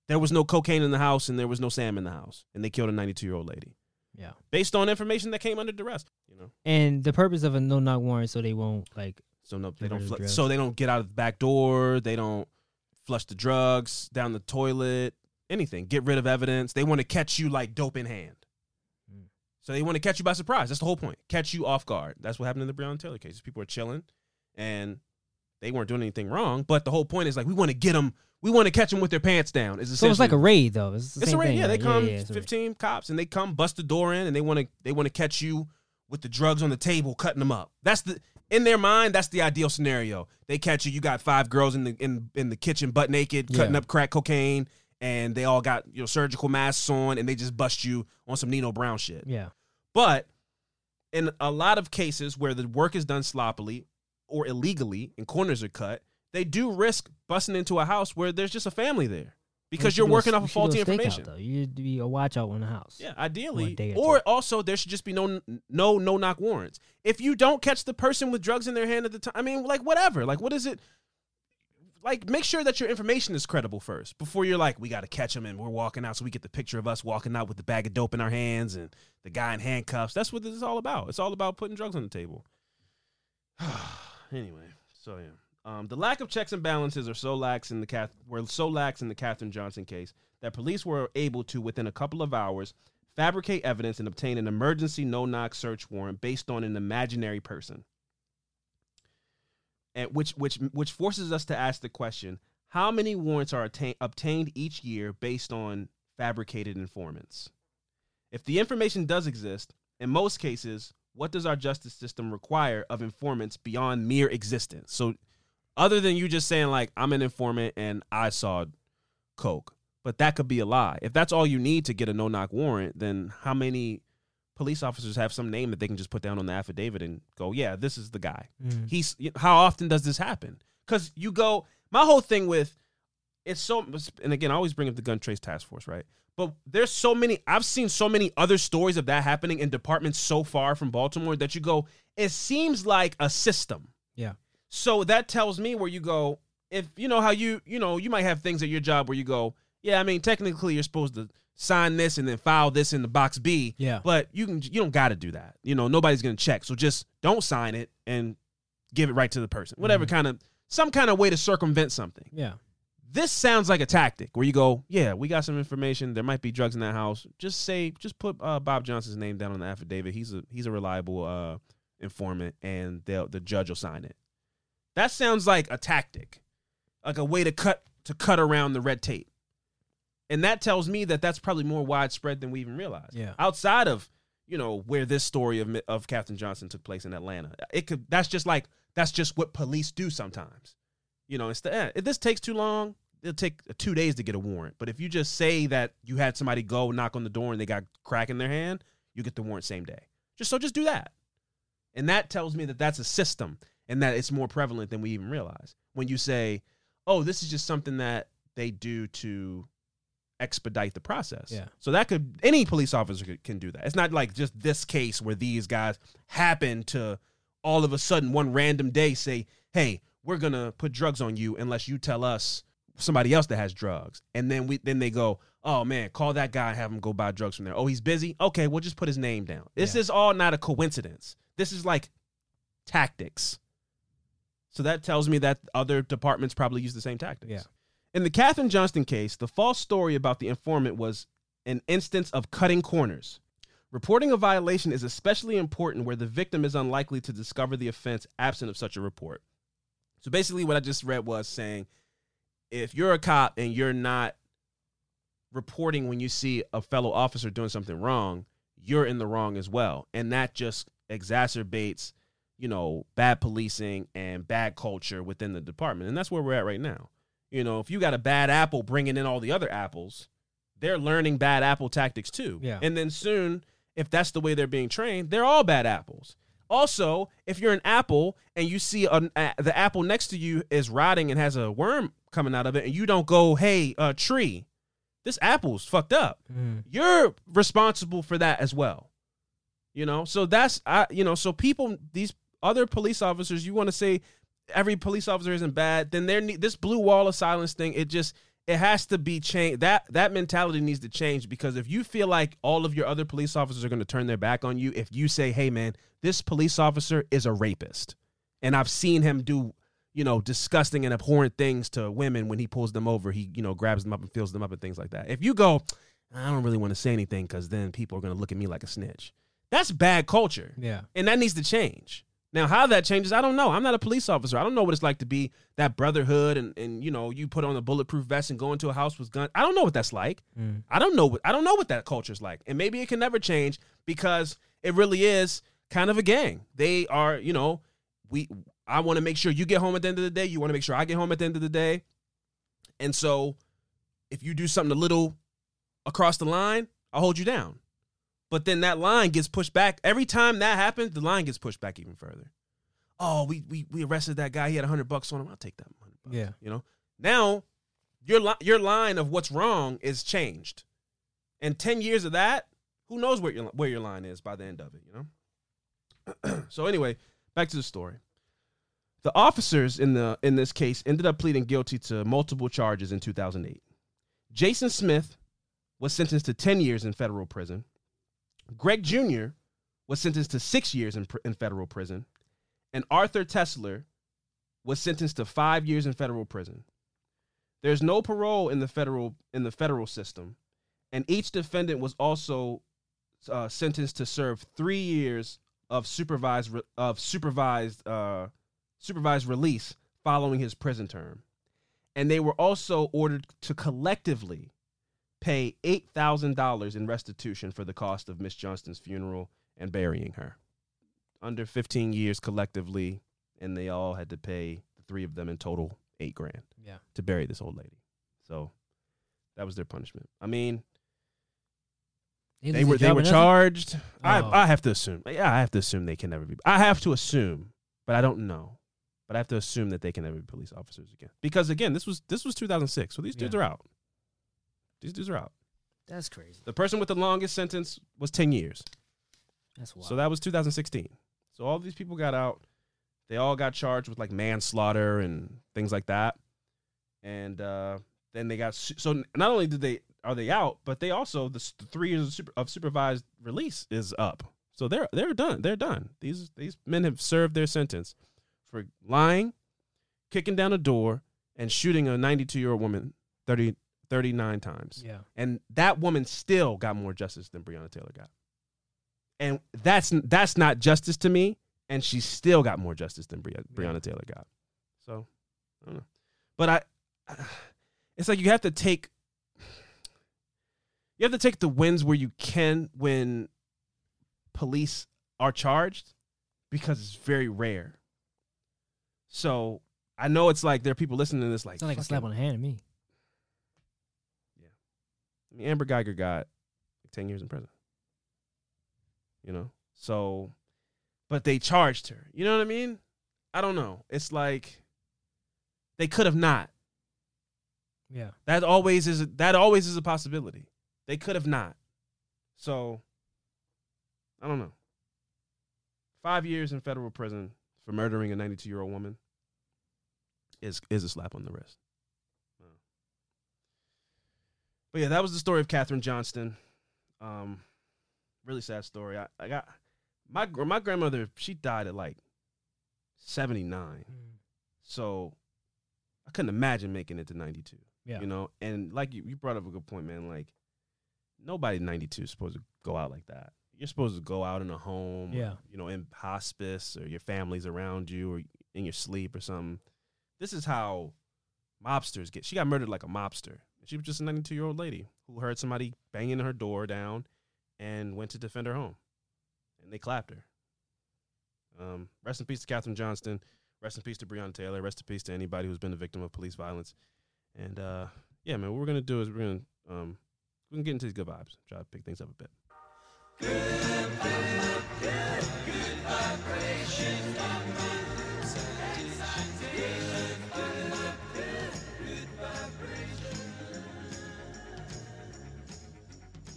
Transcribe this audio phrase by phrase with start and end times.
[0.08, 2.46] There was no cocaine in the house, and there was no Sam in the house,
[2.54, 3.76] and they killed a 92 year old lady
[4.18, 4.32] Yeah.
[4.52, 6.06] based on information that came under duress.
[6.30, 9.58] You know, And the purpose of a no knock warrant so they won't like So
[9.58, 10.06] no, they don't.
[10.06, 12.00] Fl- so they don't get out of the back door.
[12.02, 12.48] They don't
[13.06, 15.14] flush the drugs down the toilet.
[15.50, 15.86] Anything.
[15.86, 16.74] Get rid of evidence.
[16.74, 18.36] They want to catch you like dope in hand.
[19.14, 19.24] Mm.
[19.64, 20.70] So they want to catch you by surprise.
[20.70, 21.18] That's the whole point.
[21.30, 22.16] Catch you off guard.
[22.20, 23.40] That's what happened in the Breonna Taylor case.
[23.40, 24.04] People are chilling,
[24.56, 25.00] and
[25.62, 26.64] they weren't doing anything wrong.
[26.64, 28.14] But the whole point is like we want to get them.
[28.42, 29.80] We want to catch them with their pants down.
[29.80, 30.94] Is So it's like a raid, though.
[30.94, 31.48] It's, the it's same a raid.
[31.50, 32.36] thing, Yeah, they come yeah, it's raid.
[32.36, 35.08] fifteen cops and they come bust the door in and they want to they want
[35.08, 35.68] to catch you
[36.10, 37.72] with the drugs on the table, cutting them up.
[37.84, 38.20] That's the
[38.52, 39.16] in their mind.
[39.16, 40.28] That's the ideal scenario.
[40.48, 40.92] They catch you.
[40.92, 43.80] You got five girls in the in in the kitchen, butt naked, cutting Yeah.
[43.80, 44.68] up crack cocaine,
[45.02, 48.38] and they all got you know surgical masks on, and they just bust you on
[48.38, 49.24] some Nino Brown shit.
[49.28, 49.50] Yeah.
[49.94, 50.28] But
[51.14, 53.86] in a lot of cases where the work is done sloppily
[54.28, 56.02] or illegally and corners are cut,
[56.34, 59.36] they do risk busting into a house where there's just a family there
[59.72, 61.24] because You you're should do a- working off of a faulty information.
[61.24, 61.36] Though.
[61.36, 62.98] You'd be a watch out in the house.
[63.02, 66.80] Yeah, ideally, or or also there should just be no no no knock warrants.
[67.04, 69.42] If you don't catch the person with drugs in their hand at the time, I
[69.42, 70.26] mean, like whatever.
[70.26, 70.80] Like what is it?
[72.04, 75.08] Like make sure that your information is credible first before you're like, we got to
[75.08, 77.48] catch him and we're walking out, so we get the picture of us walking out
[77.48, 80.14] with the bag of dope in our hands and the guy in handcuffs.
[80.14, 81.10] That's what this is all about.
[81.10, 82.46] It's all about putting drugs on the table.
[84.32, 84.68] anyway,
[85.04, 85.32] so yeah.
[85.66, 88.70] Um, the lack of checks and balances are so lax in the Kath- were so
[88.70, 92.34] lax in the Kathryn Johnson case that police were able to, within a couple of
[92.34, 92.74] hours,
[93.18, 97.84] fabricate evidence and obtain an emergency no-knock search warrant based on an imaginary person.
[99.98, 103.68] And which which which forces us to ask the question: How many warrants are
[104.00, 107.50] obtained each year based on fabricated informants?
[108.32, 113.02] If the information does exist, in most cases, what does our justice system require of
[113.02, 114.94] informants beyond mere existence?
[114.94, 115.16] So,
[115.76, 118.66] other than you just saying like I'm an informant and I saw
[119.36, 121.00] coke, but that could be a lie.
[121.02, 124.02] If that's all you need to get a no knock warrant, then how many
[124.58, 127.22] police officers have some name that they can just put down on the affidavit and
[127.38, 128.50] go, yeah, this is the guy.
[128.64, 128.90] Mhm.
[128.90, 130.62] He's how often does this happen?
[130.86, 132.78] Because you go, my whole thing with
[133.46, 133.86] it's so,
[134.22, 136.04] and again, I always bring up the gun trace task force, right?
[136.36, 140.20] But there's so many, I've seen so many other stories of that happening in departments
[140.20, 143.88] so far from Baltimore that you go, it seems like a system.
[144.16, 144.34] Yeah.
[144.70, 146.40] So that tells me where you go,
[146.70, 149.18] if you know how you, you know, you might have things at your job where
[149.18, 151.30] you go, yeah, I mean, technically you're supposed to
[151.60, 153.76] sign this and then file this in the box B.
[153.78, 154.00] Yeah.
[154.04, 155.56] But you can you don't got to do that.
[155.64, 156.64] You know, nobody's going to check.
[156.64, 158.36] So just don't sign it and
[158.94, 159.76] give it right to the person.
[159.80, 160.10] Whatever Mhm.
[160.10, 160.40] kind of
[160.70, 162.30] some kind of way to circumvent something.
[162.32, 162.54] Yeah.
[163.10, 166.14] This sounds like a tactic where you go, yeah, we got some information.
[166.14, 167.26] There might be drugs in that house.
[167.40, 170.14] Just say, just put uh, Bob Johnson's name down on the affidavit.
[170.14, 171.58] He's a he's a reliable uh,
[172.02, 174.16] informant, and they'll the judge will sign it.
[174.96, 176.42] That sounds like a tactic,
[177.06, 179.30] like a way to cut to cut around the red tape.
[180.30, 183.12] And that tells me that that's probably more widespread than we even realize.
[183.14, 183.34] Yeah.
[183.40, 184.10] Outside of
[184.48, 188.06] you know where this story of of Captain Johnson took place in Atlanta, it could
[188.10, 190.76] that's just like that's just what police do sometimes.
[191.28, 194.36] You know, instead eh, if this takes too long, it'll take two days to get
[194.36, 194.76] a warrant.
[194.80, 197.62] But if you just say that you had somebody go knock on the door and
[197.62, 198.84] they got crack in their hand,
[199.14, 200.00] you get the warrant same day.
[200.38, 201.12] Just so just do that,
[201.94, 203.58] and that tells me that that's a system
[203.90, 205.76] and that it's more prevalent than we even realize.
[205.94, 206.62] When you say,
[207.06, 209.68] "Oh, this is just something that they do to
[210.40, 211.68] expedite the process," Yeah.
[211.80, 213.86] So that could any police officer could, can do that.
[213.86, 215.98] It's not like just this case where these guys
[216.28, 217.20] happen to
[217.64, 221.56] all of a sudden one random day say, "Hey, we're gonna put drugs on you
[221.58, 222.64] unless you tell us
[222.96, 226.52] somebody else that has drugs," and then we then they go, "Oh man, call that
[226.52, 228.36] guy, and have him go buy drugs from there." Oh, he's busy.
[228.40, 229.68] Okay, we'll just put his name down.
[229.76, 230.02] This Yeah.
[230.02, 231.36] is all not a coincidence.
[231.58, 232.10] This is like
[232.86, 233.60] tactics.
[234.70, 237.52] So that tells me that other departments probably use the same tactics.
[237.52, 237.64] Yeah.
[238.18, 241.28] In the Kathryn Johnston case, the false story about the informant was
[241.68, 243.40] an instance of cutting corners.
[243.92, 248.26] Reporting a violation is especially important where the victim is unlikely to discover the offense
[248.40, 249.44] absent of such a report.
[250.22, 251.86] So basically, what I just read was saying
[252.72, 254.36] if you're a cop and you're not
[255.54, 258.46] reporting when you see a fellow officer doing something wrong,
[258.84, 260.08] you're in the wrong as well.
[260.12, 262.14] And that just exacerbates,
[262.58, 266.08] you know, bad policing and bad culture within the department.
[266.08, 267.12] And that's where we're at right now.
[267.52, 270.28] You know, if you got a bad apple bringing in all the other apples,
[270.80, 272.60] they're learning bad apple tactics too.
[272.62, 272.80] Yeah.
[272.82, 273.64] And then soon,
[273.96, 276.36] if that's the way they're being trained, they're all bad apples.
[276.70, 280.64] Also, if you're an apple and you see an, a, the apple next to you
[280.70, 283.96] is rotting and has a worm coming out of it, and you don't go, "Hey,
[283.98, 284.66] uh, tree,
[285.24, 286.84] this apple's fucked up," Mm.
[286.92, 289.10] you're responsible for that as well.
[289.94, 293.88] You know, so that's I, you know, so people, these other police officers, you want
[293.88, 294.22] to say
[294.74, 297.94] every police officer isn't bad, then there need this blue wall of silence thing.
[297.94, 298.36] It just
[298.68, 299.80] it has to be changed.
[299.82, 303.26] That that mentality needs to change because if you feel like all of your other
[303.26, 305.96] police officers are going to turn their back on you, if you say, "Hey, man,
[306.22, 308.16] this police officer is a rapist,"
[308.62, 309.74] and I've seen him do
[310.14, 313.32] you know disgusting and abhorrent things to women when he pulls them over.
[313.32, 315.30] He you know grabs them up and fills them up and things like that.
[315.30, 315.82] If you go,
[316.36, 318.68] I don't really want to say anything because then people are gonna look at me
[318.68, 319.32] like a snitch.
[319.72, 321.02] That's bad culture Yeah.
[321.16, 322.26] and that needs to change.
[322.54, 323.72] Now, how that changes, I don't know.
[323.72, 324.58] I'm not a police officer.
[324.58, 327.48] I don't know what it's like to be that brotherhood and, and you know, you
[327.48, 329.50] put on a bulletproof vest and go into a house with guns.
[329.54, 330.42] I don't know what that's like.
[330.60, 330.84] Mm.
[330.90, 331.26] I don't know.
[331.28, 334.58] What, I don't know what that culture's like, and maybe it can never change because
[334.82, 336.62] it really is kind of a gang.
[336.76, 337.82] They are, you know,
[338.30, 338.48] we.
[338.90, 340.46] I want to make sure you get home at the end of the day.
[340.46, 342.04] You want to make sure I get home at the end of the day,
[343.00, 343.56] and so
[344.32, 345.36] if you do something a little
[346.06, 347.80] across the line, I'll hold you down.
[348.50, 350.00] But then that line gets pushed back.
[350.04, 352.52] Every time that happens, the line gets pushed back even further.
[353.20, 354.70] Oh, we we, we arrested that guy.
[354.70, 355.48] He had hundred bucks on him.
[355.48, 356.14] I'll take that money.
[356.30, 356.50] Yeah.
[356.62, 356.84] You know.
[357.20, 357.64] Now,
[358.24, 360.84] your li- your line of what's wrong is changed,
[361.60, 362.68] and ten years of that,
[363.10, 365.02] who knows where your where your line is by the end of it.
[365.06, 366.64] You know.
[366.70, 367.18] so anyway,
[367.56, 368.16] back to the story.
[369.24, 373.20] The officers in the in this case ended up pleading guilty to multiple charges in
[373.20, 373.82] 2008.
[374.54, 375.38] Jason Smith
[376.00, 377.84] was sentenced to 10 years in federal prison.
[378.76, 379.54] Gregg Junnier
[380.08, 382.26] was sentenced to six years in, in federal prison,
[382.94, 384.06] and Arthur Tesler
[384.84, 386.84] was sentenced to five years in federal prison.
[387.84, 390.56] There's no parole in the federal in the federal system,
[391.12, 392.82] and each defendant was also
[393.50, 398.48] uh, sentenced to serve three years of supervised re- of supervised uh,
[398.98, 401.44] supervised release following his prison term,
[402.16, 404.72] and they were also ordered to collectively
[405.40, 410.34] pay eight thousand dollars in restitution for the cost of Miss Johnston's funeral and burying
[410.34, 410.58] her.
[411.42, 413.22] Under fifteen years collectively,
[413.60, 416.98] and they all had to pay the three of them in total eight grand Yeah.
[417.14, 418.00] to bury this old lady.
[418.48, 418.72] So
[419.56, 420.30] that was their punishment.
[420.42, 420.84] I mean,
[422.64, 423.96] they were they were charged.
[423.96, 424.00] Oh.
[424.30, 425.22] I I have to assume.
[425.28, 426.56] Yeah, I have to assume they can never be.
[426.66, 427.72] I have to assume,
[428.06, 428.74] but I don't know.
[429.28, 431.30] But I have to assume that they can never be police officers again.
[431.42, 433.60] Because again, this was this was 2006, so these dudes Yeah.
[433.62, 433.82] are out.
[435.02, 435.52] These dudes are out.
[436.08, 436.62] That's crazy.
[436.64, 438.82] The person with the longest sentence was 10 years.
[439.78, 440.08] That's wild.
[440.08, 441.08] So that was 2016.
[441.54, 442.62] So all these people got out.
[443.30, 446.36] They all got charged with like manslaughter and things like that.
[447.24, 448.00] And uh,
[448.34, 451.50] then they got su- so not only did they are they out, but they also
[451.50, 454.44] the, the three years of, super, of supervised release is up.
[454.76, 455.62] So they're they're done.
[455.62, 456.10] They're done.
[456.22, 458.16] These these men have served their sentence
[458.70, 459.54] for lying,
[460.32, 461.24] kicking down a door,
[461.56, 463.14] and shooting a 92 year old woman
[463.48, 463.76] 30,
[464.10, 465.04] 39 times.
[465.06, 465.18] yeah.
[465.36, 468.30] And that woman still got more justice than Breonna Taylor got.
[469.40, 471.58] And that's that's not justice to me.
[471.90, 474.48] And she still got more justice than Bre- Breonna Taylor got.
[475.06, 475.28] So
[475.82, 476.04] I don't know.
[476.58, 476.82] But I,
[478.18, 479.10] it's like you have to take
[481.18, 483.50] you have to take the wins where you can when
[484.54, 485.08] police
[485.40, 486.14] are charged
[486.72, 487.96] because it's very rare.
[489.30, 489.82] So
[490.18, 492.04] I know it's like there are people listening to this like It's not like a
[492.04, 492.78] slap on the hand to me.
[495.60, 496.48] Amber Guyger got
[497.04, 497.70] like 10 years in prison.
[499.44, 499.72] You know?
[499.96, 500.52] So,
[501.30, 502.28] but they charged her.
[502.34, 503.00] You know what I mean?
[503.54, 504.04] I don't know.
[504.10, 504.82] It's like
[505.98, 506.70] they could have not.
[508.10, 508.32] Yeah.
[508.46, 510.68] That always is that always is a possibility.
[511.08, 511.76] They could have not.
[512.58, 513.02] So,
[514.42, 514.74] I don't know.
[516.24, 517.54] 5 years in federal prison
[517.86, 519.18] for murdering a 92-year-old woman
[520.62, 521.78] is is a slap on the wrist.
[524.94, 526.56] But yeah, that was the story of Kathryn Johnston.
[527.22, 527.60] Um,
[528.46, 529.18] really sad story.
[529.18, 529.68] I, I got
[530.30, 531.30] my my grandmother.
[531.36, 532.18] She died at like
[533.20, 534.06] seventy nine,
[534.84, 535.34] so
[536.28, 537.78] I couldn't imagine making it to ninety two.
[538.06, 538.22] Yeah.
[538.22, 540.30] You know, and like you, you brought up a good point, man.
[540.30, 540.48] Like
[541.44, 543.52] nobody ninety two is supposed to go out like that.
[543.78, 545.54] You're supposed to go out in a home, or, Yeah.
[545.70, 548.42] you know, in hospice, or your family's around you, or
[548.74, 549.80] in your sleep, or something.
[550.40, 551.14] This is how
[551.86, 552.44] mobsters get.
[552.44, 553.58] She got murdered like a mobster.
[553.88, 557.26] She was just a 92 year old lady who heard somebody banging her door down
[557.80, 558.98] and went to defend her home.
[559.82, 560.44] And they clapped her.
[561.80, 563.40] Um, rest in peace to Kathryn Johnston.
[563.82, 564.82] Rest in peace to Breonna Taylor.
[564.82, 566.96] Rest in peace to anybody who's been a victim of police violence.
[567.58, 568.08] And uh,
[568.44, 569.60] yeah, man, what we're gonna do is we're gonna
[569.90, 570.18] um,
[570.70, 571.56] we can get into these good vibes.
[571.70, 572.50] Try to pick things up a bit.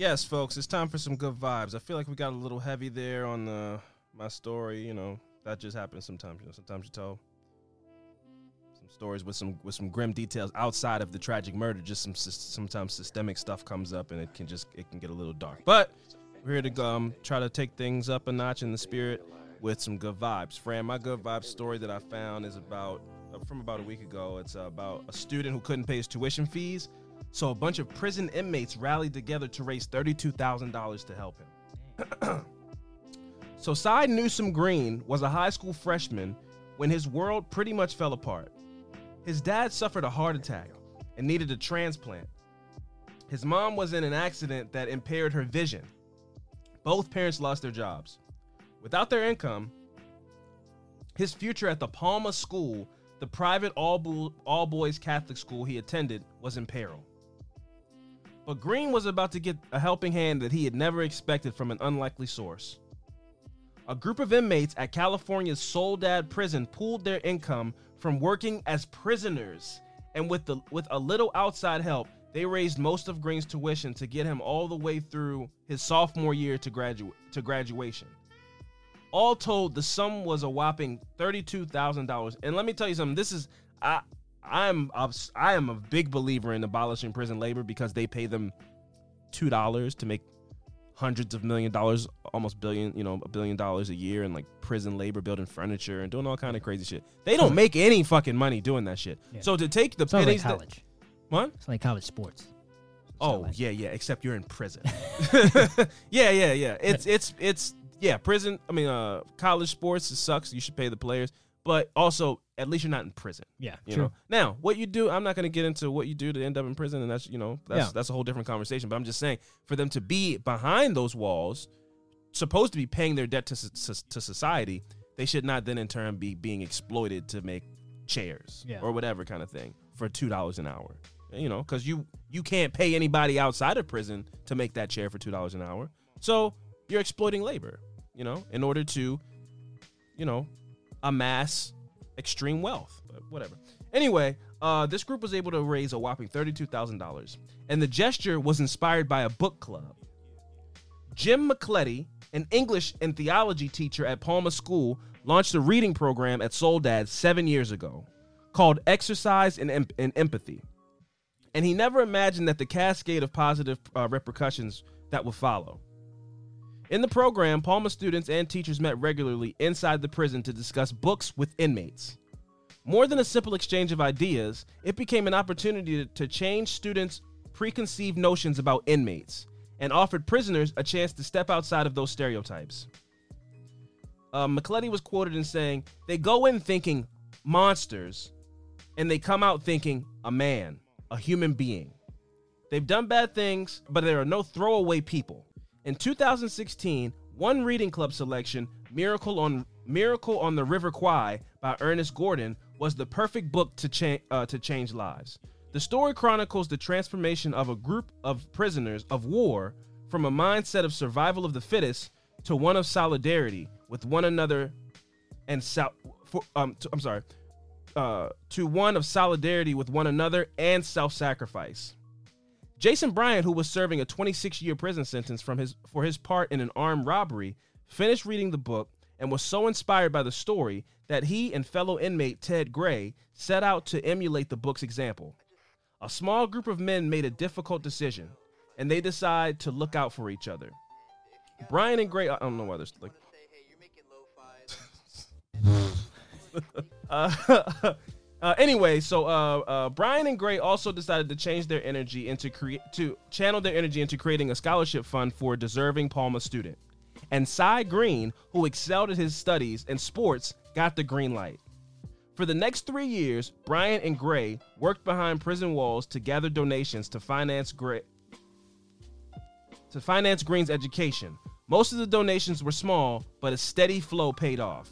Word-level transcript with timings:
Yes, 0.01 0.25
folks, 0.25 0.57
it's 0.57 0.67
time 0.67 0.89
for 0.89 0.97
some 0.97 1.15
good 1.15 1.35
vibes. 1.35 1.75
I 1.75 1.79
feel 1.79 1.95
like 1.95 2.09
we 2.09 2.15
got 2.15 2.33
a 2.33 2.37
little 2.37 2.59
heavy 2.59 2.89
there 2.89 3.27
on 3.27 3.45
the 3.45 3.79
my 4.17 4.29
story. 4.29 4.81
You 4.81 4.95
know, 4.95 5.21
that 5.45 5.61
just 5.61 5.77
happens 5.77 6.07
sometimes. 6.07 6.41
You 6.41 6.47
know, 6.47 6.53
sometimes 6.53 6.87
you 6.87 6.91
tell 6.91 7.21
some 8.73 8.89
stories 8.89 9.25
with 9.27 9.37
some 9.37 9.59
with 9.63 9.75
some 9.75 9.91
grim 9.91 10.15
details 10.15 10.53
outside 10.55 11.03
of 11.03 11.13
the 11.13 11.19
tragic 11.19 11.55
murder. 11.55 11.83
Just 11.83 12.03
some 12.03 12.15
sometimes 12.15 12.95
systemic 12.95 13.37
stuff 13.37 13.63
comes 13.63 13.93
up, 13.93 14.11
and 14.11 14.23
it 14.23 14.33
can 14.33 14.47
just 14.47 14.69
it 14.75 14.89
can 14.89 15.01
get 15.01 15.11
a 15.11 15.13
little 15.13 15.35
dark. 15.35 15.61
But 15.67 15.91
we're 16.47 16.53
here 16.53 16.63
to 16.63 16.83
um, 16.83 17.15
try 17.23 17.39
to 17.39 17.51
take 17.51 17.75
things 17.77 18.09
up 18.09 18.27
a 18.27 18.33
notch 18.33 18.63
in 18.63 18.73
the 18.73 18.79
spirit 18.79 19.23
with 19.61 19.83
some 19.83 19.99
good 19.99 20.19
vibes. 20.19 20.59
Fran, 20.59 20.87
my 20.87 20.97
good 20.97 21.23
vibes 21.23 21.45
story 21.45 21.77
that 21.77 21.91
I 21.91 21.99
found 21.99 22.47
is 22.47 22.57
about 22.57 23.03
uh, 23.35 23.45
from 23.45 23.61
about 23.61 23.81
a 23.81 23.83
week 23.83 24.01
ago. 24.01 24.39
It's 24.39 24.55
about 24.55 25.05
a 25.09 25.13
student 25.13 25.55
who 25.55 25.61
couldn't 25.61 25.85
pay 25.85 25.99
his 25.99 26.09
tuition 26.09 26.47
fees, 26.47 26.89
so 27.33 27.51
a 27.51 27.55
bunch 27.55 27.79
of 27.79 27.89
prison 27.89 28.29
inmates 28.31 28.77
rallied 28.77 29.15
together 29.15 29.49
to 29.49 29.63
raise 29.63 29.87
thirty-two 29.87 30.33
thousand 30.33 30.73
dollars 30.73 31.05
to 31.05 31.15
help 31.15 31.39
him. 31.39 32.45
so 33.57 33.75
Cy 33.75 34.07
Newsom 34.07 34.53
Green 34.53 35.03
was 35.07 35.23
a 35.23 35.29
high 35.29 35.51
school 35.51 35.73
freshman 35.73 36.37
when 36.77 36.91
his 36.91 37.07
world 37.07 37.51
pretty 37.51 37.73
much 37.73 37.95
fell 37.95 38.13
apart. 38.13 38.53
His 39.25 39.41
dad 39.41 39.73
suffered 39.73 40.05
a 40.05 40.11
heart 40.11 40.35
attack 40.35 40.71
and 41.17 41.27
needed 41.27 41.51
a 41.51 41.57
transplant. 41.57 42.27
His 43.29 43.45
mom 43.45 43.77
was 43.77 43.93
in 43.93 44.03
an 44.03 44.13
accident 44.13 44.73
that 44.73 44.89
impaired 44.89 45.33
her 45.35 45.43
vision. 45.43 45.83
Both 46.83 47.11
parents 47.11 47.41
lost 47.41 47.63
their 47.63 47.71
jobs. 47.71 48.19
Without 48.83 49.11
their 49.11 49.25
income, 49.25 49.71
his 51.17 51.35
future 51.35 51.69
at 51.69 51.79
the 51.79 51.87
Palma 51.87 52.33
School, 52.33 52.89
the 53.19 53.27
private 53.27 53.73
all, 53.77 54.35
all 54.47 54.67
boys 54.67 54.99
Catholic 54.99 55.37
school 55.37 55.65
he 55.65 55.77
attended, 55.77 56.25
was 56.41 56.57
in 56.57 56.65
peril. 56.67 57.05
But 58.47 58.61
Green 58.61 58.91
was 58.91 59.07
about 59.07 59.33
to 59.33 59.41
get 59.41 59.57
a 59.73 59.79
helping 59.79 60.13
hand 60.13 60.43
that 60.43 60.53
he 60.53 60.65
had 60.65 60.75
never 60.75 61.03
expected 61.03 61.55
from 61.55 61.71
an 61.71 61.79
unlikely 61.81 62.27
source. 62.27 62.79
A 63.89 63.95
group 63.95 64.19
of 64.19 64.33
inmates 64.33 64.75
at 64.77 64.93
California's 64.93 65.61
Soledad 65.61 66.31
prison 66.31 66.67
pooled 66.67 67.05
their 67.05 67.21
income 67.23 67.75
from 67.99 68.19
working 68.19 68.63
as 68.67 68.87
prisoners, 68.87 69.81
and 70.15 70.29
with 70.31 70.45
the 70.47 70.57
with 70.71 70.87
a 70.91 70.99
little 70.99 71.31
outside 71.35 71.81
help, 71.81 72.09
they 72.33 72.47
raised 72.47 72.79
most 72.79 73.09
of 73.09 73.21
Green's 73.21 73.45
tuition 73.45 73.93
to 73.95 74.07
get 74.07 74.27
him 74.27 74.41
all 74.41 74.69
the 74.69 74.77
way 74.77 75.01
through 75.01 75.51
his 75.67 75.83
sophomore 75.83 76.35
year 76.35 76.57
to 76.59 76.71
graduate 76.71 77.15
to 77.33 77.43
graduation. 77.43 78.09
All 79.13 79.35
told, 79.35 79.75
the 79.75 79.83
sum 79.83 80.25
was 80.25 80.45
a 80.45 80.49
whopping 80.49 81.01
thirty-two 81.19 81.67
thousand 81.67 82.07
dollars. 82.07 82.37
And 82.43 82.57
let 82.57 82.65
me 82.65 82.73
tell 82.73 82.89
you 82.89 82.95
something. 82.95 83.17
This 83.17 83.33
is 83.33 83.49
I 83.83 84.01
I'm 84.51 84.91
I 85.37 85.55
am 85.55 85.69
a 85.71 85.75
big 85.75 86.11
believer 86.11 86.53
in 86.55 86.65
abolishing 86.65 87.13
prison 87.13 87.39
labor 87.39 87.63
because 87.63 87.93
they 87.93 88.07
pay 88.07 88.27
them 88.27 88.53
two 89.33 89.49
dollars 89.51 89.95
to 89.97 90.07
make 90.07 90.23
hundreds 90.95 91.35
of 91.35 91.43
million 91.43 91.73
dollars, 91.73 92.07
almost 92.35 92.61
billion, 92.61 92.93
you 92.97 93.03
know, 93.05 93.19
a 93.25 93.29
billion 93.29 93.57
dollars 93.57 93.89
a 93.91 93.95
year 93.95 94.23
in 94.25 94.35
like 94.35 94.45
prison 94.61 94.99
labor, 94.99 95.21
building 95.23 95.47
furniture 95.47 96.03
and 96.03 96.11
doing 96.13 96.27
all 96.27 96.37
kind 96.37 96.57
of 96.57 96.63
crazy 96.63 96.85
shit. 96.85 97.03
They 97.25 97.37
don't 97.37 97.55
make 97.63 97.75
any 97.77 98.03
fucking 98.03 98.37
money 98.37 98.61
doing 98.61 98.85
that 98.85 98.99
shit. 98.99 99.19
Yeah. 99.33 99.41
So 99.41 99.57
to 99.57 99.69
take 99.69 99.97
the 99.97 100.07
Sounds 100.07 100.13
like 100.13 100.25
pennies, 100.27 100.43
that- 100.43 100.49
college. 100.51 100.85
what? 101.31 101.53
It's 101.55 101.69
like 101.69 101.81
college 101.81 102.05
sports. 102.05 102.47
Oh 103.21 103.41
like. 103.41 103.59
yeah, 103.59 103.71
yeah. 103.71 103.89
Except 103.91 104.25
you're 104.25 104.35
in 104.35 104.45
prison. 104.45 104.83
yeah, 106.11 106.31
yeah, 106.31 106.53
yeah. 106.53 106.77
It's 106.81 107.07
it's 107.07 107.35
it's 107.39 107.75
yeah. 108.01 108.17
Prison. 108.17 108.59
I 108.69 108.73
mean, 108.73 108.87
uh, 108.87 109.21
college 109.37 109.71
sports. 109.71 110.11
It 110.11 110.17
sucks. 110.17 110.53
You 110.55 110.61
should 110.61 110.75
pay 110.77 110.89
the 110.89 110.97
players, 110.97 111.31
but 111.71 111.89
also 111.95 112.41
at 112.59 112.69
least 112.69 112.83
you're 112.83 112.91
not 112.91 113.05
in 113.05 113.13
prison. 113.13 113.45
Yeah, 113.61 113.77
You 113.87 113.95
true. 113.95 114.03
know. 114.05 114.13
Now, 114.29 114.57
what 114.61 114.77
you 114.77 114.87
do, 114.87 115.09
I'm 115.09 115.23
not 115.23 115.37
going 115.37 115.45
to 115.45 115.49
get 115.49 115.65
into 115.65 115.89
what 115.89 116.09
you 116.09 116.17
do 116.17 116.33
to 116.33 116.45
end 116.45 116.59
up 116.59 116.67
in 116.67 116.75
prison, 116.75 117.01
and 117.01 117.09
that's 117.09 117.29
you 117.29 117.39
know 117.39 117.61
that's 117.69 117.87
Yeah. 117.87 117.93
that's 117.95 118.11
a 118.11 118.13
whole 118.13 118.25
different 118.25 118.49
conversation. 118.49 118.89
But 118.89 118.97
I'm 118.97 119.05
just 119.05 119.21
saying, 119.21 119.39
for 119.67 119.77
them 119.77 119.89
to 119.91 120.01
be 120.01 120.37
behind 120.39 120.97
those 120.97 121.15
walls, 121.15 121.69
supposed 122.33 122.73
to 122.73 122.77
be 122.77 122.87
paying 122.87 123.15
their 123.15 123.29
debt 123.29 123.47
to 123.47 123.55
to 123.55 124.21
society, 124.21 124.83
they 125.17 125.27
should 125.27 125.45
not 125.45 125.65
then 125.65 125.79
in 125.79 125.87
turn 125.87 126.17
be 126.17 126.35
being 126.35 126.61
exploited 126.61 127.29
to 127.29 127.41
make 127.43 127.63
chairs 128.09 128.65
Yeah. 128.67 128.81
or 128.81 128.91
whatever 128.91 129.25
kind 129.25 129.43
of 129.45 129.49
thing 129.51 129.75
for 129.95 130.09
two 130.09 130.29
dollars 130.29 130.59
an 130.59 130.67
hour. 130.67 130.97
You 131.33 131.49
know, 131.49 131.63
because 131.63 131.87
you 131.87 132.05
you 132.29 132.43
can't 132.43 132.73
pay 132.73 132.97
anybody 132.97 133.39
outside 133.39 133.77
of 133.77 133.87
prison 133.87 134.25
to 134.47 134.57
make 134.57 134.75
that 134.75 134.91
chair 134.91 135.09
for 135.09 135.19
two 135.19 135.31
dollars 135.31 135.55
an 135.55 135.63
hour. 135.63 135.89
So 136.19 136.55
you're 136.89 137.01
exploiting 137.01 137.43
labor. 137.43 137.79
You 138.13 138.25
know, 138.25 138.45
in 138.51 138.65
order 138.65 138.83
to, 138.85 139.21
you 140.17 140.25
know, 140.27 140.47
amass 141.03 141.73
extreme 142.19 142.63
wealth. 142.63 143.01
But 143.07 143.23
whatever. 143.31 143.57
Anyway, 143.93 144.37
uh, 144.63 144.87
this 144.87 145.05
group 145.05 145.23
was 145.23 145.35
able 145.35 145.51
to 145.53 145.63
raise 145.63 145.93
a 145.93 145.99
whopping 145.99 146.29
thirty-two 146.29 146.67
thousand 146.67 146.99
dollars, 146.99 147.39
and 147.69 147.81
the 147.81 147.87
gesture 147.87 148.39
was 148.39 148.61
inspired 148.61 149.09
by 149.09 149.23
a 149.23 149.29
book 149.29 149.61
club. 149.61 149.97
Jim 151.15 151.51
Micheletti, 151.51 152.07
an 152.33 152.47
English 152.51 152.95
and 153.01 153.17
theology 153.17 153.69
teacher 153.69 154.07
at 154.07 154.21
Palma 154.21 154.51
School, 154.51 154.99
launched 155.25 155.55
a 155.55 155.61
reading 155.61 155.93
program 155.93 156.41
at 156.41 156.53
Soledad 156.53 157.09
seven 157.09 157.47
years 157.47 157.73
ago 157.73 158.07
called 158.53 158.81
Exercise 158.87 159.59
in, 159.59 159.71
Em- 159.71 159.87
in 159.99 160.13
Empathy. 160.17 160.63
And 161.55 161.65
he 161.65 161.75
never 161.75 162.01
imagined 162.01 162.49
that 162.49 162.59
the 162.59 162.67
cascade 162.67 163.23
of 163.23 163.33
positive 163.33 163.79
uh, 163.97 164.09
repercussions 164.09 164.85
that 165.11 165.25
would 165.25 165.35
follow. 165.35 165.81
In 166.91 167.03
the 167.03 167.09
program, 167.09 167.63
Palma 167.63 167.89
students 167.89 168.29
and 168.29 168.49
teachers 168.49 168.81
met 168.81 168.99
regularly 168.99 169.55
inside 169.61 170.03
the 170.03 170.09
prison 170.09 170.43
to 170.43 170.53
discuss 170.53 170.91
books 170.91 171.33
with 171.37 171.55
inmates. 171.57 172.19
More 172.85 173.07
than 173.07 173.21
a 173.21 173.25
simple 173.25 173.55
exchange 173.55 173.93
of 173.93 174.01
ideas, 174.01 174.67
it 174.83 174.97
became 174.97 175.29
an 175.29 175.35
opportunity 175.35 176.05
to, 176.05 176.27
change 176.27 176.71
students' 176.71 177.21
preconceived 177.53 178.19
notions 178.19 178.59
about 178.59 178.83
inmates 178.87 179.47
and 179.79 179.93
offered 179.93 180.27
prisoners 180.27 180.73
a 180.77 180.83
chance 180.83 181.13
to 181.13 181.23
step 181.23 181.49
outside 181.49 181.87
of 181.87 181.95
those 181.95 182.11
stereotypes. 182.11 182.89
Uh, 184.33 184.49
was 184.49 185.01
quoted 185.01 185.37
in 185.37 185.45
saying, 185.45 185.85
They 186.09 186.19
go 186.19 186.47
in 186.47 186.59
thinking 186.59 187.07
monsters, 187.45 188.33
and 188.99 189.09
they 189.09 189.21
come 189.21 189.45
out 189.45 189.63
thinking 189.63 190.05
a 190.25 190.31
man, 190.33 190.81
a 191.13 191.17
human 191.17 191.53
being. 191.53 191.93
They've 192.73 192.87
done 192.87 193.07
bad 193.07 193.33
things, 193.33 193.83
but 193.89 194.03
there 194.03 194.21
are 194.21 194.25
no 194.25 194.43
throwaway 194.43 195.01
people. 195.01 195.47
In 195.85 195.95
2016, 195.95 197.13
one 197.37 197.65
reading 197.65 197.91
club 197.91 198.13
selection, 198.13 198.69
Miracle 198.93 199.41
on 199.41 199.65
Miracle 199.87 200.39
on 200.39 200.55
the 200.55 200.65
River 200.65 200.91
Kwai 200.91 201.41
by 201.63 201.75
Ernest 201.81 202.15
Gordon, 202.15 202.55
was 202.79 202.95
the 202.95 203.07
perfect 203.07 203.51
book 203.51 203.75
to, 203.77 203.89
cha- 203.89 204.19
uh, 204.31 204.45
to 204.47 204.59
change 204.59 204.93
lives. 204.93 205.39
The 205.73 205.81
story 205.81 206.13
chronicles 206.13 206.69
the 206.69 206.77
transformation 206.77 207.55
of 207.55 207.71
a 207.71 207.77
group 207.77 208.13
of 208.23 208.51
prisoners 208.53 209.07
of 209.11 209.25
war 209.25 209.75
from 210.11 210.27
a 210.27 210.31
mindset 210.31 210.85
of 210.85 210.93
survival 210.93 211.45
of 211.47 211.55
the 211.55 211.61
fittest 211.61 212.11
to 212.45 212.57
one 212.57 212.77
of 212.77 212.85
solidarity 212.85 213.69
with 213.89 214.05
one 214.05 214.27
another 214.27 214.73
and 215.49 215.63
sal- 215.65 215.95
for, 216.27 216.43
um, 216.57 216.77
to, 216.81 216.91
I'm 216.93 217.01
sorry, 217.01 217.23
uh, 217.97 218.29
to 218.51 218.67
one 218.67 218.97
of 218.97 219.07
solidarity 219.07 219.75
with 219.75 219.89
one 219.89 220.07
another 220.07 220.49
and 220.59 220.85
self-sacrifice. 220.85 221.97
Jason 222.81 223.11
Bryant, 223.11 223.45
who 223.45 223.53
was 223.53 223.69
serving 223.69 224.01
a 224.01 224.07
26-year 224.07 224.75
prison 224.75 225.05
sentence 225.05 225.43
from 225.43 225.59
his 225.59 225.77
for 225.93 226.03
his 226.03 226.17
part 226.17 226.51
in 226.51 226.63
an 226.63 226.71
armed 226.75 227.07
robbery, 227.07 227.57
finished 227.87 228.25
reading 228.25 228.51
the 228.51 228.59
book 228.59 228.89
and 229.19 229.31
was 229.31 229.43
so 229.43 229.69
inspired 229.69 230.11
by 230.11 230.23
the 230.23 230.33
story 230.33 230.87
that 231.07 231.25
he 231.25 231.53
and 231.53 231.67
fellow 231.67 232.01
inmate 232.01 232.41
Ted 232.41 232.73
Gray 232.73 233.15
set 233.35 233.63
out 233.63 233.85
to 233.87 234.03
emulate 234.03 234.49
the 234.49 234.57
book's 234.57 234.83
example. 234.83 235.37
A 236.01 236.09
small 236.09 236.47
group 236.47 236.67
of 236.67 236.81
men 236.81 237.11
made 237.11 237.27
a 237.27 237.31
difficult 237.31 237.83
decision, 237.83 238.31
and 238.79 238.91
they 238.91 239.03
decide 239.03 239.61
to 239.61 239.71
look 239.71 239.95
out 239.95 240.15
for 240.15 240.31
each 240.31 240.49
other. 240.49 240.71
Brian 241.69 242.01
and 242.01 242.11
Gray, 242.11 242.31
I 242.31 242.39
don't 242.39 242.57
know 242.57 242.65
why 242.65 242.79
there's 242.79 242.95
like 243.01 243.13
uh, 247.11 247.95
uh, 248.43 248.55
anyway, 248.59 249.01
so 249.01 249.27
uh, 249.27 249.59
uh, 249.59 249.89
Brian 249.91 250.27
and 250.27 250.39
Gray 250.39 250.59
also 250.59 250.93
decided 250.93 251.29
to 251.29 251.37
change 251.37 251.67
their 251.67 251.85
energy 251.85 252.29
into 252.29 252.49
create 252.51 252.81
to 252.93 253.19
channel 253.31 253.61
their 253.61 253.77
energy 253.77 254.01
into 254.01 254.17
creating 254.17 254.51
a 254.51 254.55
scholarship 254.55 255.05
fund 255.05 255.35
for 255.35 255.55
a 255.55 255.59
deserving 255.59 256.09
Palma 256.09 256.41
student. 256.41 256.79
And 257.31 257.47
Cy 257.47 257.83
Green, 257.83 258.33
who 258.53 258.65
excelled 258.65 259.11
at 259.11 259.17
his 259.17 259.35
studies 259.35 259.85
and 259.89 260.01
sports, 260.01 260.55
got 260.75 260.97
the 260.97 261.05
green 261.05 261.35
light. 261.35 261.61
For 262.35 262.47
the 262.47 262.55
next 262.55 262.87
three 262.87 263.07
years, 263.07 263.53
Brian 263.67 264.01
and 264.01 264.19
Gray 264.19 264.59
worked 264.79 265.05
behind 265.05 265.43
prison 265.43 265.75
walls 265.75 266.07
to 266.07 266.21
gather 266.21 266.49
donations 266.49 267.09
to 267.11 267.21
finance 267.21 267.73
Gray 267.73 268.01
to 269.91 270.01
finance 270.01 270.43
Green's 270.43 270.71
education. 270.71 271.37
Most 271.69 271.93
of 271.93 271.99
the 271.99 272.07
donations 272.07 272.65
were 272.65 272.73
small, 272.73 273.25
but 273.41 273.53
a 273.53 273.57
steady 273.57 274.01
flow 274.01 274.33
paid 274.33 274.61
off. 274.61 274.89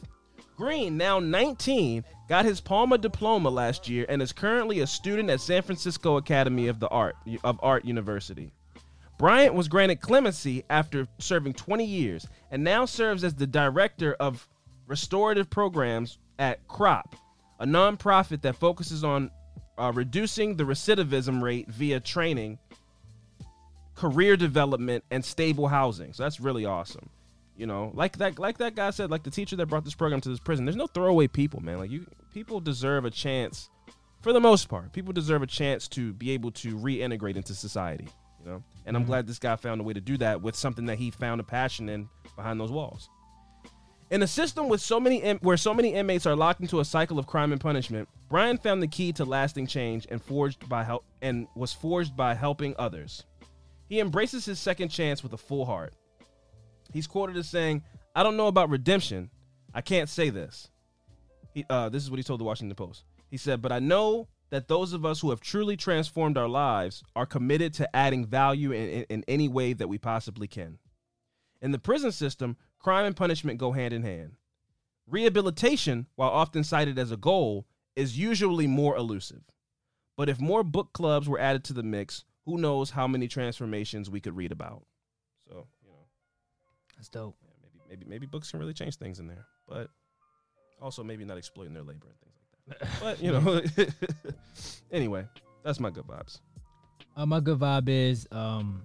Green, 0.58 0.96
now 0.96 1.20
19, 1.20 2.02
got 2.28 2.44
his 2.44 2.60
Palma 2.60 2.98
diploma 2.98 3.48
last 3.48 3.88
year 3.88 4.04
and 4.08 4.20
is 4.20 4.32
currently 4.32 4.80
a 4.80 4.88
student 4.88 5.30
at 5.30 5.40
San 5.40 5.62
Francisco 5.62 6.16
Academy 6.16 6.66
of 6.66 6.80
the 6.80 6.88
Art 6.88 7.14
of 7.44 7.60
Art 7.62 7.84
University. 7.84 8.50
Bryant 9.18 9.54
was 9.54 9.68
granted 9.68 10.00
clemency 10.00 10.64
after 10.68 11.06
serving 11.18 11.52
20 11.52 11.84
years 11.84 12.26
and 12.50 12.64
now 12.64 12.86
serves 12.86 13.22
as 13.22 13.34
the 13.34 13.46
director 13.46 14.14
of 14.14 14.48
restorative 14.88 15.48
programs 15.48 16.18
at 16.40 16.66
CROP, 16.66 17.14
a 17.60 17.64
nonprofit 17.64 18.42
that 18.42 18.56
focuses 18.56 19.04
on 19.04 19.30
uh, 19.78 19.92
reducing 19.94 20.56
the 20.56 20.64
recidivism 20.64 21.40
rate 21.40 21.68
via 21.68 22.00
training, 22.00 22.58
career 23.94 24.36
development, 24.36 25.04
and 25.12 25.24
stable 25.24 25.68
housing. 25.68 26.12
So 26.12 26.24
that's 26.24 26.40
really 26.40 26.64
awesome. 26.64 27.10
You 27.58 27.66
know, 27.66 27.90
like 27.92 28.18
that, 28.18 28.38
like 28.38 28.58
that 28.58 28.76
guy 28.76 28.90
said, 28.90 29.10
like 29.10 29.24
the 29.24 29.32
teacher 29.32 29.56
that 29.56 29.66
brought 29.66 29.84
this 29.84 29.94
program 29.94 30.20
to 30.20 30.28
this 30.28 30.38
prison. 30.38 30.64
There's 30.64 30.76
no 30.76 30.86
throwaway 30.86 31.26
people, 31.26 31.58
man. 31.60 31.78
Like 31.78 31.90
you, 31.90 32.06
people 32.32 32.60
deserve 32.60 33.04
a 33.04 33.10
chance. 33.10 33.68
For 34.22 34.32
the 34.32 34.40
most 34.40 34.68
part, 34.68 34.92
people 34.92 35.12
deserve 35.12 35.42
a 35.42 35.46
chance 35.46 35.88
to 35.88 36.12
be 36.12 36.30
able 36.30 36.52
to 36.52 36.76
reintegrate 36.76 37.34
into 37.34 37.54
society. 37.54 38.06
You 38.38 38.50
know, 38.50 38.62
and 38.86 38.96
I'm 38.96 39.02
mm-hmm. 39.02 39.10
glad 39.10 39.26
this 39.26 39.40
guy 39.40 39.56
found 39.56 39.80
a 39.80 39.84
way 39.84 39.92
to 39.92 40.00
do 40.00 40.16
that 40.18 40.40
with 40.40 40.54
something 40.54 40.86
that 40.86 40.98
he 40.98 41.10
found 41.10 41.40
a 41.40 41.44
passion 41.44 41.88
in 41.88 42.08
behind 42.36 42.60
those 42.60 42.70
walls. 42.70 43.10
In 44.12 44.22
a 44.22 44.28
system 44.28 44.68
with 44.68 44.80
so 44.80 45.00
many 45.00 45.16
in- 45.16 45.38
where 45.38 45.56
so 45.56 45.74
many 45.74 45.94
inmates 45.94 46.26
are 46.26 46.36
locked 46.36 46.60
into 46.60 46.78
a 46.78 46.84
cycle 46.84 47.18
of 47.18 47.26
crime 47.26 47.50
and 47.50 47.60
punishment, 47.60 48.08
Brian 48.28 48.56
found 48.56 48.80
the 48.80 48.86
key 48.86 49.12
to 49.14 49.24
lasting 49.24 49.66
change 49.66 50.06
and 50.10 50.22
forged 50.22 50.68
by 50.68 50.84
help 50.84 51.04
and 51.22 51.48
was 51.56 51.72
forged 51.72 52.16
by 52.16 52.34
helping 52.34 52.76
others. 52.78 53.24
He 53.88 53.98
embraces 53.98 54.44
his 54.44 54.60
second 54.60 54.90
chance 54.90 55.24
with 55.24 55.32
a 55.32 55.36
full 55.36 55.66
heart. 55.66 55.92
He's 56.92 57.06
quoted 57.06 57.36
as 57.36 57.48
saying, 57.48 57.82
"I 58.14 58.22
don't 58.22 58.36
know 58.36 58.46
about 58.46 58.70
redemption. 58.70 59.30
I 59.74 59.80
can't 59.80 60.08
say 60.08 60.30
this." 60.30 60.70
He, 61.52 61.64
uh, 61.68 61.88
this 61.88 62.02
is 62.02 62.10
what 62.10 62.18
he 62.18 62.22
told 62.22 62.40
the 62.40 62.44
Washington 62.44 62.74
Post. 62.76 63.04
He 63.30 63.36
said, 63.36 63.60
"But 63.62 63.72
I 63.72 63.78
know 63.78 64.28
that 64.50 64.68
those 64.68 64.92
of 64.92 65.04
us 65.04 65.20
who 65.20 65.30
have 65.30 65.40
truly 65.40 65.76
transformed 65.76 66.38
our 66.38 66.48
lives 66.48 67.02
are 67.14 67.26
committed 67.26 67.74
to 67.74 67.96
adding 67.96 68.24
value 68.26 68.72
in, 68.72 68.88
in, 68.88 69.02
in 69.10 69.24
any 69.28 69.48
way 69.48 69.72
that 69.72 69.88
we 69.88 69.98
possibly 69.98 70.48
can." 70.48 70.78
In 71.60 71.72
the 71.72 71.78
prison 71.78 72.12
system, 72.12 72.56
crime 72.78 73.04
and 73.04 73.16
punishment 73.16 73.58
go 73.58 73.72
hand 73.72 73.92
in 73.92 74.02
hand. 74.02 74.36
Rehabilitation, 75.06 76.06
while 76.16 76.30
often 76.30 76.62
cited 76.62 76.98
as 76.98 77.10
a 77.10 77.16
goal, 77.16 77.66
is 77.96 78.18
usually 78.18 78.66
more 78.66 78.96
elusive. 78.96 79.42
But 80.16 80.28
if 80.28 80.40
more 80.40 80.62
book 80.62 80.92
clubs 80.92 81.28
were 81.28 81.38
added 81.38 81.64
to 81.64 81.72
the 81.72 81.82
mix, 81.82 82.24
who 82.44 82.58
knows 82.58 82.90
how 82.90 83.06
many 83.06 83.26
transformations 83.28 84.08
we 84.08 84.20
could 84.20 84.36
read 84.36 84.52
about. 84.52 84.86
So, 85.48 85.66
That's 86.98 87.08
dope. 87.08 87.34
yeah, 87.42 87.48
maybe 87.62 87.80
maybe 87.88 88.06
maybe 88.10 88.26
books 88.26 88.50
can 88.50 88.60
really 88.60 88.74
change 88.74 88.96
things 88.96 89.18
in 89.20 89.26
there, 89.26 89.46
but 89.66 89.88
also 90.82 91.02
maybe 91.02 91.24
not 91.24 91.38
exploiting 91.38 91.72
their 91.72 91.82
labor 91.82 92.06
and 92.08 92.20
things 92.20 92.34
like 92.68 92.78
that. 92.80 92.88
But, 93.00 93.22
you 93.22 93.32
know, 93.32 93.62
anyway, 94.92 95.26
that's 95.62 95.80
my 95.80 95.90
good 95.90 96.04
vibes. 96.06 96.40
Uh, 97.16 97.24
my 97.26 97.40
good 97.40 97.58
vibe 97.58 97.88
is 97.88 98.28
um, 98.30 98.84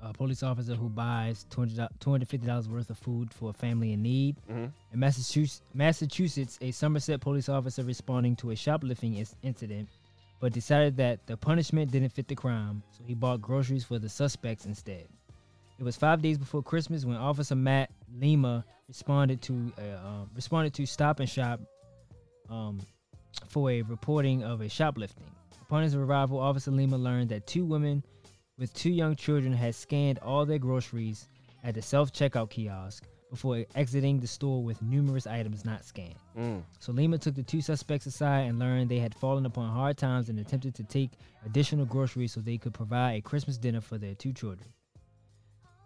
a 0.00 0.12
police 0.12 0.42
officer 0.42 0.74
who 0.74 0.88
buys 0.88 1.46
$200 1.50 1.88
$250 2.00 2.68
worth 2.68 2.90
of 2.90 2.98
food 2.98 3.32
for 3.32 3.50
a 3.50 3.52
family 3.52 3.92
in 3.92 4.02
need. 4.02 4.36
Mhm. 4.50 4.72
In 4.92 4.98
Massachusetts, 4.98 5.62
Massachusetts, 5.72 6.58
a 6.60 6.70
Somerset 6.72 7.20
police 7.20 7.48
officer 7.48 7.82
responding 7.84 8.34
to 8.36 8.50
a 8.50 8.56
shoplifting 8.56 9.16
is- 9.16 9.36
incident, 9.42 9.88
but 10.40 10.52
decided 10.52 10.96
that 10.96 11.24
the 11.26 11.36
punishment 11.36 11.90
didn't 11.92 12.10
fit 12.10 12.26
the 12.28 12.34
crime, 12.34 12.82
so 12.90 13.04
he 13.06 13.14
bought 13.14 13.40
groceries 13.40 13.84
for 13.84 13.98
the 13.98 14.08
suspects 14.08 14.66
instead. 14.66 15.06
It 15.78 15.84
was 15.84 15.96
five 15.96 16.22
days 16.22 16.38
before 16.38 16.62
Christmas 16.62 17.04
when 17.04 17.16
Officer 17.16 17.54
Matt 17.54 17.90
Lima 18.14 18.64
responded 18.88 19.42
to 19.42 19.72
uh, 19.78 19.82
uh, 19.82 20.24
responded 20.34 20.74
to 20.74 20.86
Stop 20.86 21.20
and 21.20 21.28
Shop 21.28 21.60
um, 22.48 22.80
for 23.48 23.70
a 23.70 23.82
reporting 23.82 24.44
of 24.44 24.60
a 24.60 24.68
shoplifting. 24.68 25.24
Upon 25.62 25.82
his 25.82 25.94
arrival, 25.94 26.38
Officer 26.38 26.70
Lima 26.70 26.98
learned 26.98 27.30
that 27.30 27.46
two 27.46 27.64
women 27.64 28.02
with 28.58 28.72
two 28.74 28.90
young 28.90 29.16
children 29.16 29.52
had 29.52 29.74
scanned 29.74 30.18
all 30.18 30.44
their 30.44 30.58
groceries 30.58 31.28
at 31.64 31.74
the 31.74 31.82
self 31.82 32.12
checkout 32.12 32.50
kiosk 32.50 33.04
before 33.30 33.64
exiting 33.74 34.20
the 34.20 34.26
store 34.26 34.62
with 34.62 34.82
numerous 34.82 35.26
items 35.26 35.64
not 35.64 35.82
scanned. 35.86 36.16
Mm. 36.36 36.62
So 36.80 36.92
Lima 36.92 37.16
took 37.16 37.34
the 37.34 37.42
two 37.42 37.62
suspects 37.62 38.04
aside 38.04 38.42
and 38.42 38.58
learned 38.58 38.90
they 38.90 38.98
had 38.98 39.14
fallen 39.14 39.46
upon 39.46 39.70
hard 39.70 39.96
times 39.96 40.28
and 40.28 40.38
attempted 40.38 40.74
to 40.74 40.84
take 40.84 41.12
additional 41.46 41.86
groceries 41.86 42.32
so 42.32 42.40
they 42.40 42.58
could 42.58 42.74
provide 42.74 43.14
a 43.14 43.20
Christmas 43.22 43.56
dinner 43.56 43.80
for 43.80 43.96
their 43.96 44.14
two 44.14 44.34
children. 44.34 44.68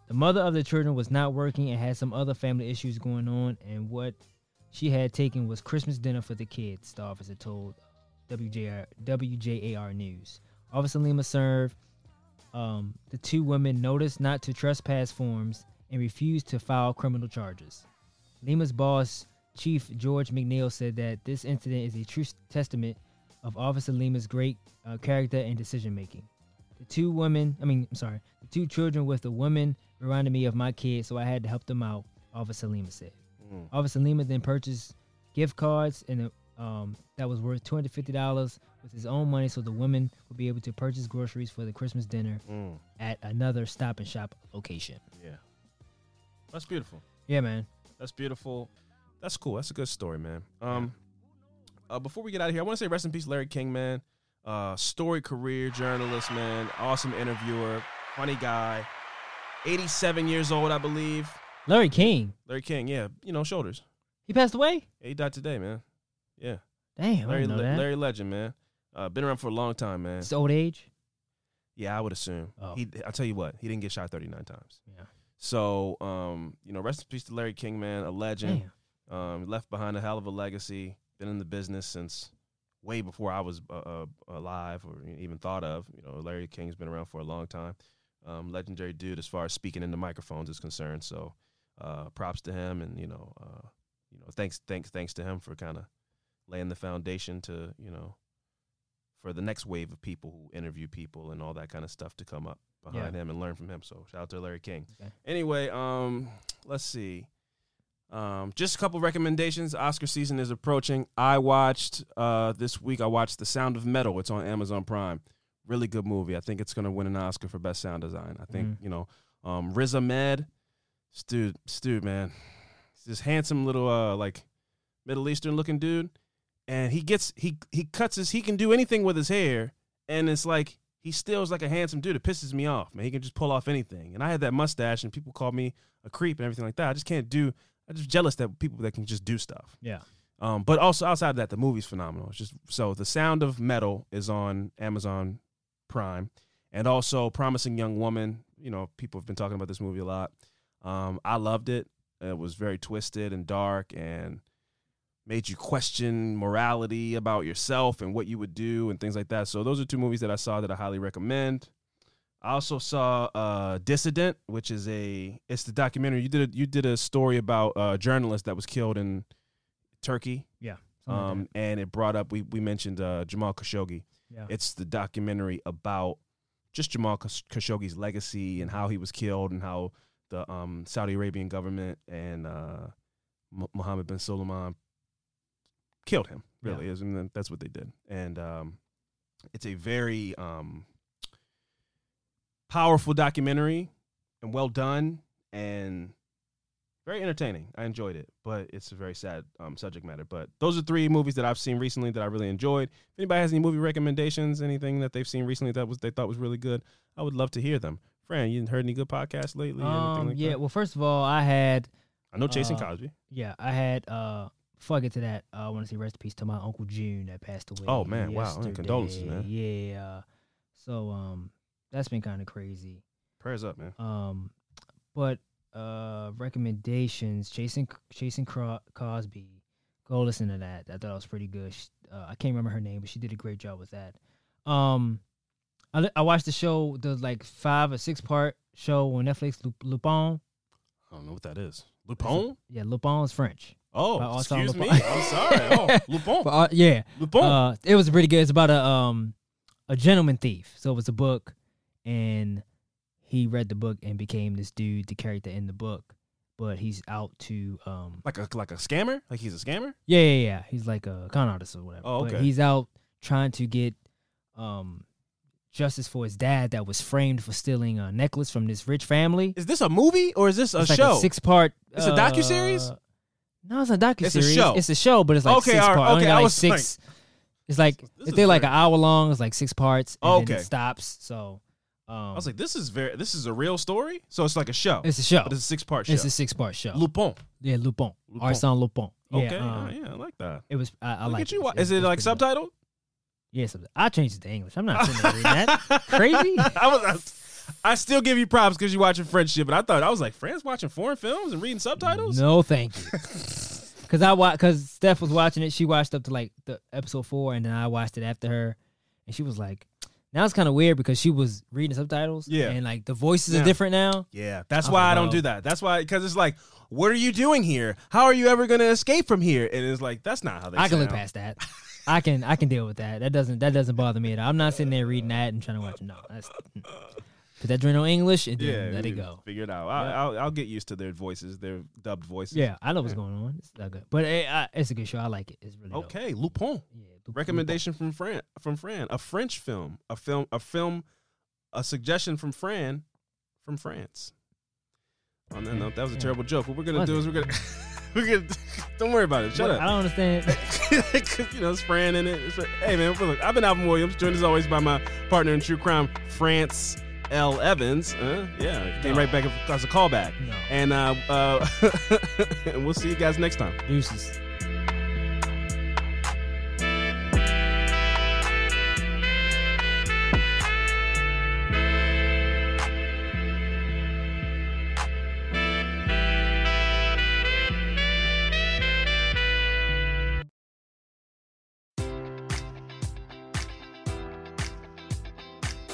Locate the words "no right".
359.13-359.31